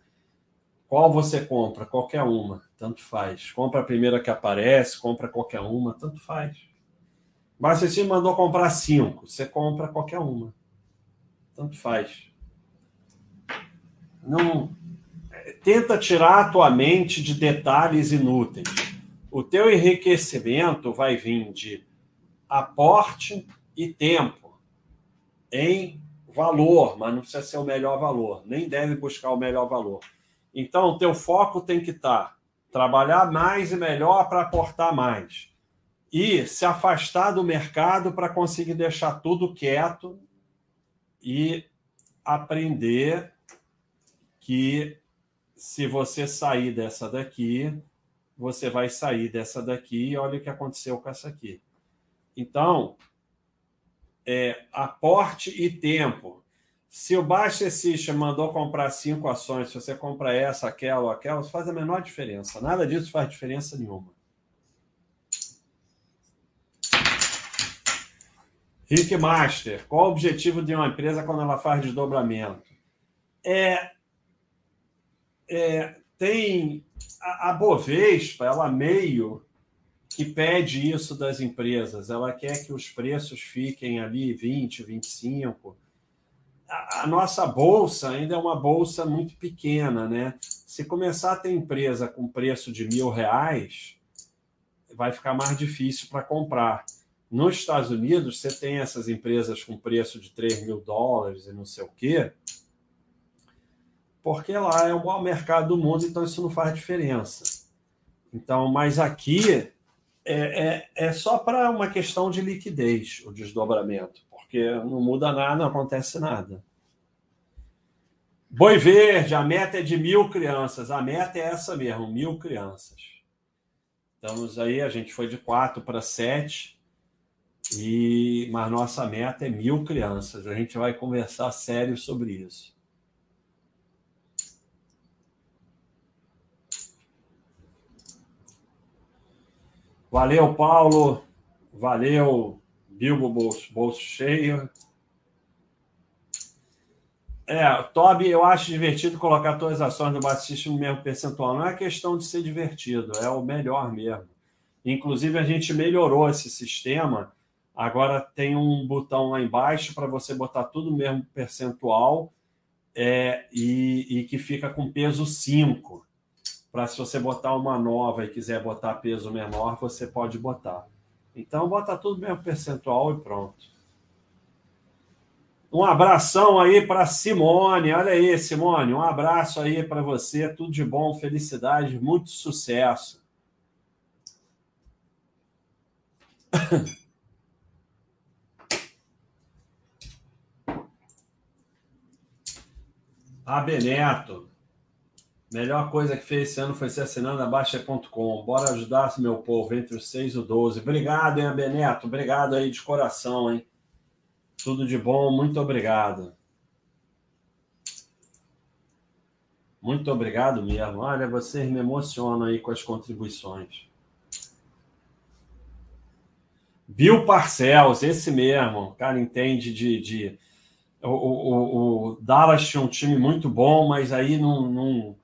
qual 0.88 1.12
você 1.12 1.44
compra? 1.44 1.86
Qualquer 1.86 2.24
uma 2.24 2.60
tanto 2.76 3.00
faz. 3.00 3.52
Compra 3.52 3.80
a 3.80 3.84
primeira 3.84 4.20
que 4.20 4.28
aparece, 4.28 5.00
compra 5.00 5.28
qualquer 5.28 5.60
uma, 5.60 5.94
tanto 5.94 6.20
faz. 6.20 6.68
Mas 7.56 7.78
se 7.78 7.88
você 7.88 8.02
mandou 8.02 8.34
comprar 8.34 8.68
cinco, 8.70 9.24
você 9.24 9.46
compra 9.46 9.86
qualquer 9.86 10.18
uma. 10.18 10.52
Tanto 11.54 11.78
faz. 11.78 12.28
Não 14.20 14.81
tenta 15.62 15.98
tirar 15.98 16.40
a 16.40 16.48
tua 16.50 16.70
mente 16.70 17.22
de 17.22 17.34
detalhes 17.34 18.12
inúteis. 18.12 18.68
O 19.30 19.42
teu 19.42 19.70
enriquecimento 19.70 20.92
vai 20.92 21.16
vir 21.16 21.52
de 21.52 21.84
aporte 22.48 23.46
e 23.76 23.88
tempo 23.88 24.60
em 25.50 26.00
valor, 26.28 26.98
mas 26.98 27.14
não 27.14 27.20
precisa 27.20 27.42
ser 27.42 27.58
o 27.58 27.64
melhor 27.64 27.98
valor, 27.98 28.42
nem 28.46 28.68
deve 28.68 28.96
buscar 28.96 29.30
o 29.30 29.36
melhor 29.36 29.68
valor. 29.68 30.00
Então, 30.54 30.88
o 30.88 30.98
teu 30.98 31.14
foco 31.14 31.60
tem 31.60 31.80
que 31.80 31.90
estar 31.90 32.36
trabalhar 32.72 33.30
mais 33.30 33.70
e 33.70 33.76
melhor 33.76 34.28
para 34.28 34.40
aportar 34.40 34.94
mais. 34.94 35.50
E 36.10 36.46
se 36.46 36.64
afastar 36.64 37.32
do 37.32 37.44
mercado 37.44 38.12
para 38.12 38.30
conseguir 38.30 38.74
deixar 38.74 39.20
tudo 39.20 39.54
quieto 39.54 40.18
e 41.22 41.64
aprender 42.24 43.32
que 44.40 44.98
se 45.62 45.86
você 45.86 46.26
sair 46.26 46.74
dessa 46.74 47.08
daqui, 47.08 47.72
você 48.36 48.68
vai 48.68 48.88
sair 48.88 49.28
dessa 49.28 49.62
daqui 49.62 50.08
e 50.08 50.16
olha 50.16 50.36
o 50.36 50.42
que 50.42 50.50
aconteceu 50.50 50.98
com 50.98 51.08
essa 51.08 51.28
aqui. 51.28 51.62
Então, 52.36 52.96
é, 54.26 54.64
aporte 54.72 55.50
e 55.50 55.70
tempo. 55.70 56.44
Se 56.88 57.16
o 57.16 57.22
Baixa 57.22 57.70
System 57.70 58.16
mandou 58.16 58.52
comprar 58.52 58.90
cinco 58.90 59.28
ações, 59.28 59.68
se 59.68 59.74
você 59.76 59.94
compra 59.94 60.34
essa, 60.34 60.66
aquela 60.66 61.02
ou 61.02 61.10
aquela, 61.12 61.44
faz 61.44 61.68
a 61.68 61.72
menor 61.72 62.02
diferença. 62.02 62.60
Nada 62.60 62.84
disso 62.84 63.12
faz 63.12 63.28
diferença 63.28 63.78
nenhuma. 63.78 64.12
Rick 68.90 69.16
Master, 69.16 69.86
qual 69.86 70.08
o 70.08 70.10
objetivo 70.10 70.60
de 70.60 70.74
uma 70.74 70.88
empresa 70.88 71.22
quando 71.22 71.42
ela 71.42 71.56
faz 71.56 71.82
desdobramento? 71.82 72.66
É, 73.44 73.92
é 75.54 75.96
tem 76.18 76.84
a, 77.20 77.50
a 77.50 77.52
Bovespa, 77.52 78.44
ela 78.44 78.70
meio 78.70 79.44
que 80.08 80.24
pede 80.24 80.90
isso 80.90 81.16
das 81.16 81.40
empresas. 81.40 82.10
Ela 82.10 82.32
quer 82.32 82.64
que 82.64 82.72
os 82.72 82.88
preços 82.88 83.40
fiquem 83.40 84.00
ali 84.00 84.32
20, 84.32 84.84
25. 84.84 85.76
A, 86.68 87.02
a 87.02 87.06
nossa 87.06 87.46
bolsa 87.46 88.10
ainda 88.10 88.34
é 88.34 88.38
uma 88.38 88.54
bolsa 88.54 89.04
muito 89.04 89.36
pequena, 89.36 90.08
né? 90.08 90.38
Se 90.40 90.84
começar 90.84 91.32
a 91.32 91.36
ter 91.36 91.50
empresa 91.50 92.06
com 92.06 92.28
preço 92.28 92.72
de 92.72 92.86
mil 92.86 93.10
reais, 93.10 93.96
vai 94.94 95.12
ficar 95.12 95.34
mais 95.34 95.56
difícil 95.56 96.08
para 96.08 96.22
comprar. 96.22 96.84
Nos 97.30 97.56
Estados 97.56 97.90
Unidos, 97.90 98.40
você 98.40 98.52
tem 98.52 98.78
essas 98.78 99.08
empresas 99.08 99.64
com 99.64 99.76
preço 99.76 100.20
de 100.20 100.30
3 100.30 100.66
mil 100.66 100.80
dólares 100.80 101.46
e 101.46 101.52
não 101.52 101.64
sei 101.64 101.82
o 101.82 101.88
quê, 101.88 102.32
porque 104.22 104.56
lá 104.56 104.88
é 104.88 104.94
o 104.94 105.04
maior 105.04 105.22
mercado 105.22 105.68
do 105.68 105.76
mundo, 105.76 106.06
então 106.06 106.24
isso 106.24 106.42
não 106.42 106.50
faz 106.50 106.74
diferença. 106.74 107.66
Então, 108.32 108.68
mas 108.68 108.98
aqui 108.98 109.70
é, 110.24 110.88
é, 110.94 111.08
é 111.08 111.12
só 111.12 111.38
para 111.38 111.70
uma 111.70 111.90
questão 111.90 112.30
de 112.30 112.40
liquidez 112.40 113.22
o 113.26 113.32
desdobramento, 113.32 114.22
porque 114.30 114.70
não 114.70 115.00
muda 115.00 115.32
nada, 115.32 115.56
não 115.56 115.66
acontece 115.66 116.18
nada. 116.20 116.62
Boi 118.48 118.76
Verde, 118.76 119.34
a 119.34 119.42
meta 119.42 119.78
é 119.78 119.82
de 119.82 119.96
mil 119.96 120.28
crianças. 120.28 120.90
A 120.90 121.00
meta 121.00 121.38
é 121.38 121.42
essa 121.42 121.74
mesmo, 121.74 122.12
mil 122.12 122.38
crianças. 122.38 123.00
Estamos 124.16 124.58
aí, 124.58 124.82
a 124.82 124.90
gente 124.90 125.12
foi 125.12 125.26
de 125.26 125.38
quatro 125.38 125.82
para 125.82 126.02
sete, 126.02 126.78
e, 127.74 128.48
mas 128.52 128.70
nossa 128.70 129.06
meta 129.06 129.46
é 129.46 129.48
mil 129.48 129.84
crianças. 129.84 130.46
A 130.46 130.54
gente 130.54 130.76
vai 130.76 130.92
conversar 130.92 131.50
sério 131.50 131.96
sobre 131.96 132.32
isso. 132.32 132.71
Valeu, 140.12 140.52
Paulo. 140.52 141.24
Valeu, 141.72 142.60
Bilbo 142.86 143.30
Bolso, 143.30 143.72
bolso 143.72 143.98
Cheio. 143.98 144.68
É, 147.46 147.82
Toby, 147.94 148.28
eu 148.28 148.44
acho 148.44 148.66
divertido 148.66 149.16
colocar 149.16 149.56
todas 149.56 149.80
as 149.80 149.94
ações 149.94 150.12
do 150.12 150.20
Batista 150.20 150.68
no 150.68 150.78
mesmo 150.78 151.00
percentual. 151.00 151.56
Não 151.56 151.66
é 151.66 151.74
questão 151.74 152.18
de 152.18 152.26
ser 152.26 152.42
divertido, 152.42 153.12
é 153.20 153.28
o 153.30 153.42
melhor 153.42 153.90
mesmo. 153.90 154.28
Inclusive, 154.84 155.38
a 155.38 155.44
gente 155.44 155.72
melhorou 155.72 156.28
esse 156.28 156.50
sistema. 156.50 157.32
Agora 157.74 158.20
tem 158.20 158.54
um 158.54 158.86
botão 158.86 159.30
lá 159.30 159.40
embaixo 159.40 159.94
para 159.94 160.06
você 160.06 160.34
botar 160.34 160.64
tudo 160.64 160.90
no 160.90 160.96
mesmo 160.98 161.24
percentual 161.32 162.34
é, 162.94 163.46
e, 163.50 164.18
e 164.18 164.24
que 164.24 164.36
fica 164.36 164.68
com 164.68 164.92
peso 164.92 165.24
5 165.24 166.06
para 166.72 166.86
se 166.86 166.96
você 166.96 167.20
botar 167.20 167.54
uma 167.54 167.78
nova 167.78 168.24
e 168.24 168.30
quiser 168.30 168.62
botar 168.62 168.94
peso 168.94 169.30
menor, 169.30 169.78
você 169.78 170.06
pode 170.06 170.38
botar. 170.38 170.86
Então, 171.36 171.68
bota 171.68 171.98
tudo 171.98 172.18
mesmo 172.18 172.42
percentual 172.42 173.12
e 173.12 173.20
pronto. 173.20 173.70
Um 175.70 175.84
abração 175.84 176.58
aí 176.58 176.86
para 176.86 177.04
Simone. 177.06 177.92
Olha 177.92 178.12
aí, 178.12 178.38
Simone. 178.38 178.94
Um 178.94 179.02
abraço 179.02 179.60
aí 179.60 179.82
para 179.82 180.02
você. 180.02 180.48
Tudo 180.48 180.72
de 180.72 180.84
bom, 180.84 181.14
felicidade, 181.14 181.98
muito 181.98 182.30
sucesso. 182.30 183.22
A 193.44 193.60
Beneto. 193.60 194.51
Melhor 195.52 195.90
coisa 195.90 196.16
que 196.16 196.24
fez 196.24 196.48
esse 196.48 196.60
ano 196.60 196.74
foi 196.74 196.88
ser 196.88 197.02
assinando 197.02 197.42
a 197.42 197.46
Baixa.com. 197.46 198.42
Bora 198.42 198.70
ajudar 198.72 199.12
meu 199.18 199.36
povo 199.36 199.74
entre 199.74 199.94
os 199.94 200.08
6 200.08 200.34
e 200.34 200.38
o 200.38 200.42
12. 200.42 200.80
Obrigado, 200.80 201.40
hein, 201.40 201.54
Beneto? 201.54 202.06
Obrigado 202.06 202.54
aí 202.54 202.70
de 202.70 202.80
coração, 202.80 203.52
hein? 203.52 203.66
Tudo 204.64 204.86
de 204.86 204.96
bom, 204.96 205.30
muito 205.30 205.60
obrigado. 205.60 206.32
Muito 209.82 210.10
obrigado 210.10 210.62
mesmo. 210.62 211.00
Olha, 211.00 211.28
vocês 211.28 211.70
me 211.70 211.80
emocionam 211.80 212.46
aí 212.46 212.58
com 212.58 212.70
as 212.70 212.82
contribuições. 212.82 213.86
Bill 216.88 217.26
Parcells, 217.26 218.06
esse 218.06 218.30
mesmo. 218.30 218.84
O 218.84 218.94
cara 218.94 219.20
entende 219.20 219.74
de. 219.74 220.00
de... 220.00 220.38
O, 221.02 221.08
o, 221.08 222.12
o, 222.12 222.18
Dallas 222.22 222.66
tinha 222.66 222.82
um 222.82 222.86
time 222.86 223.18
muito 223.18 223.50
bom, 223.50 223.88
mas 223.88 224.12
aí 224.12 224.38
não, 224.38 224.70
não, 224.70 225.16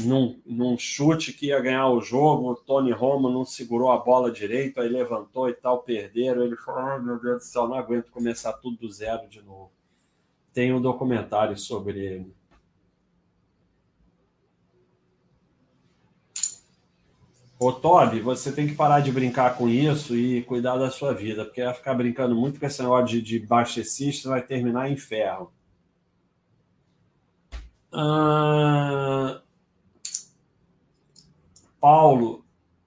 num, 0.00 0.40
num 0.44 0.76
chute 0.78 1.32
que 1.32 1.46
ia 1.46 1.60
ganhar 1.60 1.88
o 1.88 2.00
jogo, 2.00 2.50
o 2.50 2.54
Tony 2.54 2.92
Romo 2.92 3.30
não 3.30 3.44
segurou 3.44 3.90
a 3.90 3.98
bola 3.98 4.30
direito, 4.30 4.80
aí 4.80 4.88
levantou 4.88 5.48
e 5.48 5.54
tal, 5.54 5.82
perderam. 5.82 6.42
Ele 6.42 6.56
falou: 6.56 6.96
oh, 6.96 7.02
meu 7.02 7.20
Deus 7.20 7.38
do 7.38 7.44
céu, 7.44 7.68
não 7.68 7.76
aguento 7.76 8.10
começar 8.10 8.52
tudo 8.54 8.76
do 8.78 8.90
zero 8.90 9.28
de 9.28 9.42
novo. 9.42 9.70
Tem 10.52 10.72
um 10.72 10.80
documentário 10.80 11.56
sobre 11.56 11.98
ele. 11.98 12.38
Ô, 17.60 17.72
Toby, 17.72 18.20
você 18.20 18.52
tem 18.52 18.68
que 18.68 18.74
parar 18.74 19.00
de 19.00 19.10
brincar 19.10 19.56
com 19.56 19.68
isso 19.68 20.16
e 20.16 20.42
cuidar 20.42 20.76
da 20.76 20.90
sua 20.90 21.12
vida, 21.12 21.44
porque 21.44 21.62
vai 21.64 21.74
ficar 21.74 21.92
brincando 21.94 22.34
muito 22.34 22.60
com 22.60 22.66
esse 22.66 22.80
negócio 22.80 23.06
de, 23.06 23.20
de 23.20 23.40
baixecista, 23.40 24.28
vai 24.28 24.42
terminar 24.42 24.88
em 24.88 24.96
ferro. 24.96 25.52
Ah, 27.92 29.40
Paulo, 31.80 32.44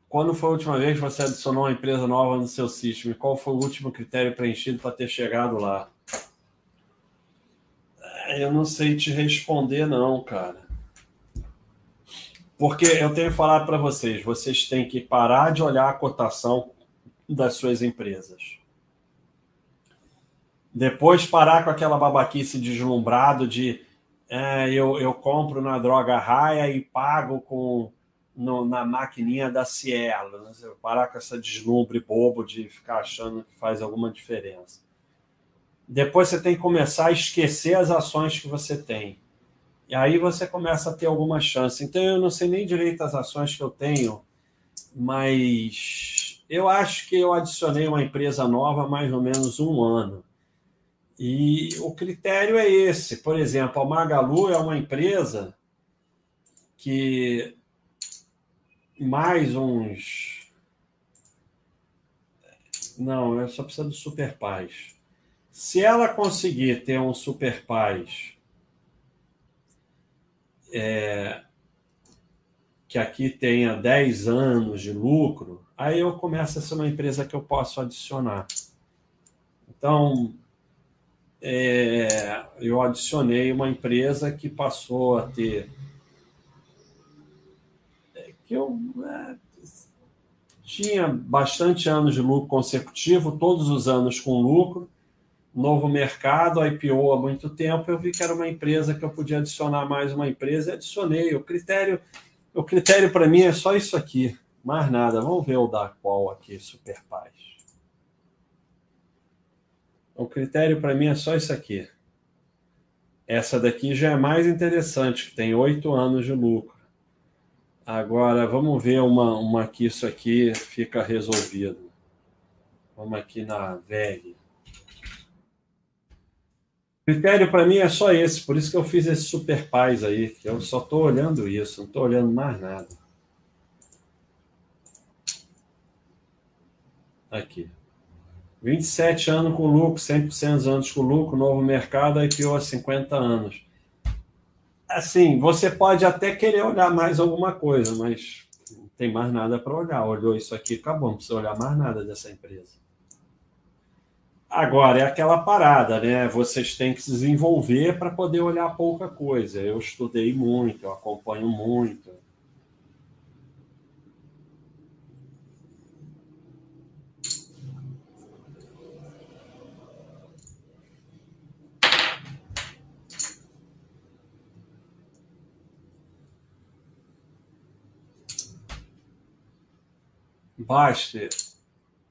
quando 0.09 0.33
foi 0.33 0.49
a 0.49 0.51
última 0.53 0.77
vez 0.77 0.95
que 0.95 1.01
você 1.01 1.23
adicionou 1.23 1.63
uma 1.63 1.71
empresa 1.71 2.05
nova 2.05 2.37
no 2.37 2.47
seu 2.47 2.67
sistema? 2.67 3.15
Qual 3.15 3.37
foi 3.37 3.53
o 3.53 3.61
último 3.61 3.91
critério 3.91 4.35
preenchido 4.35 4.79
para 4.79 4.91
ter 4.91 5.07
chegado 5.07 5.57
lá? 5.57 5.89
É, 8.27 8.43
eu 8.43 8.51
não 8.51 8.65
sei 8.65 8.95
te 8.97 9.09
responder, 9.11 9.85
não, 9.85 10.21
cara. 10.21 10.61
Porque 12.57 12.85
eu 12.85 13.13
tenho 13.13 13.31
falar 13.31 13.65
para 13.65 13.77
vocês: 13.77 14.23
vocês 14.23 14.67
têm 14.67 14.87
que 14.87 14.99
parar 14.99 15.51
de 15.51 15.63
olhar 15.63 15.89
a 15.89 15.93
cotação 15.93 16.71
das 17.27 17.55
suas 17.55 17.81
empresas. 17.81 18.59
Depois 20.73 21.25
parar 21.25 21.63
com 21.63 21.69
aquela 21.69 21.97
babaquice 21.97 22.59
deslumbrado 22.59 23.47
de 23.47 23.81
é, 24.29 24.71
eu, 24.71 24.99
eu 24.99 25.13
compro 25.13 25.61
na 25.61 25.77
droga 25.77 26.17
raia 26.17 26.69
e 26.69 26.79
pago 26.79 27.41
com 27.41 27.91
no, 28.35 28.65
na 28.65 28.85
maquininha 28.85 29.49
da 29.49 29.65
Cielo. 29.65 30.43
Né? 30.43 30.51
Parar 30.81 31.07
com 31.07 31.17
essa 31.17 31.39
deslumbre 31.39 31.99
bobo 31.99 32.43
de 32.43 32.69
ficar 32.69 32.99
achando 32.99 33.43
que 33.43 33.57
faz 33.57 33.81
alguma 33.81 34.11
diferença. 34.11 34.81
Depois 35.87 36.29
você 36.29 36.41
tem 36.41 36.55
que 36.55 36.61
começar 36.61 37.07
a 37.07 37.11
esquecer 37.11 37.75
as 37.75 37.91
ações 37.91 38.39
que 38.39 38.47
você 38.47 38.81
tem. 38.81 39.19
E 39.89 39.95
aí 39.95 40.17
você 40.17 40.47
começa 40.47 40.89
a 40.89 40.93
ter 40.93 41.05
alguma 41.05 41.41
chance. 41.41 41.83
Então 41.83 42.01
eu 42.01 42.19
não 42.19 42.29
sei 42.29 42.47
nem 42.47 42.65
direito 42.65 43.03
as 43.03 43.13
ações 43.13 43.55
que 43.55 43.61
eu 43.61 43.69
tenho, 43.69 44.21
mas 44.95 46.41
eu 46.49 46.69
acho 46.69 47.09
que 47.09 47.19
eu 47.19 47.33
adicionei 47.33 47.87
uma 47.87 48.01
empresa 48.01 48.47
nova 48.47 48.83
há 48.83 48.87
mais 48.87 49.11
ou 49.11 49.21
menos 49.21 49.59
um 49.59 49.83
ano. 49.83 50.23
E 51.19 51.69
o 51.79 51.93
critério 51.93 52.57
é 52.57 52.69
esse. 52.69 53.17
Por 53.17 53.37
exemplo, 53.37 53.81
a 53.81 53.85
Magalu 53.85 54.49
é 54.49 54.57
uma 54.57 54.77
empresa 54.77 55.53
que 56.77 57.55
mais 59.01 59.55
uns. 59.55 60.47
Não, 62.99 63.39
eu 63.39 63.49
só 63.49 63.63
preciso 63.63 63.89
do 63.89 63.95
Super 63.95 64.37
Paz. 64.37 64.95
Se 65.51 65.83
ela 65.83 66.07
conseguir 66.07 66.83
ter 66.83 66.99
um 66.99 67.13
Super 67.13 67.65
Paz 67.65 68.33
é, 70.71 71.41
que 72.87 72.99
aqui 72.99 73.29
tenha 73.29 73.75
10 73.75 74.27
anos 74.27 74.81
de 74.81 74.93
lucro, 74.93 75.65
aí 75.75 75.99
eu 75.99 76.13
começo 76.13 76.59
a 76.59 76.61
ser 76.61 76.75
uma 76.75 76.87
empresa 76.87 77.25
que 77.25 77.35
eu 77.35 77.41
posso 77.41 77.81
adicionar. 77.81 78.45
Então, 79.67 80.35
é, 81.41 82.45
eu 82.59 82.79
adicionei 82.83 83.51
uma 83.51 83.67
empresa 83.67 84.31
que 84.31 84.47
passou 84.47 85.17
a 85.17 85.23
ter 85.27 85.71
eu 88.53 88.79
é, 89.05 89.35
tinha 90.63 91.07
bastante 91.07 91.89
anos 91.89 92.13
de 92.13 92.21
lucro 92.21 92.47
consecutivo, 92.47 93.37
todos 93.37 93.69
os 93.69 93.87
anos 93.87 94.19
com 94.19 94.41
lucro, 94.41 94.89
novo 95.53 95.87
mercado, 95.87 96.65
IPO 96.65 97.11
há 97.11 97.19
muito 97.19 97.49
tempo, 97.49 97.91
eu 97.91 97.99
vi 97.99 98.11
que 98.11 98.23
era 98.23 98.33
uma 98.33 98.47
empresa 98.47 98.93
que 98.93 99.03
eu 99.03 99.09
podia 99.09 99.39
adicionar 99.39 99.85
mais 99.85 100.13
uma 100.13 100.27
empresa 100.27 100.71
e 100.71 100.73
adicionei. 100.73 101.35
O 101.35 101.43
critério, 101.43 101.99
o 102.53 102.63
critério 102.63 103.11
para 103.11 103.27
mim 103.27 103.41
é 103.41 103.51
só 103.51 103.75
isso 103.75 103.97
aqui, 103.97 104.37
mais 104.63 104.89
nada. 104.89 105.21
Vamos 105.21 105.45
ver 105.45 105.57
o 105.57 105.67
da 105.67 105.89
qual 106.01 106.29
aqui, 106.31 106.59
Super 106.59 107.03
Paz. 107.09 107.33
O 110.15 110.25
critério 110.25 110.79
para 110.79 110.93
mim 110.93 111.07
é 111.07 111.15
só 111.15 111.35
isso 111.35 111.51
aqui. 111.51 111.87
Essa 113.27 113.59
daqui 113.59 113.95
já 113.95 114.11
é 114.11 114.15
mais 114.15 114.45
interessante, 114.45 115.29
que 115.29 115.35
tem 115.35 115.55
oito 115.55 115.93
anos 115.93 116.25
de 116.25 116.33
lucro. 116.33 116.80
Agora, 117.85 118.45
vamos 118.45 118.81
ver 118.83 119.01
uma, 119.01 119.37
uma 119.37 119.67
que 119.67 119.85
isso 119.85 120.05
aqui 120.05 120.53
fica 120.53 121.01
resolvido. 121.01 121.89
Vamos 122.95 123.17
aqui 123.17 123.43
na 123.43 123.75
VEG. 123.75 124.35
Critério 127.05 127.49
para 127.49 127.65
mim 127.65 127.77
é 127.77 127.89
só 127.89 128.13
esse, 128.13 128.45
por 128.45 128.55
isso 128.55 128.69
que 128.69 128.77
eu 128.77 128.83
fiz 128.83 129.07
esse 129.07 129.23
super 129.23 129.67
paz 129.69 130.03
aí, 130.03 130.29
que 130.29 130.47
eu 130.47 130.61
só 130.61 130.77
estou 130.79 131.03
olhando 131.03 131.47
isso, 131.47 131.81
não 131.81 131.87
estou 131.87 132.03
olhando 132.03 132.31
mais 132.31 132.61
nada. 132.61 132.87
Aqui. 137.29 137.69
27 138.61 139.31
anos 139.31 139.57
com 139.57 139.65
lucro, 139.65 139.99
100% 139.99 140.67
anos 140.67 140.91
com 140.91 141.01
lucro, 141.01 141.35
novo 141.35 141.61
mercado, 141.61 142.23
IPO 142.23 142.55
há 142.55 142.61
50 142.61 143.15
anos. 143.15 143.65
Assim, 144.93 145.39
você 145.39 145.69
pode 145.69 146.05
até 146.05 146.35
querer 146.35 146.63
olhar 146.63 146.91
mais 146.91 147.19
alguma 147.19 147.53
coisa, 147.53 147.95
mas 147.95 148.47
não 148.75 148.89
tem 148.97 149.11
mais 149.11 149.31
nada 149.31 149.57
para 149.57 149.75
olhar. 149.75 150.05
Olhou 150.05 150.35
isso 150.35 150.53
aqui, 150.53 150.75
acabou, 150.75 151.09
não 151.09 151.15
precisa 151.15 151.39
olhar 151.39 151.57
mais 151.57 151.77
nada 151.77 152.03
dessa 152.03 152.29
empresa. 152.29 152.81
Agora, 154.49 154.99
é 154.99 155.03
aquela 155.03 155.37
parada, 155.43 156.01
né? 156.01 156.27
Vocês 156.27 156.75
têm 156.75 156.93
que 156.93 157.01
se 157.01 157.09
desenvolver 157.09 157.97
para 157.97 158.09
poder 158.09 158.41
olhar 158.41 158.75
pouca 158.75 159.07
coisa. 159.07 159.61
Eu 159.61 159.79
estudei 159.79 160.33
muito, 160.33 160.85
eu 160.85 160.91
acompanho 160.91 161.47
muito. 161.47 162.11
Baster, 180.71 181.27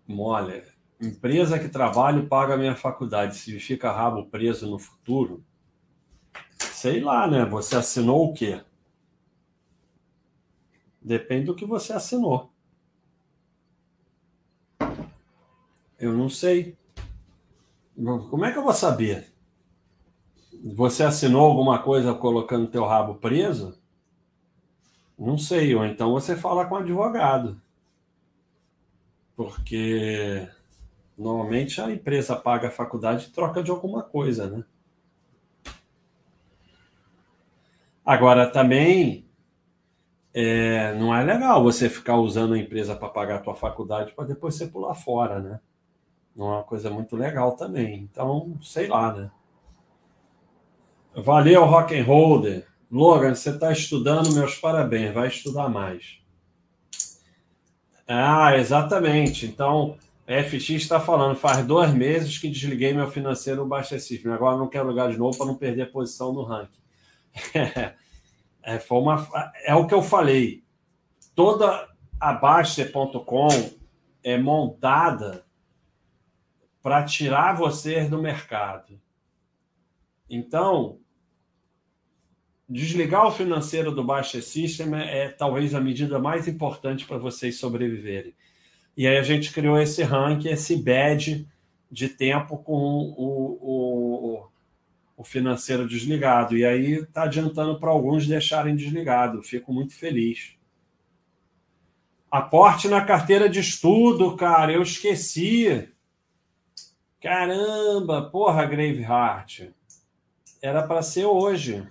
Moller. 0.07 0.71
Empresa 1.01 1.59
que 1.59 1.71
trabalho 1.71 2.29
paga 2.29 2.59
minha 2.59 2.77
faculdade. 2.77 3.35
Se 3.35 3.59
fica 3.59 3.91
rabo 3.91 4.27
preso 4.27 4.71
no 4.71 4.79
futuro, 4.79 5.43
sei 6.59 7.01
lá, 7.01 7.27
né? 7.27 7.47
Você 7.47 7.75
assinou 7.75 8.29
o 8.29 8.35
quê? 8.35 8.63
Depende 11.01 11.47
do 11.47 11.55
que 11.55 11.65
você 11.65 11.95
assinou. 11.95 12.53
Eu 15.99 16.13
não 16.13 16.29
sei. 16.29 16.77
Como 17.97 18.45
é 18.45 18.53
que 18.53 18.59
eu 18.59 18.65
vou 18.65 18.75
saber? 18.75 19.33
Você 20.75 21.03
assinou 21.03 21.47
alguma 21.47 21.83
coisa 21.83 22.13
colocando 22.13 22.69
teu 22.69 22.85
rabo 22.85 23.15
preso? 23.15 23.81
Não 25.19 25.39
sei, 25.39 25.75
ou 25.75 25.83
então 25.87 26.13
você 26.13 26.37
fala 26.37 26.67
com 26.67 26.75
o 26.75 26.79
advogado. 26.79 27.59
Porque 29.41 30.47
Normalmente 31.21 31.83
a 31.83 31.91
empresa 31.91 32.35
paga 32.35 32.69
a 32.69 32.71
faculdade 32.71 33.27
e 33.27 33.31
troca 33.31 33.63
de 33.63 33.71
alguma 33.71 34.03
coisa, 34.03 34.49
né? 34.49 34.65
Agora 38.03 38.51
também 38.51 39.29
é, 40.33 40.95
não 40.95 41.15
é 41.15 41.23
legal 41.23 41.63
você 41.63 41.91
ficar 41.91 42.17
usando 42.17 42.55
a 42.55 42.59
empresa 42.59 42.97
para 42.97 43.11
pagar 43.11 43.37
a 43.37 43.41
tua 43.41 43.55
faculdade 43.55 44.13
para 44.13 44.25
depois 44.25 44.55
você 44.55 44.67
pular 44.67 44.95
fora, 44.95 45.41
né? 45.41 45.61
Não 46.35 46.47
é 46.47 46.55
uma 46.57 46.65
coisa 46.65 46.89
muito 46.89 47.15
legal 47.15 47.53
também. 47.53 48.09
Então, 48.11 48.59
sei 48.63 48.89
lá, 48.89 49.13
né? 49.13 49.31
Valeu, 51.15 51.67
rock 51.67 51.95
and. 51.95 52.63
Logan, 52.91 53.35
você 53.35 53.51
está 53.51 53.71
estudando, 53.71 54.33
meus 54.33 54.57
parabéns. 54.57 55.13
Vai 55.13 55.29
estudar 55.29 55.69
mais. 55.69 56.19
Ah, 58.13 58.57
exatamente. 58.57 59.47
Então, 59.47 59.97
FX 60.27 60.71
está 60.71 60.99
falando, 60.99 61.37
faz 61.37 61.65
dois 61.65 61.95
meses 61.95 62.39
que 62.39 62.49
desliguei 62.49 62.93
meu 62.93 63.09
financeiro 63.09 63.65
baixíssimo. 63.65 64.33
Agora 64.33 64.57
não 64.57 64.67
quero 64.67 64.89
lugar 64.89 65.13
de 65.13 65.17
novo 65.17 65.39
para 65.39 65.47
não 65.47 65.55
perder 65.55 65.83
a 65.83 65.87
posição 65.87 66.33
no 66.33 66.43
ranking. 66.43 66.81
É, 68.63 68.79
foi 68.79 68.99
uma, 68.99 69.27
é 69.65 69.75
o 69.75 69.87
que 69.87 69.95
eu 69.95 70.03
falei. 70.03 70.63
Toda 71.35 71.89
a 72.21 72.35
Baster.com 72.35 73.49
é 74.23 74.37
montada 74.37 75.47
para 76.83 77.03
tirar 77.05 77.57
você 77.57 78.05
do 78.05 78.21
mercado. 78.21 79.01
Então, 80.29 80.99
desligar 82.71 83.27
o 83.27 83.33
financeiro 83.33 83.91
do 83.91 84.05
Baixa 84.05 84.41
System 84.41 84.95
é, 84.95 85.25
é 85.25 85.29
talvez 85.29 85.75
a 85.75 85.81
medida 85.81 86.21
mais 86.21 86.47
importante 86.47 87.05
para 87.05 87.19
vocês 87.19 87.59
sobreviverem. 87.59 88.33
E 88.97 89.09
aí 89.09 89.17
a 89.17 89.23
gente 89.23 89.53
criou 89.53 89.81
esse 89.81 90.05
ranking, 90.05 90.49
esse 90.49 90.77
badge 90.77 91.49
de 91.91 92.09
tempo 92.09 92.57
com 92.59 92.73
o, 92.73 93.59
o, 93.61 94.49
o 95.17 95.25
financeiro 95.25 95.89
desligado. 95.89 96.57
E 96.57 96.65
aí 96.65 97.01
está 97.01 97.25
adiantando 97.25 97.81
para 97.81 97.91
alguns 97.91 98.27
deixarem 98.27 98.77
desligado. 98.77 99.43
Fico 99.43 99.73
muito 99.73 99.95
feliz. 99.95 100.55
Aporte 102.31 102.87
na 102.87 103.05
carteira 103.05 103.49
de 103.49 103.59
estudo, 103.59 104.37
cara. 104.37 104.71
Eu 104.73 104.83
esqueci. 104.83 105.89
Caramba, 107.21 108.31
porra, 108.31 108.65
Graveheart. 108.65 109.71
Era 110.63 110.83
para 110.87 111.03
ser 111.03 111.25
hoje. 111.25 111.85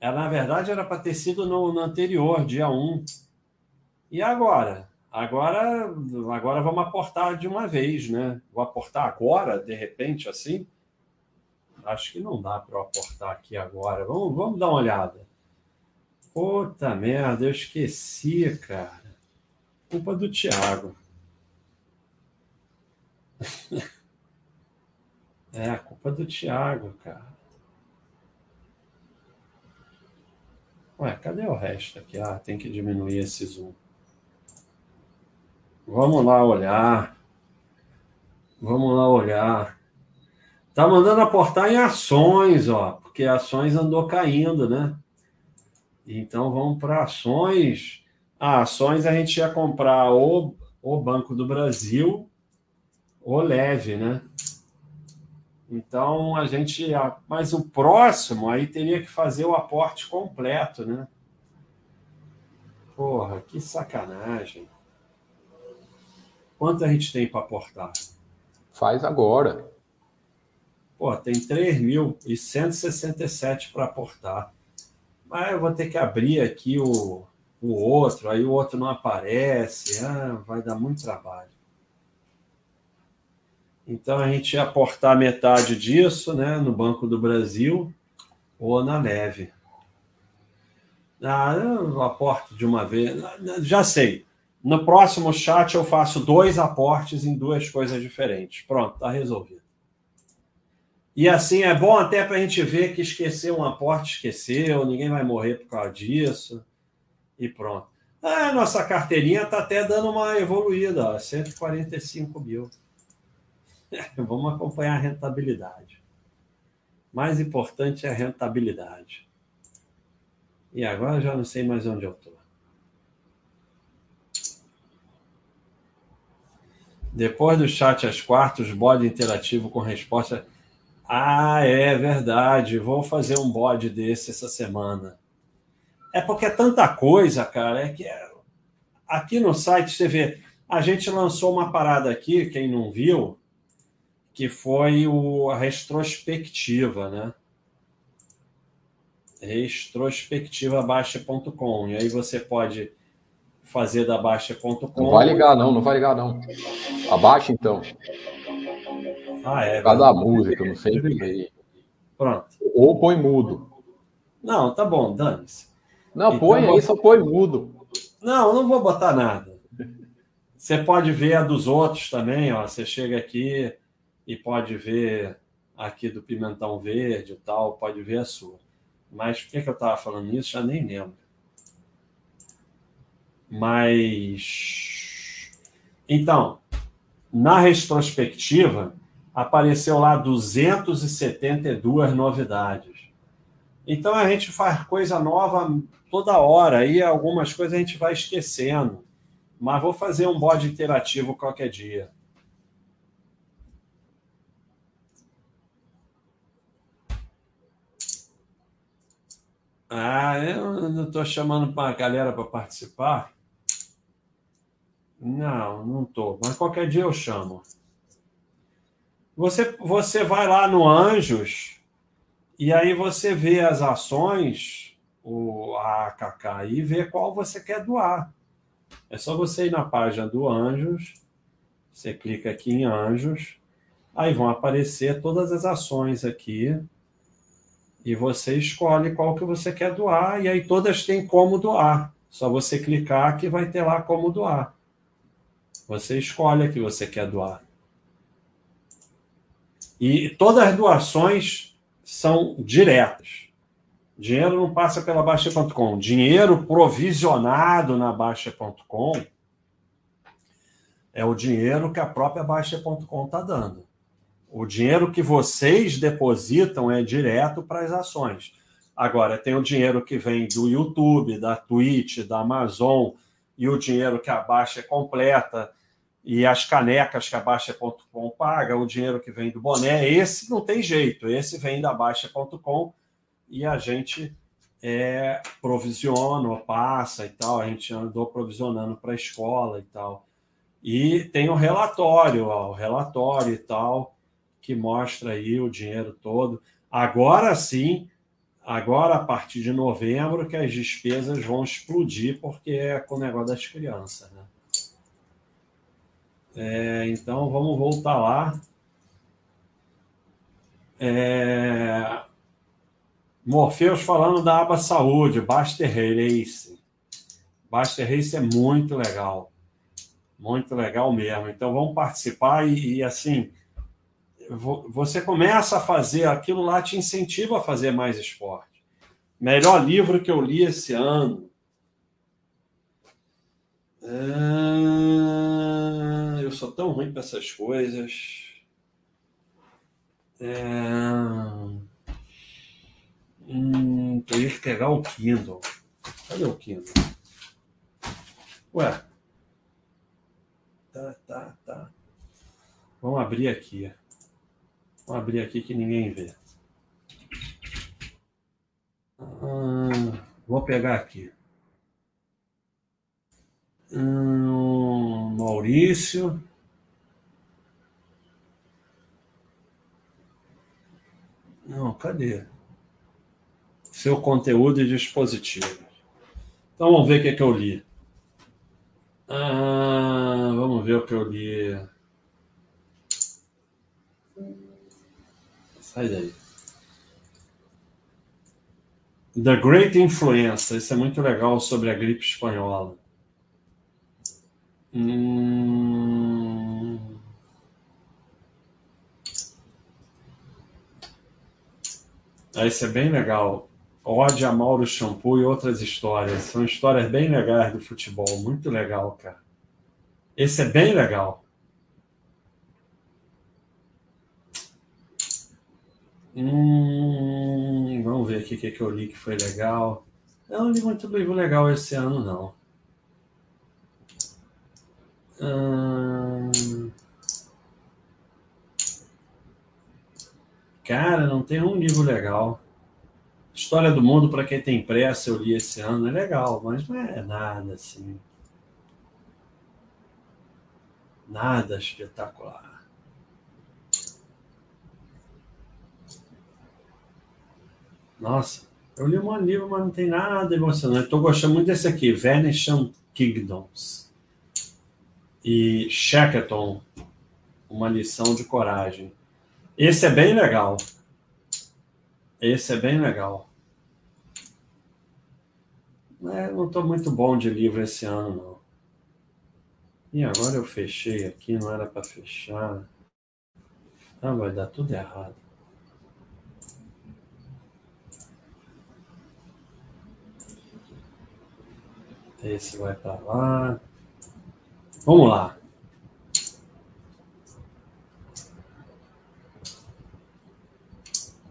Era, 0.00 0.16
na 0.16 0.28
verdade, 0.28 0.70
era 0.70 0.84
para 0.84 0.98
ter 0.98 1.14
sido 1.14 1.46
no, 1.46 1.72
no 1.72 1.80
anterior, 1.80 2.46
dia 2.46 2.70
1. 2.70 3.04
E 4.10 4.22
agora? 4.22 4.88
Agora, 5.12 5.88
agora 6.34 6.62
vamos 6.62 6.86
aportar 6.86 7.36
de 7.36 7.46
uma 7.46 7.66
vez, 7.66 8.08
né? 8.08 8.40
Vou 8.52 8.62
aportar 8.62 9.06
agora, 9.06 9.58
de 9.58 9.74
repente, 9.74 10.28
assim? 10.28 10.66
Acho 11.84 12.12
que 12.12 12.20
não 12.20 12.40
dá 12.40 12.60
para 12.60 12.76
eu 12.78 12.82
aportar 12.82 13.30
aqui 13.30 13.56
agora. 13.56 14.04
Vamos, 14.04 14.34
vamos 14.34 14.58
dar 14.58 14.68
uma 14.68 14.78
olhada. 14.78 15.28
Puta 16.32 16.94
merda, 16.94 17.44
eu 17.44 17.50
esqueci, 17.50 18.56
cara. 18.58 19.16
Culpa 19.90 20.14
do 20.14 20.30
Thiago. 20.30 20.94
é, 25.52 25.76
culpa 25.76 26.12
do 26.12 26.24
Thiago, 26.24 26.94
cara. 27.02 27.29
Ué, 31.00 31.16
cadê 31.16 31.46
o 31.46 31.56
resto 31.56 31.98
aqui? 31.98 32.18
Ah, 32.18 32.38
tem 32.38 32.58
que 32.58 32.68
diminuir 32.68 33.20
esse 33.20 33.46
zoom. 33.46 33.72
Vamos 35.86 36.22
lá 36.22 36.44
olhar. 36.44 37.16
Vamos 38.60 38.94
lá 38.94 39.08
olhar. 39.08 39.80
Tá 40.74 40.86
mandando 40.86 41.22
aportar 41.22 41.72
em 41.72 41.78
ações, 41.78 42.68
ó, 42.68 42.92
porque 42.92 43.24
ações 43.24 43.74
andou 43.74 44.06
caindo, 44.06 44.68
né? 44.68 44.94
Então 46.06 46.52
vamos 46.52 46.78
para 46.78 47.04
ações. 47.04 48.04
Ah, 48.38 48.60
ações 48.60 49.06
a 49.06 49.12
gente 49.12 49.38
ia 49.38 49.48
comprar 49.48 50.12
o, 50.12 50.54
o 50.82 51.00
Banco 51.00 51.34
do 51.34 51.46
Brasil, 51.46 52.28
o 53.22 53.40
Leve, 53.40 53.96
né? 53.96 54.20
Então 55.70 56.36
a 56.36 56.46
gente. 56.46 56.90
Mas 57.28 57.52
o 57.52 57.62
próximo 57.62 58.50
aí 58.50 58.66
teria 58.66 59.00
que 59.00 59.06
fazer 59.06 59.44
o 59.44 59.54
aporte 59.54 60.08
completo, 60.08 60.84
né? 60.84 61.06
Porra, 62.96 63.40
que 63.40 63.60
sacanagem. 63.60 64.68
Quanto 66.58 66.84
a 66.84 66.88
gente 66.88 67.12
tem 67.12 67.24
para 67.26 67.40
aportar? 67.40 67.92
Faz 68.72 69.04
agora. 69.04 69.70
Pô, 70.98 71.16
tem 71.16 71.34
3.167 71.34 73.72
para 73.72 73.84
aportar. 73.84 74.52
Mas 75.24 75.52
eu 75.52 75.60
vou 75.60 75.72
ter 75.72 75.88
que 75.88 75.96
abrir 75.96 76.40
aqui 76.40 76.78
o, 76.78 77.24
o 77.62 77.72
outro, 77.72 78.28
aí 78.28 78.44
o 78.44 78.50
outro 78.50 78.78
não 78.78 78.88
aparece. 78.88 80.04
Ah, 80.04 80.42
vai 80.46 80.60
dar 80.60 80.74
muito 80.74 81.02
trabalho. 81.02 81.48
Então 83.90 84.18
a 84.18 84.30
gente 84.30 84.52
ia 84.54 84.62
aportar 84.62 85.18
metade 85.18 85.74
disso 85.74 86.32
né, 86.32 86.58
no 86.58 86.72
Banco 86.72 87.08
do 87.08 87.18
Brasil 87.18 87.92
ou 88.56 88.84
na 88.84 89.00
Leve. 89.00 89.50
Ah, 91.20 91.54
eu 91.54 92.00
aporto 92.00 92.54
de 92.54 92.64
uma 92.64 92.86
vez. 92.86 93.20
Já 93.62 93.82
sei. 93.82 94.24
No 94.62 94.84
próximo 94.84 95.32
chat 95.32 95.74
eu 95.74 95.84
faço 95.84 96.20
dois 96.20 96.56
aportes 96.56 97.24
em 97.24 97.36
duas 97.36 97.68
coisas 97.68 98.00
diferentes. 98.00 98.62
Pronto, 98.62 98.94
está 98.94 99.10
resolvido. 99.10 99.60
E 101.16 101.28
assim 101.28 101.64
é 101.64 101.74
bom 101.74 101.98
até 101.98 102.24
para 102.24 102.36
a 102.36 102.40
gente 102.40 102.62
ver 102.62 102.94
que 102.94 103.02
esqueceu 103.02 103.58
um 103.58 103.64
aporte, 103.64 104.14
esqueceu, 104.14 104.86
ninguém 104.86 105.10
vai 105.10 105.24
morrer 105.24 105.56
por 105.56 105.68
causa 105.68 105.90
disso. 105.90 106.64
E 107.36 107.48
pronto. 107.48 107.88
Ah, 108.22 108.52
nossa 108.52 108.84
carteirinha 108.84 109.42
está 109.42 109.58
até 109.58 109.84
dando 109.84 110.10
uma 110.10 110.38
evoluída, 110.38 111.10
ó, 111.10 111.18
145 111.18 112.38
mil. 112.38 112.70
Vamos 114.16 114.54
acompanhar 114.54 114.96
a 114.96 115.00
rentabilidade. 115.00 116.00
Mais 117.12 117.40
importante 117.40 118.06
é 118.06 118.10
a 118.10 118.14
rentabilidade. 118.14 119.28
E 120.72 120.84
agora 120.84 121.16
eu 121.16 121.20
já 121.20 121.36
não 121.36 121.44
sei 121.44 121.64
mais 121.64 121.86
onde 121.86 122.04
eu 122.04 122.12
estou. 122.12 122.38
Depois 127.12 127.58
do 127.58 127.66
chat 127.66 128.06
às 128.06 128.20
quartas, 128.22 128.70
bode 128.70 129.04
interativo 129.04 129.68
com 129.68 129.80
resposta. 129.80 130.46
Ah, 131.08 131.64
é 131.64 131.98
verdade. 131.98 132.78
Vou 132.78 133.02
fazer 133.02 133.36
um 133.36 133.50
bode 133.50 133.90
desse 133.90 134.30
essa 134.30 134.48
semana. 134.48 135.18
É 136.14 136.20
porque 136.20 136.46
é 136.46 136.50
tanta 136.50 136.86
coisa, 136.86 137.44
cara. 137.44 137.80
É 137.80 137.88
que 137.88 138.04
é, 138.04 138.30
aqui 139.08 139.40
no 139.40 139.52
site 139.52 139.90
você 139.90 140.06
vê. 140.06 140.40
A 140.68 140.80
gente 140.80 141.10
lançou 141.10 141.52
uma 141.52 141.72
parada 141.72 142.08
aqui, 142.08 142.46
quem 142.46 142.70
não 142.70 142.92
viu, 142.92 143.39
que 144.32 144.48
foi 144.48 145.06
o, 145.06 145.50
a 145.50 145.58
retrospectiva, 145.58 147.10
né? 147.10 147.34
retrospectivabaixa.com. 149.40 151.88
E 151.88 151.96
aí 151.96 152.08
você 152.08 152.38
pode 152.38 152.92
fazer 153.64 154.04
da 154.04 154.16
Baixa.com. 154.18 154.92
Não 154.96 155.10
vai 155.10 155.26
ligar, 155.26 155.56
não, 155.56 155.72
não 155.72 155.80
vai 155.80 155.94
ligar, 155.94 156.14
não. 156.14 156.38
Abaixa 157.10 157.50
então. 157.52 157.80
Ah, 159.44 159.64
é. 159.64 159.78
Por 159.78 159.84
causa 159.84 160.00
da 160.00 160.12
música, 160.12 160.62
não 160.64 160.76
sei. 160.76 161.50
Pronto. 162.18 162.46
Ou 162.74 162.98
põe 162.98 163.16
mudo. 163.16 163.70
Não, 164.42 164.74
tá 164.74 164.84
bom, 164.84 165.14
dane-se. 165.14 165.68
Não, 166.14 166.34
então, 166.34 166.40
põe 166.40 166.68
aí, 166.68 166.82
só 166.82 166.94
põe 166.96 167.20
mudo. 167.20 167.74
Não, 168.20 168.52
não 168.54 168.68
vou 168.68 168.82
botar 168.82 169.14
nada. 169.14 169.58
Você 170.56 170.78
pode 170.78 171.12
ver 171.12 171.36
a 171.36 171.42
dos 171.42 171.66
outros 171.66 172.10
também, 172.10 172.52
ó. 172.52 172.66
Você 172.66 172.84
chega 172.84 173.16
aqui 173.16 173.72
e 174.30 174.36
pode 174.36 174.76
ver 174.76 175.36
aqui 175.76 176.08
do 176.08 176.22
Pimentão 176.22 176.78
Verde 176.78 177.32
e 177.32 177.36
tal, 177.36 177.72
pode 177.72 178.00
ver 178.00 178.18
a 178.18 178.24
sua. 178.24 178.60
Mas 179.10 179.42
por 179.42 179.50
que, 179.50 179.60
que 179.60 179.68
eu 179.68 179.72
estava 179.72 179.96
falando 179.96 180.32
isso? 180.32 180.52
Já 180.52 180.62
nem 180.62 180.86
lembro. 180.86 181.16
Mas. 183.50 185.50
Então, 186.08 186.60
na 187.32 187.58
retrospectiva, 187.58 188.94
apareceu 189.34 189.98
lá 189.98 190.16
272 190.16 192.14
novidades. 192.14 193.10
Então 193.84 194.14
a 194.14 194.30
gente 194.30 194.52
faz 194.52 194.84
coisa 194.84 195.18
nova 195.18 195.76
toda 196.08 196.38
hora, 196.38 196.78
aí 196.78 197.02
algumas 197.02 197.52
coisas 197.52 197.74
a 197.74 197.78
gente 197.78 197.98
vai 197.98 198.12
esquecendo. 198.12 199.04
Mas 199.60 199.82
vou 199.82 199.92
fazer 199.92 200.28
um 200.28 200.38
bode 200.38 200.68
interativo 200.68 201.34
qualquer 201.34 201.68
dia. 201.68 202.12
Ah, 209.92 210.38
eu 210.38 210.88
não 210.88 211.08
estou 211.08 211.24
chamando 211.24 211.72
para 211.72 211.88
a 211.88 211.92
galera 211.92 212.32
para 212.32 212.44
participar. 212.44 213.34
Não, 215.20 215.84
não 215.84 216.02
estou. 216.04 216.38
Mas 216.40 216.54
qualquer 216.54 216.88
dia 216.88 217.02
eu 217.02 217.12
chamo. 217.12 217.60
Você, 219.36 219.76
você 219.78 220.22
vai 220.22 220.46
lá 220.46 220.68
no 220.68 220.88
Anjos 220.88 221.80
e 222.56 222.72
aí 222.72 222.94
você 222.94 223.34
vê 223.34 223.60
as 223.60 223.82
ações, 223.82 224.96
o, 225.24 225.76
AKK, 225.76 226.68
e 226.68 226.82
vê 226.82 227.06
qual 227.06 227.34
você 227.34 227.60
quer 227.60 227.84
doar. 227.84 228.32
É 229.08 229.18
só 229.18 229.36
você 229.36 229.66
ir 229.66 229.72
na 229.72 229.84
página 229.84 230.28
do 230.28 230.48
Anjos, 230.48 231.14
você 231.92 232.14
clica 232.14 232.50
aqui 232.50 232.70
em 232.70 232.84
Anjos, 232.84 233.58
aí 234.14 234.32
vão 234.32 234.48
aparecer 234.48 235.20
todas 235.20 235.50
as 235.50 235.64
ações 235.64 236.24
aqui 236.24 236.80
e 238.04 238.14
você 238.14 238.56
escolhe 238.56 239.14
qual 239.14 239.34
que 239.34 239.44
você 239.44 239.72
quer 239.72 239.94
doar, 239.94 240.42
e 240.42 240.48
aí 240.48 240.64
todas 240.66 241.04
têm 241.04 241.26
como 241.26 241.58
doar. 241.58 242.14
Só 242.28 242.48
você 242.48 242.78
clicar 242.78 243.36
que 243.36 243.48
vai 243.48 243.70
ter 243.70 243.82
lá 243.82 244.00
como 244.00 244.30
doar. 244.30 244.74
Você 245.88 246.18
escolhe 246.18 246.64
a 246.64 246.72
que 246.72 246.80
você 246.80 247.06
quer 247.06 247.28
doar. 247.28 247.62
E 249.98 250.30
todas 250.30 250.64
as 250.64 250.76
doações 250.76 251.76
são 252.04 252.54
diretas. 252.58 253.48
Dinheiro 254.16 254.56
não 254.56 254.72
passa 254.72 255.02
pela 255.02 255.22
Baixa.com. 255.22 255.98
Dinheiro 255.98 256.64
provisionado 256.64 257.96
na 257.96 258.12
Baixa.com 258.12 259.12
é 261.12 261.24
o 261.24 261.34
dinheiro 261.34 261.92
que 261.92 262.00
a 262.00 262.06
própria 262.06 262.44
Baixa.com 262.44 263.24
está 263.24 263.42
dando. 263.42 263.89
O 264.50 264.66
dinheiro 264.66 265.12
que 265.12 265.22
vocês 265.22 265.98
depositam 265.98 266.90
é 266.90 267.02
direto 267.02 267.62
para 267.62 267.80
as 267.80 267.92
ações. 267.92 268.52
Agora, 268.96 269.38
tem 269.38 269.54
o 269.54 269.62
dinheiro 269.62 270.04
que 270.04 270.18
vem 270.18 270.48
do 270.48 270.68
YouTube, 270.68 271.38
da 271.38 271.54
Twitch, 271.54 272.26
da 272.26 272.40
Amazon, 272.40 273.12
e 273.56 273.68
o 273.68 273.78
dinheiro 273.78 274.18
que 274.18 274.28
a 274.28 274.40
Baixa 274.40 274.80
é 274.80 274.82
completa, 274.82 275.70
e 276.24 276.44
as 276.44 276.64
canecas 276.64 277.28
que 277.28 277.36
a 277.36 277.40
Baixa.com 277.40 278.30
paga, 278.30 278.76
o 278.76 278.86
dinheiro 278.86 279.20
que 279.20 279.30
vem 279.30 279.50
do 279.50 279.60
boné, 279.60 280.08
esse 280.08 280.50
não 280.50 280.60
tem 280.60 280.82
jeito, 280.82 281.28
esse 281.28 281.56
vem 281.56 281.80
da 281.80 281.94
Baixa.com 281.94 282.92
e 283.48 283.64
a 283.64 283.78
gente 283.78 284.36
é, 284.82 285.42
provisiona, 285.62 286.56
passa 286.56 287.24
e 287.24 287.30
tal, 287.30 287.60
a 287.60 287.66
gente 287.66 287.92
andou 287.94 288.26
provisionando 288.26 288.96
para 288.96 289.12
a 289.12 289.14
escola 289.14 289.78
e 289.78 289.82
tal. 289.82 290.26
E 290.82 291.24
tem 291.24 291.48
o 291.48 291.54
relatório, 291.54 292.46
ó, 292.46 292.70
o 292.70 292.74
relatório 292.74 293.52
e 293.52 293.58
tal, 293.58 294.16
que 294.60 294.74
mostra 294.74 295.32
aí 295.32 295.60
o 295.60 295.70
dinheiro 295.70 296.12
todo. 296.12 296.62
Agora 296.90 297.54
sim, 297.54 298.08
agora 298.64 299.14
a 299.14 299.24
partir 299.24 299.62
de 299.62 299.72
novembro, 299.72 300.46
que 300.46 300.56
as 300.56 300.72
despesas 300.72 301.44
vão 301.44 301.64
explodir, 301.64 302.40
porque 302.40 302.72
é 302.72 303.00
com 303.00 303.16
o 303.16 303.20
negócio 303.20 303.48
das 303.48 303.66
crianças, 303.66 304.30
né? 304.32 304.42
É, 306.56 307.08
então 307.08 307.48
vamos 307.48 307.78
voltar 307.78 308.18
lá. 308.18 308.60
É... 310.98 312.22
Morpheus 313.46 314.02
falando 314.02 314.42
da 314.42 314.58
aba 314.60 314.76
saúde, 314.76 315.40
Baster 315.40 315.88
Race. 315.88 316.78
Baster 317.70 318.08
Race 318.08 318.36
é 318.36 318.40
muito 318.40 318.96
legal. 318.96 319.52
Muito 320.38 320.74
legal 320.74 321.12
mesmo. 321.12 321.48
Então 321.48 321.72
vamos 321.72 321.94
participar 321.94 322.68
e, 322.68 322.96
e 322.96 323.02
assim 323.02 323.50
você 324.50 325.20
começa 325.20 325.76
a 325.76 325.80
fazer 325.80 326.26
aquilo 326.26 326.60
lá, 326.62 326.82
te 326.82 326.96
incentiva 326.96 327.58
a 327.58 327.62
fazer 327.62 327.92
mais 327.92 328.18
esporte. 328.18 328.84
Melhor 329.40 329.86
livro 329.86 330.20
que 330.20 330.30
eu 330.30 330.40
li 330.40 330.64
esse 330.64 330.92
ano. 330.92 331.48
Ah, 334.02 334.40
eu 336.42 336.50
sou 336.50 336.72
tão 336.72 336.90
ruim 336.90 337.12
para 337.12 337.20
essas 337.20 337.52
coisas. 337.52 338.44
É... 340.40 340.64
Hum, 343.46 344.20
teria 344.22 344.50
que 344.50 344.58
pegar 344.58 344.90
o 344.90 345.00
Kindle. 345.00 345.60
Cadê 346.26 346.44
o 346.44 346.56
Kindle? 346.56 346.92
Ué. 348.74 349.00
Tá, 350.92 351.14
tá, 351.26 351.56
tá. 351.64 351.90
Vamos 353.00 353.20
abrir 353.20 353.46
aqui. 353.46 353.92
Vou 355.10 355.18
abrir 355.18 355.40
aqui 355.40 355.60
que 355.60 355.74
ninguém 355.74 356.12
vê. 356.12 356.32
Hum, 359.18 360.12
vou 360.46 360.62
pegar 360.62 360.94
aqui. 360.94 361.32
Hum, 363.92 365.34
Maurício. 365.36 366.40
Não, 371.66 371.92
cadê? 371.94 372.44
Seu 373.90 374.20
conteúdo 374.20 374.80
e 374.80 374.86
dispositivo. 374.86 375.84
Então 376.76 376.92
vamos 376.92 377.08
ver 377.08 377.18
o 377.18 377.22
que, 377.22 377.28
é 377.30 377.34
que 377.34 377.42
eu 377.42 377.50
li. 377.50 377.84
Ah, 379.26 380.52
vamos 380.54 380.84
ver 380.84 380.98
o 380.98 381.04
que 381.04 381.14
eu 381.14 381.28
li. 381.28 381.90
Sai 384.38 384.46
daí. 384.46 384.70
The 389.34 389.56
Great 389.56 389.98
Influenza. 389.98 390.76
Isso 390.76 390.92
é 390.92 390.96
muito 390.96 391.20
legal 391.20 391.60
sobre 391.60 391.90
a 391.90 391.94
gripe 391.94 392.24
espanhola. 392.24 392.96
Hum... 394.92 395.60
Isso 402.66 402.84
é 402.84 402.88
bem 402.88 403.08
legal. 403.10 403.68
Ode 404.04 404.44
a 404.44 404.52
Mauro 404.52 404.86
Shampoo 404.86 405.38
e 405.38 405.44
outras 405.44 405.80
histórias. 405.80 406.42
São 406.42 406.64
histórias 406.64 407.10
bem 407.10 407.28
legais 407.28 407.72
do 407.72 407.80
futebol. 407.80 408.26
Muito 408.42 408.68
legal, 408.68 409.16
cara. 409.22 409.38
Esse 410.36 410.62
é 410.62 410.64
bem 410.64 410.92
legal. 410.92 411.39
Hum, 416.34 418.02
vamos 418.04 418.28
ver 418.28 418.38
aqui 418.38 418.54
o 418.54 418.58
que, 418.58 418.66
é 418.68 418.70
que 418.70 418.80
eu 418.80 418.90
li 418.90 419.08
que 419.08 419.18
foi 419.18 419.36
legal. 419.36 420.06
Eu 420.48 420.64
não 420.64 420.70
li 420.72 420.82
muito 420.82 421.06
livro 421.08 421.32
legal 421.32 421.70
esse 421.70 421.94
ano, 421.94 422.24
não. 422.24 422.54
Hum... 425.40 426.90
Cara, 430.84 431.26
não 431.26 431.42
tem 431.42 431.62
um 431.62 431.76
livro 431.76 432.02
legal. 432.02 432.60
História 433.54 433.92
do 433.92 434.02
Mundo, 434.02 434.28
para 434.28 434.44
quem 434.44 434.60
tem 434.60 434.84
pressa, 434.84 435.30
eu 435.30 435.36
li 435.36 435.54
esse 435.54 435.80
ano, 435.80 436.08
é 436.08 436.10
legal, 436.10 436.60
mas 436.64 436.88
não 436.88 436.96
é 436.96 437.22
nada 437.22 437.74
assim. 437.74 438.18
Nada 441.28 441.78
espetacular. 441.78 442.69
Nossa, 448.20 448.68
eu 448.98 449.06
li 449.06 449.18
um 449.18 449.36
livro, 449.38 449.70
mas 449.70 449.80
não 449.80 449.90
tem 449.90 450.06
nada 450.06 450.54
emocionante. 450.54 451.04
Estou 451.04 451.22
gostando 451.22 451.54
muito 451.54 451.68
desse 451.68 451.88
aqui, 451.88 452.12
Vanishing 452.12 452.92
Kingdoms. 453.14 454.12
E 455.42 455.88
Shackleton, 455.88 456.82
uma 457.68 457.88
lição 457.88 458.34
de 458.34 458.44
coragem. 458.44 459.10
Esse 459.76 460.04
é 460.04 460.10
bem 460.10 460.34
legal. 460.34 460.76
Esse 462.38 462.74
é 462.74 462.76
bem 462.76 463.00
legal. 463.00 463.48
É, 466.22 466.50
não 466.50 466.66
estou 466.66 466.84
muito 466.84 467.10
bom 467.10 467.38
de 467.38 467.48
livro 467.48 467.80
esse 467.80 468.04
ano, 468.04 468.36
não. 468.36 468.60
E 470.12 470.24
agora 470.24 470.56
eu 470.56 470.64
fechei 470.64 471.24
aqui, 471.24 471.56
não 471.56 471.72
era 471.72 471.86
para 471.86 472.04
fechar. 472.04 472.86
Ah, 474.20 474.34
vai 474.34 474.52
dar 474.52 474.66
tudo 474.66 474.92
errado. 474.92 475.39
Esse 482.42 482.78
vai 482.78 482.94
para 482.94 483.16
lá. 483.16 483.80
Vamos 485.04 485.28
lá. 485.28 485.56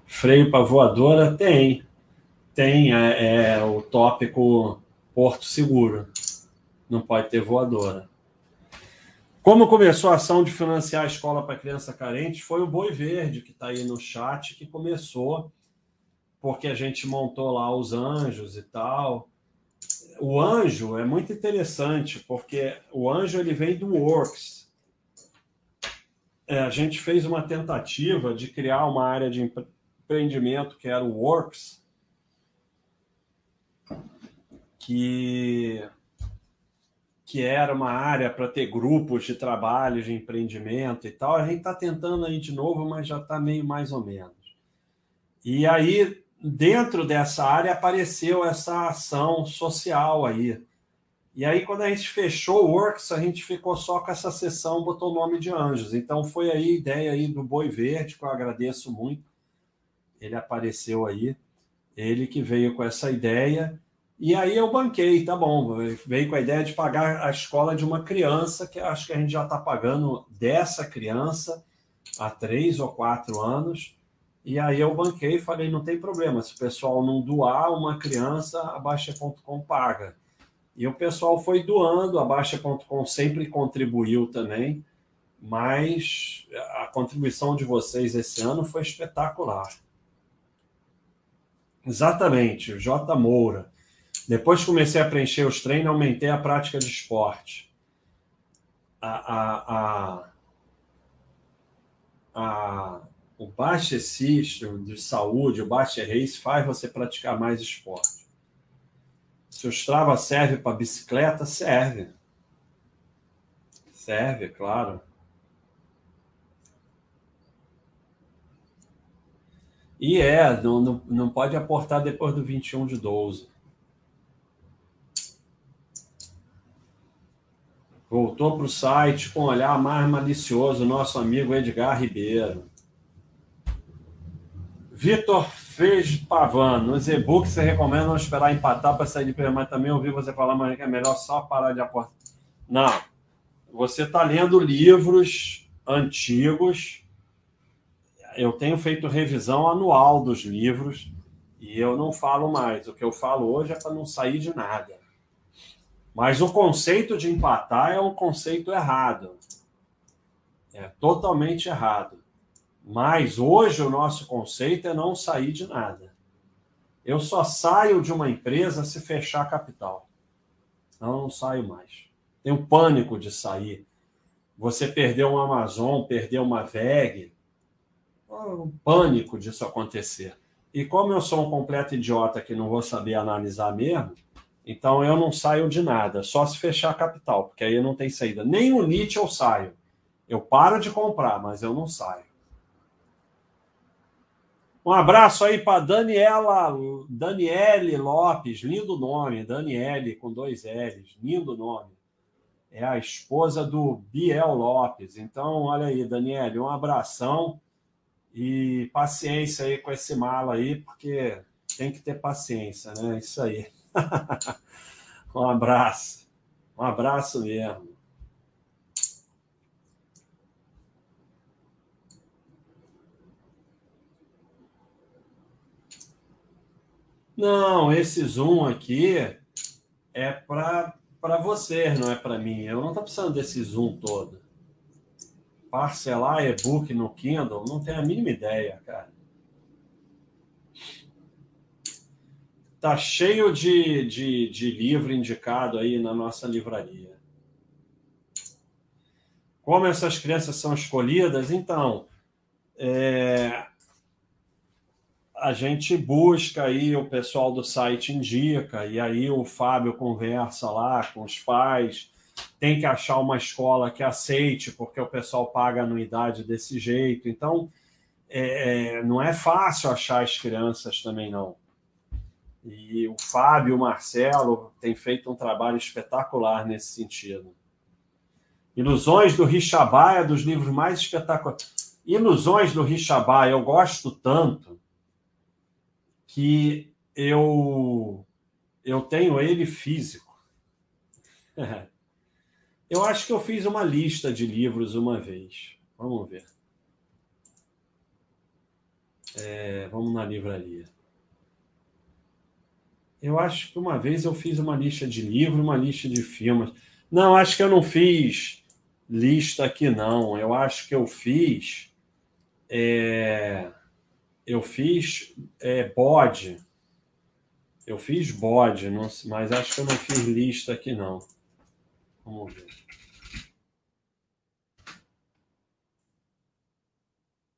Freio 0.08 0.50
para 0.50 0.64
voadora? 0.64 1.38
Tem. 1.38 1.84
Tem 2.56 2.94
é, 2.94 3.54
é, 3.56 3.64
o 3.64 3.82
tópico 3.82 4.82
Porto 5.14 5.46
Seguro. 5.46 6.08
Não 6.90 7.02
pode 7.02 7.30
ter 7.30 7.40
voadora. 7.40 8.10
Como 9.44 9.68
começou 9.68 10.10
a 10.10 10.16
ação 10.16 10.44
de 10.44 10.52
financiar 10.52 11.04
a 11.04 11.08
escola 11.08 11.46
para 11.46 11.58
criança 11.58 11.94
carente? 11.94 12.44
Foi 12.44 12.62
o 12.62 12.68
Boi 12.68 12.92
Verde, 12.92 13.42
que 13.42 13.52
está 13.52 13.68
aí 13.68 13.84
no 13.84 13.98
chat, 14.00 14.56
que 14.56 14.66
começou, 14.66 15.52
porque 16.42 16.68
a 16.68 16.74
gente 16.74 17.08
montou 17.08 17.52
lá 17.52 17.74
os 17.74 17.94
anjos 17.94 18.58
e 18.58 18.64
tal 18.64 19.29
o 20.20 20.40
anjo 20.40 20.98
é 20.98 21.06
muito 21.06 21.32
interessante, 21.32 22.20
porque 22.20 22.78
o 22.92 23.10
anjo 23.10 23.40
ele 23.40 23.54
vem 23.54 23.78
do 23.78 23.96
Works. 23.96 24.70
É, 26.48 26.60
a 26.60 26.70
gente 26.70 27.00
fez 27.00 27.26
uma 27.26 27.44
tentativa 27.44 28.34
de 28.34 28.48
criar 28.48 28.86
uma 28.88 29.08
área 29.08 29.30
de 29.30 29.42
empreendimento 29.42 30.78
que 30.78 30.88
era 30.88 31.04
o 31.04 31.18
Works, 31.18 31.84
que, 34.80 35.88
que 37.24 37.44
era 37.44 37.74
uma 37.74 37.92
área 37.92 38.30
para 38.30 38.48
ter 38.48 38.66
grupos 38.66 39.26
de 39.26 39.36
trabalho, 39.36 40.02
de 40.02 40.14
empreendimento 40.14 41.08
e 41.08 41.12
tal. 41.12 41.36
A 41.36 41.46
gente 41.46 41.58
está 41.58 41.76
tentando 41.76 42.26
aí 42.26 42.40
de 42.40 42.52
novo, 42.52 42.88
mas 42.90 43.08
já 43.08 43.20
está 43.20 43.40
meio 43.40 43.64
mais 43.64 43.92
ou 43.92 44.04
menos. 44.04 44.58
E 45.46 45.68
aí 45.68 46.24
dentro 46.42 47.06
dessa 47.06 47.44
área 47.44 47.74
apareceu 47.74 48.46
essa 48.46 48.88
ação 48.88 49.46
social 49.46 50.26
aí. 50.26 50.62
E 51.36 51.46
aí, 51.46 51.66
quando 51.66 51.84
a 51.84 51.90
gente 51.90 52.10
fechou 52.10 52.66
o 52.66 52.72
Works, 52.72 53.12
a 53.12 53.20
gente 53.20 53.44
ficou 53.44 53.76
só 53.76 54.00
com 54.00 54.12
essa 54.12 54.32
sessão, 54.32 54.84
botou 54.84 55.12
o 55.12 55.16
nome 55.16 55.40
de 55.40 55.50
Anjos. 55.50 55.94
Então, 55.94 56.24
foi 56.24 56.52
aí 56.52 56.70
a 56.70 56.78
ideia 56.78 57.12
aí 57.12 57.28
do 57.28 57.44
Boi 57.44 57.70
Verde, 57.70 58.18
que 58.18 58.24
eu 58.24 58.30
agradeço 58.30 58.92
muito. 58.92 59.24
Ele 60.20 60.36
apareceu 60.36 61.06
aí, 61.06 61.36
ele 61.96 62.28
que 62.28 62.42
veio 62.42 62.76
com 62.76 62.84
essa 62.84 63.10
ideia. 63.10 63.80
E 64.20 64.36
aí 64.36 64.58
eu 64.58 64.70
banquei, 64.70 65.24
tá 65.24 65.34
bom, 65.34 65.78
veio 66.06 66.30
com 66.30 66.36
a 66.36 66.42
ideia 66.42 66.62
de 66.62 66.74
pagar 66.74 67.26
a 67.26 67.30
escola 67.30 67.74
de 67.74 67.86
uma 67.86 68.04
criança, 68.04 68.68
que 68.68 68.80
acho 68.80 69.08
que 69.08 69.14
a 69.14 69.18
gente 69.18 69.32
já 69.32 69.44
está 69.44 69.58
pagando 69.58 70.26
dessa 70.30 70.86
criança 70.86 71.64
há 72.18 72.30
três 72.30 72.82
ou 72.82 72.90
quatro 72.90 73.40
anos. 73.40 73.98
E 74.44 74.58
aí 74.58 74.80
eu 74.80 74.96
banquei 74.96 75.36
e 75.36 75.42
falei, 75.42 75.70
não 75.70 75.84
tem 75.84 76.00
problema, 76.00 76.42
se 76.42 76.56
o 76.56 76.58
pessoal 76.58 77.06
não 77.06 77.22
doar 77.22 77.72
uma 77.72 78.00
criança, 78.00 78.62
a 78.62 78.80
Baixa.com 78.80 79.60
paga. 79.62 80.16
E 80.76 80.88
o 80.88 80.94
pessoal 80.94 81.44
foi 81.44 81.64
doando, 81.64 82.18
a 82.18 82.26
Baixa.com 82.26 83.06
sempre 83.06 83.48
contribuiu 83.48 84.28
também, 84.28 84.84
mas 85.42 86.48
a 86.76 86.88
contribuição 86.88 87.56
de 87.56 87.66
vocês 87.66 88.16
esse 88.16 88.42
ano 88.42 88.64
foi 88.64 88.82
espetacular. 88.82 89.70
Exatamente, 91.86 92.74
o 92.74 92.80
J. 92.80 93.14
Moura. 93.16 93.72
Depois 94.28 94.60
que 94.62 94.68
comecei 94.68 95.02
a 95.02 95.10
preencher 95.10 95.46
os 95.46 95.62
treinos, 95.62 95.88
aumentei 95.88 96.30
a 96.30 96.38
prática 96.38 96.78
de 96.78 96.86
esporte. 96.86 97.74
A, 99.02 99.34
a, 99.36 100.24
a, 102.36 103.00
a 103.00 103.09
o 103.40 103.48
Baixa 103.48 103.98
System 104.02 104.84
de 104.84 105.02
saúde, 105.02 105.62
o 105.62 105.66
Baixa 105.66 106.02
Race, 106.02 106.38
faz 106.38 106.66
você 106.66 106.90
praticar 106.90 107.40
mais 107.40 107.62
esporte. 107.62 108.28
Se 109.50 109.66
o 109.66 109.70
Strava 109.70 110.18
serve 110.18 110.58
para 110.58 110.76
bicicleta, 110.76 111.46
serve. 111.46 112.10
Serve, 113.94 114.50
claro. 114.50 115.00
E 119.98 120.20
é, 120.20 120.62
não, 120.62 120.82
não, 120.82 121.02
não 121.06 121.30
pode 121.30 121.56
aportar 121.56 122.04
depois 122.04 122.36
do 122.36 122.44
21 122.44 122.88
de 122.88 122.98
12. 122.98 123.48
Voltou 128.10 128.58
para 128.58 128.66
o 128.66 128.70
site 128.70 129.30
com 129.30 129.42
um 129.42 129.44
olhar 129.44 129.82
mais 129.82 130.10
malicioso, 130.10 130.84
nosso 130.84 131.18
amigo 131.20 131.56
Edgar 131.56 132.02
Ribeiro. 132.02 132.69
Vitor 135.02 135.50
fez 135.50 136.18
Pavan. 136.18 136.80
Nos 136.80 137.08
e-books 137.08 137.52
você 137.52 137.62
recomenda 137.62 138.06
não 138.06 138.18
esperar 138.18 138.54
empatar 138.54 138.98
para 138.98 139.06
sair 139.06 139.24
de 139.24 139.32
primeiro, 139.32 139.56
mas 139.56 139.70
também 139.70 139.90
ouvi 139.90 140.12
você 140.12 140.34
falar 140.34 140.56
mas 140.56 140.76
que 140.76 140.82
é 140.82 140.88
melhor 140.88 141.16
só 141.16 141.40
parar 141.40 141.72
de 141.72 141.80
apostar. 141.80 142.12
Não. 142.68 142.92
Você 143.72 144.04
está 144.04 144.24
lendo 144.24 144.60
livros 144.60 145.72
antigos. 145.88 147.06
Eu 148.36 148.52
tenho 148.52 148.78
feito 148.78 149.08
revisão 149.08 149.70
anual 149.70 150.22
dos 150.22 150.42
livros 150.42 151.10
e 151.62 151.80
eu 151.80 151.96
não 151.96 152.12
falo 152.12 152.52
mais. 152.52 152.90
O 152.90 152.94
que 152.94 153.04
eu 153.04 153.14
falo 153.14 153.50
hoje 153.54 153.72
é 153.72 153.80
para 153.80 153.94
não 153.94 154.06
sair 154.06 154.38
de 154.38 154.54
nada. 154.54 155.00
Mas 156.14 156.42
o 156.42 156.52
conceito 156.52 157.18
de 157.18 157.32
empatar 157.32 157.94
é 157.94 158.02
um 158.02 158.14
conceito 158.14 158.70
errado. 158.70 159.38
É 160.74 160.90
totalmente 161.00 161.70
errado. 161.70 162.19
Mas 162.92 163.38
hoje 163.38 163.84
o 163.84 163.90
nosso 163.90 164.26
conceito 164.26 164.88
é 164.88 164.96
não 164.96 165.14
sair 165.14 165.52
de 165.52 165.68
nada. 165.68 166.12
Eu 167.06 167.20
só 167.20 167.44
saio 167.44 168.02
de 168.02 168.12
uma 168.12 168.28
empresa 168.28 168.84
se 168.84 169.00
fechar 169.00 169.48
capital. 169.48 170.10
Não, 171.00 171.22
não 171.22 171.30
saio 171.30 171.68
mais. 171.68 172.06
Tenho 172.44 172.66
pânico 172.66 173.20
de 173.20 173.30
sair. 173.30 173.86
Você 174.58 174.88
perdeu 174.88 175.30
um 175.30 175.38
Amazon, 175.38 176.02
perdeu 176.06 176.42
uma 176.42 176.64
VEG. 176.64 177.32
Um 178.28 178.72
pânico 178.84 179.38
disso 179.38 179.64
acontecer. 179.64 180.36
E 180.74 180.84
como 180.84 181.14
eu 181.14 181.22
sou 181.22 181.46
um 181.46 181.50
completo 181.52 181.94
idiota 181.94 182.42
que 182.42 182.56
não 182.56 182.70
vou 182.70 182.82
saber 182.82 183.14
analisar 183.14 183.72
mesmo, 183.76 184.16
então 184.66 185.04
eu 185.04 185.16
não 185.16 185.32
saio 185.32 185.70
de 185.70 185.84
nada, 185.84 186.24
só 186.24 186.44
se 186.44 186.58
fechar 186.58 186.98
capital, 186.98 187.50
porque 187.50 187.64
aí 187.64 187.80
não 187.84 187.94
tem 187.94 188.10
saída. 188.10 188.44
Nem 188.44 188.74
o 188.74 188.82
Nietzsche 188.82 189.20
eu 189.20 189.28
saio. 189.28 189.74
Eu 190.28 190.42
paro 190.42 190.80
de 190.80 190.90
comprar, 190.90 191.40
mas 191.40 191.62
eu 191.62 191.72
não 191.72 191.86
saio. 191.86 192.29
Um 194.90 194.94
abraço 194.94 195.46
aí 195.46 195.60
para 195.60 195.86
Daniela, 195.86 196.76
Daniele 197.08 197.96
Lopes, 197.96 198.62
lindo 198.62 198.98
nome, 198.98 199.46
Daniele 199.46 200.16
com 200.16 200.34
dois 200.34 200.64
L's, 200.64 201.16
lindo 201.22 201.56
nome. 201.56 201.92
É 202.72 202.84
a 202.84 202.98
esposa 202.98 203.64
do 203.64 204.02
Biel 204.12 204.52
Lopes. 204.52 205.16
Então, 205.16 205.62
olha 205.62 205.86
aí, 205.86 206.04
Daniele, 206.08 206.58
um 206.58 206.68
abração 206.68 207.62
e 208.34 208.90
paciência 208.92 209.68
aí 209.68 209.78
com 209.78 209.92
esse 209.92 210.16
mala 210.16 210.56
aí, 210.56 210.78
porque 210.78 211.40
tem 211.78 211.92
que 211.92 212.02
ter 212.02 212.16
paciência, 212.16 212.92
né? 212.98 213.20
Isso 213.20 213.44
aí. 213.44 213.68
um 215.36 215.48
abraço. 215.48 216.28
Um 216.76 216.82
abraço 216.82 217.44
mesmo. 217.44 217.89
Não, 227.40 227.90
esse 227.94 228.22
zoom 228.26 228.66
aqui 228.66 229.16
é 230.14 230.30
para 230.30 230.94
você, 231.42 231.94
não 231.94 232.12
é 232.12 232.16
para 232.18 232.38
mim. 232.38 232.64
Eu 232.64 232.82
não 232.82 232.90
estou 232.90 233.02
precisando 233.02 233.34
desse 233.34 233.64
zoom 233.64 233.96
todo. 233.96 234.42
Parcelar 235.72 236.44
e-book 236.44 236.94
no 236.94 237.10
Kindle, 237.14 237.64
não 237.66 237.82
tenho 237.82 237.98
a 237.98 238.06
mínima 238.06 238.32
ideia, 238.32 238.82
cara. 238.86 239.08
Tá 242.82 242.98
cheio 242.98 243.54
de, 243.54 244.06
de, 244.06 244.50
de 244.50 244.72
livro 244.72 245.14
indicado 245.14 245.78
aí 245.78 245.98
na 245.98 246.14
nossa 246.14 246.46
livraria. 246.46 247.18
Como 249.62 249.86
essas 249.86 250.20
crianças 250.20 250.58
são 250.58 250.74
escolhidas? 250.74 251.52
Então, 251.52 252.06
é, 252.78 253.69
a 255.42 255.54
gente 255.54 255.98
busca 255.98 256.64
aí, 256.64 256.96
o 256.96 257.06
pessoal 257.06 257.52
do 257.52 257.64
site 257.64 258.14
indica, 258.14 258.86
e 258.86 259.00
aí 259.00 259.30
o 259.30 259.44
Fábio 259.46 259.94
conversa 259.94 260.70
lá 260.70 261.06
com 261.14 261.24
os 261.24 261.40
pais, 261.40 262.12
tem 262.60 262.80
que 262.80 262.86
achar 262.86 263.18
uma 263.20 263.38
escola 263.38 263.92
que 263.92 264.04
aceite, 264.04 264.72
porque 264.72 265.00
o 265.00 265.08
pessoal 265.08 265.48
paga 265.48 265.84
anuidade 265.84 266.44
desse 266.44 266.80
jeito. 266.80 267.28
Então, 267.28 267.72
é, 268.30 268.98
é 268.98 269.04
não 269.04 269.22
é 269.22 269.34
fácil 269.34 269.90
achar 269.90 270.24
as 270.24 270.38
crianças 270.38 271.02
também, 271.02 271.32
não. 271.32 271.56
E 272.66 273.08
o 273.08 273.16
Fábio, 273.20 273.76
o 273.76 273.80
Marcelo, 273.80 274.72
tem 274.82 274.96
feito 274.96 275.32
um 275.32 275.36
trabalho 275.36 275.78
espetacular 275.78 276.66
nesse 276.66 276.94
sentido. 276.94 277.54
Ilusões 278.76 279.36
do 279.36 279.46
Richabá 279.46 280.16
é 280.16 280.24
dos 280.24 280.42
livros 280.42 280.74
mais 280.74 281.00
espetaculares. 281.00 281.98
Ilusões 282.06 282.74
do 282.74 282.84
Richabá 282.84 283.50
eu 283.50 283.62
gosto 283.64 284.12
tanto 284.12 284.79
que 286.32 286.94
eu 287.16 288.26
eu 288.86 289.02
tenho 289.02 289.40
ele 289.40 289.66
físico. 289.66 290.40
Eu 292.90 293.06
acho 293.06 293.28
que 293.28 293.32
eu 293.32 293.40
fiz 293.40 293.68
uma 293.68 293.84
lista 293.84 294.34
de 294.34 294.48
livros 294.48 294.96
uma 294.96 295.22
vez. 295.22 295.78
Vamos 295.96 296.28
ver. 296.28 296.44
É, 299.36 299.88
vamos 299.90 300.12
na 300.12 300.26
livraria. 300.26 300.86
Eu 303.22 303.38
acho 303.38 303.72
que 303.72 303.78
uma 303.78 304.00
vez 304.00 304.26
eu 304.26 304.34
fiz 304.34 304.58
uma 304.58 304.76
lista 304.76 305.06
de 305.06 305.22
livros, 305.22 305.60
uma 305.60 305.78
lista 305.78 306.10
de 306.10 306.24
filmes. 306.24 306.72
Não, 307.12 307.36
acho 307.36 307.56
que 307.56 307.62
eu 307.62 307.70
não 307.70 307.84
fiz 307.84 308.66
lista 309.08 309.66
aqui, 309.66 309.88
não. 309.92 310.36
Eu 310.36 310.52
acho 310.52 310.88
que 310.88 310.96
eu 310.96 311.06
fiz. 311.06 311.94
É, 312.68 313.72
eu 314.50 314.64
fiz 314.64 315.36
é, 315.62 315.88
bode. 315.90 316.58
Eu 317.86 318.00
fiz 318.00 318.32
bode, 318.32 318.90
não, 318.90 319.08
mas 319.26 319.52
acho 319.52 319.76
que 319.76 319.82
eu 319.82 319.86
não 319.86 319.96
fiz 319.96 320.26
lista 320.26 320.74
aqui, 320.74 320.94
não. 320.96 321.20
Vamos 322.26 322.54
ver. 322.54 322.66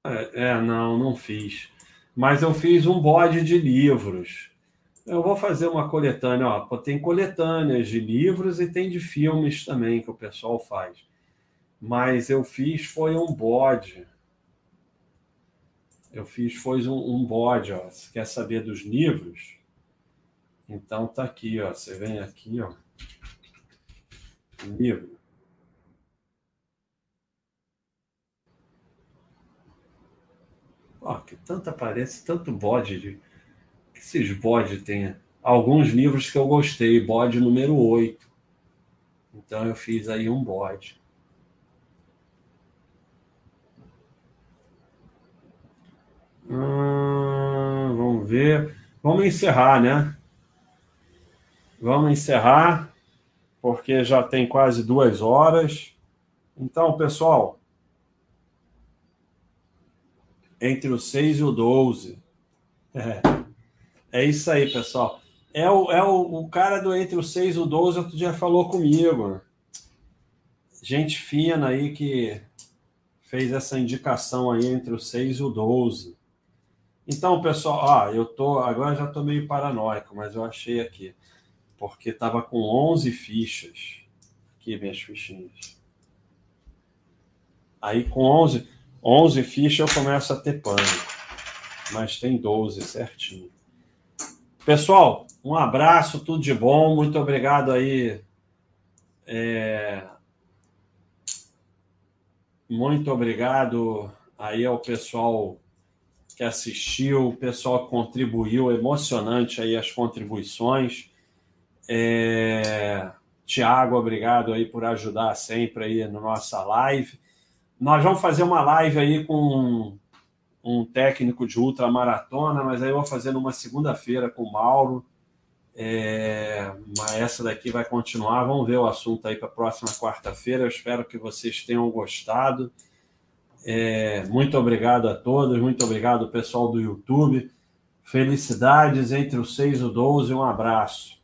É, 0.06 0.50
é, 0.50 0.62
não, 0.62 0.98
não 0.98 1.16
fiz. 1.16 1.70
Mas 2.14 2.42
eu 2.42 2.54
fiz 2.54 2.86
um 2.86 3.00
bode 3.00 3.42
de 3.42 3.58
livros. 3.58 4.52
Eu 5.06 5.24
vou 5.24 5.38
fazer 5.38 5.68
uma 5.68 5.90
coletânea. 5.90 6.46
Ó, 6.46 6.78
tem 6.78 7.00
coletâneas 7.00 7.88
de 7.88 8.02
livros 8.02 8.60
e 8.60 8.70
tem 8.70 8.90
de 8.90 9.00
filmes 9.00 9.64
também 9.64 10.02
que 10.02 10.12
o 10.12 10.16
pessoal 10.16 10.60
faz. 10.60 11.06
Mas 11.80 12.30
eu 12.30 12.44
fiz 12.44 12.86
foi 12.86 13.16
um 13.16 13.28
bode. 13.28 14.06
Eu 16.14 16.26
fiz 16.26 16.56
foi 16.56 16.88
um, 16.88 17.16
um 17.16 17.26
bode. 17.26 17.72
Ó. 17.74 17.90
Você 17.90 18.12
quer 18.12 18.26
saber 18.26 18.64
dos 18.64 18.82
livros? 18.82 19.58
Então 20.68 21.08
tá 21.08 21.24
aqui, 21.24 21.60
ó. 21.60 21.74
Você 21.74 21.98
vem 21.98 22.20
aqui, 22.20 22.62
ó. 22.62 22.74
Livro. 24.64 25.20
Ó, 31.02 31.20
que 31.20 31.36
tanto 31.36 31.70
aparece, 31.70 32.24
tanto 32.24 32.52
bode 32.52 33.00
de 33.00 33.20
esses 33.96 34.36
bode 34.38 34.82
tem 34.82 35.16
alguns 35.42 35.90
livros 35.90 36.30
que 36.30 36.38
eu 36.38 36.48
gostei, 36.48 37.00
bode 37.06 37.40
número 37.40 37.76
8. 37.76 38.30
Então 39.34 39.66
eu 39.66 39.76
fiz 39.76 40.10
aí 40.10 40.30
um 40.30 40.44
bode. 40.44 41.01
Hum, 46.52 47.96
vamos 47.96 48.30
ver. 48.30 48.76
Vamos 49.02 49.26
encerrar, 49.26 49.82
né? 49.82 50.18
Vamos 51.82 52.12
encerrar, 52.12 52.94
porque 53.62 54.04
já 54.04 54.22
tem 54.22 54.46
quase 54.46 54.84
duas 54.84 55.22
horas. 55.22 55.96
Então, 56.58 56.98
pessoal, 56.98 57.58
entre 60.60 60.90
o 60.92 61.00
6 61.00 61.40
e 61.40 61.44
o 61.44 61.52
12. 61.54 62.20
É. 62.94 63.22
É 64.12 64.26
isso 64.26 64.52
aí, 64.52 64.70
pessoal. 64.70 65.22
É 65.54 65.70
o, 65.70 65.90
é 65.90 66.04
o, 66.04 66.42
o 66.42 66.50
cara 66.50 66.82
do 66.82 66.94
entre 66.94 67.16
o 67.16 67.24
6 67.24 67.56
e 67.56 67.60
o 67.60 67.66
12, 67.66 67.98
outro 67.98 68.18
dia 68.18 68.34
falou 68.34 68.68
comigo. 68.68 69.40
Gente 70.84 71.18
fina 71.18 71.70
aí 71.70 71.94
que 71.94 72.42
fez 73.22 73.54
essa 73.54 73.80
indicação 73.80 74.52
aí 74.52 74.66
entre 74.66 74.94
o 74.94 75.00
6 75.00 75.38
e 75.38 75.44
o 75.44 75.50
12. 75.50 76.20
Então, 77.14 77.42
pessoal, 77.42 77.80
ó, 77.84 78.10
eu 78.10 78.26
tô 78.26 78.60
agora 78.60 78.96
já 78.96 79.06
tô 79.06 79.22
meio 79.22 79.46
paranoico, 79.46 80.16
mas 80.16 80.34
eu 80.34 80.46
achei 80.46 80.80
aqui, 80.80 81.14
porque 81.78 82.14
tava 82.14 82.42
com 82.42 82.58
11 82.58 83.12
fichas. 83.12 84.02
Aqui 84.56 84.80
minhas 84.80 85.00
fichinhas. 85.02 85.78
Aí 87.82 88.06
com 88.06 88.24
11, 88.24 88.66
11 89.04 89.44
fichas 89.44 89.90
eu 89.90 90.04
começo 90.04 90.32
a 90.32 90.38
ter 90.38 90.62
pânico. 90.62 91.12
Mas 91.92 92.18
tem 92.18 92.38
12 92.38 92.82
certinho. 92.84 93.52
Pessoal, 94.66 95.28
um 95.44 95.56
abraço, 95.56 96.24
tudo 96.24 96.42
de 96.42 96.54
bom, 96.54 96.96
muito 96.96 97.20
obrigado 97.20 97.72
aí. 97.72 98.22
É... 99.28 100.08
Muito 102.70 103.12
obrigado 103.12 104.10
aí 104.38 104.66
ao 104.66 104.80
pessoal 104.80 105.60
que 106.42 106.46
assistiu, 106.46 107.28
o 107.28 107.38
pessoal 107.38 107.84
que 107.84 107.92
contribuiu, 107.92 108.72
emocionante 108.72 109.62
aí 109.62 109.78
as 109.78 109.92
contribuições. 109.92 111.12
É... 111.88 113.12
Tiago, 113.46 113.96
obrigado 113.96 114.52
aí 114.52 114.66
por 114.66 114.84
ajudar 114.84 115.36
sempre 115.36 115.86
aí 115.86 116.08
na 116.08 116.20
nossa 116.20 116.64
live. 116.64 117.20
Nós 117.80 118.04
vamos 118.04 118.20
fazer 118.20 118.42
uma 118.42 118.60
live 118.64 118.98
aí 118.98 119.24
com 119.24 120.00
um 120.64 120.84
técnico 120.84 121.46
de 121.46 121.60
ultramaratona, 121.60 122.64
mas 122.64 122.82
aí 122.82 122.90
eu 122.90 122.96
vou 122.96 123.06
fazer 123.06 123.32
numa 123.32 123.52
segunda-feira 123.52 124.28
com 124.28 124.42
o 124.42 124.52
Mauro. 124.52 125.06
É, 125.76 126.74
mas 126.98 127.14
essa 127.18 127.44
daqui 127.44 127.70
vai 127.70 127.86
continuar. 127.86 128.46
Vamos 128.46 128.66
ver 128.66 128.78
o 128.78 128.88
assunto 128.88 129.28
aí 129.28 129.36
para 129.36 129.48
a 129.48 129.52
próxima 129.52 129.92
quarta-feira. 129.92 130.64
Eu 130.64 130.70
espero 130.70 131.06
que 131.06 131.20
vocês 131.20 131.64
tenham 131.64 131.88
gostado. 131.92 132.72
É, 133.64 134.26
muito 134.28 134.58
obrigado 134.58 135.08
a 135.08 135.16
todos, 135.16 135.60
muito 135.60 135.86
obrigado 135.86 136.28
pessoal 136.30 136.72
do 136.72 136.82
YouTube. 136.82 137.52
Felicidades 138.04 139.12
entre 139.12 139.38
os 139.40 139.56
6 139.56 139.80
e 139.80 139.84
o 139.84 139.90
12. 139.90 140.34
Um 140.34 140.44
abraço. 140.44 141.21